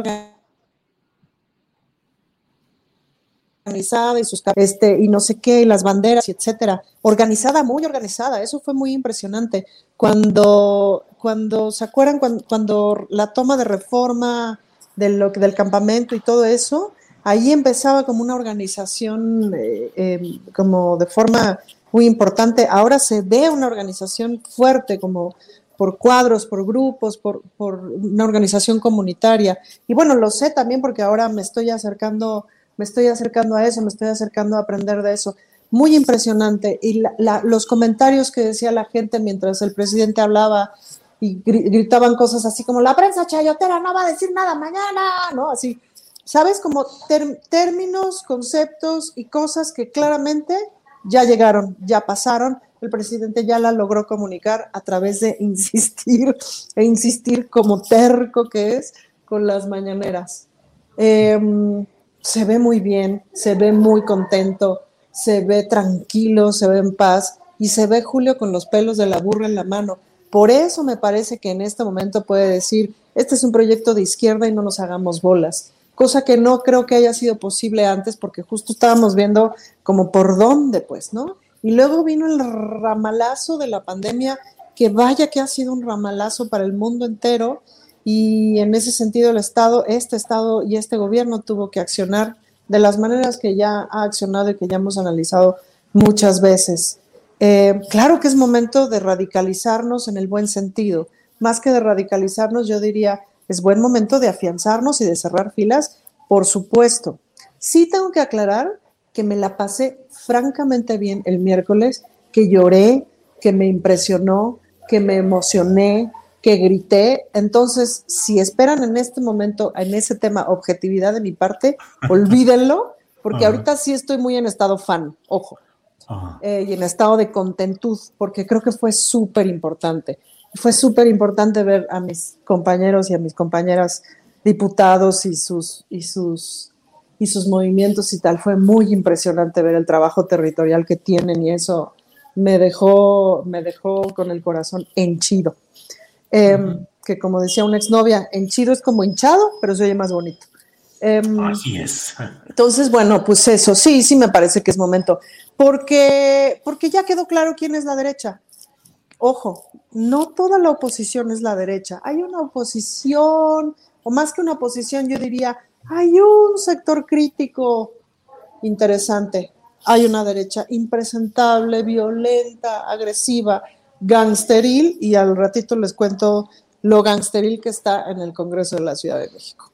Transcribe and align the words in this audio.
organizada 3.65 4.19
y 4.19 4.23
sus 4.23 4.43
este 4.57 5.01
y 5.01 5.07
no 5.07 5.19
sé 5.19 5.39
qué, 5.39 5.61
y 5.61 5.65
las 5.65 5.81
banderas 5.81 6.29
y 6.29 6.33
etcétera. 6.33 6.83
Organizada, 7.01 7.63
muy 7.63 7.83
organizada, 7.83 8.43
eso 8.43 8.59
fue 8.59 8.75
muy 8.75 8.91
impresionante. 8.93 9.65
Cuando, 9.97 11.05
cuando 11.17 11.71
¿se 11.71 11.83
acuerdan 11.83 12.19
cuando, 12.19 12.43
cuando 12.47 13.07
la 13.09 13.33
toma 13.33 13.57
de 13.57 13.63
reforma 13.63 14.59
de 14.95 15.09
lo, 15.09 15.31
que- 15.31 15.39
del 15.39 15.55
campamento 15.55 16.13
y 16.13 16.19
todo 16.19 16.45
eso? 16.45 16.93
Ahí 17.25 17.51
empezaba 17.51 18.05
como 18.05 18.21
una 18.23 18.35
organización 18.35 19.51
eh, 19.53 19.91
eh, 19.95 20.39
como 20.55 20.95
de 20.95 21.07
forma 21.07 21.59
muy 21.91 22.05
importante. 22.05 22.67
Ahora 22.69 22.99
se 22.99 23.21
ve 23.21 23.49
una 23.49 23.67
organización 23.67 24.41
fuerte, 24.49 24.99
como 24.99 25.35
por 25.77 25.97
cuadros, 25.97 26.45
por 26.45 26.65
grupos, 26.65 27.17
por, 27.17 27.41
por 27.57 27.79
una 27.83 28.23
organización 28.23 28.79
comunitaria. 28.79 29.57
Y 29.87 29.93
bueno, 29.93 30.15
lo 30.15 30.29
sé 30.31 30.51
también 30.51 30.81
porque 30.81 31.01
ahora 31.01 31.27
me 31.27 31.41
estoy 31.41 31.69
acercando, 31.69 32.45
me 32.77 32.85
estoy 32.85 33.07
acercando 33.07 33.55
a 33.55 33.65
eso, 33.65 33.81
me 33.81 33.89
estoy 33.89 34.07
acercando 34.07 34.55
a 34.55 34.59
aprender 34.61 35.01
de 35.01 35.13
eso. 35.13 35.35
Muy 35.71 35.95
impresionante. 35.95 36.79
Y 36.81 36.99
la- 37.01 37.13
la- 37.17 37.41
los 37.43 37.65
comentarios 37.65 38.31
que 38.31 38.41
decía 38.41 38.71
la 38.71 38.85
gente 38.85 39.19
mientras 39.19 39.61
el 39.63 39.73
presidente 39.73 40.21
hablaba 40.21 40.71
y 41.19 41.41
gri- 41.43 41.65
gritaban 41.71 42.15
cosas 42.15 42.45
así 42.45 42.63
como 42.63 42.81
la 42.81 42.95
prensa 42.95 43.25
chayotera 43.25 43.79
no 43.79 43.93
va 43.93 44.03
a 44.05 44.11
decir 44.11 44.31
nada 44.31 44.53
mañana, 44.53 45.01
¿no? 45.33 45.49
Así, 45.49 45.79
¿sabes? 46.25 46.59
Como 46.59 46.85
términos, 47.49 48.23
conceptos 48.23 49.13
y 49.15 49.25
cosas 49.25 49.71
que 49.71 49.91
claramente 49.91 50.57
ya 51.05 51.23
llegaron, 51.23 51.77
ya 51.85 52.01
pasaron. 52.05 52.59
El 52.81 52.89
presidente 52.89 53.45
ya 53.45 53.57
la 53.59 53.71
logró 53.71 54.05
comunicar 54.05 54.69
a 54.73 54.81
través 54.81 55.21
de 55.21 55.37
insistir 55.39 56.35
e 56.75 56.83
insistir 56.83 57.49
como 57.49 57.81
terco 57.81 58.49
que 58.49 58.75
es 58.75 58.93
con 59.23 59.47
las 59.47 59.67
mañaneras. 59.67 60.47
Em, 60.97 61.85
se 62.21 62.43
ve 62.43 62.59
muy 62.59 62.79
bien, 62.79 63.23
se 63.33 63.55
ve 63.55 63.71
muy 63.71 64.03
contento, 64.03 64.81
se 65.11 65.41
ve 65.41 65.63
tranquilo, 65.63 66.51
se 66.51 66.67
ve 66.67 66.79
en 66.79 66.95
paz 66.95 67.39
y 67.59 67.69
se 67.69 67.87
ve 67.87 68.01
Julio 68.01 68.37
con 68.37 68.51
los 68.51 68.65
pelos 68.65 68.97
de 68.97 69.05
la 69.05 69.19
burra 69.19 69.45
en 69.45 69.55
la 69.55 69.63
mano. 69.63 69.99
Por 70.29 70.51
eso 70.51 70.83
me 70.83 70.97
parece 70.97 71.37
que 71.37 71.51
en 71.51 71.61
este 71.61 71.83
momento 71.83 72.23
puede 72.23 72.49
decir, 72.49 72.93
este 73.13 73.35
es 73.35 73.43
un 73.43 73.51
proyecto 73.51 73.93
de 73.93 74.01
izquierda 74.01 74.47
y 74.47 74.51
no 74.51 74.61
nos 74.61 74.79
hagamos 74.79 75.21
bolas, 75.21 75.71
cosa 75.95 76.23
que 76.23 76.37
no 76.37 76.59
creo 76.59 76.85
que 76.85 76.95
haya 76.95 77.13
sido 77.13 77.37
posible 77.39 77.85
antes 77.85 78.17
porque 78.17 78.43
justo 78.43 78.73
estábamos 78.73 79.15
viendo 79.15 79.55
como 79.83 80.11
por 80.11 80.37
dónde, 80.37 80.81
pues, 80.81 81.13
¿no? 81.13 81.37
Y 81.63 81.71
luego 81.71 82.03
vino 82.03 82.27
el 82.27 82.39
ramalazo 82.39 83.57
de 83.57 83.67
la 83.67 83.83
pandemia, 83.83 84.37
que 84.75 84.89
vaya 84.89 85.27
que 85.27 85.39
ha 85.39 85.47
sido 85.47 85.73
un 85.73 85.81
ramalazo 85.81 86.49
para 86.49 86.63
el 86.63 86.73
mundo 86.73 87.05
entero 87.05 87.63
y 88.03 88.59
en 88.59 88.75
ese 88.75 88.91
sentido 88.91 89.31
el 89.31 89.37
Estado, 89.37 89.83
este 89.87 90.15
Estado 90.15 90.61
y 90.61 90.77
este 90.77 90.97
gobierno 90.97 91.39
tuvo 91.39 91.71
que 91.71 91.79
accionar 91.79 92.35
de 92.67 92.79
las 92.79 92.99
maneras 92.99 93.37
que 93.37 93.55
ya 93.55 93.87
ha 93.89 94.03
accionado 94.03 94.49
y 94.49 94.57
que 94.57 94.67
ya 94.67 94.75
hemos 94.75 94.97
analizado 94.97 95.57
muchas 95.93 96.41
veces. 96.41 96.99
Eh, 97.39 97.81
claro 97.89 98.19
que 98.19 98.27
es 98.27 98.35
momento 98.35 98.87
de 98.87 98.99
radicalizarnos 98.99 100.07
en 100.07 100.17
el 100.17 100.27
buen 100.27 100.47
sentido. 100.47 101.07
Más 101.39 101.59
que 101.59 101.71
de 101.71 101.79
radicalizarnos, 101.79 102.67
yo 102.67 102.79
diría, 102.79 103.21
es 103.47 103.61
buen 103.61 103.81
momento 103.81 104.19
de 104.19 104.27
afianzarnos 104.27 105.01
y 105.01 105.05
de 105.05 105.15
cerrar 105.15 105.53
filas, 105.53 106.01
por 106.27 106.45
supuesto. 106.45 107.19
Sí 107.59 107.89
tengo 107.89 108.11
que 108.11 108.19
aclarar 108.19 108.79
que 109.13 109.23
me 109.23 109.35
la 109.35 109.57
pasé 109.57 109.99
francamente 110.09 110.97
bien 110.97 111.21
el 111.25 111.39
miércoles, 111.39 112.03
que 112.31 112.49
lloré, 112.49 113.07
que 113.39 113.53
me 113.53 113.67
impresionó, 113.67 114.59
que 114.87 114.99
me 114.99 115.15
emocioné, 115.15 116.11
que 116.41 116.57
grité. 116.57 117.27
Entonces, 117.33 118.03
si 118.07 118.39
esperan 118.39 118.83
en 118.83 118.97
este 118.97 119.21
momento, 119.21 119.71
en 119.75 119.93
ese 119.93 120.15
tema, 120.15 120.45
objetividad 120.47 121.13
de 121.13 121.21
mi 121.21 121.31
parte, 121.31 121.77
olvídenlo, 122.09 122.95
porque 123.21 123.45
ahorita 123.45 123.77
sí 123.77 123.93
estoy 123.93 124.17
muy 124.17 124.35
en 124.35 124.45
estado 124.45 124.77
fan, 124.77 125.15
ojo 125.27 125.57
eh, 126.41 126.65
y 126.67 126.73
en 126.73 126.83
estado 126.83 127.17
de 127.17 127.31
contentud, 127.31 127.97
porque 128.17 128.45
creo 128.45 128.61
que 128.61 128.71
fue 128.71 128.91
súper 128.91 129.47
importante. 129.47 130.19
Fue 130.55 130.73
súper 130.73 131.07
importante 131.07 131.63
ver 131.63 131.87
a 131.89 131.99
mis 131.99 132.37
compañeros 132.43 133.09
y 133.09 133.13
a 133.13 133.19
mis 133.19 133.33
compañeras 133.33 134.03
diputados 134.43 135.25
y 135.25 135.35
sus, 135.35 135.85
y, 135.89 136.03
sus, 136.03 136.71
y 137.19 137.27
sus 137.27 137.47
movimientos 137.47 138.13
y 138.13 138.19
tal. 138.19 138.39
Fue 138.39 138.55
muy 138.55 138.93
impresionante 138.93 139.61
ver 139.61 139.75
el 139.75 139.85
trabajo 139.85 140.25
territorial 140.25 140.85
que 140.85 140.95
tienen 140.95 141.43
y 141.43 141.51
eso 141.51 141.93
me 142.35 142.59
dejó, 142.59 143.43
me 143.45 143.63
dejó 143.63 144.03
con 144.13 144.29
el 144.31 144.41
corazón 144.41 144.85
henchido. 144.95 145.55
Em, 146.31 146.85
Que 147.05 147.19
como 147.19 147.39
decía 147.39 147.63
una 147.63 147.77
exnovia, 147.77 148.27
henchido 148.31 148.73
es 148.73 148.81
como 148.81 149.03
hinchado, 149.03 149.51
pero 149.61 149.75
se 149.75 149.83
oye 149.83 149.93
más 149.93 150.11
bonito. 150.11 150.47
Em, 150.99 151.39
Así 151.39 151.77
es. 151.77 152.15
entonces, 152.49 152.89
bueno, 152.89 153.23
pues 153.23 153.47
eso, 153.47 153.75
sí, 153.75 154.01
sí 154.01 154.15
me 154.15 154.29
parece 154.29 154.63
que 154.63 154.71
es 154.71 154.77
momento, 154.77 155.19
porque, 155.55 156.61
porque 156.63 156.89
ya 156.89 157.03
quedó 157.03 157.27
claro 157.27 157.53
quién 157.55 157.75
es 157.75 157.85
la 157.85 157.95
derecha. 157.95 158.41
Ojo, 159.27 159.71
no 159.93 160.27
toda 160.27 160.59
la 160.59 160.69
oposición 160.69 161.31
es 161.31 161.41
la 161.41 161.55
derecha. 161.55 161.99
Hay 162.03 162.17
una 162.17 162.41
oposición, 162.41 163.75
o 164.03 164.11
más 164.11 164.31
que 164.31 164.41
una 164.41 164.51
oposición, 164.51 165.09
yo 165.09 165.17
diría, 165.17 165.57
hay 165.89 166.19
un 166.19 166.59
sector 166.59 167.07
crítico 167.07 167.93
interesante. 168.61 169.51
Hay 169.87 170.05
una 170.05 170.23
derecha 170.23 170.67
impresentable, 170.69 171.81
violenta, 171.81 172.87
agresiva, 172.87 173.63
gangsteril, 173.99 174.99
y 175.01 175.15
al 175.15 175.35
ratito 175.35 175.75
les 175.75 175.93
cuento 175.93 176.47
lo 176.83 177.01
gangsteril 177.01 177.59
que 177.59 177.69
está 177.69 178.11
en 178.11 178.19
el 178.19 178.31
Congreso 178.31 178.75
de 178.75 178.83
la 178.83 178.95
Ciudad 178.95 179.19
de 179.19 179.31
México. 179.31 179.71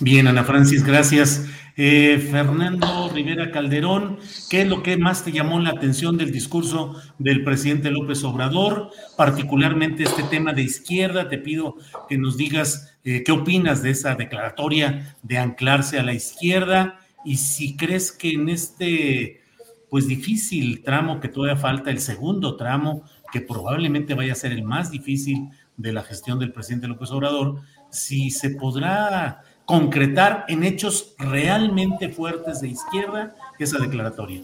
Bien, 0.00 0.26
Ana 0.26 0.42
Francis, 0.42 0.82
gracias. 0.82 1.42
Eh, 1.82 2.18
Fernando 2.18 3.08
Rivera 3.08 3.50
Calderón, 3.50 4.18
¿qué 4.50 4.60
es 4.60 4.68
lo 4.68 4.82
que 4.82 4.98
más 4.98 5.24
te 5.24 5.32
llamó 5.32 5.58
la 5.60 5.70
atención 5.70 6.18
del 6.18 6.30
discurso 6.30 6.94
del 7.18 7.42
presidente 7.42 7.90
López 7.90 8.22
Obrador? 8.22 8.90
Particularmente 9.16 10.02
este 10.02 10.22
tema 10.24 10.52
de 10.52 10.60
izquierda. 10.60 11.30
Te 11.30 11.38
pido 11.38 11.76
que 12.06 12.18
nos 12.18 12.36
digas 12.36 12.98
eh, 13.02 13.22
qué 13.24 13.32
opinas 13.32 13.82
de 13.82 13.92
esa 13.92 14.14
declaratoria 14.14 15.16
de 15.22 15.38
anclarse 15.38 15.98
a 15.98 16.02
la 16.02 16.12
izquierda 16.12 16.98
y 17.24 17.38
si 17.38 17.78
crees 17.78 18.12
que 18.12 18.32
en 18.32 18.50
este, 18.50 19.40
pues 19.88 20.06
difícil 20.06 20.82
tramo 20.82 21.18
que 21.18 21.28
todavía 21.28 21.56
falta, 21.56 21.90
el 21.90 22.00
segundo 22.00 22.56
tramo, 22.56 23.04
que 23.32 23.40
probablemente 23.40 24.12
vaya 24.12 24.32
a 24.32 24.36
ser 24.36 24.52
el 24.52 24.64
más 24.64 24.90
difícil 24.90 25.48
de 25.78 25.94
la 25.94 26.02
gestión 26.02 26.38
del 26.38 26.52
presidente 26.52 26.88
López 26.88 27.10
Obrador, 27.10 27.62
si 27.90 28.30
se 28.30 28.50
podrá 28.50 29.44
concretar 29.70 30.46
en 30.48 30.64
hechos 30.64 31.14
realmente 31.16 32.08
fuertes 32.08 32.60
de 32.60 32.68
izquierda 32.70 33.36
esa 33.56 33.78
declaratoria. 33.78 34.42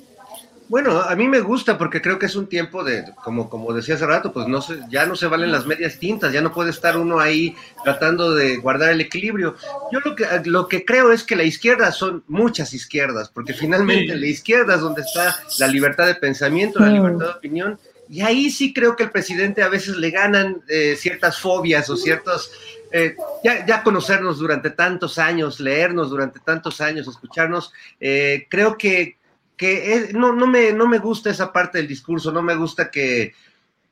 Bueno, 0.69 1.01
a 1.01 1.17
mí 1.17 1.27
me 1.27 1.41
gusta 1.41 1.77
porque 1.79 2.01
creo 2.01 2.19
que 2.19 2.27
es 2.27 2.37
un 2.37 2.47
tiempo 2.47 2.85
de, 2.85 3.05
como, 3.25 3.51
como 3.51 3.73
decía 3.73 3.97
hace 3.97 4.07
rato, 4.07 4.33
pues 4.33 4.47
no 4.47 4.63
se, 4.63 4.79
ya 4.89 5.05
no 5.05 5.17
se 5.17 5.27
valen 5.27 5.51
las 5.51 5.67
medias 5.67 5.99
tintas, 5.99 6.33
ya 6.33 6.41
no 6.43 6.53
puede 6.53 6.71
estar 6.71 6.97
uno 6.97 7.19
ahí 7.19 7.57
tratando 7.83 8.35
de 8.35 8.57
guardar 8.59 8.91
el 8.91 9.01
equilibrio. 9.01 9.57
Yo 9.91 9.99
lo 9.99 10.15
que, 10.15 10.27
lo 10.45 10.69
que 10.69 10.85
creo 10.85 11.11
es 11.11 11.25
que 11.25 11.35
la 11.35 11.45
izquierda 11.45 11.91
son 11.91 12.23
muchas 12.29 12.73
izquierdas, 12.73 13.29
porque 13.29 13.53
finalmente 13.53 14.15
la 14.15 14.27
izquierda 14.27 14.77
es 14.77 14.81
donde 14.81 15.03
está 15.03 15.37
la 15.59 15.67
libertad 15.67 16.07
de 16.07 16.15
pensamiento, 16.15 16.79
la 16.79 16.91
libertad 16.91 17.27
de 17.27 17.33
opinión, 17.33 17.79
y 18.09 18.21
ahí 18.21 18.51
sí 18.51 18.73
creo 18.73 18.95
que 18.95 19.05
el 19.05 19.11
presidente 19.11 19.63
a 19.63 19.69
veces 19.69 19.97
le 19.97 20.11
ganan 20.11 20.63
eh, 20.69 20.95
ciertas 20.97 21.39
fobias 21.39 21.91
o 21.91 21.97
ciertos 21.97 22.51
eh, 22.91 23.17
ya, 23.43 23.67
ya, 23.67 23.83
conocernos 23.83 24.39
durante 24.39 24.71
tantos 24.71 25.19
años, 25.19 25.61
leernos 25.61 26.11
durante 26.11 26.41
tantos 26.41 26.81
años, 26.81 27.09
escucharnos, 27.09 27.73
eh, 28.01 28.47
creo 28.49 28.77
que, 28.77 29.19
que 29.57 30.11
no, 30.13 30.33
no, 30.33 30.47
me, 30.47 30.73
no 30.73 30.87
me 30.87 30.99
gusta 30.99 31.31
esa 31.31 31.53
parte 31.53 31.79
del 31.79 31.89
discurso, 31.89 32.33
no 32.33 32.43
me 32.43 32.55
gusta 32.55 32.91
que, 32.91 33.35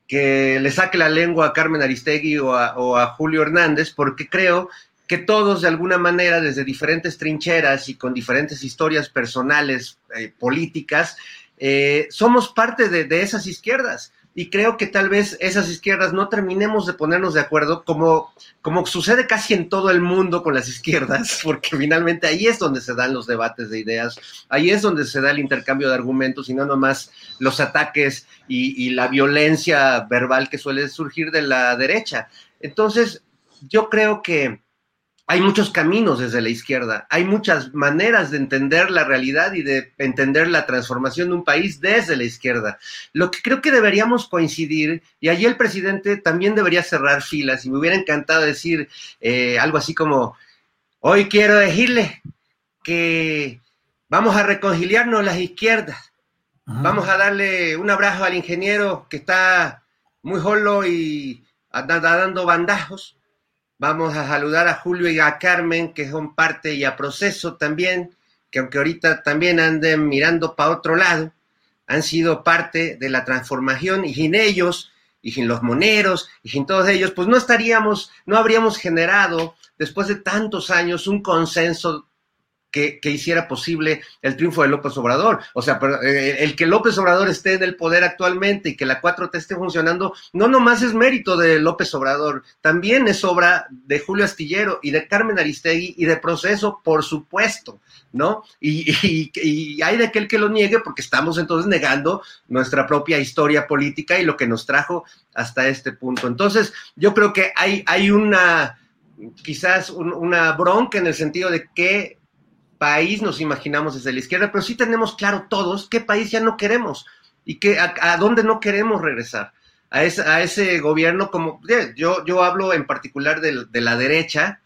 que 0.07 0.59
le 0.61 0.71
saque 0.71 0.99
la 0.99 1.09
lengua 1.09 1.47
a 1.47 1.53
Carmen 1.53 1.83
Aristegui 1.83 2.39
o 2.39 2.55
a, 2.55 3.07
Julio 3.17 3.43
Hernández, 3.43 3.91
porque 3.91 4.29
creo 4.29 4.69
que 5.07 5.19
todos 5.19 5.63
de 5.63 5.69
alguna 5.69 5.99
manera, 5.99 6.41
desde 6.41 6.65
diferentes 6.65 7.19
trincheras 7.19 7.89
y 7.89 7.97
con 7.97 8.15
diferentes 8.15 8.65
historias 8.65 9.09
personales, 9.09 9.99
eh, 10.17 10.33
políticas, 10.39 11.17
somos 12.11 12.49
parte 12.49 12.89
de, 12.89 13.05
de 13.05 13.23
esas 13.23 13.47
izquierdas 13.47 14.13
y 14.35 14.51
creo 14.51 14.77
que 14.77 14.89
tal 14.89 15.09
vez 15.09 15.37
esas 15.41 15.69
izquierdas 15.69 16.13
no 16.13 16.29
terminemos 16.29 16.87
de 16.87 16.95
ponernos 16.95 17.35
de 17.35 17.41
acuerdo, 17.41 17.85
como, 17.85 18.33
como 18.63 18.85
sucede 18.85 19.29
casi 19.29 19.55
en 19.55 19.69
todo 19.69 19.91
el 19.91 20.01
mundo 20.01 20.43
con 20.43 20.55
las 20.55 20.69
izquierdas, 20.69 21.41
porque 21.45 21.77
finalmente 21.77 22.27
ahí 22.27 22.47
es 22.47 22.59
donde 22.59 22.81
se 22.81 22.95
dan 22.95 23.15
los 23.15 23.27
debates 23.27 23.71
de 23.71 23.79
ideas, 23.79 24.19
ahí 24.49 24.71
es 24.71 24.83
donde 24.83 25.05
se 25.05 25.21
da 25.21 25.31
el 25.31 25.39
intercambio 25.39 25.89
de 25.89 25.95
argumentos 25.95 26.49
y 26.49 26.55
no 26.55 26.67
nomás 26.67 27.13
los 27.39 27.61
ataques 27.61 28.27
y, 28.49 28.85
y 28.85 28.91
la 28.91 29.07
violencia 29.07 30.01
verbal 30.11 30.49
que 30.51 30.59
suele 30.59 30.89
surgir 30.89 31.31
de 31.31 31.43
la 31.43 31.77
derecha. 31.77 32.29
Entonces, 32.61 33.23
yo 33.69 33.89
creo 33.89 34.21
que 34.21 34.64
hay 35.27 35.41
muchos 35.41 35.71
caminos 35.71 36.19
desde 36.19 36.43
la 36.43 36.51
izquierda, 36.51 37.07
hay 37.09 37.25
muchas 37.25 37.73
maneras 37.73 38.31
de 38.31 38.37
entender 38.37 38.91
la 38.91 39.05
realidad 39.05 39.55
y 39.55 39.63
de 39.63 39.95
entender 39.97 40.49
la 40.49 40.67
transformación 40.67 41.29
de 41.29 41.35
un 41.35 41.45
país 41.45 41.81
desde 41.81 42.17
la 42.17 42.25
izquierda. 42.25 42.79
Lo 43.13 43.31
que 43.31 43.41
creo 43.41 43.63
que 43.63 43.71
deberíamos 43.71 44.29
coincidir, 44.29 45.03
y 45.21 45.31
allí 45.31 45.47
el 45.47 45.57
presidente 45.57 46.19
también 46.19 46.55
debería 46.55 46.83
cerrar 46.83 47.23
filas, 47.23 47.65
y 47.65 47.71
me 47.71 47.79
hubiera 47.79 47.97
encantado 47.97 48.43
decir 48.43 48.89
eh, 49.21 49.59
algo 49.59 49.79
así 49.79 49.95
como, 49.95 50.37
hoy 51.01 51.29
quiero 51.29 51.57
decirle 51.57 52.21
que 52.83 53.61
vamos 54.11 54.37
a 54.37 54.43
reconciliarnos 54.43 55.25
las 55.25 55.39
izquierdas, 55.39 56.13
vamos 56.67 57.09
a 57.09 57.17
darle 57.17 57.77
un 57.77 57.89
abrazo 57.91 58.25
al 58.25 58.35
ingeniero 58.35 59.07
que 59.09 59.19
está 59.19 59.85
muy 60.23 60.41
solo 60.41 60.87
y 60.87 61.45
dando 61.71 62.45
bandajos 62.45 63.17
Vamos 63.87 64.17
a 64.17 64.27
saludar 64.27 64.67
a 64.67 64.77
Julio 64.77 65.11
y 65.11 65.21
a 65.21 65.37
Carmen, 65.37 65.93
que 65.93 66.09
son 66.09 66.35
parte 66.35 66.73
y 66.73 66.85
a 66.85 66.97
proceso 66.97 67.57
también, 67.57 68.17
que 68.51 68.61
aunque 68.61 68.79
ahorita 68.79 69.23
también 69.23 69.61
anden 69.61 70.09
mirando 70.09 70.57
para 70.57 70.71
otro 70.71 70.97
lado, 70.97 71.35
han 71.87 72.03
sido 72.03 72.43
parte 72.43 72.97
de 72.97 73.11
la 73.11 73.27
transformación 73.27 74.07
y 74.07 74.15
sin 74.15 74.35
ellos, 74.35 74.91
y 75.21 75.33
sin 75.33 75.47
los 75.47 75.63
moneros, 75.63 76.31
y 76.43 76.49
sin 76.49 76.65
todos 76.65 76.89
ellos, 76.89 77.11
pues 77.11 77.29
no 77.29 77.37
estaríamos, 77.37 78.11
no 78.25 78.39
habríamos 78.39 78.79
generado, 78.79 79.55
después 79.77 80.09
de 80.09 80.17
tantos 80.17 80.71
años, 80.71 81.07
un 81.07 81.23
consenso 81.23 82.09
que, 82.75 83.11
hiciera 83.11 83.47
posible 83.47 84.03
el 84.21 84.37
triunfo 84.37 84.63
de 84.63 84.69
López 84.69 84.97
Obrador. 84.97 85.41
O 85.53 85.63
sea, 85.63 85.79
eh, 86.03 86.39
el 86.41 86.57
que 86.57 86.67
López 86.67 86.99
Obrador 86.99 87.29
esté 87.29 87.55
en 87.55 87.63
el 87.63 87.77
poder 87.77 88.03
actualmente 88.03 88.71
y 88.71 88.77
que 88.77 88.85
la 88.85 89.01
4T 89.01 89.37
esté 89.37 89.55
funcionando, 89.55 90.13
no 90.33 90.49
nomás 90.49 90.83
es 90.83 90.93
mérito 90.93 91.37
de 91.37 91.61
López 91.61 91.95
Obrador, 91.95 92.43
también 92.61 93.07
es 93.07 93.23
obra 93.23 93.69
de 93.71 94.01
Julio 94.01 94.25
Astillero 94.25 94.81
y 94.83 94.91
de 94.91 95.07
Carmen 95.07 95.39
Aristegui 95.39 95.95
y 95.97 96.05
de 96.05 96.17
proceso, 96.17 96.81
por 96.83 97.05
supuesto, 97.05 97.81
¿no? 98.13 98.43
Y, 98.61 99.31
y 99.41 99.81
hay 99.81 99.97
de 99.97 100.07
aquel 100.07 100.27
que 100.27 100.39
lo 100.39 100.49
niegue 100.49 100.81
porque 100.81 101.03
estamos 101.03 101.39
entonces 101.39 101.69
negando 101.69 102.23
nuestra 102.49 102.89
propia 102.89 103.19
historia 103.19 103.69
política 103.69 104.19
y 104.19 104.25
lo 104.25 104.37
que 104.37 104.49
nos 104.49 104.67
trajo 104.67 105.05
hasta 105.33 105.69
este 105.69 105.93
punto. 105.93 106.27
Entonces, 106.27 106.73
yo 106.97 107.15
creo 107.15 107.33
que 107.33 107.53
hay, 107.55 107.85
hay 107.87 108.11
una 108.11 108.79
quizás 109.45 109.91
una 109.91 110.53
bronca 110.53 110.99
en 110.99 111.07
el 111.07 111.15
sentido 111.15 111.49
de 111.51 111.69
que 111.73 112.19
país 112.79 113.23
nos 113.23 113.41
imaginamos 113.41 113.95
desde 113.95 114.13
la 114.13 114.19
izquierda, 114.19 114.53
pero 114.53 114.63
sí 114.63 114.75
tenemos 114.75 115.15
claro 115.15 115.47
todos 115.49 115.89
qué 115.89 116.01
país 116.01 116.31
ya 116.31 116.41
no 116.41 116.57
queremos 116.57 117.07
y 117.45 117.57
que, 117.57 117.79
a, 117.79 118.17
dónde 118.17 118.43
no 118.43 118.61
queremos 118.61 119.03
regresar. 119.03 119.53
A 119.91 120.03
ese, 120.03 120.23
a 120.23 120.43
ese 120.43 120.81
gobierno 120.81 121.31
como 121.31 121.61
yo, 121.95 122.25
yo 122.25 122.43
hablo 122.43 122.73
en 122.73 122.87
particular 122.87 123.41
de, 123.41 123.67
de, 123.71 123.81
la 123.81 123.97
derecha, 123.97 124.61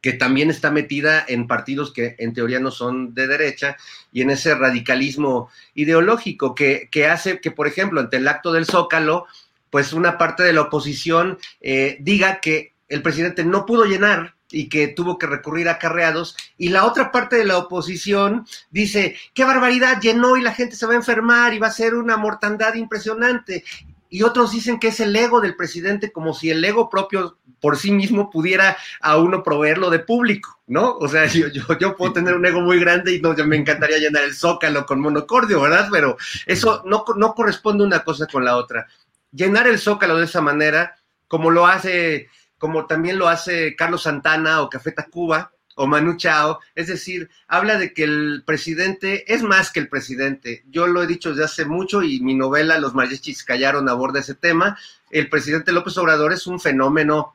que 0.00 0.12
también 0.12 0.50
está 0.50 0.70
metida 0.70 1.24
en 1.26 1.46
partidos 1.46 1.92
que 1.92 2.16
en 2.18 2.32
teoría 2.32 2.58
no 2.60 2.70
son 2.70 3.14
de 3.14 3.26
derecha 3.26 3.76
y 4.12 4.22
en 4.22 4.30
ese 4.30 4.54
radicalismo 4.54 5.50
ideológico 5.74 6.54
que, 6.54 6.88
que 6.90 7.06
hace 7.06 7.40
que, 7.40 7.50
por 7.50 7.66
ejemplo, 7.66 8.00
ante 8.00 8.16
el 8.16 8.28
acto 8.28 8.52
del 8.52 8.66
Zócalo, 8.66 9.26
pues 9.70 9.92
una 9.92 10.18
parte 10.18 10.42
de 10.42 10.52
la 10.52 10.62
oposición 10.62 11.38
eh, 11.60 11.98
diga 12.00 12.40
que 12.40 12.72
el 12.88 13.02
presidente 13.02 13.44
no 13.44 13.66
pudo 13.66 13.84
llenar 13.84 14.34
y 14.50 14.68
que 14.68 14.88
tuvo 14.88 15.18
que 15.18 15.26
recurrir 15.26 15.68
a 15.68 15.78
carreados, 15.78 16.36
y 16.56 16.70
la 16.70 16.84
otra 16.84 17.12
parte 17.12 17.36
de 17.36 17.44
la 17.44 17.58
oposición 17.58 18.46
dice, 18.70 19.16
qué 19.34 19.44
barbaridad, 19.44 20.00
llenó 20.00 20.36
y 20.36 20.42
la 20.42 20.54
gente 20.54 20.76
se 20.76 20.86
va 20.86 20.92
a 20.92 20.96
enfermar 20.96 21.54
y 21.54 21.58
va 21.58 21.68
a 21.68 21.72
ser 21.72 21.94
una 21.94 22.16
mortandad 22.16 22.74
impresionante. 22.74 23.64
Y 24.10 24.22
otros 24.22 24.52
dicen 24.52 24.78
que 24.78 24.88
es 24.88 25.00
el 25.00 25.14
ego 25.14 25.40
del 25.40 25.54
presidente, 25.54 26.10
como 26.12 26.32
si 26.32 26.50
el 26.50 26.64
ego 26.64 26.88
propio 26.88 27.36
por 27.60 27.76
sí 27.76 27.90
mismo 27.90 28.30
pudiera 28.30 28.76
a 29.00 29.18
uno 29.18 29.42
proveerlo 29.42 29.90
de 29.90 29.98
público, 29.98 30.60
¿no? 30.66 30.96
O 30.96 31.08
sea, 31.08 31.26
yo, 31.26 31.48
yo, 31.50 31.96
puedo 31.96 32.12
tener 32.12 32.34
un 32.34 32.46
ego 32.46 32.60
muy 32.60 32.80
grande 32.80 33.14
y 33.14 33.20
no, 33.20 33.34
me 33.34 33.56
encantaría 33.56 33.98
llenar 33.98 34.24
el 34.24 34.34
zócalo 34.34 34.86
con 34.86 35.00
monocordio, 35.00 35.60
¿verdad? 35.60 35.88
Pero 35.90 36.16
eso 36.46 36.82
no, 36.86 37.04
no 37.16 37.34
corresponde 37.34 37.84
una 37.84 38.04
cosa 38.04 38.26
con 38.26 38.44
la 38.44 38.56
otra. 38.56 38.86
Llenar 39.32 39.66
el 39.66 39.78
zócalo 39.78 40.16
de 40.16 40.24
esa 40.24 40.40
manera, 40.40 40.96
como 41.26 41.50
lo 41.50 41.66
hace 41.66 42.28
como 42.58 42.86
también 42.86 43.18
lo 43.18 43.28
hace 43.28 43.74
Carlos 43.76 44.02
Santana 44.02 44.62
o 44.62 44.68
Café 44.68 44.92
Tacuba 44.92 45.52
o 45.78 45.86
Manu 45.86 46.16
Chao, 46.16 46.58
es 46.74 46.88
decir, 46.88 47.30
habla 47.46 47.78
de 47.78 47.94
que 47.94 48.02
el 48.02 48.42
presidente 48.44 49.32
es 49.32 49.42
más 49.44 49.70
que 49.70 49.78
el 49.78 49.88
presidente. 49.88 50.64
Yo 50.68 50.88
lo 50.88 51.02
he 51.02 51.06
dicho 51.06 51.30
desde 51.30 51.44
hace 51.44 51.64
mucho 51.64 52.02
y 52.02 52.20
mi 52.20 52.34
novela 52.34 52.78
Los 52.78 52.94
mariachis 52.94 53.44
callaron 53.44 53.88
a 53.88 53.94
de 54.12 54.20
ese 54.20 54.34
tema. 54.34 54.76
El 55.10 55.28
presidente 55.28 55.70
López 55.70 55.96
Obrador 55.96 56.32
es 56.32 56.48
un 56.48 56.58
fenómeno 56.58 57.32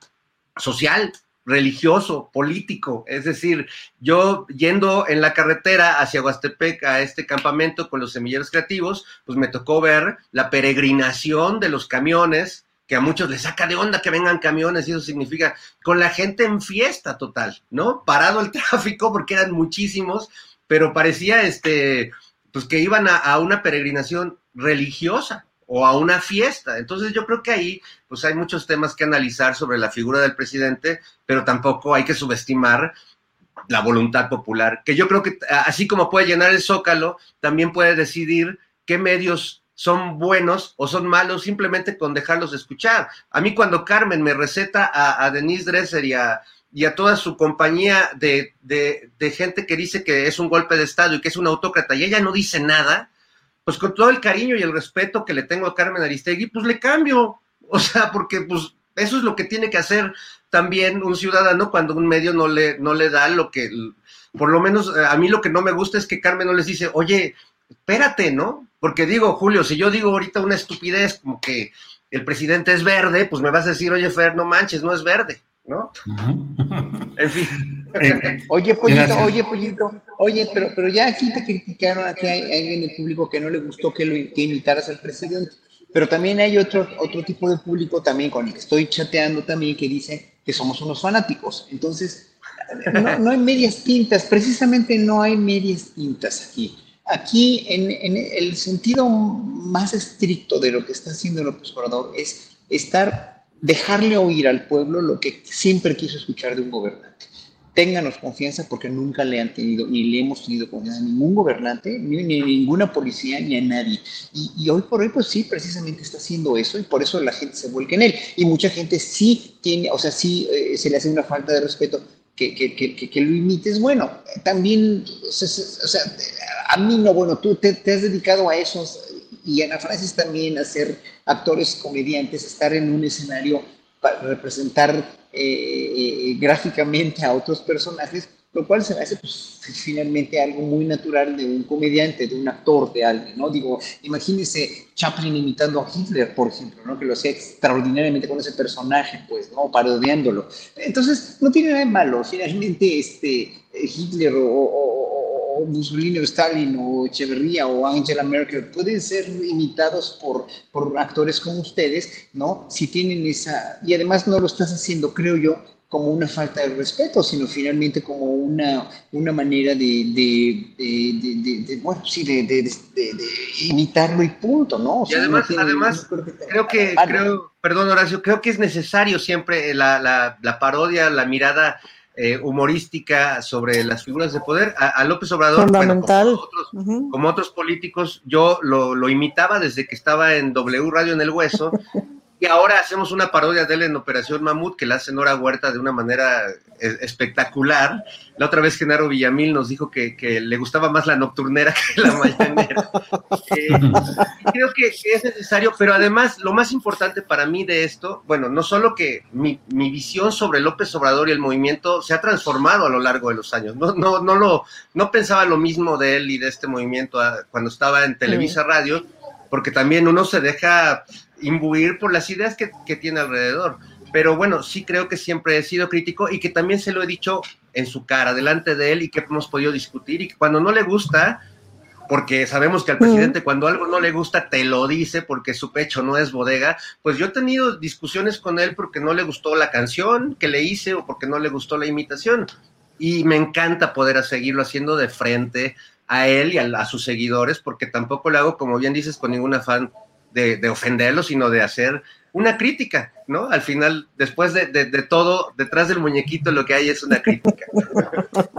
social, 0.58 1.14
religioso, 1.45 2.30
político. 2.34 3.06
Es 3.08 3.24
decir, 3.24 3.68
yo 4.02 4.45
yendo 4.48 5.06
en 5.08 5.22
la 5.22 5.34
carretera 5.34 6.02
hacia 6.02 6.22
Huastepec 6.22 6.84
a 6.84 7.02
este 7.02 7.26
campamento 7.26 7.90
con 7.90 8.02
los 8.02 8.12
semilleros 8.12 8.52
creativos, 8.52 9.06
pues 9.26 9.38
me 9.38 9.48
tocó 9.48 9.80
ver 9.80 10.18
la 10.32 10.50
peregrinación 10.50 11.62
de 11.62 11.70
los 11.70 11.88
camiones 11.88 12.66
que 12.88 12.95
a 12.95 13.01
muchos 13.01 13.30
les 13.30 13.43
saca 13.43 13.68
de 13.68 13.76
onda 13.76 14.01
que 14.01 14.10
vengan 14.10 14.39
camiones 14.39 14.88
y 14.88 14.91
eso 14.91 15.01
significa 15.01 15.55
con 15.84 15.99
la 15.99 16.10
gente 16.10 16.43
en 16.43 16.61
fiesta 16.61 17.18
total, 17.18 17.61
¿no? 17.69 18.03
Parado 18.05 18.41
el 18.41 18.51
tráfico 18.51 19.11
porque 19.11 19.35
eran 19.35 19.51
muchísimos, 19.51 20.30
pero 20.68 20.93
parecía 20.93 21.43
este, 21.43 22.11
pues 22.51 22.65
que 22.65 22.80
iban 22.80 23.07
a, 23.10 23.38
una 23.39 23.64
peregrinación 23.64 24.38
religiosa 24.53 25.45
o 25.65 25.85
a 25.85 25.97
una 25.97 26.19
fiesta. 26.19 26.77
Entonces 26.77 27.14
yo 27.14 27.26
creo 27.26 27.41
que 27.41 27.51
ahí 27.51 27.81
pues 28.07 28.26
hay 28.26 28.35
muchos 28.35 28.68
temas 28.68 28.95
que 28.95 29.05
analizar 29.05 29.55
sobre 29.55 29.77
la 29.77 29.89
figura 29.89 30.19
del 30.19 30.35
presidente, 30.35 30.99
pero 31.26 31.43
tampoco 31.43 31.95
hay 31.95 32.03
que 32.03 32.14
subestimar 32.14 32.93
la 33.69 33.80
voluntad 33.80 34.27
popular, 34.30 34.81
que 34.84 34.95
yo 34.95 35.07
creo 35.07 35.23
que 35.23 35.39
así 35.65 35.88
como 35.88 36.10
puede 36.10 36.27
llenar 36.27 36.51
el 36.51 36.61
zócalo, 36.61 37.18
también 37.39 37.72
puede 37.72 37.95
decidir 37.95 38.60
qué 38.85 38.97
medios 38.97 39.62
son 39.76 40.20
buenos 40.20 40.74
o 40.78 40.88
son 40.88 41.08
malos 41.08 41.44
simplemente 41.44 41.98
con 41.98 42.14
dejarlos 42.14 42.54
escuchar. 42.54 43.08
A 43.32 43.41
mí 43.41 43.56
cuando 43.56 43.86
Carmen 43.86 44.22
me 44.22 44.34
receta 44.34 44.91
a, 44.94 45.30
Denise 45.32 45.66
Dresser 45.66 46.06
y 46.06 46.14
a, 46.14 46.95
toda 46.95 47.16
su 47.16 47.38
compañía 47.38 48.12
de, 48.16 48.54
gente 49.36 49.66
que 49.66 49.76
dice 49.76 50.04
que 50.04 50.28
es 50.28 50.40
un 50.40 50.50
golpe 50.50 50.78
de 50.78 50.84
Estado 50.84 51.16
y 51.16 51.22
que 51.22 51.30
es 51.30 51.38
un 51.38 51.48
autócrata 51.48 51.95
y 51.95 52.04
ella 52.04 52.20
no 52.20 52.32
dice 52.32 52.60
nada, 52.60 53.10
pues 53.64 53.78
con 53.78 53.94
todo 53.94 54.10
el 54.10 54.20
cariño 54.20 54.56
y 54.56 54.62
el 54.62 54.74
respeto 54.74 55.26
que 55.26 55.34
le 55.34 55.44
tengo 55.44 55.68
a 55.68 55.76
Carmen 55.76 56.04
Aristegui, 56.04 56.48
pues 56.48 56.66
le 56.66 56.80
cambio. 56.80 57.40
O 57.70 57.80
sea, 57.80 58.12
porque 58.12 58.41
pues 58.41 58.76
eso 58.95 59.18
es 59.18 59.24
lo 59.24 59.36
que 59.36 59.45
tiene 59.45 59.70
que 59.70 59.78
hacer 59.78 60.14
también 60.50 61.02
un 61.02 61.16
ciudadano 61.16 61.72
cuando 61.72 61.95
un 61.95 62.08
medio 62.08 62.34
no 62.34 62.48
le, 62.48 62.78
no 62.78 62.94
le 62.94 63.10
da 63.10 63.28
lo 63.30 63.50
que, 63.50 63.72
por 64.38 64.52
lo 64.52 64.60
menos 64.60 64.95
a 64.95 65.18
mí 65.18 65.28
lo 65.28 65.41
que 65.41 65.50
no 65.50 65.64
me 65.64 65.72
gusta 65.72 65.98
es 65.98 66.06
que 66.06 66.22
Carmen 66.22 66.45
no 66.45 66.54
les 66.54 66.68
dice, 66.68 66.91
oye, 66.94 67.36
espérate, 67.74 68.32
¿no? 68.32 68.68
Porque 68.80 69.06
digo, 69.06 69.34
Julio, 69.34 69.64
si 69.64 69.78
yo 69.78 69.91
digo 69.91 70.10
ahorita 70.12 70.41
una 70.41 70.56
estupidez 70.56 71.20
como 71.20 71.40
que 71.40 71.72
el 72.12 72.24
presidente 72.26 72.74
es 72.74 72.84
verde, 72.84 73.26
pues 73.26 73.41
me 73.41 73.50
vas 73.50 73.66
a 73.66 73.70
decir, 73.70 73.91
oye, 73.91 74.10
Fer, 74.10 74.36
no 74.36 74.45
manches, 74.45 74.84
no 74.84 74.94
es 74.94 75.04
verde, 75.04 75.41
¿no? 75.66 75.91
en 77.18 77.30
fin. 77.30 77.48
oye, 78.50 78.76
pollito, 78.76 79.18
oye, 79.20 79.44
pollito, 79.44 80.02
oye, 80.20 80.50
pero, 80.54 80.70
pero 80.76 80.90
ya 80.90 81.08
aquí 81.08 81.34
te 81.34 81.44
criticaron, 81.44 82.08
aquí 82.08 82.28
hay 82.28 82.41
alguien 82.41 82.84
en 82.84 82.90
el 82.90 82.95
público 82.95 83.30
que 83.30 83.40
no 83.40 83.50
le 83.50 83.60
gustó 83.60 83.94
que, 83.94 84.06
lo, 84.06 84.14
que 84.14 84.41
imitaras 84.41 84.90
al 84.90 85.00
presidente. 85.00 85.52
Pero 85.91 86.08
también 86.08 86.40
hay 86.40 86.58
otro, 86.58 86.88
otro 87.00 87.24
tipo 87.24 87.50
de 87.50 87.58
público 87.58 88.02
también 88.02 88.30
con 88.30 88.48
el 88.48 88.54
que 88.54 88.60
estoy 88.60 88.88
chateando 88.88 89.44
también 89.44 89.78
que 89.78 89.88
dice 89.88 90.34
que 90.44 90.52
somos 90.52 90.82
unos 90.82 91.02
fanáticos. 91.02 91.68
Entonces, 91.72 92.34
no, 92.91 93.20
no 93.20 93.32
hay 93.32 93.38
medias 93.38 93.84
tintas, 93.84 94.26
precisamente 94.26 94.98
no 94.98 95.22
hay 95.22 95.38
medias 95.38 95.91
tintas 95.95 96.50
aquí. 96.50 96.78
Aquí, 97.14 97.65
en, 97.69 97.91
en, 97.91 98.18
el 98.18 98.56
sentido 98.56 99.07
más 99.07 99.94
estricto 99.94 100.60
de 100.60 100.72
lo 100.72 100.85
que 100.85 100.91
está 100.91 101.11
haciendo 101.11 101.41
el 101.41 101.48
observador 101.48 102.14
es 102.18 102.57
estar, 102.69 103.45
dejarle 103.61 104.18
oír 104.18 104.48
al 104.48 104.68
pueblo 104.68 105.02
lo 105.02 105.19
que 105.19 105.41
siempre 105.44 105.95
quiso 105.95 106.18
escuchar 106.18 106.56
de 106.56 106.64
un 106.64 106.72
gobernante 106.72 107.26
ténganos 107.73 108.18
confianza 108.18 108.68
porque 108.69 108.90
nunca 108.90 109.23
le 109.23 109.41
han 109.41 109.53
tenido, 109.53 109.88
ni 109.88 110.03
le 110.03 110.19
hemos 110.19 110.45
tenido 110.45 110.69
confianza 110.69 111.02
a 111.02 111.03
ningún 111.03 111.34
gobernante, 111.34 111.98
ni, 111.98 112.41
a 112.41 112.45
ninguna 112.45 112.91
policía, 112.91 113.40
ni 113.40 113.57
a 113.57 113.61
nadie. 113.61 113.99
Y, 114.34 114.69
hoy 114.69 114.84
por 114.84 115.02
hoy, 115.02 115.10
pues 115.10 115.27
sí, 115.27 115.44
precisamente 115.44 116.03
está 116.03 116.18
haciendo 116.18 116.56
eso 116.56 116.77
y 116.77 116.84
por 116.84 117.02
eso 117.02 117.19
la 117.19 117.31
gente 117.31 117.56
se 117.56 117.69
vuelca 117.69 117.95
en 117.95 118.03
él. 118.03 118.15
Y 118.35 118.45
mucha 118.45 118.69
gente 118.69 118.99
sí 118.99 119.57
tiene, 119.61 119.90
o 119.91 119.98
sea, 119.98 120.11
sí 120.11 120.48
eh, 120.52 120.77
se 120.77 120.90
le 120.90 120.98
hace 120.98 121.10
una 121.10 121.23
falta 121.23 121.53
de 121.53 121.61
respeto 121.61 122.03
que, 122.35 122.55
que, 122.55 122.76
que, 122.76 123.10
que, 123.10 123.22
lo 123.22 123.35
imites. 123.35 123.80
Bueno, 123.80 124.11
también, 124.43 125.05
o 125.27 125.31
sea, 125.31 126.01
a 126.69 126.77
mí 126.77 126.97
no, 126.97 127.14
bueno, 127.14 127.38
tú 127.38 127.55
te, 127.55 127.73
te 127.73 127.93
has 127.93 128.01
dedicado 128.01 128.49
a 128.49 128.55
esos 128.55 128.99
y 129.45 129.61
Ana 129.61 129.77
Francis 129.77 130.14
también 130.14 130.57
a 130.57 130.64
ser 130.64 130.97
actores, 131.26 131.76
comediantes, 131.76 132.45
estar 132.45 132.73
en 132.73 132.93
un 132.93 133.03
escenario 133.03 133.61
para 133.99 134.19
representar 134.22 135.03
eh, 135.31 136.35
gráficamente 136.39 137.26
a 137.26 137.34
otros 137.34 137.61
personajes, 137.61 138.30
lo 138.53 138.67
cual 138.67 138.84
se 138.84 138.95
me 138.95 139.01
hace 139.01 139.15
pues, 139.17 139.59
finalmente 139.61 140.41
algo 140.41 140.61
muy 140.61 140.85
natural 140.85 141.35
de 141.35 141.45
un 141.45 141.63
comediante, 141.63 142.27
de 142.27 142.35
un 142.35 142.47
actor, 142.47 142.93
de 142.93 143.03
alguien, 143.03 143.38
¿no? 143.38 143.49
Digo, 143.49 143.80
imagínese 144.03 144.88
Chaplin 144.95 145.35
imitando 145.35 145.81
a 145.81 145.88
Hitler, 145.93 146.35
por 146.35 146.49
ejemplo, 146.49 146.81
¿no? 146.85 146.97
Que 146.97 147.05
lo 147.05 147.13
hacía 147.13 147.31
extraordinariamente 147.31 148.27
con 148.27 148.39
ese 148.39 148.51
personaje, 148.51 149.21
pues, 149.27 149.51
¿no? 149.51 149.71
Parodiándolo. 149.71 150.47
Entonces, 150.75 151.38
no 151.41 151.51
tiene 151.51 151.69
nada 151.69 151.80
de 151.80 151.85
malo, 151.85 152.23
finalmente, 152.23 152.99
este, 152.99 153.53
Hitler 153.73 154.34
o 154.35 155.23
o 155.55 155.65
Mussolini 155.65 156.19
o 156.19 156.23
Stalin 156.23 156.75
o 156.80 157.05
Echeverría 157.05 157.67
o 157.67 157.85
Angela 157.85 158.23
Merkel 158.23 158.65
pueden 158.65 158.99
ser 159.01 159.30
imitados 159.30 160.17
por, 160.21 160.47
por 160.71 160.97
actores 160.97 161.39
como 161.39 161.59
ustedes, 161.59 162.27
¿no? 162.34 162.65
Si 162.69 162.88
tienen 162.88 163.25
esa, 163.25 163.80
y 163.85 163.93
además 163.93 164.27
no 164.27 164.39
lo 164.39 164.47
estás 164.47 164.73
haciendo, 164.73 165.13
creo 165.13 165.38
yo, 165.38 165.63
como 165.94 166.07
una 166.07 166.28
falta 166.28 166.61
de 166.61 166.70
respeto, 166.70 167.22
sino 167.22 167.45
finalmente 167.45 168.02
como 168.02 168.26
una, 168.26 168.90
una 169.11 169.32
manera 169.32 169.76
de, 169.76 170.11
de, 170.15 170.74
de, 171.68 171.80
bueno, 171.84 172.03
sí, 172.03 172.24
de, 172.24 172.68
imitarlo 173.60 174.24
y 174.24 174.30
punto, 174.30 174.80
¿no? 174.80 175.03
y 175.07 175.14
además, 175.14 175.45
además 175.56 176.07
creo 176.49 176.68
que, 176.68 176.95
creo, 177.06 177.52
perdón 177.61 177.91
Horacio, 177.91 178.24
creo 178.24 178.41
que 178.41 178.49
es 178.49 178.57
necesario 178.57 179.20
siempre 179.20 179.76
la, 179.76 179.99
la, 179.99 180.40
la 180.41 180.57
parodia, 180.57 181.11
la 181.11 181.28
mirada 181.28 181.80
eh, 182.15 182.40
humorística 182.41 183.44
sobre 183.44 183.84
las 183.84 184.03
figuras 184.03 184.34
de 184.34 184.40
poder. 184.40 184.74
A, 184.80 185.03
López 185.03 185.32
Obrador, 185.32 185.65
Fundamental. 185.65 186.40
como, 187.11 187.30
otros, 187.30 187.52
políticos, 187.52 188.24
yo 188.26 188.57
lo, 188.64 188.95
lo, 188.95 189.10
imitaba 189.10 189.60
desde 189.60 189.86
que 189.86 189.94
estaba 189.94 190.34
en 190.34 190.53
W 190.53 190.90
Radio 190.90 191.14
en 191.14 191.22
el 191.22 191.30
Hueso 191.30 191.72
y 192.44 192.45
ahora 192.45 192.78
hacemos 192.78 193.14
una 193.14 193.32
parodia 193.32 193.64
de 193.64 193.74
él 193.74 193.84
en 193.84 193.95
Operación 193.95 194.44
Mamut, 194.44 194.76
que 194.76 194.86
la 194.86 194.95
hace 194.95 195.14
Nora 195.14 195.34
Huerta 195.34 195.72
de 195.72 195.80
una 195.80 195.94
manera 195.94 196.49
eh, 196.49 196.98
espectacular. 196.99 198.03
La 198.38 198.48
otra 198.48 198.60
vez 198.60 198.76
Genaro 198.76 199.07
Villamil 199.07 199.53
nos 199.53 199.70
dijo 199.70 199.90
que, 199.90 200.18
le 200.41 200.57
gustaba 200.57 200.90
más 200.90 201.07
la 201.07 201.15
nocturnera 201.15 201.74
que 201.95 202.02
la 202.02 202.11
mañanera. 202.11 202.90
Eh, 203.56 203.70
creo 204.52 204.74
que, 204.74 204.88
es 204.88 205.24
necesario, 205.24 205.72
pero 205.80 205.94
además 205.94 206.40
lo 206.40 206.52
más 206.52 206.74
importante 206.74 207.22
para 207.22 207.45
mí 207.45 207.64
de 207.64 207.86
esto, 207.86 208.24
bueno, 208.28 208.49
no 208.49 208.61
solo 208.61 208.94
que 208.94 209.24
mi, 209.32 209.61
visión 209.70 210.34
sobre 210.34 210.60
López 210.60 210.94
Obrador 210.95 211.30
y 211.30 211.32
el 211.32 211.40
movimiento 211.40 212.02
se 212.02 212.14
ha 212.14 212.20
transformado 212.20 212.88
a 212.88 212.90
lo 212.90 212.99
largo 212.99 213.30
de 213.30 213.36
los 213.36 213.53
años. 213.53 213.78
No, 213.78 213.94
no, 213.94 214.20
no, 214.20 214.36
lo, 214.36 214.65
no 214.95 215.11
pensaba 215.11 215.45
lo 215.45 215.56
mismo 215.56 215.98
de 215.98 216.18
él 216.18 216.30
y 216.30 216.40
de 216.40 216.49
este 216.49 216.68
movimiento 216.68 217.22
ah, 217.22 217.38
cuando 217.49 217.70
estaba 217.70 218.03
en 218.03 218.18
Televisa 218.18 218.64
Radio, 218.64 219.06
porque 219.49 219.72
también 219.72 220.10
uno 220.10 220.26
se 220.26 220.41
deja 220.41 221.06
imbuir 221.41 221.99
por 221.99 222.11
las 222.11 222.30
ideas 222.30 222.55
que, 222.55 222.95
tiene 222.95 223.19
alrededor. 223.19 223.77
Pero 224.11 224.35
bueno, 224.35 224.64
sí 224.64 224.84
creo 224.84 225.07
que 225.07 225.18
siempre 225.18 225.57
he 225.57 225.64
sido 225.64 225.89
crítico 225.89 226.30
y 226.30 226.39
que 226.39 226.49
también 226.49 226.80
se 226.80 226.91
lo 226.91 227.01
he 227.01 227.07
dicho 227.07 227.41
en 227.73 227.88
su 227.88 228.05
cara, 228.05 228.34
delante 228.34 228.76
de 228.76 228.91
él 228.91 229.01
y 229.01 229.10
que 229.10 229.22
hemos 229.22 229.47
podido 229.47 229.72
discutir 229.72 230.22
y 230.22 230.27
que 230.27 230.35
cuando 230.35 230.60
no 230.60 230.72
le 230.72 230.84
gusta, 230.84 231.41
porque 232.07 232.45
sabemos 232.45 232.84
que 232.84 232.91
al 232.91 232.99
presidente 232.99 233.43
cuando 233.43 233.68
algo 233.68 233.88
no 233.88 233.99
le 233.99 234.11
gusta 234.11 234.49
te 234.49 234.64
lo 234.64 234.88
dice 234.88 235.23
porque 235.23 235.53
su 235.53 235.72
pecho 235.72 236.03
no 236.03 236.18
es 236.18 236.31
bodega, 236.31 236.77
pues 237.01 237.18
yo 237.18 237.27
he 237.27 237.30
tenido 237.30 237.77
discusiones 237.77 238.39
con 238.39 238.60
él 238.60 238.76
porque 238.76 238.99
no 238.99 239.14
le 239.14 239.23
gustó 239.23 239.55
la 239.55 239.72
canción 239.72 240.35
que 240.35 240.47
le 240.47 240.61
hice 240.61 240.93
o 240.93 241.05
porque 241.05 241.26
no 241.26 241.39
le 241.39 241.49
gustó 241.49 241.77
la 241.77 241.88
imitación. 241.88 242.45
Y 242.99 243.23
me 243.23 243.35
encanta 243.35 243.93
poder 243.93 244.22
seguirlo 244.23 244.61
haciendo 244.61 244.95
de 244.95 245.10
frente 245.10 245.76
a 246.07 246.27
él 246.27 246.53
y 246.53 246.60
a, 246.60 246.65
a 246.65 246.85
sus 246.85 247.03
seguidores 247.03 247.60
porque 247.60 247.88
tampoco 247.88 248.30
lo 248.30 248.38
hago, 248.38 248.57
como 248.57 248.77
bien 248.77 248.93
dices, 248.93 249.18
con 249.18 249.31
ningún 249.31 249.55
afán 249.55 249.91
de, 250.34 250.69
ofenderlo, 250.69 251.23
sino 251.23 251.49
de 251.49 251.61
hacer 251.61 252.03
una 252.31 252.57
crítica, 252.57 253.14
¿no? 253.27 253.49
Al 253.49 253.61
final, 253.61 254.07
después 254.18 254.53
de, 254.53 254.65
todo, 255.07 255.53
detrás 255.57 255.88
del 255.88 255.99
muñequito 255.99 256.51
lo 256.51 256.65
que 256.65 256.73
hay 256.73 256.89
es 256.89 257.03
una 257.03 257.22
crítica. 257.22 257.65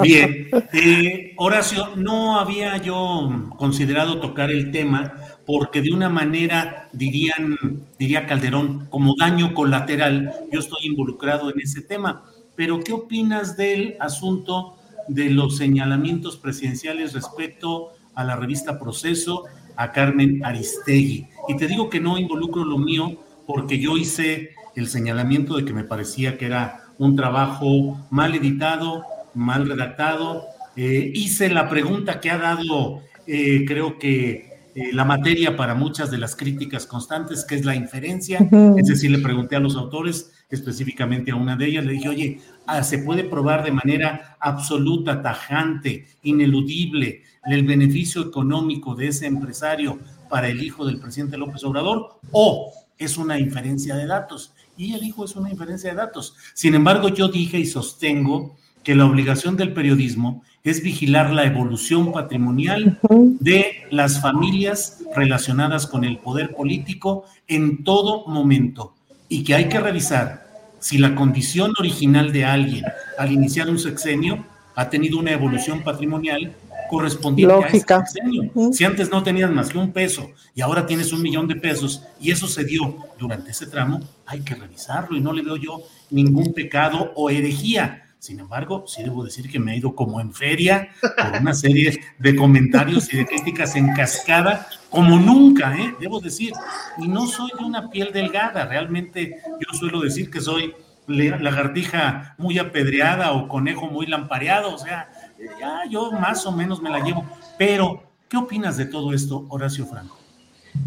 Bien, 0.00 0.48
eh, 0.72 1.34
Horacio, 1.36 1.96
no 1.96 2.38
había 2.38 2.76
yo 2.76 3.50
considerado 3.58 4.20
tocar 4.20 4.50
el 4.50 4.70
tema 4.70 5.14
porque 5.44 5.82
de 5.82 5.92
una 5.92 6.08
manera, 6.08 6.88
dirían, 6.92 7.56
diría 7.98 8.26
Calderón, 8.26 8.86
como 8.86 9.14
daño 9.18 9.54
colateral, 9.54 10.32
yo 10.52 10.60
estoy 10.60 10.86
involucrado 10.86 11.50
en 11.50 11.60
ese 11.60 11.82
tema. 11.82 12.24
Pero, 12.56 12.80
¿qué 12.80 12.92
opinas 12.92 13.56
del 13.56 13.96
asunto 13.98 14.78
de 15.08 15.30
los 15.30 15.56
señalamientos 15.56 16.36
presidenciales 16.36 17.12
respecto 17.12 17.90
a 18.14 18.24
la 18.24 18.36
revista 18.36 18.78
Proceso 18.78 19.44
a 19.76 19.92
Carmen 19.92 20.44
Aristegui. 20.44 21.26
Y 21.48 21.56
te 21.56 21.66
digo 21.66 21.90
que 21.90 22.00
no 22.00 22.18
involucro 22.18 22.64
lo 22.64 22.78
mío 22.78 23.18
porque 23.46 23.78
yo 23.78 23.96
hice 23.96 24.50
el 24.74 24.88
señalamiento 24.88 25.56
de 25.56 25.64
que 25.64 25.72
me 25.72 25.84
parecía 25.84 26.36
que 26.38 26.46
era 26.46 26.84
un 26.98 27.16
trabajo 27.16 27.98
mal 28.10 28.34
editado, 28.34 29.04
mal 29.34 29.66
redactado. 29.66 30.44
Eh, 30.76 31.12
hice 31.14 31.48
la 31.48 31.68
pregunta 31.68 32.20
que 32.20 32.30
ha 32.30 32.38
dado, 32.38 33.02
eh, 33.26 33.64
creo 33.66 33.98
que 33.98 34.54
eh, 34.74 34.92
la 34.92 35.04
materia 35.04 35.56
para 35.56 35.74
muchas 35.74 36.10
de 36.10 36.18
las 36.18 36.34
críticas 36.34 36.86
constantes, 36.86 37.44
que 37.44 37.54
es 37.54 37.64
la 37.64 37.76
inferencia. 37.76 38.48
Es 38.76 38.86
decir, 38.86 39.10
le 39.10 39.18
pregunté 39.18 39.54
a 39.54 39.60
los 39.60 39.76
autores, 39.76 40.32
específicamente 40.50 41.30
a 41.30 41.36
una 41.36 41.56
de 41.56 41.66
ellas, 41.66 41.84
le 41.84 41.92
dije, 41.92 42.08
oye, 42.08 42.40
ah, 42.66 42.82
¿se 42.82 42.98
puede 42.98 43.24
probar 43.24 43.62
de 43.62 43.70
manera 43.70 44.36
absoluta, 44.40 45.22
tajante, 45.22 46.06
ineludible, 46.22 47.22
el 47.46 47.64
beneficio 47.64 48.22
económico 48.22 48.94
de 48.94 49.08
ese 49.08 49.26
empresario 49.26 49.98
para 50.34 50.48
el 50.48 50.60
hijo 50.64 50.84
del 50.84 50.98
presidente 50.98 51.38
López 51.38 51.62
Obrador? 51.62 52.18
¿O 52.32 52.72
es 52.98 53.18
una 53.18 53.38
inferencia 53.38 53.94
de 53.94 54.04
datos? 54.04 54.52
Y 54.76 54.94
el 54.94 55.04
hijo 55.04 55.24
es 55.24 55.36
una 55.36 55.48
inferencia 55.48 55.90
de 55.90 55.96
datos. 55.96 56.34
Sin 56.54 56.74
embargo, 56.74 57.08
yo 57.08 57.28
dije 57.28 57.56
y 57.60 57.66
sostengo 57.66 58.56
que 58.82 58.96
la 58.96 59.06
obligación 59.06 59.56
del 59.56 59.72
periodismo 59.72 60.42
es 60.64 60.82
vigilar 60.82 61.30
la 61.30 61.44
evolución 61.44 62.10
patrimonial 62.10 62.98
de 63.38 63.84
las 63.92 64.20
familias 64.20 65.04
relacionadas 65.14 65.86
con 65.86 66.02
el 66.02 66.18
poder 66.18 66.52
político 66.52 67.26
en 67.46 67.84
todo 67.84 68.26
momento 68.26 68.92
y 69.28 69.44
que 69.44 69.54
hay 69.54 69.68
que 69.68 69.78
revisar 69.78 70.48
si 70.80 70.98
la 70.98 71.14
condición 71.14 71.74
original 71.78 72.32
de 72.32 72.44
alguien 72.44 72.84
al 73.18 73.30
iniciar 73.30 73.70
un 73.70 73.78
sexenio 73.78 74.44
ha 74.74 74.90
tenido 74.90 75.16
una 75.16 75.30
evolución 75.30 75.84
patrimonial 75.84 76.52
correspondiente 76.94 77.54
a 77.54 77.66
ese 77.68 77.80
sexenio. 77.80 78.50
Si 78.72 78.84
antes 78.84 79.10
no 79.10 79.22
tenías 79.22 79.50
más 79.50 79.68
que 79.70 79.78
un 79.78 79.92
peso 79.92 80.30
y 80.54 80.60
ahora 80.60 80.86
tienes 80.86 81.12
un 81.12 81.22
millón 81.22 81.48
de 81.48 81.56
pesos 81.56 82.02
y 82.20 82.30
eso 82.30 82.46
se 82.46 82.64
dio 82.64 82.96
durante 83.18 83.50
ese 83.50 83.66
tramo, 83.66 84.00
hay 84.26 84.40
que 84.40 84.54
revisarlo 84.54 85.16
y 85.16 85.20
no 85.20 85.32
le 85.32 85.42
veo 85.42 85.56
yo 85.56 85.82
ningún 86.10 86.52
pecado 86.52 87.12
o 87.16 87.30
herejía 87.30 88.02
Sin 88.18 88.40
embargo, 88.40 88.84
sí 88.86 89.02
debo 89.02 89.24
decir 89.24 89.50
que 89.50 89.58
me 89.58 89.72
ha 89.72 89.76
ido 89.76 89.94
como 89.94 90.20
en 90.20 90.32
feria 90.32 90.88
por 91.00 91.40
una 91.42 91.52
serie 91.52 92.00
de 92.18 92.36
comentarios 92.36 93.12
y 93.12 93.18
de 93.18 93.26
críticas 93.26 93.76
en 93.76 93.92
cascada, 93.92 94.66
como 94.88 95.18
nunca, 95.18 95.76
¿eh? 95.76 95.94
debo 96.00 96.20
decir. 96.20 96.52
Y 96.98 97.08
no 97.08 97.26
soy 97.26 97.50
de 97.58 97.64
una 97.64 97.90
piel 97.90 98.12
delgada, 98.12 98.64
realmente 98.64 99.42
yo 99.60 99.78
suelo 99.78 100.00
decir 100.00 100.30
que 100.30 100.40
soy 100.40 100.72
lagartija 101.06 102.34
muy 102.38 102.58
apedreada 102.58 103.32
o 103.32 103.48
conejo 103.48 103.86
muy 103.88 104.06
lampareado, 104.06 104.74
o 104.74 104.78
sea, 104.78 105.10
ya 105.58 105.82
yo 105.90 106.12
más 106.12 106.44
o 106.46 106.52
menos 106.52 106.80
me 106.80 106.90
la 106.90 107.00
llevo. 107.00 107.24
Pero, 107.58 108.02
¿qué 108.28 108.36
opinas 108.36 108.76
de 108.76 108.86
todo 108.86 109.12
esto, 109.12 109.46
Horacio 109.48 109.86
Franco? 109.86 110.16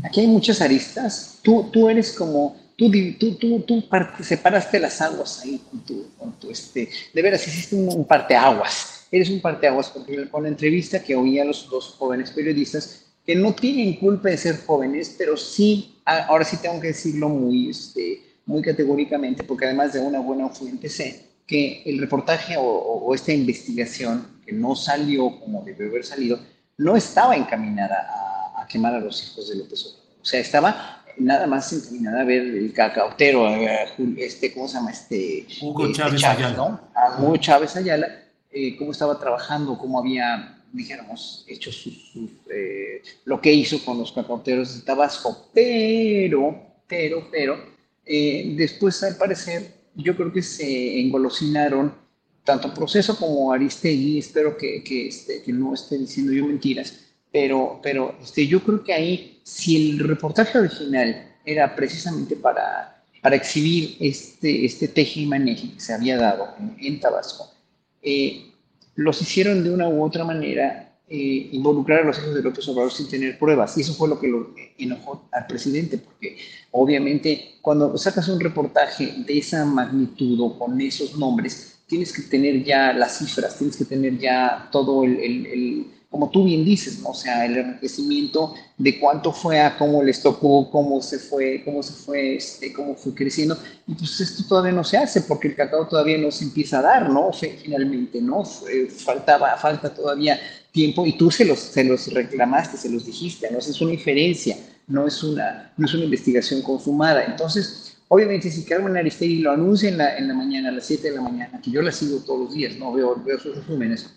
Aquí 0.03 0.21
hay 0.21 0.27
muchas 0.27 0.61
aristas. 0.61 1.39
Tú, 1.41 1.69
tú 1.71 1.89
eres 1.89 2.13
como 2.13 2.55
tú, 2.77 2.91
tú, 3.19 3.35
tú, 3.35 3.59
tú 3.61 3.83
separaste 4.21 4.79
las 4.79 5.01
aguas 5.01 5.41
ahí 5.41 5.61
con 5.69 5.79
tu, 5.81 6.05
con 6.17 6.31
tu 6.33 6.49
este, 6.51 6.89
de 7.13 7.21
veras 7.21 7.45
hiciste 7.47 7.75
un, 7.75 7.91
un 7.91 8.05
parteaguas, 8.05 9.07
eres 9.11 9.29
un 9.29 9.41
parteaguas 9.41 9.89
porque 9.89 10.29
con 10.29 10.43
la 10.43 10.49
entrevista 10.49 11.03
que 11.03 11.15
oí 11.15 11.39
a 11.39 11.45
los 11.45 11.67
dos 11.69 11.95
jóvenes 11.97 12.31
periodistas 12.31 13.05
que 13.25 13.35
no 13.35 13.53
tienen 13.53 13.95
culpa 13.95 14.29
de 14.29 14.37
ser 14.37 14.63
jóvenes, 14.65 15.13
pero 15.17 15.35
sí, 15.35 15.97
ahora 16.05 16.45
sí 16.45 16.57
tengo 16.61 16.79
que 16.79 16.87
decirlo 16.87 17.27
muy, 17.27 17.71
este, 17.71 18.21
muy 18.45 18.61
categóricamente, 18.61 19.43
porque 19.43 19.65
además 19.65 19.91
de 19.91 19.99
una 19.99 20.21
buena 20.21 20.47
fuente 20.47 20.87
sé 20.87 21.25
que 21.45 21.81
el 21.85 21.99
reportaje 21.99 22.55
o, 22.55 22.61
o 22.63 23.13
esta 23.13 23.33
investigación 23.33 24.25
que 24.47 24.53
no 24.53 24.75
salió 24.75 25.39
como 25.39 25.61
debe 25.63 25.87
haber 25.89 26.05
salido, 26.05 26.39
no 26.77 26.95
estaba 26.95 27.35
encaminada 27.35 28.07
a, 28.55 28.61
a 28.63 28.67
quemar 28.67 28.95
a 28.95 28.99
los 28.99 29.21
hijos 29.23 29.49
de 29.49 29.57
López 29.57 29.85
Obrador. 29.85 30.07
O 30.21 30.25
sea, 30.25 30.39
estaba 30.39 31.03
nada 31.17 31.47
más 31.47 31.71
encaminada 31.73 32.21
a 32.21 32.23
ver 32.23 32.41
el 32.41 32.73
cacautero, 32.73 33.47
este, 34.17 34.53
¿cómo 34.53 34.67
se 34.67 34.75
llama? 34.75 34.91
Este, 34.91 35.45
Hugo 35.61 35.85
este 35.85 35.97
Chávez, 35.97 36.23
Ayala. 36.23 36.55
¿no? 36.55 36.79
A 36.93 37.21
Hugo 37.21 37.37
Chávez 37.37 37.75
Ayala, 37.75 38.07
eh, 38.51 38.75
cómo 38.77 38.91
estaba 38.91 39.19
trabajando, 39.19 39.77
cómo 39.77 39.99
había, 39.99 40.61
dijéramos, 40.71 41.45
hecho 41.47 41.71
sus, 41.71 42.11
sus, 42.11 42.29
eh, 42.51 43.01
lo 43.25 43.41
que 43.41 43.53
hizo 43.53 43.83
con 43.83 43.97
los 43.97 44.11
cacauteros 44.11 44.75
de 44.75 44.81
Tabasco, 44.85 45.49
pero, 45.53 46.55
pero, 46.87 47.27
pero, 47.31 47.57
eh, 48.05 48.53
después 48.55 49.01
al 49.03 49.15
parecer, 49.15 49.73
yo 49.95 50.15
creo 50.15 50.31
que 50.31 50.43
se 50.43 50.99
engolosinaron 50.99 52.06
tanto 52.47 52.73
Proceso 52.73 53.17
como 53.17 53.51
Aristegui, 53.51 54.19
espero 54.19 54.55
que, 54.55 54.81
que, 54.81 55.09
este, 55.09 55.43
que 55.43 55.51
no 55.51 55.73
esté 55.73 55.97
diciendo 55.97 56.31
yo 56.31 56.47
mentiras, 56.47 56.97
pero, 57.29 57.77
pero 57.83 58.15
este, 58.23 58.47
yo 58.47 58.63
creo 58.63 58.81
que 58.85 58.93
ahí, 58.93 59.41
si 59.43 59.91
el 59.91 59.99
reportaje 59.99 60.57
original 60.57 61.35
era 61.45 61.75
precisamente 61.75 62.37
para, 62.37 63.03
para 63.21 63.35
exhibir 63.35 63.97
este, 63.99 64.65
este 64.65 64.87
teje 64.87 65.19
y 65.19 65.25
maneje 65.25 65.73
que 65.73 65.79
se 65.81 65.93
había 65.93 66.15
dado 66.15 66.47
en, 66.57 66.77
en 66.79 66.99
Tabasco, 67.01 67.51
eh, 68.01 68.49
los 68.95 69.21
hicieron 69.21 69.61
de 69.61 69.69
una 69.69 69.89
u 69.89 70.01
otra 70.01 70.23
manera 70.23 70.95
eh, 71.09 71.49
involucrar 71.51 72.03
a 72.03 72.05
los 72.05 72.17
hijos 72.17 72.33
de 72.33 72.41
López 72.41 72.65
Obrador 72.69 72.93
sin 72.93 73.09
tener 73.09 73.37
pruebas. 73.37 73.77
Y 73.77 73.81
eso 73.81 73.93
fue 73.93 74.07
lo 74.07 74.19
que 74.19 74.29
lo 74.29 74.53
enojó 74.77 75.27
al 75.33 75.47
presidente, 75.47 75.97
porque 75.97 76.37
obviamente 76.71 77.55
cuando 77.61 77.97
sacas 77.97 78.29
un 78.29 78.39
reportaje 78.39 79.13
de 79.25 79.37
esa 79.37 79.65
magnitud 79.65 80.39
o 80.39 80.57
con 80.57 80.79
esos 80.79 81.17
nombres, 81.17 81.76
tienes 81.87 82.13
que 82.13 82.21
tener 82.23 82.63
ya 82.63 82.93
las 82.93 83.17
cifras, 83.17 83.57
tienes 83.57 83.77
que 83.77 83.85
tener 83.85 84.17
ya 84.17 84.69
todo 84.71 85.03
el, 85.03 85.19
el, 85.19 85.45
el 85.47 85.87
como 86.09 86.29
tú 86.29 86.45
bien 86.45 86.63
dices, 86.63 86.99
¿no? 86.99 87.09
o 87.09 87.13
sea, 87.13 87.45
el 87.45 87.57
enriquecimiento 87.57 88.55
de 88.77 88.97
cuánto 88.99 89.33
fue 89.33 89.59
a 89.59 89.77
cómo 89.77 90.01
les 90.01 90.21
tocó, 90.21 90.69
cómo 90.71 91.01
se 91.01 91.19
fue, 91.19 91.61
cómo 91.65 91.83
se 91.83 91.93
fue, 91.93 92.35
este, 92.37 92.71
cómo 92.71 92.95
fue 92.95 93.13
creciendo. 93.13 93.57
Y 93.85 93.93
pues 93.93 94.19
esto 94.21 94.43
todavía 94.47 94.71
no 94.71 94.83
se 94.83 94.97
hace 94.97 95.21
porque 95.21 95.49
el 95.49 95.55
cacao 95.55 95.87
todavía 95.87 96.17
no 96.17 96.31
se 96.31 96.45
empieza 96.45 96.79
a 96.79 96.83
dar, 96.83 97.09
¿no? 97.09 97.31
Finalmente, 97.33 98.21
¿no? 98.21 98.45
Faltaba, 98.45 99.57
falta 99.57 99.93
todavía 99.93 100.39
tiempo 100.71 101.05
y 101.05 101.17
tú 101.17 101.29
se 101.29 101.43
los, 101.43 101.59
se 101.59 101.83
los 101.83 102.11
reclamaste, 102.13 102.77
se 102.77 102.89
los 102.89 103.05
dijiste, 103.05 103.51
¿no? 103.51 103.59
Es 103.59 103.81
una 103.81 103.93
inferencia, 103.93 104.57
no 104.87 105.07
es 105.07 105.21
una, 105.23 105.73
no 105.75 105.85
es 105.85 105.93
una 105.93 106.05
investigación 106.05 106.61
consumada. 106.61 107.25
Entonces, 107.25 107.86
obviamente, 108.07 108.49
si 108.49 108.63
Carmen 108.63 108.97
Aristegui 108.97 109.39
lo 109.39 109.51
anuncia 109.51 109.89
en 109.89 109.97
la, 109.97 110.17
en 110.17 110.27
la 110.27 110.33
mañana, 110.33 110.69
a 110.69 110.71
las 110.71 110.85
7 110.85 111.09
de 111.09 111.15
la 111.15 111.21
mañana, 111.21 111.61
que 111.61 111.71
yo 111.71 111.81
la 111.81 111.91
sigo 111.91 112.19
todos 112.19 112.39
los 112.45 112.53
días, 112.53 112.75
¿no? 112.77 112.93
Veo, 112.93 113.21
veo 113.23 113.39
sus 113.39 113.55
resúmenes 113.55 114.09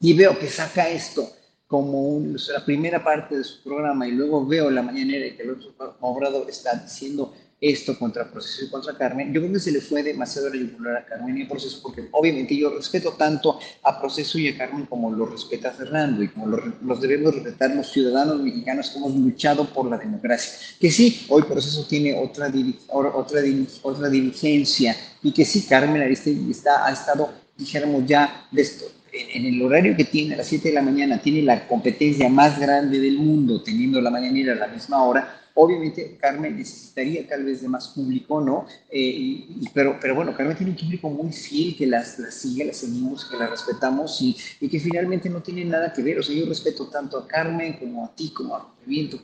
y 0.00 0.14
veo 0.14 0.38
que 0.38 0.48
saca 0.48 0.88
esto 0.88 1.28
como 1.66 2.02
un, 2.02 2.36
la 2.52 2.64
primera 2.64 3.04
parte 3.04 3.36
de 3.36 3.44
su 3.44 3.62
programa 3.62 4.08
y 4.08 4.12
luego 4.12 4.46
veo 4.46 4.70
la 4.70 4.82
mañanera 4.82 5.26
y 5.26 5.36
que 5.36 5.42
el 5.42 5.50
otro 5.50 5.74
Obrador 6.00 6.48
está 6.48 6.74
diciendo 6.74 7.34
esto 7.60 7.98
contra 7.98 8.30
Proceso 8.30 8.64
y 8.64 8.68
contra 8.68 8.96
Carmen, 8.96 9.32
yo 9.32 9.40
creo 9.40 9.52
que 9.52 9.60
se 9.60 9.72
le 9.72 9.80
fue 9.80 10.02
demasiado 10.02 10.48
la 10.50 10.98
a 10.98 11.04
Carmen 11.04 11.38
y 11.38 11.42
a 11.42 11.48
Proceso 11.48 11.80
porque 11.82 12.08
obviamente 12.12 12.56
yo 12.56 12.70
respeto 12.70 13.12
tanto 13.12 13.58
a 13.82 14.00
Proceso 14.00 14.38
y 14.38 14.48
a 14.48 14.56
Carmen 14.56 14.86
como 14.86 15.10
lo 15.10 15.26
respeta 15.26 15.72
Fernando 15.72 16.22
y 16.22 16.28
como 16.28 16.46
lo, 16.46 16.62
los 16.82 17.00
debemos 17.00 17.34
respetar 17.34 17.74
los 17.74 17.90
ciudadanos 17.90 18.40
mexicanos 18.40 18.90
que 18.90 18.98
hemos 18.98 19.14
luchado 19.14 19.64
por 19.64 19.90
la 19.90 19.98
democracia. 19.98 20.52
Que 20.78 20.90
sí, 20.90 21.26
hoy 21.28 21.42
Proceso 21.42 21.84
tiene 21.86 22.14
otra, 22.14 22.52
otra, 22.88 23.42
otra 23.82 24.08
diligencia 24.08 24.96
y 25.22 25.32
que 25.32 25.44
sí, 25.44 25.62
Carmen 25.62 26.02
Aristegui 26.02 26.50
está, 26.50 26.86
ha 26.86 26.92
estado, 26.92 27.32
dijéramos 27.56 28.06
ya, 28.06 28.46
de 28.52 28.62
esto, 28.62 28.84
en 29.12 29.46
el 29.46 29.60
horario 29.62 29.96
que 29.96 30.04
tiene, 30.04 30.34
a 30.34 30.38
las 30.38 30.46
7 30.46 30.68
de 30.68 30.74
la 30.74 30.82
mañana, 30.82 31.20
tiene 31.20 31.42
la 31.42 31.66
competencia 31.66 32.28
más 32.28 32.58
grande 32.58 33.00
del 33.00 33.18
mundo, 33.18 33.62
teniendo 33.62 34.00
la 34.00 34.10
mañanera 34.10 34.52
a 34.52 34.56
la 34.56 34.68
misma 34.68 35.02
hora, 35.02 35.37
obviamente 35.58 36.16
Carmen 36.20 36.56
necesitaría 36.56 37.26
tal 37.26 37.44
vez 37.44 37.60
de 37.60 37.68
más 37.68 37.88
público, 37.88 38.40
¿no? 38.40 38.66
Eh, 38.90 39.00
y, 39.00 39.68
pero, 39.74 39.98
pero 40.00 40.14
bueno, 40.14 40.34
Carmen 40.36 40.56
tiene 40.56 40.72
un 40.72 40.78
público 40.78 41.10
muy 41.10 41.32
fiel 41.32 41.76
que 41.76 41.86
las, 41.86 42.18
las 42.18 42.34
sigue, 42.34 42.64
las 42.64 42.76
seguimos, 42.76 43.24
que 43.24 43.36
la 43.36 43.48
respetamos 43.48 44.22
y, 44.22 44.36
y, 44.60 44.68
que 44.68 44.78
finalmente 44.78 45.28
no 45.28 45.42
tiene 45.42 45.64
nada 45.64 45.92
que 45.92 46.02
ver. 46.02 46.20
O 46.20 46.22
sea, 46.22 46.34
yo 46.34 46.46
respeto 46.46 46.86
tanto 46.86 47.18
a 47.18 47.26
Carmen 47.26 47.72
como 47.74 48.04
a 48.04 48.14
ti, 48.14 48.30
como 48.30 48.54
a 48.54 48.72
Viento, 48.86 49.18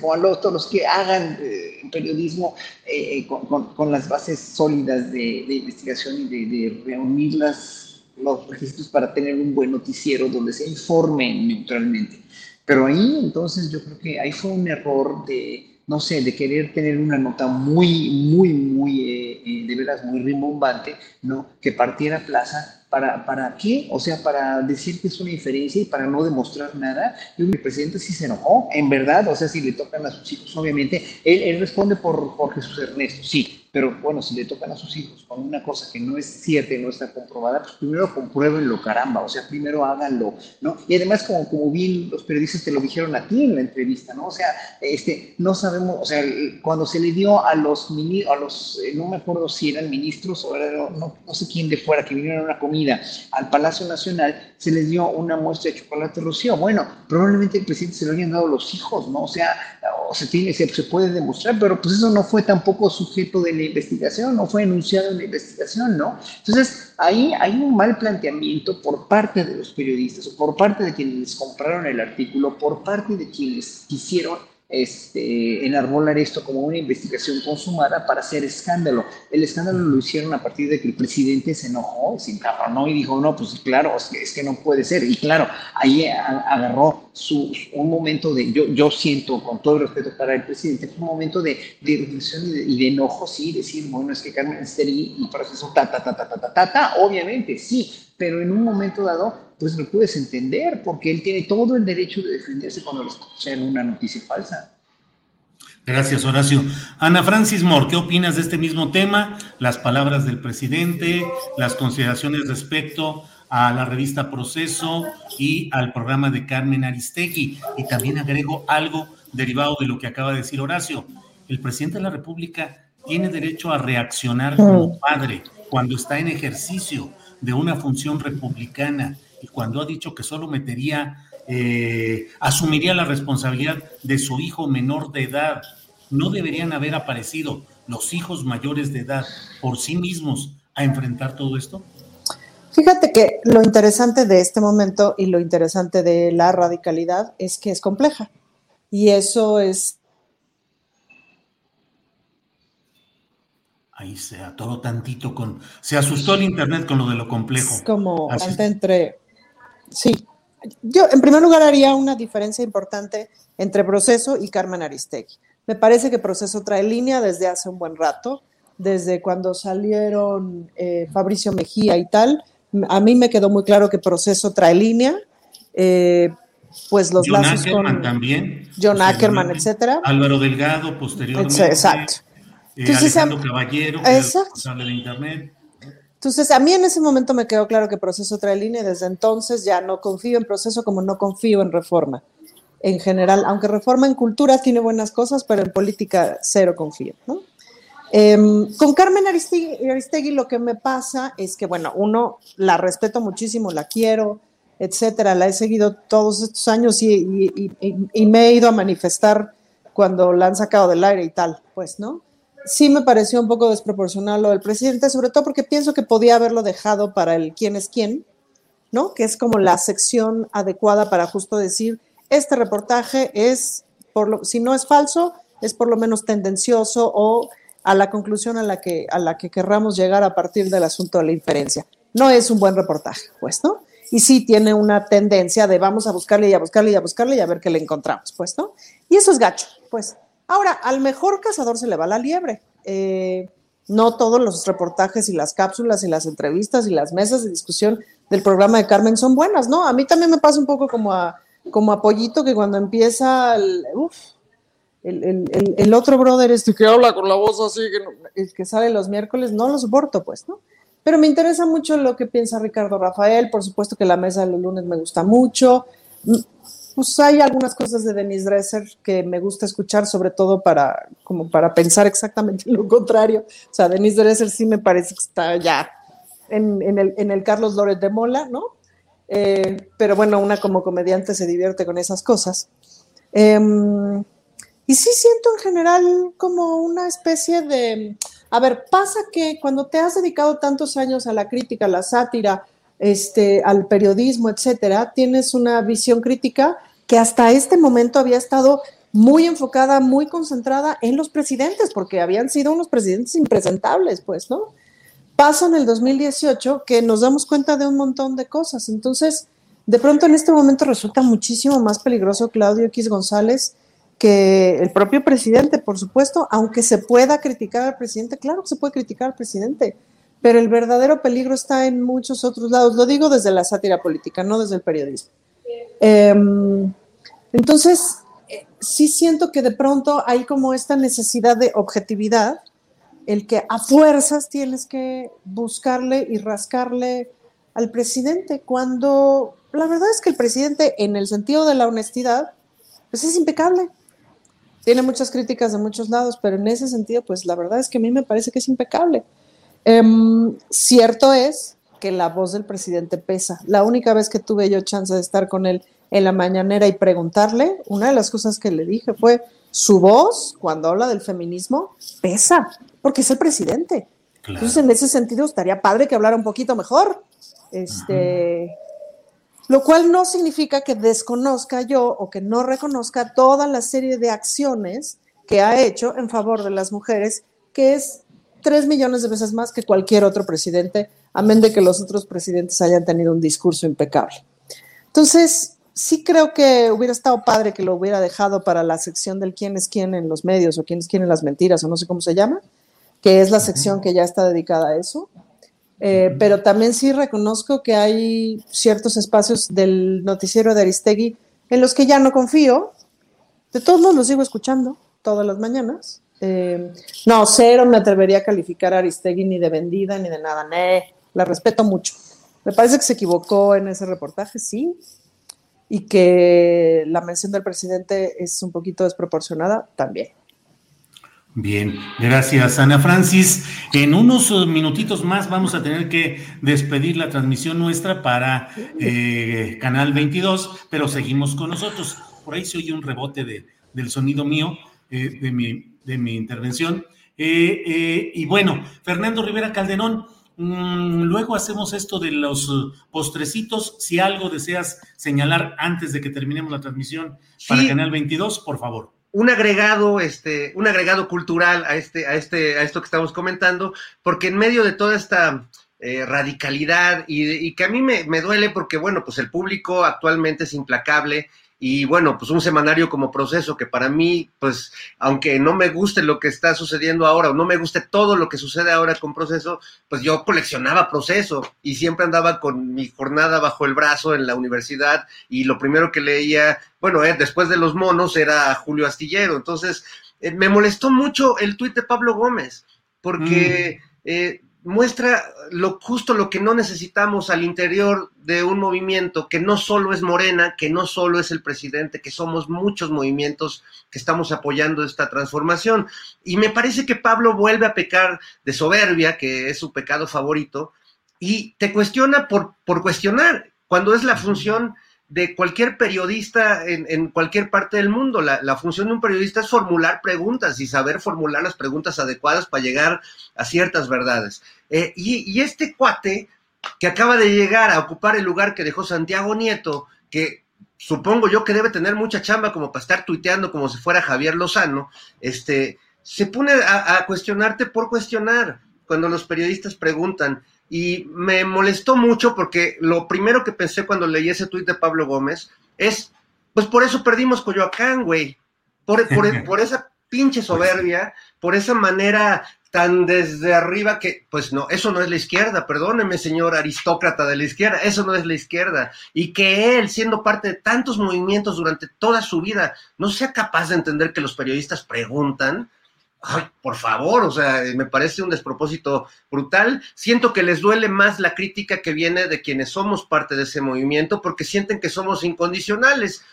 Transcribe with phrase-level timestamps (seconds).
[0.00, 2.54] como a los, todos los que hagan eh, periodismo
[2.86, 8.46] eh, con, con, con, las bases sólidas de, de investigación y de, de reunirlas los
[8.46, 12.22] registros para tener un buen noticiero donde se informe neutralmente.
[12.64, 16.72] Pero ahí entonces yo creo que ahí fue un error de, no sé, de querer
[16.72, 21.46] tener una nota muy, muy, muy, eh, eh, de veras muy rimbombante, ¿no?
[21.60, 22.81] Que partiera plaza.
[22.92, 23.88] ¿Para, ¿Para qué?
[23.90, 27.16] O sea, para decir que es una inferencia y para no demostrar nada.
[27.38, 29.26] Y el presidente sí se enojó, en verdad.
[29.28, 32.78] O sea, si le tocan a sus hijos, obviamente, él, él responde por, por Jesús
[32.78, 36.18] Ernesto, sí, pero bueno, si le tocan a sus hijos con una cosa que no
[36.18, 40.76] es cierta y no está comprobada, pues primero compruébenlo, caramba, o sea, primero háganlo, ¿no?
[40.86, 44.12] Y además, como, como bien los periodistas te lo dijeron a ti en la entrevista,
[44.12, 44.26] ¿no?
[44.26, 44.48] O sea,
[44.82, 46.22] este, no sabemos, o sea,
[46.60, 50.44] cuando se le dio a los, a los eh, no me acuerdo si eran ministros
[50.44, 54.54] o no, no sé quién de fuera, que vinieron a una comida al Palacio Nacional,
[54.58, 56.56] se les dio una muestra de chocolate rocío.
[56.56, 59.22] Bueno, probablemente el presidente se lo habían dado los hijos, ¿no?
[59.22, 59.54] O sea,
[60.08, 64.36] o se, se puede demostrar, pero pues eso no fue tampoco sujeto de la investigación,
[64.36, 66.18] no fue enunciado en la investigación, ¿no?
[66.38, 70.94] Entonces, ahí hay un mal planteamiento por parte de los periodistas o por parte de
[70.94, 77.40] quienes compraron el artículo, por parte de quienes quisieron este, enarbolar esto como una investigación
[77.44, 79.04] consumada para hacer escándalo.
[79.30, 82.94] El escándalo lo hicieron a partir de que el presidente se enojó, se encabronó y
[82.94, 85.04] dijo, no, pues claro, es que, no puede ser.
[85.04, 90.34] Y claro, ahí agarró su, un momento de, yo, yo siento, con todo respeto para
[90.34, 94.12] el presidente, un momento de, de reflexión y de, y de, enojo, sí, decir, bueno,
[94.12, 97.58] es que Carmen Esteri y proceso ta, ta, ta, ta, ta, ta, ta, ta, obviamente,
[97.58, 101.84] sí, pero en un momento dado pues lo puedes entender, porque él tiene todo el
[101.84, 104.74] derecho de defenderse cuando le escuchan una noticia falsa.
[105.86, 106.64] Gracias, Horacio.
[106.98, 109.38] Ana Francis Moore, ¿qué opinas de este mismo tema?
[109.60, 111.24] Las palabras del presidente,
[111.56, 115.04] las consideraciones respecto a la revista Proceso
[115.38, 117.60] y al programa de Carmen Aristegui.
[117.78, 121.06] Y también agrego algo derivado de lo que acaba de decir Horacio.
[121.46, 127.12] El presidente de la República tiene derecho a reaccionar como padre cuando está en ejercicio
[127.40, 133.82] de una función republicana y cuando ha dicho que solo metería eh, asumiría la responsabilidad
[134.02, 135.62] de su hijo menor de edad.
[136.10, 139.24] ¿No deberían haber aparecido los hijos mayores de edad
[139.60, 141.82] por sí mismos a enfrentar todo esto?
[142.72, 147.70] Fíjate que lo interesante de este momento y lo interesante de la radicalidad es que
[147.70, 148.30] es compleja.
[148.90, 149.98] Y eso es...
[153.92, 155.60] Ahí se atoró tantito con...
[155.80, 157.74] Se asustó el Internet con lo de lo complejo.
[157.74, 158.28] Es como
[158.58, 159.21] entre...
[159.94, 160.26] Sí,
[160.82, 165.34] yo, en primer lugar, haría una diferencia importante entre Proceso y Carmen Aristegui.
[165.66, 168.42] Me parece que Proceso trae línea desde hace un buen rato,
[168.78, 172.42] desde cuando salieron eh, Fabricio Mejía y tal.
[172.88, 175.16] A mí me quedó muy claro que Proceso trae línea.
[175.74, 176.32] Eh,
[176.88, 178.68] pues los John Ackerman también.
[178.80, 180.00] John Ackerman, etcétera.
[180.04, 181.66] Álvaro Delgado, posteriormente.
[181.66, 182.14] Exacto.
[182.76, 185.52] Eh, Alejandro Caballero, que es responsable de Internet.
[186.22, 189.06] Entonces, a mí en ese momento me quedó claro que proceso trae línea y desde
[189.06, 192.22] entonces ya no confío en proceso como no confío en reforma.
[192.78, 197.14] En general, aunque reforma en cultura tiene buenas cosas, pero en política cero confío.
[198.12, 203.72] Em, con Carmen Aristegui, lo que me pasa es que, bueno, uno, la respeto muchísimo,
[203.72, 204.38] la quiero,
[204.78, 207.50] etcétera, la he seguido todos estos años y,
[208.12, 209.54] y me he ido a manifestar
[209.92, 212.20] cuando la han sacado del aire y tal, pues, ¿no?
[212.64, 216.36] Sí me pareció un poco desproporcional lo del presidente, sobre todo porque pienso que podía
[216.36, 218.24] haberlo dejado para el quién es quién,
[218.90, 219.14] ¿no?
[219.14, 224.60] Que es como la sección adecuada para justo decir, este reportaje es, por lo, si
[224.60, 227.50] no es falso, es por lo menos tendencioso o
[227.82, 231.18] a la conclusión a la que, a la que querramos llegar a partir del asunto
[231.18, 231.86] de la inferencia.
[232.14, 233.82] No es un buen reportaje, pues, ¿no?
[234.10, 237.36] Y sí tiene una tendencia de vamos a buscarle y a buscarle y a buscarle
[237.36, 238.74] y a ver qué le encontramos, pues, ¿no?
[239.08, 240.16] Y eso es gacho, pues.
[240.52, 242.60] Ahora, al mejor cazador se le va la liebre.
[242.84, 243.48] Eh,
[243.88, 248.00] no todos los reportajes y las cápsulas y las entrevistas y las mesas de discusión
[248.28, 249.88] del programa de Carmen son buenas, ¿no?
[249.88, 251.36] A mí también me pasa un poco como a,
[251.70, 253.86] como a Pollito que cuando empieza el,
[255.02, 257.80] el, otro brother este que habla con la voz así,
[258.34, 260.60] que, que sale los miércoles, no lo soporto, pues, ¿no?
[261.02, 264.52] Pero me interesa mucho lo que piensa Ricardo Rafael, por supuesto que la mesa de
[264.52, 265.86] los lunes me gusta mucho
[266.94, 271.50] pues hay algunas cosas de Denise Dresser que me gusta escuchar, sobre todo para, como
[271.50, 273.46] para pensar exactamente lo contrario.
[273.70, 275.90] O sea, Denise Dresser sí me parece que está ya
[276.48, 278.76] en, el, en el, Carlos Loret de Mola, ¿no?
[279.28, 282.68] Eh, pero bueno, una como comediante se divierte con esas cosas.
[283.32, 284.22] Em,
[284.86, 288.16] y sí siento en general como una especie de...
[288.50, 292.02] A ver, pasa que cuando te has dedicado tantos años a la crítica, a la
[292.02, 292.66] sátira,
[293.02, 298.80] este, al periodismo, etcétera, tienes una visión crítica que hasta este momento había estado
[299.10, 304.72] muy enfocada, muy concentrada en los presidentes, porque habían sido unos presidentes impresentables, pues, ¿no?
[305.34, 308.88] Pasa en el 2018 que nos damos cuenta de un montón de cosas.
[308.88, 309.48] Entonces,
[309.84, 313.74] de pronto en este momento resulta muchísimo más peligroso Claudio X González
[314.16, 318.76] que el propio presidente, por supuesto, aunque se pueda criticar al presidente, claro que se
[318.76, 319.96] puede criticar al presidente,
[320.42, 322.96] pero el verdadero peligro está en muchos otros lados.
[322.96, 325.30] Lo digo desde la sátira política, no desde el periodismo.
[326.00, 326.92] Em,
[327.52, 332.60] entonces, eh, sí siento que de pronto hay como esta necesidad de objetividad,
[333.26, 337.30] el que a fuerzas tienes que buscarle y rascarle
[337.74, 342.52] al presidente, cuando la verdad es que el presidente, en el sentido de la honestidad,
[343.10, 343.88] pues es impecable.
[344.84, 347.98] Tiene muchas críticas de muchos lados, pero en ese sentido, pues la verdad es que
[347.98, 349.22] a mí me parece que es impecable.
[349.84, 353.60] Em, cierto es que la voz del presidente pesa.
[353.66, 356.92] La única vez que tuve yo chance de estar con él en la mañanera y
[356.92, 361.96] preguntarle, una de las cosas que le dije fue, su voz, cuando habla del feminismo,
[362.20, 362.68] pesa,
[363.00, 364.06] porque es el presidente.
[364.46, 367.24] Entonces, en ese sentido, estaría padre que hablara un poquito mejor.
[367.70, 368.76] Este,
[369.68, 374.28] lo cual no significa que desconozca yo o que no reconozca toda la serie de
[374.28, 378.24] acciones que ha hecho en favor de las mujeres, que es
[378.62, 382.80] tres millones de veces más que cualquier otro presidente, amén de que los otros presidentes
[382.80, 384.44] hayan tenido un discurso impecable.
[385.08, 389.54] Entonces, sí creo que hubiera estado padre que lo hubiera dejado para la sección del
[389.54, 391.96] quién es quién en los medios o quién es quién en las mentiras o no
[391.96, 392.60] sé cómo se llama,
[393.20, 395.28] que es la sección que ya está dedicada a eso.
[396.00, 401.36] Eh, pero también sí reconozco que hay ciertos espacios del noticiero de Aristegui
[401.70, 402.92] en los que ya no confío.
[403.72, 406.20] De todos modos lo sigo escuchando todas las mañanas.
[406.44, 406.92] Eh,
[407.26, 410.66] no, cero me atrevería a calificar a Aristegui ni de vendida ni de nada.
[410.68, 412.14] Nee, la respeto mucho.
[412.64, 414.92] Me parece que se equivocó en ese reportaje, sí,
[415.88, 420.30] y que la mención del presidente es un poquito desproporcionada también.
[421.54, 423.66] Bien, gracias Ana Francis.
[423.92, 430.12] En unos minutitos más vamos a tener que despedir la transmisión nuestra para eh, Canal
[430.12, 432.16] 22, pero seguimos con nosotros.
[432.44, 434.78] Por ahí se oye un rebote de, del sonido mío,
[435.10, 437.06] eh, de, mi, de mi intervención.
[437.36, 440.26] Eh, y bueno, Fernando Rivera Calderón,
[440.56, 442.70] mm, luego hacemos esto de los
[443.10, 443.96] postrecitos.
[443.98, 447.38] Si algo deseas señalar antes de que terminemos la transmisión
[447.68, 452.78] para Canal 22, por favor un agregado, este, un agregado cultural a este, a este,
[452.78, 457.74] a esto que estamos comentando, porque en medio de toda esta eh, radicalidad y, y,
[457.74, 461.48] que a mí me, me, duele porque, bueno, pues el público actualmente es implacable
[461.84, 466.22] y bueno, pues un semanario como proceso que para mí, pues aunque no me guste
[466.22, 469.34] lo que está sucediendo ahora o no me guste todo lo que sucede ahora con
[469.34, 474.46] proceso, pues yo coleccionaba proceso y siempre andaba con mi jornada bajo el brazo en
[474.46, 479.04] la universidad y lo primero que leía, bueno, eh, después de los monos era Julio
[479.04, 479.56] Astillero.
[479.56, 480.04] Entonces,
[480.40, 482.86] eh, me molestó mucho el tuit de Pablo Gómez
[483.20, 483.98] porque...
[483.98, 484.12] Mm.
[484.24, 489.76] Eh, muestra lo justo lo que no necesitamos al interior de un movimiento que no
[489.76, 494.50] solo es Morena, que no solo es el presidente, que somos muchos movimientos que estamos
[494.50, 496.08] apoyando esta transformación.
[496.44, 500.92] Y me parece que Pablo vuelve a pecar de soberbia, que es su pecado favorito,
[501.38, 504.94] y te cuestiona por, por cuestionar, cuando es la función
[505.32, 508.42] de cualquier periodista en, cualquier parte del mundo.
[508.42, 512.82] La, función de un periodista es formular preguntas y saber formular las preguntas adecuadas para
[512.82, 513.22] llegar
[513.54, 514.62] a ciertas verdades.
[514.90, 516.50] Eh, y, este cuate
[517.00, 520.64] que acaba de llegar a ocupar el lugar que dejó Santiago Nieto, que
[520.98, 524.54] supongo yo que debe tener mucha chamba como para estar tuiteando como si fuera Javier
[524.54, 525.08] Lozano,
[525.40, 530.62] este, se pone a cuestionarte por cuestionar cuando los periodistas preguntan
[530.94, 535.24] y me molestó mucho porque lo primero que pensé cuando leí ese tuit de Pablo
[535.26, 536.34] Gómez es,
[536.74, 538.58] pues por eso perdimos Coyoacán, güey,
[539.06, 539.26] por,
[539.64, 545.22] por, esa pinche soberbia, por esa manera tan desde arriba que, pues no, eso no
[545.22, 549.12] es la izquierda, perdóneme, señor aristócrata de la izquierda, eso no es la izquierda.
[549.32, 553.88] Y que él, siendo parte de tantos movimientos durante toda su vida, no sea capaz
[553.88, 555.90] de entender que los periodistas preguntan,
[556.42, 560.02] ay, por favor, o sea, me parece un despropósito brutal.
[560.14, 563.80] Siento que les duele más la crítica que viene de quienes somos parte de ese
[563.80, 566.44] movimiento porque sienten que somos incondicionales.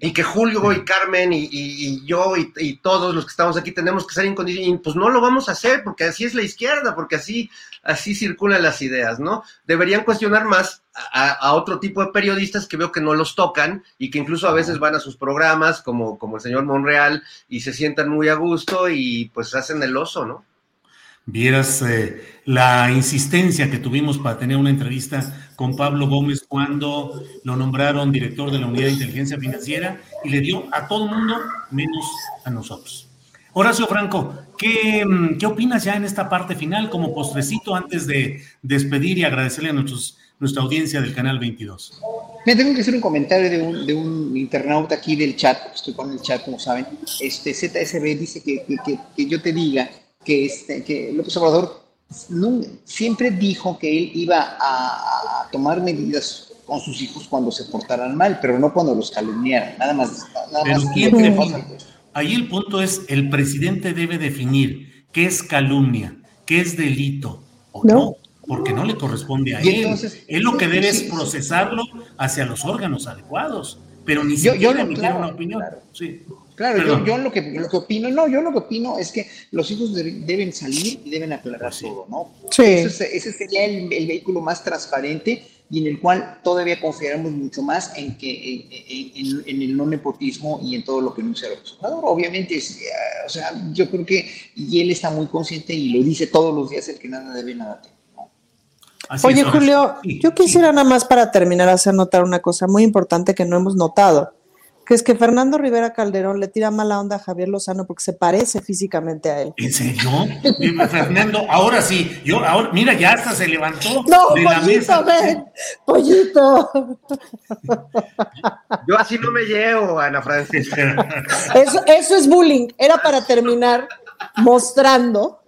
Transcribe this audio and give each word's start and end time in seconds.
Y 0.00 0.12
que 0.12 0.22
Julio 0.22 0.72
y 0.72 0.84
Carmen 0.84 1.32
y, 1.32 2.04
yo 2.04 2.34
y, 2.36 2.76
todos 2.76 3.14
los 3.14 3.24
que 3.24 3.30
estamos 3.30 3.56
aquí 3.56 3.72
tenemos 3.72 4.06
que 4.06 4.14
ser 4.14 4.26
incondicionales. 4.26 4.80
Pues 4.82 4.96
no 4.96 5.08
lo 5.08 5.20
vamos 5.20 5.48
a 5.48 5.52
hacer 5.52 5.82
porque 5.82 6.04
así 6.04 6.24
es 6.24 6.34
la 6.34 6.42
izquierda, 6.42 6.94
porque 6.94 7.16
así, 7.16 7.50
así 7.82 8.14
circulan 8.14 8.62
las 8.62 8.82
ideas, 8.82 9.20
¿no? 9.20 9.42
Deberían 9.66 10.04
cuestionar 10.04 10.44
más 10.44 10.82
a, 10.94 11.54
otro 11.54 11.80
tipo 11.80 12.04
de 12.04 12.12
periodistas 12.12 12.66
que 12.66 12.76
veo 12.76 12.92
que 12.92 13.00
no 13.00 13.14
los 13.14 13.34
tocan 13.34 13.84
y 13.98 14.10
que 14.10 14.18
incluso 14.18 14.48
a 14.48 14.52
veces 14.52 14.78
van 14.78 14.94
a 14.94 15.00
sus 15.00 15.16
programas, 15.16 15.82
como, 15.82 16.18
como 16.18 16.36
el 16.36 16.42
señor 16.42 16.64
Monreal, 16.64 17.22
y 17.48 17.60
se 17.60 17.72
sientan 17.72 18.08
muy 18.08 18.28
a 18.28 18.34
gusto 18.34 18.88
y 18.88 19.30
pues 19.32 19.54
hacen 19.54 19.82
el 19.82 19.96
oso, 19.96 20.26
¿no? 20.26 20.44
Vieras 21.26 21.82
eh, 21.82 22.22
la 22.44 22.90
insistencia 22.92 23.70
que 23.70 23.78
tuvimos 23.78 24.18
para 24.18 24.38
tener 24.38 24.56
una 24.56 24.70
entrevista 24.70 25.50
con 25.56 25.76
Pablo 25.76 26.08
Gómez 26.08 26.44
cuando 26.46 27.22
lo 27.44 27.56
nombraron 27.56 28.12
director 28.12 28.50
de 28.50 28.58
la 28.58 28.66
Unidad 28.66 28.86
de 28.86 28.92
Inteligencia 28.92 29.38
Financiera 29.38 30.00
y 30.24 30.28
le 30.28 30.40
dio 30.40 30.64
a 30.72 30.86
todo 30.86 31.06
el 31.06 31.10
mundo 31.16 31.36
menos 31.70 32.04
a 32.44 32.50
nosotros. 32.50 33.08
Horacio 33.54 33.86
Franco, 33.86 34.34
¿qué, 34.58 35.04
mm, 35.06 35.38
¿qué, 35.38 35.46
opinas 35.46 35.84
ya 35.84 35.94
en 35.94 36.04
esta 36.04 36.28
parte 36.28 36.56
final 36.56 36.90
como 36.90 37.14
postrecito 37.14 37.74
antes 37.74 38.06
de 38.06 38.42
despedir 38.62 39.18
y 39.18 39.24
agradecerle 39.24 39.70
a 39.70 39.74
nuestros 39.74 40.18
nuestra 40.38 40.62
audiencia 40.62 41.00
del 41.00 41.14
canal 41.14 41.38
22. 41.38 42.00
Me 42.46 42.56
tengo 42.56 42.74
que 42.74 42.80
hacer 42.80 42.94
un 42.94 43.00
comentario 43.00 43.48
de 43.48 43.62
un, 43.62 43.86
de 43.86 43.94
un 43.94 44.36
internauta 44.36 44.96
aquí 44.96 45.16
del 45.16 45.36
chat, 45.36 45.56
estoy 45.74 45.94
con 45.94 46.12
el 46.12 46.20
chat, 46.20 46.44
como 46.44 46.58
saben. 46.58 46.86
Este 47.20 47.54
ZSB 47.54 48.18
dice 48.18 48.42
que, 48.42 48.64
que, 48.84 48.98
que, 49.16 49.26
yo 49.26 49.40
te 49.40 49.52
diga 49.52 49.88
que, 50.24 50.46
este, 50.46 50.82
que 50.84 51.12
López 51.12 51.36
Obrador 51.36 51.84
no, 52.28 52.60
siempre 52.84 53.30
dijo 53.30 53.78
que 53.78 53.88
él 53.88 54.10
iba 54.14 54.56
a, 54.60 55.48
tomar 55.52 55.80
medidas 55.80 56.52
con 56.66 56.80
sus 56.80 57.00
hijos 57.00 57.28
cuando 57.28 57.52
se 57.52 57.64
portaran 57.64 58.16
mal, 58.16 58.38
pero 58.40 58.58
no 58.58 58.72
cuando 58.72 58.94
los 58.94 59.10
calumniaran, 59.10 59.78
nada 59.78 59.92
más. 59.92 60.26
Nada 60.50 60.64
pero 60.64 61.36
más 61.36 61.52
Ahí 62.12 62.34
el 62.34 62.48
punto 62.48 62.80
es, 62.80 63.02
el 63.08 63.28
presidente 63.28 63.92
debe 63.92 64.18
definir 64.18 65.06
qué 65.12 65.26
es 65.26 65.42
calumnia, 65.42 66.16
qué 66.46 66.60
es 66.60 66.76
delito 66.76 67.40
o 67.72 67.84
no 67.84 68.16
porque 68.46 68.72
no 68.72 68.84
le 68.84 68.96
corresponde 68.96 69.56
a 69.56 69.60
él. 69.60 69.96
él 70.28 70.42
lo 70.42 70.56
que 70.56 70.68
debe 70.68 70.88
es 70.88 71.04
procesarlo 71.04 71.82
hacia 72.18 72.44
los 72.44 72.64
órganos 72.64 73.06
adecuados, 73.06 73.78
pero 74.04 74.24
ni 74.24 74.36
siquiera 74.36 74.58
yo, 74.58 74.70
emitir 74.78 75.12
una 75.12 75.28
opinión. 75.28 75.60
Claro, 75.60 75.78
sí. 75.92 76.22
Claro 76.54 77.04
yo, 77.04 77.18
lo, 77.18 77.32
que, 77.32 77.42
lo 77.42 77.68
que 77.68 77.76
opino, 77.76 78.08
no, 78.10 78.28
yo 78.28 78.40
lo 78.40 78.52
que 78.52 78.58
opino 78.58 78.98
es 78.98 79.12
que 79.12 79.28
los 79.50 79.70
hijos 79.70 79.94
deben 79.94 80.52
salir 80.52 81.00
y 81.04 81.10
deben 81.10 81.32
aclarar 81.32 81.72
todo, 81.74 82.06
¿no? 82.08 82.30
Sí. 82.50 82.62
ese 82.62 83.32
sería 83.32 83.64
el, 83.64 83.88
vehículo 83.88 84.40
más 84.40 84.62
transparente 84.62 85.44
y 85.70 85.80
en 85.80 85.86
el 85.86 86.00
cual 86.00 86.40
todavía 86.42 86.80
confiaremos 86.80 87.32
mucho 87.32 87.62
más 87.62 87.96
en 87.96 88.16
que 88.16 88.66
en, 89.46 89.62
el 89.62 89.76
no 89.76 89.86
nepotismo 89.86 90.60
y 90.62 90.74
en 90.74 90.84
todo 90.84 91.00
lo 91.00 91.14
que 91.14 91.22
anuncia 91.22 91.48
el 91.48 91.54
observador. 91.54 92.04
Obviamente, 92.04 92.60
o 93.26 93.28
sea, 93.28 93.52
yo 93.72 93.90
creo 93.90 94.04
que 94.04 94.30
y 94.54 94.80
él 94.80 94.90
está 94.90 95.10
muy 95.10 95.26
consciente 95.26 95.72
y 95.72 95.88
lo 95.90 96.04
dice 96.04 96.26
todos 96.26 96.54
los 96.54 96.70
días 96.70 96.88
el 96.88 96.98
que 96.98 97.08
nada 97.08 97.34
debe 97.34 97.54
nada 97.54 97.80
temer. 97.80 97.94
Oye, 99.22 99.44
Julio, 99.44 99.96
yo 100.02 100.34
quisiera 100.34 100.72
nada 100.72 100.88
más 100.88 101.04
para 101.04 101.30
terminar 101.30 101.68
hacer 101.68 101.94
notar 101.94 102.22
una 102.22 102.40
cosa 102.40 102.66
muy 102.66 102.82
importante 102.82 103.34
que 103.34 103.44
no 103.44 103.56
hemos 103.56 103.76
notado, 103.76 104.32
que 104.84 104.94
es 104.94 105.02
que 105.02 105.14
Fernando 105.14 105.58
Rivera 105.58 105.92
Calderón 105.92 106.40
le 106.40 106.48
tira 106.48 106.70
mala 106.70 107.00
onda 107.00 107.16
a 107.16 107.18
Javier 107.18 107.48
Lozano 107.48 107.86
porque 107.86 108.02
se 108.02 108.12
parece 108.12 108.60
físicamente 108.60 109.30
a 109.30 109.42
él. 109.42 109.54
¿En 109.56 109.72
serio? 109.72 110.10
Fernando, 110.88 111.46
ahora 111.48 111.80
sí, 111.80 112.20
yo 112.24 112.44
ahora, 112.44 112.70
mira, 112.72 112.92
ya 112.94 113.12
hasta 113.12 113.32
se 113.32 113.48
levantó. 113.48 113.88
No, 114.06 114.28
pollito, 114.28 115.04
ven, 115.04 115.44
pollito. 115.84 116.70
Yo 118.86 118.98
así 118.98 119.18
no 119.18 119.30
me 119.30 119.42
llevo, 119.42 119.98
Ana 119.98 120.20
Francisca. 120.22 120.74
Eso, 121.54 121.80
eso 121.86 122.16
es 122.16 122.28
bullying. 122.28 122.68
Era 122.78 122.98
para 122.98 123.24
terminar 123.24 123.88
mostrando 124.36 125.40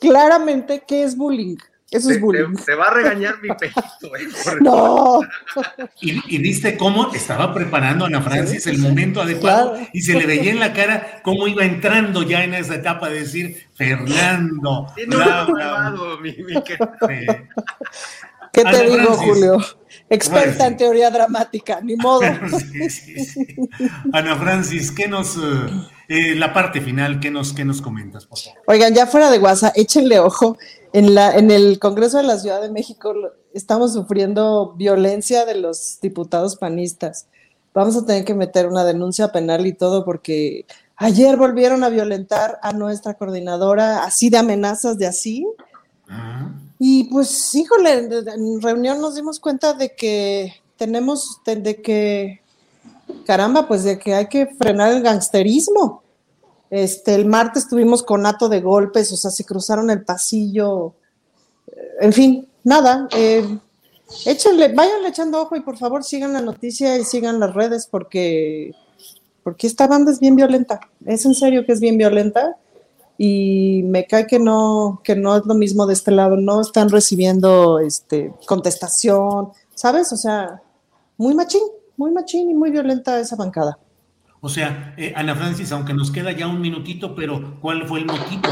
claramente 0.00 0.82
qué 0.86 1.04
es 1.04 1.16
bullying. 1.16 1.56
Eso 1.94 2.10
es 2.10 2.20
bullying. 2.20 2.56
Te, 2.66 2.74
va 2.74 2.86
a 2.86 2.90
regañar 2.90 3.40
mi 3.40 3.48
pejito. 3.50 4.16
Eh, 4.16 4.26
no. 4.60 5.20
Y, 6.00 6.38
viste 6.38 6.76
cómo 6.76 7.14
estaba 7.14 7.54
preparando 7.54 8.04
Ana 8.04 8.20
Francis 8.20 8.66
el 8.66 8.78
momento 8.78 9.22
adecuado 9.22 9.78
y 9.92 10.02
se 10.02 10.14
le 10.14 10.26
veía 10.26 10.50
en 10.50 10.58
la 10.58 10.72
cara 10.72 11.20
cómo 11.22 11.46
iba 11.46 11.64
entrando 11.64 12.24
ya 12.24 12.42
en 12.42 12.54
esa 12.54 12.74
etapa 12.74 13.08
de 13.08 13.20
decir, 13.20 13.68
Fernando. 13.74 14.92
¿Qué 18.52 18.64
te 18.64 18.90
digo, 18.90 19.14
Julio? 19.14 19.58
Experta 20.10 20.66
en 20.66 20.76
teoría 20.76 21.10
dramática, 21.10 21.80
ni 21.80 21.96
modo. 21.96 22.22
Ana 24.12 24.36
Francis, 24.36 24.92
¿qué 24.92 25.08
nos, 25.08 25.36
eh, 25.36 25.40
eh, 26.08 26.34
la 26.34 26.52
parte 26.52 26.80
final, 26.80 27.20
qué 27.20 27.30
nos, 27.30 27.52
qué 27.52 27.64
nos 27.64 27.80
comentas, 27.80 28.26
por 28.26 28.38
favor? 28.38 28.60
Oigan, 28.66 28.94
ya 28.94 29.06
fuera 29.06 29.30
de 29.30 29.38
WhatsApp, 29.38 29.72
échenle 29.76 30.18
ojo. 30.18 30.58
En, 30.94 31.12
la, 31.12 31.36
en 31.36 31.50
el 31.50 31.80
Congreso 31.80 32.18
de 32.18 32.22
la 32.22 32.38
Ciudad 32.38 32.62
de 32.62 32.70
México 32.70 33.12
estamos 33.52 33.94
sufriendo 33.94 34.74
violencia 34.76 35.44
de 35.44 35.56
los 35.56 35.98
diputados 36.00 36.54
panistas. 36.54 37.26
Vamos 37.74 37.96
a 37.96 38.06
tener 38.06 38.24
que 38.24 38.32
meter 38.32 38.68
una 38.68 38.84
denuncia 38.84 39.32
penal 39.32 39.66
y 39.66 39.72
todo 39.72 40.04
porque 40.04 40.66
ayer 40.94 41.36
volvieron 41.36 41.82
a 41.82 41.88
violentar 41.88 42.60
a 42.62 42.72
nuestra 42.72 43.14
coordinadora 43.14 44.04
así 44.04 44.30
de 44.30 44.38
amenazas 44.38 44.96
de 44.96 45.08
así. 45.08 45.44
Y 46.78 47.10
pues, 47.10 47.52
híjole, 47.56 48.08
en 48.32 48.62
reunión 48.62 49.00
nos 49.00 49.16
dimos 49.16 49.40
cuenta 49.40 49.72
de 49.72 49.96
que 49.96 50.52
tenemos, 50.76 51.40
de, 51.44 51.82
que, 51.82 52.40
caramba, 53.26 53.66
pues 53.66 53.82
de 53.82 53.98
que 53.98 54.14
hay 54.14 54.28
que 54.28 54.46
frenar 54.46 54.92
el 54.92 55.02
gangsterismo. 55.02 56.03
Este, 56.70 57.14
el 57.14 57.26
martes 57.26 57.68
tuvimos 57.68 58.02
conato 58.02 58.48
de 58.48 58.60
golpes, 58.60 59.12
o 59.12 59.16
sea, 59.16 59.30
se 59.30 59.44
cruzaron 59.44 59.90
el 59.90 60.04
pasillo. 60.04 60.94
En 62.00 62.12
fin, 62.12 62.48
nada. 62.64 63.08
Eh, 63.16 63.58
échenle, 64.26 64.72
váyanle 64.72 65.08
echando 65.08 65.42
ojo 65.42 65.56
y 65.56 65.60
por 65.60 65.76
favor 65.76 66.04
sigan 66.04 66.32
la 66.32 66.40
noticia 66.40 66.96
y 66.98 67.04
sigan 67.04 67.40
las 67.40 67.54
redes 67.54 67.86
porque, 67.90 68.72
porque 69.42 69.66
esta 69.66 69.86
banda 69.86 70.10
es 70.10 70.20
bien 70.20 70.36
violenta. 70.36 70.80
Es 71.06 71.24
en 71.24 71.34
serio 71.34 71.64
que 71.64 71.72
es 71.72 71.80
bien 71.80 71.98
violenta 71.98 72.56
y 73.16 73.82
me 73.84 74.06
cae 74.06 74.26
que 74.26 74.38
no, 74.38 75.00
que 75.04 75.14
no 75.14 75.36
es 75.36 75.46
lo 75.46 75.54
mismo 75.54 75.86
de 75.86 75.94
este 75.94 76.10
lado, 76.10 76.36
no 76.36 76.60
están 76.60 76.90
recibiendo 76.90 77.78
este, 77.78 78.34
contestación, 78.46 79.50
¿sabes? 79.74 80.12
O 80.12 80.16
sea, 80.16 80.60
muy 81.16 81.34
machín, 81.34 81.62
muy 81.96 82.10
machín 82.10 82.50
y 82.50 82.54
muy 82.54 82.70
violenta 82.70 83.20
esa 83.20 83.36
bancada. 83.36 83.78
O 84.44 84.50
sea, 84.50 84.92
eh, 84.98 85.10
Ana 85.16 85.34
Francis, 85.34 85.72
aunque 85.72 85.94
nos 85.94 86.10
queda 86.10 86.30
ya 86.30 86.46
un 86.46 86.60
minutito, 86.60 87.14
pero 87.14 87.56
¿cuál 87.62 87.88
fue 87.88 88.00
el 88.00 88.04
motivo? 88.04 88.42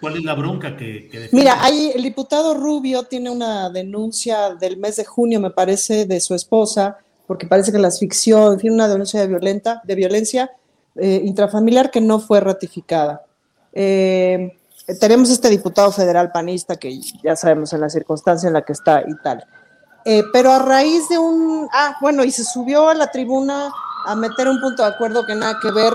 ¿Cuál 0.00 0.16
es 0.16 0.24
la 0.24 0.32
bronca 0.32 0.78
que, 0.78 1.10
que 1.10 1.28
Mira, 1.30 1.62
ahí 1.62 1.92
el 1.94 2.02
diputado 2.02 2.54
Rubio 2.54 3.02
tiene 3.02 3.28
una 3.28 3.68
denuncia 3.68 4.54
del 4.54 4.78
mes 4.78 4.96
de 4.96 5.04
junio, 5.04 5.40
me 5.40 5.50
parece, 5.50 6.06
de 6.06 6.20
su 6.20 6.34
esposa, 6.34 6.96
porque 7.26 7.46
parece 7.46 7.70
que 7.70 7.78
la 7.78 7.88
asfixió, 7.88 8.50
en 8.50 8.60
fin, 8.60 8.72
una 8.72 8.88
denuncia 8.88 9.20
de, 9.20 9.26
violenta, 9.26 9.82
de 9.84 9.94
violencia 9.94 10.50
eh, 10.96 11.20
intrafamiliar 11.22 11.90
que 11.90 12.00
no 12.00 12.18
fue 12.18 12.40
ratificada. 12.40 13.26
Eh, 13.74 14.56
tenemos 15.00 15.28
este 15.28 15.50
diputado 15.50 15.92
federal 15.92 16.32
panista 16.32 16.76
que 16.76 16.98
ya 17.22 17.36
sabemos 17.36 17.74
en 17.74 17.82
la 17.82 17.90
circunstancia 17.90 18.46
en 18.46 18.54
la 18.54 18.62
que 18.62 18.72
está 18.72 19.02
y 19.06 19.14
tal. 19.22 19.44
Pero 20.32 20.50
a 20.50 20.60
raíz 20.60 21.10
de 21.10 21.18
un, 21.18 21.68
ah, 21.72 21.98
bueno, 22.00 22.24
y 22.24 22.30
se 22.30 22.42
subió 22.42 22.88
a 22.88 22.94
la 22.94 23.10
tribuna 23.10 23.70
a 24.06 24.14
meter 24.14 24.48
un 24.48 24.60
punto 24.60 24.82
de 24.82 24.88
acuerdo 24.88 25.24
que 25.26 25.34
nada 25.34 25.58
que 25.60 25.70
ver 25.70 25.92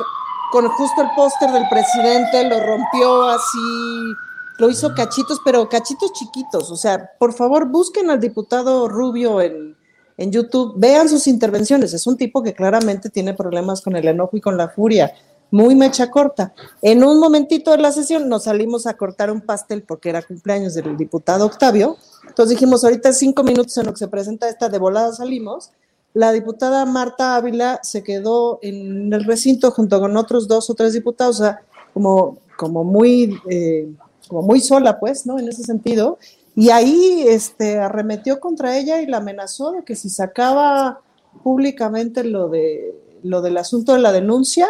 con 0.51 0.67
justo 0.69 1.01
el 1.01 1.09
póster 1.15 1.51
del 1.51 1.67
presidente, 1.69 2.47
lo 2.49 2.59
rompió 2.59 3.23
así, 3.29 4.13
lo 4.57 4.69
hizo 4.69 4.93
cachitos, 4.95 5.39
pero 5.43 5.67
cachitos 5.67 6.13
chiquitos. 6.13 6.71
O 6.71 6.75
sea, 6.75 7.11
por 7.19 7.33
favor, 7.33 7.67
busquen 7.67 8.09
al 8.09 8.19
diputado 8.19 8.87
Rubio 8.87 9.41
en, 9.41 9.75
en 10.17 10.31
YouTube, 10.31 10.73
vean 10.77 11.09
sus 11.09 11.27
intervenciones. 11.27 11.93
Es 11.93 12.07
un 12.07 12.17
tipo 12.17 12.41
que 12.41 12.53
claramente 12.53 13.09
tiene 13.09 13.33
problemas 13.33 13.81
con 13.81 13.95
el 13.95 14.07
enojo 14.07 14.37
y 14.37 14.41
con 14.41 14.57
la 14.57 14.69
furia 14.69 15.13
muy 15.51 15.75
mecha 15.75 16.09
corta. 16.11 16.53
En 16.81 17.03
un 17.03 17.19
momentito 17.19 17.71
de 17.71 17.77
la 17.77 17.91
sesión 17.91 18.27
nos 18.27 18.43
salimos 18.45 18.85
a 18.87 18.95
cortar 18.95 19.31
un 19.31 19.41
pastel 19.41 19.83
porque 19.83 20.09
era 20.09 20.21
cumpleaños 20.21 20.73
del 20.73 20.97
diputado 20.97 21.45
Octavio. 21.45 21.97
Entonces 22.27 22.57
dijimos, 22.57 22.83
ahorita 22.83 23.13
cinco 23.13 23.43
minutos 23.43 23.77
en 23.77 23.85
lo 23.85 23.93
que 23.93 23.99
se 23.99 24.07
presenta 24.07 24.49
esta 24.49 24.69
de 24.69 24.77
volada 24.77 25.13
salimos. 25.13 25.71
La 26.17 26.31
diputada 26.31 26.83
Marta 26.87 27.35
Ávila 27.35 27.79
se 27.83 28.01
quedó 28.01 28.57
en 28.63 29.13
el 29.13 29.23
recinto 29.23 29.69
junto 29.69 29.99
con 29.99 30.17
otros 30.17 30.47
dos 30.47 30.67
o 30.67 30.73
tres 30.73 30.93
diputados, 30.93 31.41
o 31.41 31.43
sea, 31.43 31.61
como, 31.93 32.39
como, 32.57 32.83
muy, 32.83 33.39
eh, 33.47 33.87
como 34.27 34.41
muy 34.41 34.59
sola, 34.59 34.99
pues, 34.99 35.27
¿no? 35.27 35.37
En 35.37 35.47
ese 35.47 35.61
sentido. 35.61 36.17
Y 36.55 36.71
ahí 36.71 37.23
este, 37.27 37.77
arremetió 37.77 38.39
contra 38.39 38.79
ella 38.79 38.99
y 38.99 39.05
la 39.05 39.17
amenazó 39.17 39.73
de 39.73 39.83
que 39.83 39.95
si 39.95 40.09
sacaba 40.09 41.01
públicamente 41.43 42.23
lo, 42.23 42.49
de, 42.49 42.95
lo 43.21 43.43
del 43.43 43.55
asunto 43.55 43.93
de 43.93 43.99
la 43.99 44.11
denuncia, 44.11 44.67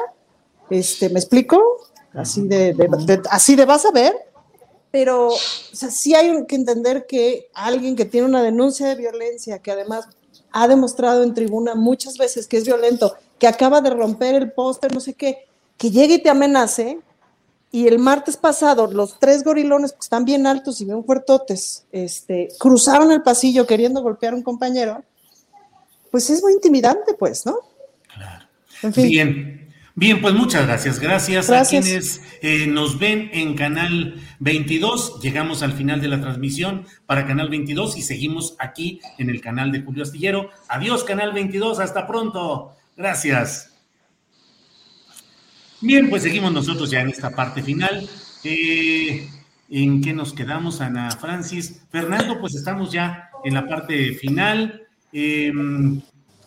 este, 0.70 1.08
¿me 1.08 1.20
explico? 1.22 1.64
Así 2.14 2.46
de, 2.46 2.76
así 3.32 3.56
de 3.56 3.64
vas 3.64 3.86
a 3.86 3.92
ver, 3.92 4.14
pero 4.92 5.30
o 5.30 5.38
sea, 5.72 5.92
sí 5.92 6.14
hay 6.14 6.46
que 6.46 6.56
entender 6.58 7.06
que 7.08 7.48
alguien 7.54 7.96
que 7.96 8.04
tiene 8.04 8.28
una 8.28 8.44
denuncia 8.44 8.88
de 8.88 8.96
violencia, 8.96 9.60
que 9.60 9.72
además 9.72 10.10
ha 10.52 10.68
demostrado 10.68 11.24
en 11.24 11.34
tribuna 11.34 11.76
muchas 11.76 12.18
veces 12.18 12.48
que 12.48 12.58
es 12.58 12.66
violento, 12.66 13.16
que 13.40 13.48
acaba 13.48 13.82
de 13.82 13.90
romper 13.90 14.36
el 14.36 14.52
póster, 14.52 14.94
no 14.94 15.00
sé 15.00 15.14
qué, 15.14 15.48
que 15.78 15.92
llegue 15.92 16.16
y 16.16 16.24
te 16.24 16.30
amenace, 16.30 17.00
y 17.72 17.88
el 17.88 18.00
martes 18.00 18.38
pasado 18.38 18.88
los 18.88 19.20
tres 19.20 19.44
gorilones, 19.44 19.92
que 19.92 20.00
están 20.00 20.26
bien 20.26 20.48
altos 20.48 20.80
y 20.82 20.86
bien 20.86 21.04
fuertotes, 21.04 21.86
este, 21.92 22.50
cruzaron 22.58 23.12
el 23.12 23.22
pasillo 23.22 23.68
queriendo 23.68 24.02
golpear 24.02 24.34
a 24.34 24.38
un 24.38 24.44
compañero, 24.44 25.04
pues 26.10 26.30
es 26.30 26.42
muy 26.42 26.54
intimidante, 26.54 27.14
pues, 27.14 27.46
¿no? 27.46 27.60
Claro. 28.14 28.46
En 28.84 28.94
fin. 28.94 29.10
Bien, 29.10 29.67
Bien, 30.00 30.22
pues 30.22 30.36
muchas 30.36 30.68
gracias. 30.68 31.00
Gracias, 31.00 31.50
a 31.50 31.66
quienes 31.66 32.22
eh, 32.44 32.68
nos 32.68 33.00
ven 33.00 33.32
en 33.34 33.56
Canal 33.56 34.22
22. 34.38 35.20
Llegamos 35.24 35.64
al 35.64 35.74
final 35.74 36.00
de 36.00 36.08
la 36.08 36.22
transmisión 36.22 36.86
para 37.08 37.26
Canal 37.26 37.50
22 37.50 37.98
y 37.98 38.04
seguimos 38.04 38.56
aquí 38.60 39.02
en 39.18 39.32
el 39.32 39.42
canal 39.42 39.72
de 39.72 39.82
Julio 39.82 40.04
Astillero. 40.04 40.52
Adiós, 40.70 41.04
Canal 41.04 41.34
22. 41.34 41.80
Hasta 41.80 42.06
pronto. 42.06 42.76
Gracias. 42.96 43.74
Bien, 45.82 46.12
pues 46.12 46.22
seguimos 46.22 46.54
nosotros 46.54 46.92
ya 46.92 47.02
en 47.02 47.10
esta 47.10 47.32
parte 47.32 47.64
final. 47.64 48.08
Eh, 48.44 49.28
¿En 49.68 50.04
qué 50.04 50.14
nos 50.14 50.32
quedamos, 50.32 50.80
Ana 50.80 51.10
Francis? 51.10 51.82
Fernando, 51.90 52.40
pues 52.40 52.54
estamos 52.54 52.92
ya 52.92 53.32
en 53.44 53.56
la 53.56 53.68
parte 53.68 54.14
final. 54.14 54.84
Em, 55.12 56.00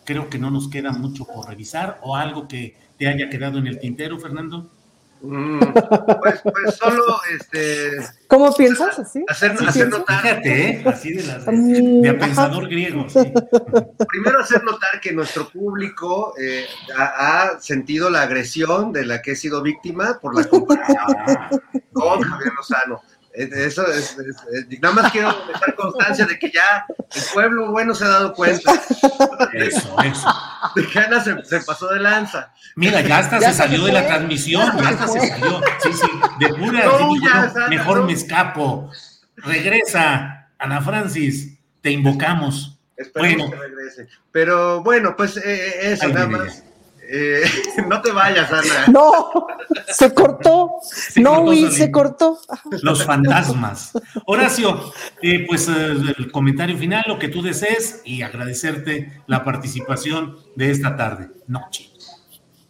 creo 0.05 0.29
que 0.29 0.39
no 0.39 0.51
nos 0.51 0.69
queda 0.69 0.93
mucho 0.93 1.25
por 1.25 1.49
revisar 1.49 1.99
o 2.01 2.15
algo 2.15 2.47
que 2.47 2.79
te 3.01 3.07
haya 3.07 3.31
quedado 3.31 3.57
en 3.57 3.65
el 3.65 3.79
tintero, 3.79 4.19
Fernando? 4.19 4.69
Mm, 5.21 5.57
pues, 6.21 6.41
pues, 6.43 6.75
solo 6.75 7.19
este. 7.33 7.97
¿Cómo 8.27 8.53
piensas 8.53 8.99
así? 8.99 9.25
Hacer, 9.27 9.53
hacer 9.67 9.89
notar. 9.89 10.21
Fíjate, 10.21 10.69
¿eh? 10.69 10.83
así 10.85 11.13
de, 11.13 11.23
las, 11.23 11.45
de, 11.47 12.17
pensador 12.19 12.67
griego. 12.67 13.07
Primero, 14.07 14.39
hacer 14.39 14.63
notar 14.63 15.01
que 15.01 15.13
nuestro 15.13 15.49
público 15.49 16.35
eh, 16.39 16.67
ha, 16.95 17.59
sentido 17.59 18.11
la 18.11 18.21
agresión 18.21 18.91
de 18.91 19.03
la 19.03 19.19
que 19.23 19.31
he 19.31 19.35
sido 19.35 19.63
víctima 19.63 20.19
por 20.21 20.35
la 20.35 20.43
comparación 20.49 21.07
con 21.91 22.21
Javier 22.21 22.53
Lozano. 22.55 23.01
Eso 23.33 23.87
es, 23.87 24.17
nada 24.81 24.93
más 24.93 25.11
quiero 25.11 25.33
dejar 25.47 25.75
constancia 25.75 26.25
de 26.25 26.37
que 26.37 26.51
ya 26.51 26.85
el 27.15 27.23
pueblo 27.33 27.71
bueno 27.71 27.95
se 27.95 28.03
ha 28.03 28.09
dado 28.09 28.33
cuenta. 28.33 28.73
Eso, 29.53 29.95
eso. 30.03 30.35
De 30.75 30.87
que 30.87 30.99
Ana 30.99 31.23
se, 31.23 31.61
pasó 31.61 31.87
de 31.93 31.99
lanza. 31.99 32.53
Mira, 32.75 33.01
ya 33.01 33.19
hasta 33.19 33.39
se, 33.39 33.53
salió 33.53 33.85
de 33.85 33.93
la 33.93 34.05
transmisión, 34.05 34.77
ya 34.77 34.89
hasta 34.89 35.07
se 35.07 35.27
salió. 35.27 35.61
Sí, 35.81 35.93
sí, 35.93 36.07
de 36.39 36.49
pura. 36.53 37.69
mejor 37.69 38.03
me 38.05 38.13
escapo. 38.13 38.91
Regresa, 39.37 40.49
Ana 40.57 40.81
Francis, 40.81 41.57
te 41.81 41.91
invocamos. 41.91 42.79
Esperemos 42.97 43.49
que 43.49 43.57
regrese. 43.57 44.07
Pero 44.31 44.83
bueno, 44.83 45.15
pues 45.15 45.37
eh, 45.37 45.41
eh, 45.45 45.93
eso 45.93 46.07
nada 46.09 46.27
más. 46.27 46.63
Eh, 47.13 47.43
no 47.89 48.01
te 48.01 48.11
vayas, 48.11 48.49
Ana. 48.51 48.87
No, 48.87 49.47
se 49.87 50.13
cortó. 50.13 50.79
no, 51.17 51.43
cortó, 51.43 51.71
se 51.71 51.91
cortó. 51.91 52.39
Los 52.81 53.03
fantasmas. 53.03 53.91
Horacio, 54.25 54.93
eh, 55.21 55.45
pues 55.45 55.67
eh, 55.67 55.91
el 56.17 56.31
comentario 56.31 56.77
final, 56.77 57.03
lo 57.07 57.19
que 57.19 57.27
tú 57.27 57.41
desees 57.41 58.01
y 58.05 58.21
agradecerte 58.21 59.23
la 59.27 59.43
participación 59.43 60.37
de 60.55 60.71
esta 60.71 60.95
tarde, 60.95 61.29
noche. 61.47 61.91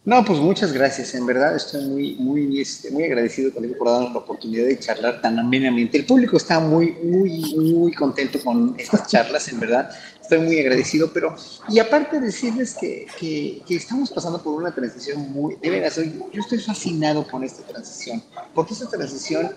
No, 0.04 0.24
pues 0.24 0.40
muchas 0.40 0.72
gracias. 0.72 1.14
En 1.14 1.24
verdad 1.24 1.54
estoy 1.54 1.84
muy, 1.84 2.14
muy, 2.16 2.60
este, 2.60 2.90
muy 2.90 3.04
agradecido 3.04 3.52
contigo 3.52 3.76
por 3.78 3.88
darnos 3.88 4.12
la 4.12 4.18
oportunidad 4.18 4.66
de 4.66 4.76
charlar 4.76 5.20
tan 5.20 5.38
amenamente. 5.38 5.98
El 5.98 6.06
público 6.06 6.36
está 6.36 6.58
muy, 6.58 6.96
muy, 7.04 7.54
muy 7.54 7.92
contento 7.92 8.40
con 8.42 8.74
estas 8.76 9.06
charlas, 9.06 9.46
en 9.46 9.60
verdad 9.60 9.90
estoy 10.32 10.46
muy 10.46 10.58
agradecido, 10.60 11.12
pero, 11.12 11.36
y 11.68 11.78
aparte 11.78 12.18
decirles 12.18 12.74
que, 12.80 13.06
que, 13.18 13.76
estamos 13.76 14.10
pasando 14.10 14.42
por 14.42 14.54
una 14.54 14.74
transición 14.74 15.30
muy, 15.30 15.56
de 15.56 15.68
veras, 15.68 15.96
yo 15.96 16.40
estoy 16.40 16.58
fascinado 16.58 17.26
con 17.26 17.44
esta 17.44 17.62
transición, 17.64 18.22
porque 18.54 18.72
esta 18.72 18.88
transición 18.88 19.50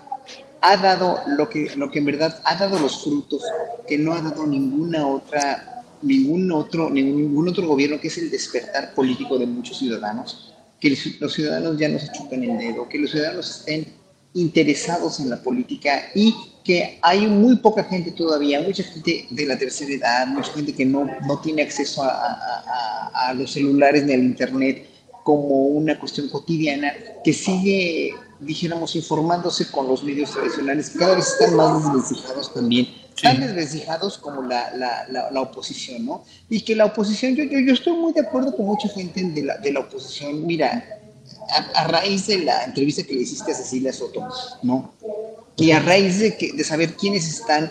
ha 0.60 0.76
dado 0.76 1.20
lo 1.28 1.48
que, 1.48 1.70
lo 1.76 1.90
que 1.90 2.00
en 2.00 2.04
verdad 2.04 2.40
ha 2.44 2.56
dado 2.56 2.78
los 2.78 3.02
frutos 3.04 3.42
que 3.86 3.96
no 3.96 4.12
ha 4.12 4.20
dado 4.20 4.46
ninguna 4.46 5.06
otra, 5.06 5.84
ningún 6.02 6.52
otro, 6.52 6.90
ningún 6.90 7.48
otro 7.48 7.66
gobierno, 7.66 7.98
que 7.98 8.08
es 8.08 8.18
el 8.18 8.30
despertar 8.30 8.94
político 8.94 9.38
de 9.38 9.46
muchos 9.46 9.78
ciudadanos, 9.78 10.52
que 10.78 10.94
los 11.20 11.32
ciudadanos 11.32 11.78
ya 11.78 11.88
no 11.88 11.98
se 11.98 12.12
chupen 12.12 12.44
el 12.44 12.58
dedo, 12.58 12.88
que 12.88 12.98
los 12.98 13.10
ciudadanos 13.12 13.60
estén 13.60 13.94
interesados 14.34 15.20
en 15.20 15.30
la 15.30 15.42
política 15.42 16.10
y 16.14 16.34
que 16.66 16.98
hay 17.00 17.26
muy 17.26 17.56
poca 17.56 17.84
gente 17.84 18.10
todavía, 18.10 18.60
mucha 18.60 18.82
gente 18.82 19.26
de 19.30 19.46
la 19.46 19.56
tercera 19.56 19.92
edad, 19.92 20.26
mucha 20.26 20.52
gente 20.52 20.74
que 20.74 20.84
no, 20.84 21.06
no 21.26 21.38
tiene 21.40 21.62
acceso 21.62 22.02
a, 22.02 22.08
a, 22.10 23.28
a 23.28 23.34
los 23.34 23.52
celulares 23.52 24.04
ni 24.04 24.12
al 24.12 24.24
internet 24.24 24.86
como 25.22 25.66
una 25.66 25.98
cuestión 25.98 26.28
cotidiana, 26.28 26.92
que 27.24 27.32
sigue 27.32 28.14
dijéramos, 28.40 28.94
informándose 28.96 29.70
con 29.70 29.88
los 29.88 30.02
medios 30.02 30.30
tradicionales, 30.30 30.90
que 30.90 30.98
cada 30.98 31.14
vez 31.14 31.28
están 31.28 31.56
más 31.56 31.82
desventurados 31.82 32.52
también, 32.52 32.88
tan 33.20 33.40
desventurados 33.40 34.18
como 34.18 34.42
la, 34.42 34.74
la, 34.76 35.30
la, 35.30 35.40
oposición, 35.40 36.04
¿no? 36.04 36.24
Y 36.50 36.60
que 36.60 36.76
la 36.76 36.86
oposición, 36.86 37.34
yo, 37.34 37.44
yo, 37.44 37.58
yo 37.60 37.72
estoy 37.72 37.94
muy 37.94 38.12
de 38.12 38.20
acuerdo 38.20 38.54
con 38.54 38.66
mucha 38.66 38.88
gente 38.88 39.22
de 39.22 39.42
la, 39.42 39.56
de 39.58 39.72
la 39.72 39.80
oposición, 39.80 40.46
mira, 40.46 40.84
a, 41.74 41.88
raíz 41.88 42.26
de 42.26 42.38
la 42.38 42.64
entrevista 42.64 43.02
que 43.02 43.14
le 43.14 43.22
hiciste 43.22 43.52
a 43.52 43.54
Cecilia 43.54 43.92
Soto, 43.92 44.26
¿no? 44.62 44.92
Y 45.56 45.70
a 45.70 45.80
raíz 45.80 46.18
de, 46.18 46.36
que, 46.36 46.52
de 46.52 46.64
saber 46.64 46.94
quiénes 46.94 47.26
están 47.28 47.70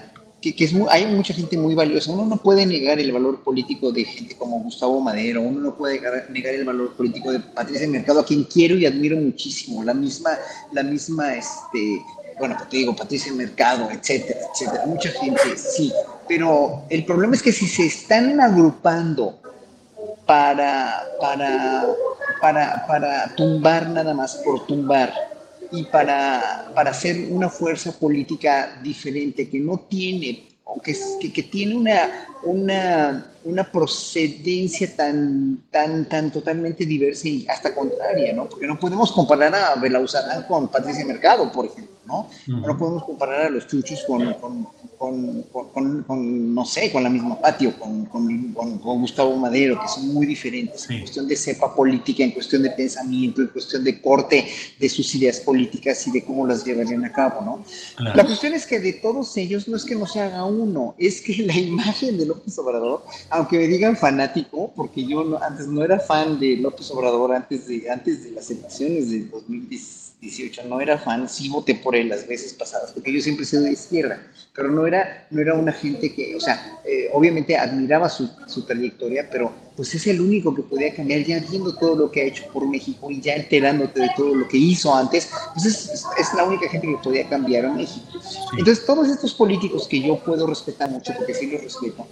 que, 0.53 0.65
es 0.65 0.73
hay 0.89 1.07
mucha 1.07 1.34
gente 1.34 1.57
muy 1.57 1.73
valiosa. 1.73 2.11
Uno 2.11 2.26
no 2.26 2.38
puede 2.38 2.65
negar 2.65 2.99
el 2.99 3.11
valor 3.11 3.43
político 3.43 3.91
de 3.91 4.03
gente 4.03 4.35
como 4.35 4.60
Gustavo 4.60 4.99
Madero, 5.02 5.41
uno 5.41 5.60
no 5.60 5.76
puede 5.76 5.99
negar, 6.30 6.53
el 6.53 6.65
valor 6.65 6.93
político 6.93 7.31
de 7.31 7.39
Patricia 7.39 7.88
Mercado, 7.88 8.19
a 8.19 8.26
quien 8.26 8.43
quiero 8.43 8.76
y 8.76 8.85
admiro 8.85 9.18
muchísimo. 9.18 9.84
La 9.84 9.93
misma, 9.93 10.31
la 10.72 10.84
misma, 10.84 11.35
este, 11.35 12.02
bueno, 12.38 12.56
pues 12.57 12.69
te 12.69 12.77
digo, 12.77 12.95
Patricia 12.95 13.34
Mercado, 13.34 13.89
etcétera, 13.89 14.39
etcétera. 14.53 14.85
Mucha 14.85 15.10
gente, 15.11 15.41
sí. 15.57 15.91
Pero 16.27 16.84
el 16.89 17.06
problema 17.06 17.35
es 17.35 17.41
que 17.41 17.52
si 17.52 17.68
se 17.68 17.85
están 17.85 18.39
agrupando 18.39 19.39
para, 20.26 21.06
para, 21.19 21.85
para, 22.41 22.88
para 22.88 23.35
tumbar 23.35 23.89
nada 23.89 24.14
más 24.14 24.35
por 24.35 24.65
tumbar, 24.65 25.14
y 25.72 25.84
para, 25.84 26.72
para 26.73 26.91
hacer 26.91 27.27
una 27.30 27.49
fuerza 27.49 27.91
política 27.91 28.80
diferente 28.81 29.49
que 29.49 29.60
no 29.60 29.77
tiene, 29.89 30.47
o 30.64 30.81
que, 30.81 30.95
que, 31.34 31.43
tiene 31.43 31.76
una, 31.76 32.27
una, 32.43 33.31
una, 33.45 33.63
procedencia 33.72 34.95
tan, 34.95 35.63
tan, 35.72 36.07
tan 36.09 36.31
totalmente 36.31 36.85
diversa 36.85 37.27
y 37.27 37.47
hasta 37.47 37.73
contraria, 37.73 38.34
¿no? 38.34 38.49
Porque 38.49 38.67
no 38.67 38.80
podemos 38.80 39.11
comparar 39.11 39.55
a 39.55 39.76
Belauzarán 39.76 40.43
con 40.43 40.67
Patricia 40.67 41.05
Mercado, 41.05 41.51
por 41.51 41.65
ejemplo, 41.65 41.95
¿no? 42.05 42.30
No 42.47 42.77
podemos 42.77 43.03
comparar 43.03 43.45
a 43.45 43.49
los 43.49 43.67
chuchos 43.67 44.03
con, 44.07 44.34
con 44.35 44.67
con, 44.97 46.03
con, 46.03 46.55
no 46.55 46.65
sé, 46.65 46.91
con 46.91 47.03
la 47.03 47.09
misma 47.09 47.39
Patio, 47.39 47.77
con, 47.77 48.05
con, 48.05 48.80
Gustavo 48.80 49.35
Madero, 49.35 49.80
que 49.80 49.88
son 49.88 50.13
muy 50.13 50.26
diferentes 50.26 50.89
en 50.89 50.99
cuestión 50.99 51.27
de 51.27 51.35
cepa 51.35 51.73
política, 51.73 52.23
en 52.23 52.31
cuestión 52.31 52.63
de 52.63 52.72
pensamiento, 52.72 53.41
en 53.41 53.47
cuestión 53.47 53.84
de 53.84 54.01
corte 54.01 54.47
de 54.80 54.89
sus 54.89 55.13
ideas 55.15 55.39
políticas 55.39 56.05
y 56.07 56.11
de 56.11 56.23
cómo 56.23 56.47
las 56.47 56.63
llevarían 56.65 57.03
a 57.05 57.11
cabo, 57.11 57.41
¿no? 57.41 57.63
La 58.15 58.26
cuestión 58.26 58.53
es 58.53 58.65
que 58.65 58.80
de 58.80 58.93
todos 58.93 59.35
ellos 59.38 59.67
no 59.67 59.77
es 59.77 59.84
que 59.84 59.95
no 59.95 60.07
se 60.07 60.22
haga 60.22 60.45
uno, 60.45 60.95
es 60.97 61.22
que 61.22 61.43
la 61.43 61.53
imagen 61.57 62.17
de 62.17 62.26
López 62.26 62.57
Obrador, 62.59 63.03
aunque 63.35 63.57
me 63.57 63.67
digan 63.67 63.95
fanático, 63.97 64.71
porque 64.75 65.05
yo 65.05 65.41
antes 65.43 65.67
no 65.67 65.83
era 65.83 65.99
fan 65.99 66.39
de 66.39 66.57
López 66.57 66.89
Obrador 66.91 67.33
antes 67.33 67.67
de, 67.67 67.89
antes 67.89 68.23
de 68.23 68.31
las 68.31 68.49
elecciones 68.49 69.09
de 69.09 69.25
2016, 69.25 70.05
18, 70.21 70.63
no 70.67 70.81
era 70.81 70.97
fan, 70.97 71.27
sí 71.29 71.49
voté 71.49 71.75
por 71.75 71.95
él 71.95 72.09
las 72.09 72.27
veces 72.27 72.53
pasadas, 72.53 72.91
porque 72.91 73.13
yo 73.13 73.21
siempre 73.21 73.43
he 73.43 73.47
sido 73.47 73.63
de 73.63 73.73
izquierda, 73.73 74.21
pero 74.53 74.69
no 74.69 74.87
era, 74.87 75.27
no 75.29 75.41
era 75.41 75.53
una 75.53 75.71
gente 75.71 76.13
que, 76.13 76.35
o 76.35 76.39
sea, 76.39 76.79
eh, 76.85 77.09
obviamente 77.13 77.57
admiraba 77.57 78.09
su, 78.09 78.29
su, 78.47 78.63
trayectoria, 78.63 79.27
pero 79.29 79.51
pues 79.75 79.93
es 79.93 80.07
el 80.07 80.21
único 80.21 80.55
que 80.55 80.63
podía 80.63 80.95
cambiar, 80.95 81.21
ya 81.23 81.39
viendo 81.39 81.75
todo 81.75 81.95
lo 81.95 82.11
que 82.11 82.21
ha 82.21 82.25
hecho 82.25 82.45
por 82.51 82.67
México 82.67 83.11
y 83.11 83.21
ya 83.21 83.35
enterándote 83.35 84.01
de 84.01 84.09
todo 84.15 84.33
lo 84.33 84.47
que 84.47 84.57
hizo 84.57 84.95
antes, 84.95 85.29
pues 85.53 85.65
es, 85.65 86.05
es 86.17 86.33
la 86.33 86.45
única 86.45 86.69
gente 86.69 86.87
que 86.87 86.97
podía 87.03 87.27
cambiar 87.27 87.65
a 87.65 87.73
México. 87.73 88.05
Entonces, 88.57 88.85
todos 88.85 89.09
estos 89.09 89.33
políticos 89.33 89.87
que 89.87 90.01
yo 90.01 90.17
puedo 90.19 90.47
respetar 90.47 90.89
mucho, 90.89 91.13
porque 91.17 91.33
sí 91.33 91.47
los 91.47 91.61
respeto, 91.61 92.07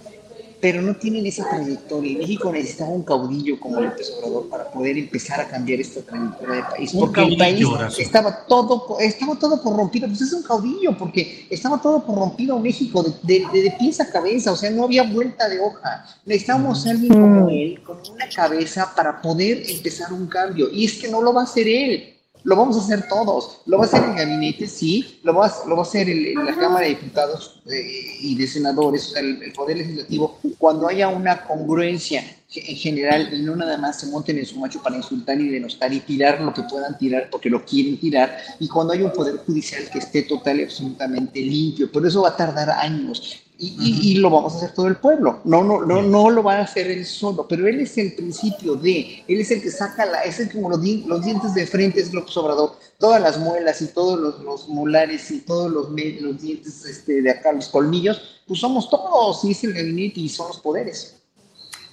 pero 0.64 0.80
no 0.80 0.96
tienen 0.96 1.26
esa 1.26 1.46
trayectoria. 1.46 2.16
México 2.16 2.50
necesitaba 2.50 2.88
un 2.88 3.02
caudillo 3.02 3.60
como 3.60 3.82
López 3.82 4.10
Obrador 4.16 4.48
para 4.48 4.70
poder 4.70 4.96
empezar 4.96 5.38
a 5.38 5.46
cambiar 5.46 5.78
esta 5.78 6.00
trayectoria 6.00 6.54
del 6.54 6.64
país. 6.64 6.92
Porque 6.98 7.20
el 7.20 7.36
país 7.36 7.68
estaba 7.98 8.46
todo, 8.46 8.98
estaba 8.98 9.38
todo 9.38 9.60
corrompido. 9.60 10.08
Pues 10.08 10.22
es 10.22 10.32
un 10.32 10.42
caudillo, 10.42 10.96
porque 10.96 11.46
estaba 11.50 11.82
todo 11.82 12.02
corrompido 12.02 12.58
México 12.58 13.02
de, 13.02 13.40
de, 13.42 13.60
de, 13.60 13.76
pies 13.78 14.00
a 14.00 14.10
cabeza, 14.10 14.52
o 14.52 14.56
sea, 14.56 14.70
no 14.70 14.84
había 14.84 15.02
vuelta 15.02 15.50
de 15.50 15.60
hoja. 15.60 16.06
Necesitábamos 16.24 16.86
a 16.86 16.92
alguien 16.92 17.12
como 17.12 17.50
él, 17.50 17.82
con 17.84 17.98
una 18.10 18.26
cabeza 18.34 18.90
para 18.96 19.20
poder 19.20 19.68
empezar 19.68 20.14
un 20.14 20.26
cambio. 20.28 20.70
Y 20.72 20.86
es 20.86 20.94
que 20.94 21.08
no 21.08 21.20
lo 21.20 21.34
va 21.34 21.42
a 21.42 21.44
hacer 21.44 21.68
él 21.68 22.13
lo 22.44 22.56
vamos 22.56 22.76
a 22.76 22.80
hacer 22.80 23.08
todos. 23.08 23.62
Lo 23.66 23.78
va 23.78 23.84
a 23.84 23.86
hacer 23.86 24.04
el 24.04 24.14
gabinete, 24.14 24.66
sí, 24.66 25.18
lo 25.22 25.34
va 25.34 25.46
a, 25.46 25.68
lo 25.68 25.76
va 25.76 25.82
a 25.82 25.86
hacer 25.86 26.08
el, 26.08 26.34
la 26.34 26.54
Cámara 26.54 26.82
de 26.82 26.90
Diputados 26.90 27.62
eh, 27.66 28.18
y 28.20 28.36
de 28.36 28.46
Senadores, 28.46 29.08
o 29.08 29.10
sea, 29.12 29.22
el, 29.22 29.52
Poder 29.52 29.78
Legislativo, 29.78 30.38
cuando 30.58 30.88
haya 30.88 31.08
una 31.08 31.44
congruencia 31.44 32.22
en 32.54 32.76
general 32.76 33.32
y 33.32 33.42
no 33.42 33.56
nada 33.56 33.78
más 33.78 34.00
se 34.00 34.06
monten 34.06 34.38
en 34.38 34.46
su 34.46 34.58
macho 34.60 34.80
para 34.82 34.96
insultar 34.96 35.40
y 35.40 35.48
denostar 35.48 35.92
y 35.92 36.00
tirar 36.00 36.40
lo 36.40 36.52
que 36.52 36.62
puedan 36.62 36.96
tirar 36.98 37.28
porque 37.28 37.50
lo 37.50 37.64
quieren 37.64 37.98
tirar 37.98 38.36
y 38.60 38.68
cuando 38.68 38.92
hay 38.92 39.02
un 39.02 39.12
poder 39.12 39.38
judicial 39.38 39.90
que 39.90 39.98
esté 39.98 40.22
total 40.22 40.60
y 40.60 40.64
absolutamente 40.64 41.40
limpio, 41.40 41.90
por 41.90 42.06
eso 42.06 42.22
va 42.22 42.28
a 42.28 42.36
tardar 42.36 42.70
años 42.70 43.43
y, 43.56 44.16
lo 44.16 44.30
vamos 44.30 44.54
a 44.54 44.56
hacer 44.56 44.74
todo 44.74 44.88
el 44.88 44.96
pueblo. 44.96 45.40
No, 45.44 45.62
no, 45.62 45.84
no, 45.84 46.02
no 46.02 46.30
lo 46.30 46.42
va 46.42 46.56
a 46.56 46.62
hacer 46.62 46.90
él 46.90 47.04
solo, 47.06 47.46
pero 47.48 47.68
él 47.68 47.80
es 47.80 47.96
el 47.98 48.14
principio 48.14 48.74
de, 48.74 49.24
él 49.28 49.40
es 49.40 49.50
el 49.50 49.62
que 49.62 49.70
saca 49.70 50.04
la, 50.06 50.22
es 50.22 50.40
el 50.40 50.50
como 50.50 50.68
los, 50.68 50.80
los 51.06 51.24
dientes 51.24 51.54
de 51.54 51.66
frente, 51.66 52.00
es 52.00 52.12
López 52.12 52.36
Obrador, 52.36 52.72
todas 52.98 53.22
las 53.22 53.38
muelas 53.38 53.80
y 53.82 53.88
todos 53.88 54.18
los, 54.18 54.40
los 54.40 54.68
molares 54.68 55.30
y 55.30 55.40
todos 55.40 55.70
los, 55.70 55.88
los 55.88 56.42
dientes 56.42 56.84
este, 56.84 57.22
de 57.22 57.30
acá, 57.30 57.52
los 57.52 57.68
colmillos, 57.68 58.42
pues 58.46 58.60
somos 58.60 58.90
todos, 58.90 59.44
y 59.44 59.52
es 59.52 59.62
el 59.64 59.72
gabinete 59.72 60.20
y 60.20 60.28
son 60.28 60.48
los 60.48 60.58
poderes. 60.58 61.20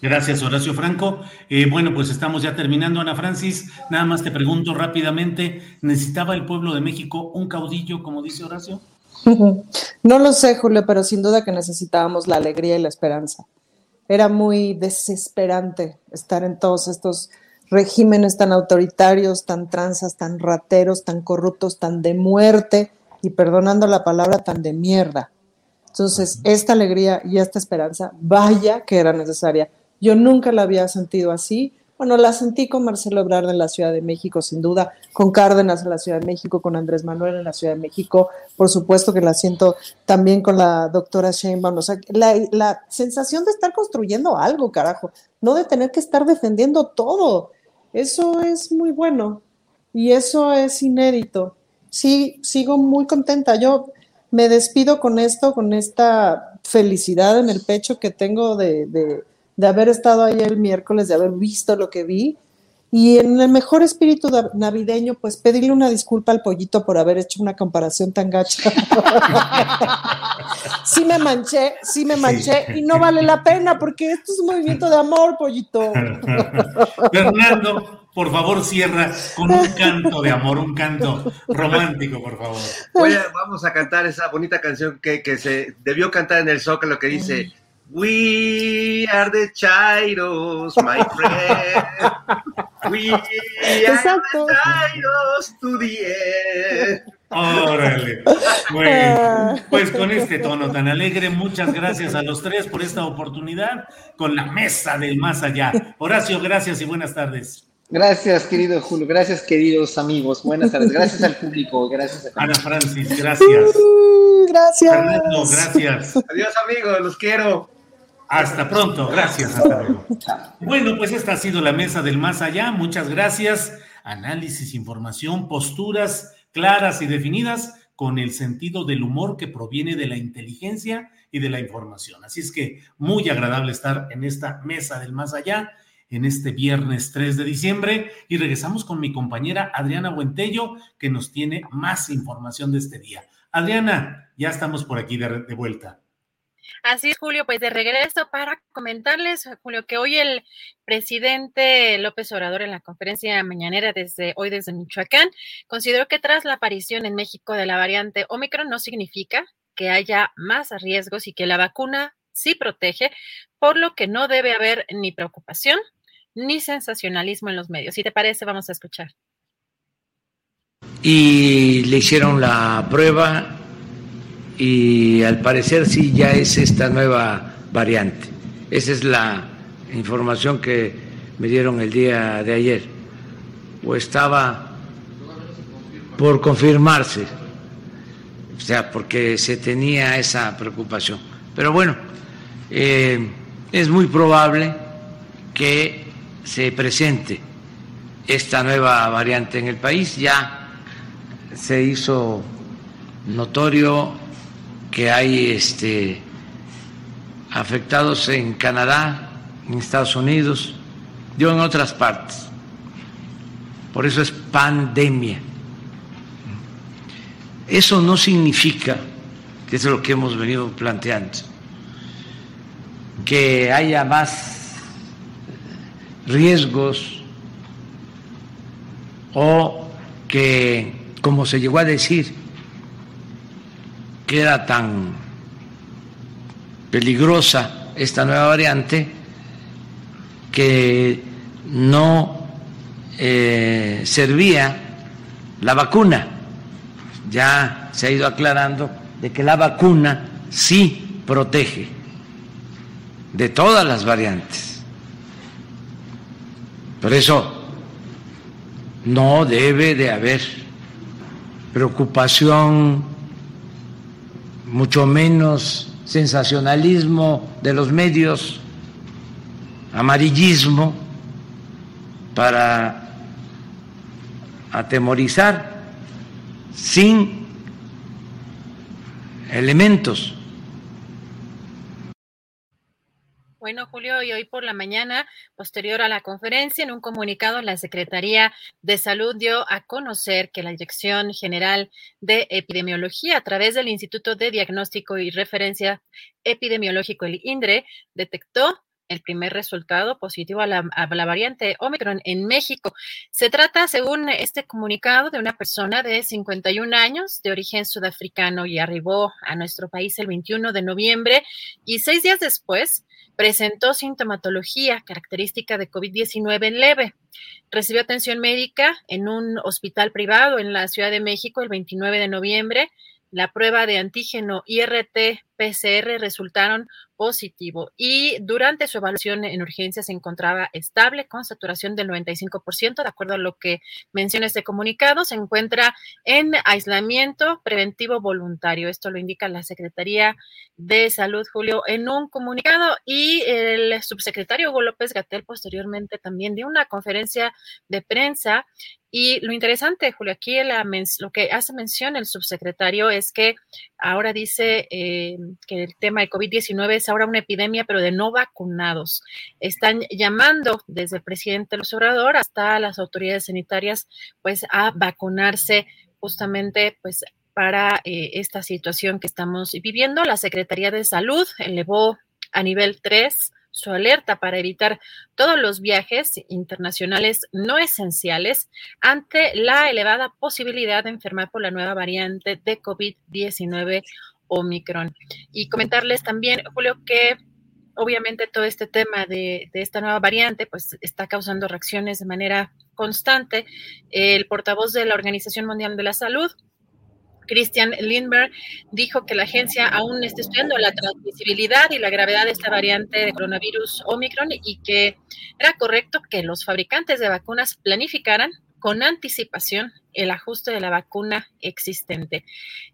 Gracias, 0.02 0.42
Horacio 0.42 0.74
Franco. 0.74 1.22
Eh, 1.48 1.68
bueno, 1.70 1.94
pues 1.94 2.10
estamos 2.10 2.42
ya 2.42 2.56
terminando, 2.56 3.00
Ana 3.00 3.16
Francis. 3.16 3.70
Nada 3.92 4.04
más 4.06 4.24
te 4.24 4.32
pregunto 4.32 4.74
rápidamente, 4.74 5.78
¿necesitaba 5.82 6.34
el 6.34 6.46
pueblo 6.48 6.74
de 6.74 6.82
México 6.82 7.32
un 7.36 7.48
caudillo, 7.48 8.02
como 8.02 8.24
dice 8.24 8.44
Horacio? 8.44 8.82
No 10.04 10.20
lo 10.20 10.34
sé, 10.34 10.56
Julio, 10.56 10.86
pero 10.86 11.04
sin 11.04 11.22
duda 11.22 11.44
que 11.44 11.52
necesitábamos 11.52 12.28
la 12.28 12.38
alegría 12.38 12.78
y 12.78 12.82
la 12.82 12.90
esperanza. 12.90 13.46
Era 14.08 14.28
muy 14.30 14.74
desesperante 14.74 15.98
estar 16.12 16.44
en 16.44 16.60
todos 16.60 16.88
estos 16.88 17.30
regímenes 17.70 18.38
tan 18.38 18.52
autoritarios, 18.52 19.46
tan 19.46 19.70
transas, 19.70 20.18
tan 20.18 20.40
rateros, 20.40 21.06
tan 21.06 21.22
corruptos, 21.22 21.80
tan 21.80 22.02
de 22.02 22.14
muerte 22.14 22.92
y 23.22 23.30
perdonando 23.30 23.88
la 23.88 24.04
palabra, 24.04 24.40
tan 24.40 24.62
de 24.62 24.74
mierda. 24.74 25.32
Entonces, 25.88 26.40
esta 26.44 26.74
alegría 26.74 27.22
y 27.24 27.38
esta 27.38 27.60
esperanza, 27.60 28.12
vaya 28.20 28.82
que 28.82 28.98
era 28.98 29.14
necesaria. 29.14 29.70
Yo 30.00 30.16
nunca 30.16 30.52
la 30.52 30.64
había 30.64 30.88
sentido 30.88 31.32
así 31.32 31.74
bueno, 32.02 32.18
la 32.18 32.34
sentí 32.34 32.68
con 32.68 32.84
Marcelo 32.84 33.22
Ebrard 33.22 33.48
en 33.48 33.60
la 33.60 33.68
Ciudad 33.68 33.94
de 33.94 34.02
México, 34.02 34.42
sin 34.42 34.60
duda, 34.60 34.92
con 35.14 35.30
Cárdenas 35.30 35.84
en 35.84 35.92
la 35.92 36.00
Ciudad 36.00 36.20
de 36.20 36.26
México, 36.26 36.60
con 36.60 36.76
Andrés 36.76 37.04
Manuel 37.04 37.36
en 37.36 37.44
la 37.44 37.54
Ciudad 37.54 37.76
de 37.76 37.80
México, 37.80 38.30
por 38.58 38.70
supuesto 38.70 39.14
que 39.14 39.22
la 39.22 39.36
siento 39.36 39.76
también 40.08 40.42
con 40.42 40.58
la 40.58 40.90
doctora 40.90 41.30
Sheinbaum, 41.30 41.78
o 41.78 41.82
sea, 41.84 42.00
la, 42.10 42.82
sensación 42.90 43.46
de 43.46 43.52
estar 43.52 43.72
construyendo 43.72 44.36
algo, 44.36 44.72
carajo, 44.72 45.12
no 45.42 45.54
de 45.54 45.64
tener 45.64 45.92
que 45.92 46.00
estar 46.00 46.26
defendiendo 46.26 46.88
todo. 46.88 47.52
Eso 47.94 48.42
es 48.42 48.72
muy 48.72 48.90
bueno 48.90 49.44
y 49.94 50.14
eso 50.14 50.54
es 50.54 50.82
inédito. 50.82 51.56
Sí, 51.92 52.40
sigo 52.42 52.80
muy 52.80 53.06
contenta. 53.06 53.58
Yo 53.58 53.92
me 54.32 54.50
despido 54.50 55.00
con 55.00 55.20
esto, 55.20 55.54
con 55.54 55.72
esta 55.72 56.60
felicidad 56.64 57.38
en 57.38 57.52
el 57.52 57.62
pecho 57.62 58.00
que 58.00 58.10
tengo 58.10 58.56
de 58.56 59.24
de 59.62 59.68
haber 59.68 59.90
estado 59.90 60.24
ahí 60.24 60.40
el 60.40 60.58
miércoles, 60.58 61.08
de 61.08 61.14
haber 61.14 61.30
visto 61.34 61.76
lo 61.76 61.92
que 61.92 62.04
vi. 62.04 62.36
Y 62.90 63.20
en 63.20 63.40
el 63.40 63.48
mejor 63.48 63.84
espíritu 63.84 64.28
navideño, 64.56 65.14
pues 65.14 65.38
pedirle 65.38 65.72
una 65.72 65.88
disculpa 65.88 66.32
al 66.32 66.42
pollito 66.42 66.84
por 66.84 66.98
haber 66.98 67.20
hecho 67.20 67.44
una 67.44 67.56
comparación 67.56 68.12
tan 68.12 68.32
gacha. 68.32 68.72
sí 70.84 71.06
me 71.06 71.20
manché, 71.20 71.76
sí 71.84 72.06
me 72.06 72.18
manché 72.18 72.76
y 72.76 72.82
no 72.82 72.98
vale 72.98 73.22
la 73.22 73.44
pena 73.44 73.78
porque 73.78 74.12
esto 74.12 74.34
es 74.34 74.40
un 74.40 74.48
movimiento 74.48 74.90
de 74.90 74.96
amor, 74.96 75.38
pollito. 75.38 75.94
Fernando, 77.14 78.08
por 78.16 78.32
favor, 78.32 78.64
cierra 78.64 79.12
con 79.36 79.52
un 79.52 79.68
canto 79.68 80.24
de 80.24 80.32
amor, 80.32 80.58
un 80.58 80.74
canto 80.74 81.32
romántico, 81.50 82.22
por 82.22 82.36
favor. 82.36 82.58
vamos 83.32 83.64
a 83.64 83.72
cantar 83.72 84.08
esa 84.08 84.28
bonita 84.30 84.60
canción 84.60 85.00
que, 85.00 85.22
que 85.22 85.38
se 85.38 85.76
debió 85.84 86.10
cantar 86.10 86.40
en 86.40 86.50
el 86.50 86.60
Zócalo 86.60 86.98
que 86.98 87.08
dice 87.08 87.54
We 87.94 89.06
are 89.12 89.30
the 89.30 89.52
Chairos, 89.54 90.82
my 90.82 91.04
friend. 91.04 92.42
We 92.90 93.12
are 93.12 93.22
the 93.22 94.22
Chairos 94.32 95.60
to 95.60 95.78
the 95.78 95.98
end. 96.06 97.02
Órale. 97.30 98.24
Bueno, 98.72 99.60
pues 99.70 99.92
con 99.92 100.12
este 100.12 100.40
tono 100.40 100.72
tan 100.72 100.88
alegre, 100.88 101.30
muchas 101.30 101.74
gracias 101.74 102.16
a 102.16 102.22
los 102.22 102.42
tres 102.42 102.68
por 102.68 102.82
esta 102.82 103.06
oportunidad 103.06 103.86
con 104.18 104.36
la 104.38 104.46
mesa 104.46 104.98
del 104.98 105.18
más 105.18 105.44
allá. 105.44 105.96
Horacio, 105.98 106.40
gracias 106.40 106.80
y 106.80 106.86
buenas 106.86 107.14
tardes. 107.14 107.68
Gracias, 107.90 108.46
querido 108.46 108.80
Julio. 108.80 109.06
Gracias, 109.06 109.42
queridos 109.42 109.98
amigos. 109.98 110.44
Buenas 110.44 110.72
tardes. 110.72 110.92
Gracias 110.92 111.24
al 111.24 111.36
público. 111.36 111.90
Gracias 111.90 112.32
a 112.38 112.42
Ana 112.42 112.56
Francis, 112.56 113.18
gracias. 113.18 113.76
gracias. 114.48 114.92
Fernando, 114.94 115.46
gracias. 115.46 116.18
Adiós, 116.30 116.54
amigos. 116.66 117.02
Los 117.02 117.18
quiero. 117.18 117.81
Hasta 118.32 118.70
pronto. 118.70 119.10
Gracias. 119.10 119.58
Hasta 119.58 119.84
luego. 119.84 120.06
Bueno, 120.62 120.98
pues 120.98 121.12
esta 121.12 121.34
ha 121.34 121.38
sido 121.38 121.60
la 121.60 121.74
mesa 121.74 122.02
del 122.02 122.18
más 122.18 122.42
allá. 122.42 122.72
Muchas 122.72 123.10
gracias. 123.10 123.78
Análisis, 124.06 124.74
información, 124.74 125.50
posturas 125.50 126.34
claras 126.54 127.02
y 127.02 127.08
definidas 127.08 127.76
con 127.96 128.20
el 128.20 128.32
sentido 128.32 128.86
del 128.86 129.04
humor 129.04 129.36
que 129.36 129.48
proviene 129.48 129.96
de 129.96 130.08
la 130.08 130.16
inteligencia 130.16 131.12
y 131.30 131.40
de 131.40 131.50
la 131.50 131.60
información. 131.60 132.24
Así 132.24 132.40
es 132.40 132.52
que 132.52 132.82
muy 132.98 133.30
agradable 133.30 133.74
estar 133.74 134.08
en 134.12 134.24
esta 134.24 134.62
mesa 134.64 135.00
del 135.00 135.12
más 135.12 135.34
allá 135.34 135.72
en 136.10 136.26
este 136.26 136.52
viernes 136.52 137.12
3 137.14 137.38
de 137.38 137.44
diciembre 137.44 138.12
y 138.28 138.38
regresamos 138.38 138.86
con 138.86 139.00
mi 139.00 139.12
compañera 139.12 139.72
Adriana 139.74 140.10
Buentello 140.10 140.76
que 140.98 141.10
nos 141.10 141.32
tiene 141.32 141.64
más 141.72 142.10
información 142.10 142.72
de 142.72 142.80
este 142.80 143.00
día. 143.00 143.24
Adriana, 143.52 144.30
ya 144.38 144.50
estamos 144.50 144.84
por 144.84 145.00
aquí 145.00 145.18
de, 145.18 145.56
vuelta. 145.56 146.01
Así 146.84 147.12
es, 147.12 147.18
Julio, 147.18 147.46
pues 147.46 147.60
de 147.60 147.70
regreso 147.70 148.30
para 148.32 148.62
comentarles, 148.72 149.48
Julio, 149.62 149.86
que 149.86 149.98
hoy 149.98 150.18
el 150.18 150.44
presidente 150.86 151.98
López 151.98 152.32
Obrador 152.32 152.62
en 152.62 152.72
la 152.72 152.80
conferencia 152.80 153.44
mañanera 153.44 153.94
desde 153.94 154.34
hoy 154.36 154.50
desde 154.50 154.74
Michoacán 154.74 155.30
consideró 155.68 156.08
que 156.08 156.20
tras 156.20 156.46
la 156.46 156.54
aparición 156.54 157.06
en 157.06 157.16
México 157.16 157.54
de 157.54 157.66
la 157.66 157.78
variante 157.78 158.26
Omicron 158.30 158.70
no 158.70 158.80
significa 158.80 159.46
que 159.76 159.90
haya 159.90 160.32
más 160.36 160.70
riesgos 160.82 161.28
y 161.28 161.34
que 161.34 161.46
la 161.46 161.58
vacuna 161.58 162.16
sí 162.34 162.56
protege, 162.56 163.12
por 163.60 163.78
lo 163.78 163.96
que 163.96 164.08
no 164.08 164.28
debe 164.28 164.54
haber 164.54 164.86
ni 164.92 165.12
preocupación 165.12 165.80
ni 166.34 166.60
sensacionalismo 166.60 167.50
en 167.50 167.56
los 167.56 167.70
medios. 167.70 167.96
Si 167.96 168.04
te 168.04 168.12
parece, 168.12 168.46
vamos 168.46 168.70
a 168.70 168.72
escuchar. 168.72 169.12
Y 171.04 171.84
le 171.86 171.98
hicieron 171.98 172.40
la 172.40 172.88
prueba 172.90 173.61
y 174.62 175.24
al 175.24 175.42
parecer 175.42 175.90
sí 175.90 176.12
ya 176.12 176.34
es 176.34 176.56
esta 176.60 176.88
nueva 176.88 177.56
variante. 177.74 178.30
Esa 178.70 178.92
es 178.92 179.04
la 179.04 179.44
información 179.92 180.62
que 180.62 180.94
me 181.40 181.48
dieron 181.48 181.82
el 181.82 181.90
día 181.90 182.44
de 182.44 182.54
ayer. 182.54 182.84
O 183.84 183.96
estaba 183.96 184.74
por 186.16 186.42
confirmarse, 186.42 187.26
o 188.56 188.60
sea, 188.60 188.92
porque 188.92 189.36
se 189.40 189.58
tenía 189.58 190.20
esa 190.20 190.56
preocupación. 190.56 191.18
Pero 191.56 191.72
bueno, 191.72 191.96
eh, 192.70 193.30
es 193.72 193.90
muy 193.90 194.06
probable 194.06 194.76
que 195.56 196.06
se 196.44 196.72
presente 196.72 197.40
esta 198.28 198.62
nueva 198.62 199.10
variante 199.10 199.58
en 199.58 199.70
el 199.70 199.78
país. 199.78 200.18
Ya 200.18 200.70
se 201.56 201.82
hizo 201.82 202.44
notorio 203.26 204.22
que 204.92 205.10
hay 205.10 205.52
este, 205.52 206.22
afectados 207.50 208.28
en 208.28 208.54
Canadá, 208.54 209.30
en 209.68 209.80
Estados 209.80 210.16
Unidos, 210.16 210.76
yo 211.38 211.52
en 211.52 211.60
otras 211.60 211.94
partes. 211.94 212.48
Por 213.94 214.06
eso 214.06 214.22
es 214.22 214.32
pandemia. 214.32 215.40
Eso 217.68 218.02
no 218.02 218.18
significa, 218.18 218.98
que 219.70 219.78
es 219.78 219.84
lo 219.86 220.02
que 220.02 220.12
hemos 220.12 220.38
venido 220.38 220.70
planteando, 220.72 221.38
que 223.24 223.72
haya 223.72 224.04
más 224.04 224.76
riesgos 226.28 227.22
o 229.34 229.88
que, 230.28 230.94
como 231.22 231.46
se 231.46 231.62
llegó 231.62 231.80
a 231.80 231.86
decir, 231.86 232.41
que 234.32 234.40
era 234.40 234.66
tan 234.66 235.12
peligrosa 236.90 237.90
esta 237.98 238.24
nueva 238.24 238.48
variante 238.48 239.06
que 240.50 241.22
no 241.66 242.48
eh, 243.18 244.04
servía 244.06 244.74
la 245.60 245.74
vacuna. 245.74 246.28
Ya 247.30 247.90
se 247.92 248.08
ha 248.08 248.12
ido 248.12 248.26
aclarando 248.26 248.90
de 249.22 249.34
que 249.34 249.44
la 249.44 249.58
vacuna 249.58 250.30
sí 250.50 251.22
protege 251.28 251.90
de 253.34 253.50
todas 253.50 253.86
las 253.86 254.06
variantes. 254.06 254.82
Por 257.02 257.12
eso 257.12 257.66
no 259.04 259.44
debe 259.44 259.94
de 259.94 260.10
haber 260.10 260.42
preocupación, 261.74 263.11
mucho 264.72 265.06
menos 265.06 265.94
sensacionalismo 266.06 267.48
de 267.62 267.74
los 267.74 267.92
medios, 267.92 268.60
amarillismo 269.94 270.94
para 272.34 273.10
atemorizar 274.72 275.82
sin 276.74 277.46
elementos 279.52 280.36
Bueno, 283.62 283.86
Julio, 283.86 284.24
y 284.24 284.34
hoy 284.34 284.44
por 284.44 284.64
la 284.64 284.74
mañana, 284.74 285.28
posterior 285.56 286.02
a 286.02 286.08
la 286.08 286.22
conferencia, 286.22 286.84
en 286.84 286.90
un 286.90 287.00
comunicado, 287.00 287.62
la 287.62 287.78
Secretaría 287.78 288.52
de 288.82 288.98
Salud 288.98 289.36
dio 289.36 289.72
a 289.72 289.82
conocer 289.82 290.50
que 290.50 290.64
la 290.64 290.72
Dirección 290.72 291.32
General 291.32 291.92
de 292.22 292.48
Epidemiología, 292.50 293.38
a 293.38 293.42
través 293.42 293.76
del 293.76 293.88
Instituto 293.88 294.36
de 294.36 294.50
Diagnóstico 294.50 295.20
y 295.20 295.30
Referencia 295.30 296.02
Epidemiológico, 296.44 297.28
el 297.28 297.40
INDRE, 297.44 297.86
detectó 298.16 298.80
el 299.10 299.22
primer 299.22 299.54
resultado 299.54 300.18
positivo 300.18 300.62
a 300.62 300.66
la, 300.66 300.90
a 300.96 301.14
la, 301.14 301.26
variante 301.26 301.76
Omicron 301.78 302.20
en 302.24 302.48
México. 302.48 302.94
Se 303.30 303.52
trata, 303.52 303.88
según 303.88 304.28
este 304.30 304.66
comunicado, 304.66 305.30
de 305.30 305.38
una 305.38 305.56
persona 305.56 306.02
de 306.02 306.24
51 306.24 306.98
años 306.98 307.44
de 307.44 307.52
origen 307.52 307.86
sudafricano 307.86 308.66
y 308.66 308.80
arribó 308.80 309.32
a 309.44 309.56
nuestro 309.56 309.88
país 309.88 310.18
el 310.18 310.26
21 310.26 310.74
de 310.74 310.82
noviembre 310.82 311.44
y 311.86 312.00
seis 312.00 312.24
días 312.24 312.40
después 312.40 313.06
presentó 313.36 313.94
sintomatología 313.94 315.02
característica 315.06 315.78
de 315.78 315.90
COVID-19 315.90 316.72
leve. 316.72 317.16
Recibió 317.72 318.02
atención 318.02 318.40
médica 318.40 318.98
en 319.08 319.28
un 319.28 319.58
hospital 319.60 320.12
privado 320.12 320.60
en 320.60 320.74
la 320.74 320.88
Ciudad 320.88 321.12
de 321.12 321.22
México 321.22 321.62
el 321.62 321.70
29 321.70 322.20
de 322.20 322.28
noviembre. 322.28 322.92
La 323.32 323.52
prueba 323.52 323.86
de 323.86 323.98
antígeno 323.98 324.64
IRT-PCR 325.62 326.20
resultaron 326.20 326.88
positivo 327.16 327.92
y 327.98 328.38
durante 328.42 328.88
su 328.88 328.98
evaluación 328.98 329.46
en 329.46 329.62
urgencia 329.62 330.02
se 330.02 330.12
encontraba 330.12 330.70
estable 330.74 331.28
con 331.28 331.46
saturación 331.46 331.96
del 331.96 332.10
95%, 332.10 333.04
de 333.04 333.08
acuerdo 333.08 333.36
a 333.36 333.38
lo 333.38 333.58
que 333.58 333.82
menciona 334.12 334.48
este 334.48 334.64
comunicado, 334.64 335.24
se 335.24 335.36
encuentra 335.36 335.96
en 336.26 336.54
aislamiento 336.66 337.62
preventivo 337.64 338.22
voluntario. 338.22 338.90
Esto 338.90 339.12
lo 339.12 339.20
indica 339.20 339.48
la 339.50 339.62
Secretaría 339.62 340.36
de 340.78 341.10
Salud, 341.12 341.46
Julio, 341.54 341.84
en 341.86 342.10
un 342.10 342.28
comunicado 342.28 342.98
y 343.06 343.44
el 343.46 344.02
subsecretario 344.02 344.72
Hugo 344.72 344.82
López 344.82 345.14
Gatel 345.14 345.44
posteriormente 345.44 346.18
también 346.18 346.56
dio 346.56 346.68
una 346.68 346.86
conferencia 346.86 347.54
de 347.88 348.02
prensa 348.02 348.66
y 349.14 349.42
lo 349.46 349.52
interesante, 349.52 350.14
Julio, 350.14 350.32
aquí 350.32 350.56
lo 351.20 351.32
que 351.32 351.52
hace 351.52 351.74
mención 351.74 352.16
el 352.16 352.26
subsecretario 352.26 353.10
es 353.10 353.34
que 353.34 353.56
ahora 354.02 354.34
dice 354.34 354.88
eh, 354.90 355.38
que 355.68 355.84
el 355.84 355.96
tema 355.96 356.22
de 356.22 356.30
COVID-19 356.30 356.96
es 356.96 357.08
ahora 357.08 357.28
una 357.28 357.40
epidemia, 357.40 357.86
pero 357.86 358.02
de 358.02 358.12
no 358.12 358.32
vacunados. 358.32 359.22
Están 359.60 360.02
llamando 360.10 360.82
desde 360.88 361.18
el 361.18 361.24
presidente 361.24 361.78
López 361.78 361.94
Obrador 361.94 362.36
hasta 362.36 362.80
las 362.80 363.00
autoridades 363.00 363.46
sanitarias, 363.46 364.08
pues, 364.42 364.66
a 364.72 364.92
vacunarse 364.92 365.88
justamente, 366.20 366.98
pues, 367.02 367.24
para 367.54 368.02
eh, 368.04 368.32
esta 368.34 368.64
situación 368.64 369.20
que 369.20 369.28
estamos 369.28 369.72
viviendo. 369.84 370.24
La 370.24 370.38
Secretaría 370.38 370.92
de 370.92 371.04
Salud 371.04 371.48
elevó 371.60 372.18
a 372.52 372.64
nivel 372.64 373.02
3 373.02 373.52
su 373.72 373.92
alerta 373.92 374.38
para 374.38 374.60
evitar 374.60 375.00
todos 375.36 375.60
los 375.60 375.82
viajes 375.82 376.34
internacionales 376.50 377.48
no 377.52 377.78
esenciales 377.78 378.70
ante 379.00 379.56
la 379.56 379.90
elevada 379.90 380.34
posibilidad 380.40 381.04
de 381.04 381.10
enfermar 381.10 381.50
por 381.50 381.62
la 381.62 381.72
nueva 381.72 381.94
variante 381.94 382.62
de 382.64 382.82
COVID-19 382.82 384.04
Omicron. 384.48 385.16
Y 385.52 385.70
comentarles 385.70 386.24
también, 386.24 386.62
Julio, 386.74 387.00
que 387.06 387.38
obviamente 387.96 388.48
todo 388.48 388.64
este 388.66 388.88
tema 388.88 389.26
de, 389.26 389.70
esta 389.74 390.02
nueva 390.02 390.20
variante 390.20 390.66
pues 390.66 390.98
está 391.02 391.28
causando 391.28 391.68
reacciones 391.68 392.20
de 392.20 392.26
manera 392.26 392.74
constante. 392.96 393.66
El 394.10 394.48
portavoz 394.48 394.94
de 394.94 395.06
la 395.06 395.16
Organización 395.16 395.66
Mundial 395.66 395.96
de 395.98 396.04
la 396.04 396.14
Salud 396.14 396.52
Christian 397.52 397.92
Lindberg, 398.00 398.50
dijo 398.94 399.26
que 399.26 399.36
la 399.36 399.44
agencia 399.44 399.86
aún 399.86 400.24
está 400.24 400.40
estudiando 400.40 400.78
la 400.78 400.94
transmisibilidad 400.94 401.92
y 401.92 402.00
la 402.00 402.10
gravedad 402.10 402.46
de 402.46 402.52
esta 402.52 402.70
variante 402.70 403.26
de 403.26 403.34
coronavirus 403.34 404.04
Omicron 404.06 404.48
y 404.52 404.80
que 404.82 405.18
era 405.60 405.74
correcto 405.74 406.22
que 406.30 406.44
los 406.44 406.64
fabricantes 406.64 407.20
de 407.20 407.28
vacunas 407.28 407.76
planificaran 407.76 408.52
con 408.80 409.04
anticipación 409.04 409.92
el 410.14 410.32
ajuste 410.32 410.72
de 410.72 410.80
la 410.80 410.90
vacuna 410.90 411.50
existente. 411.60 412.46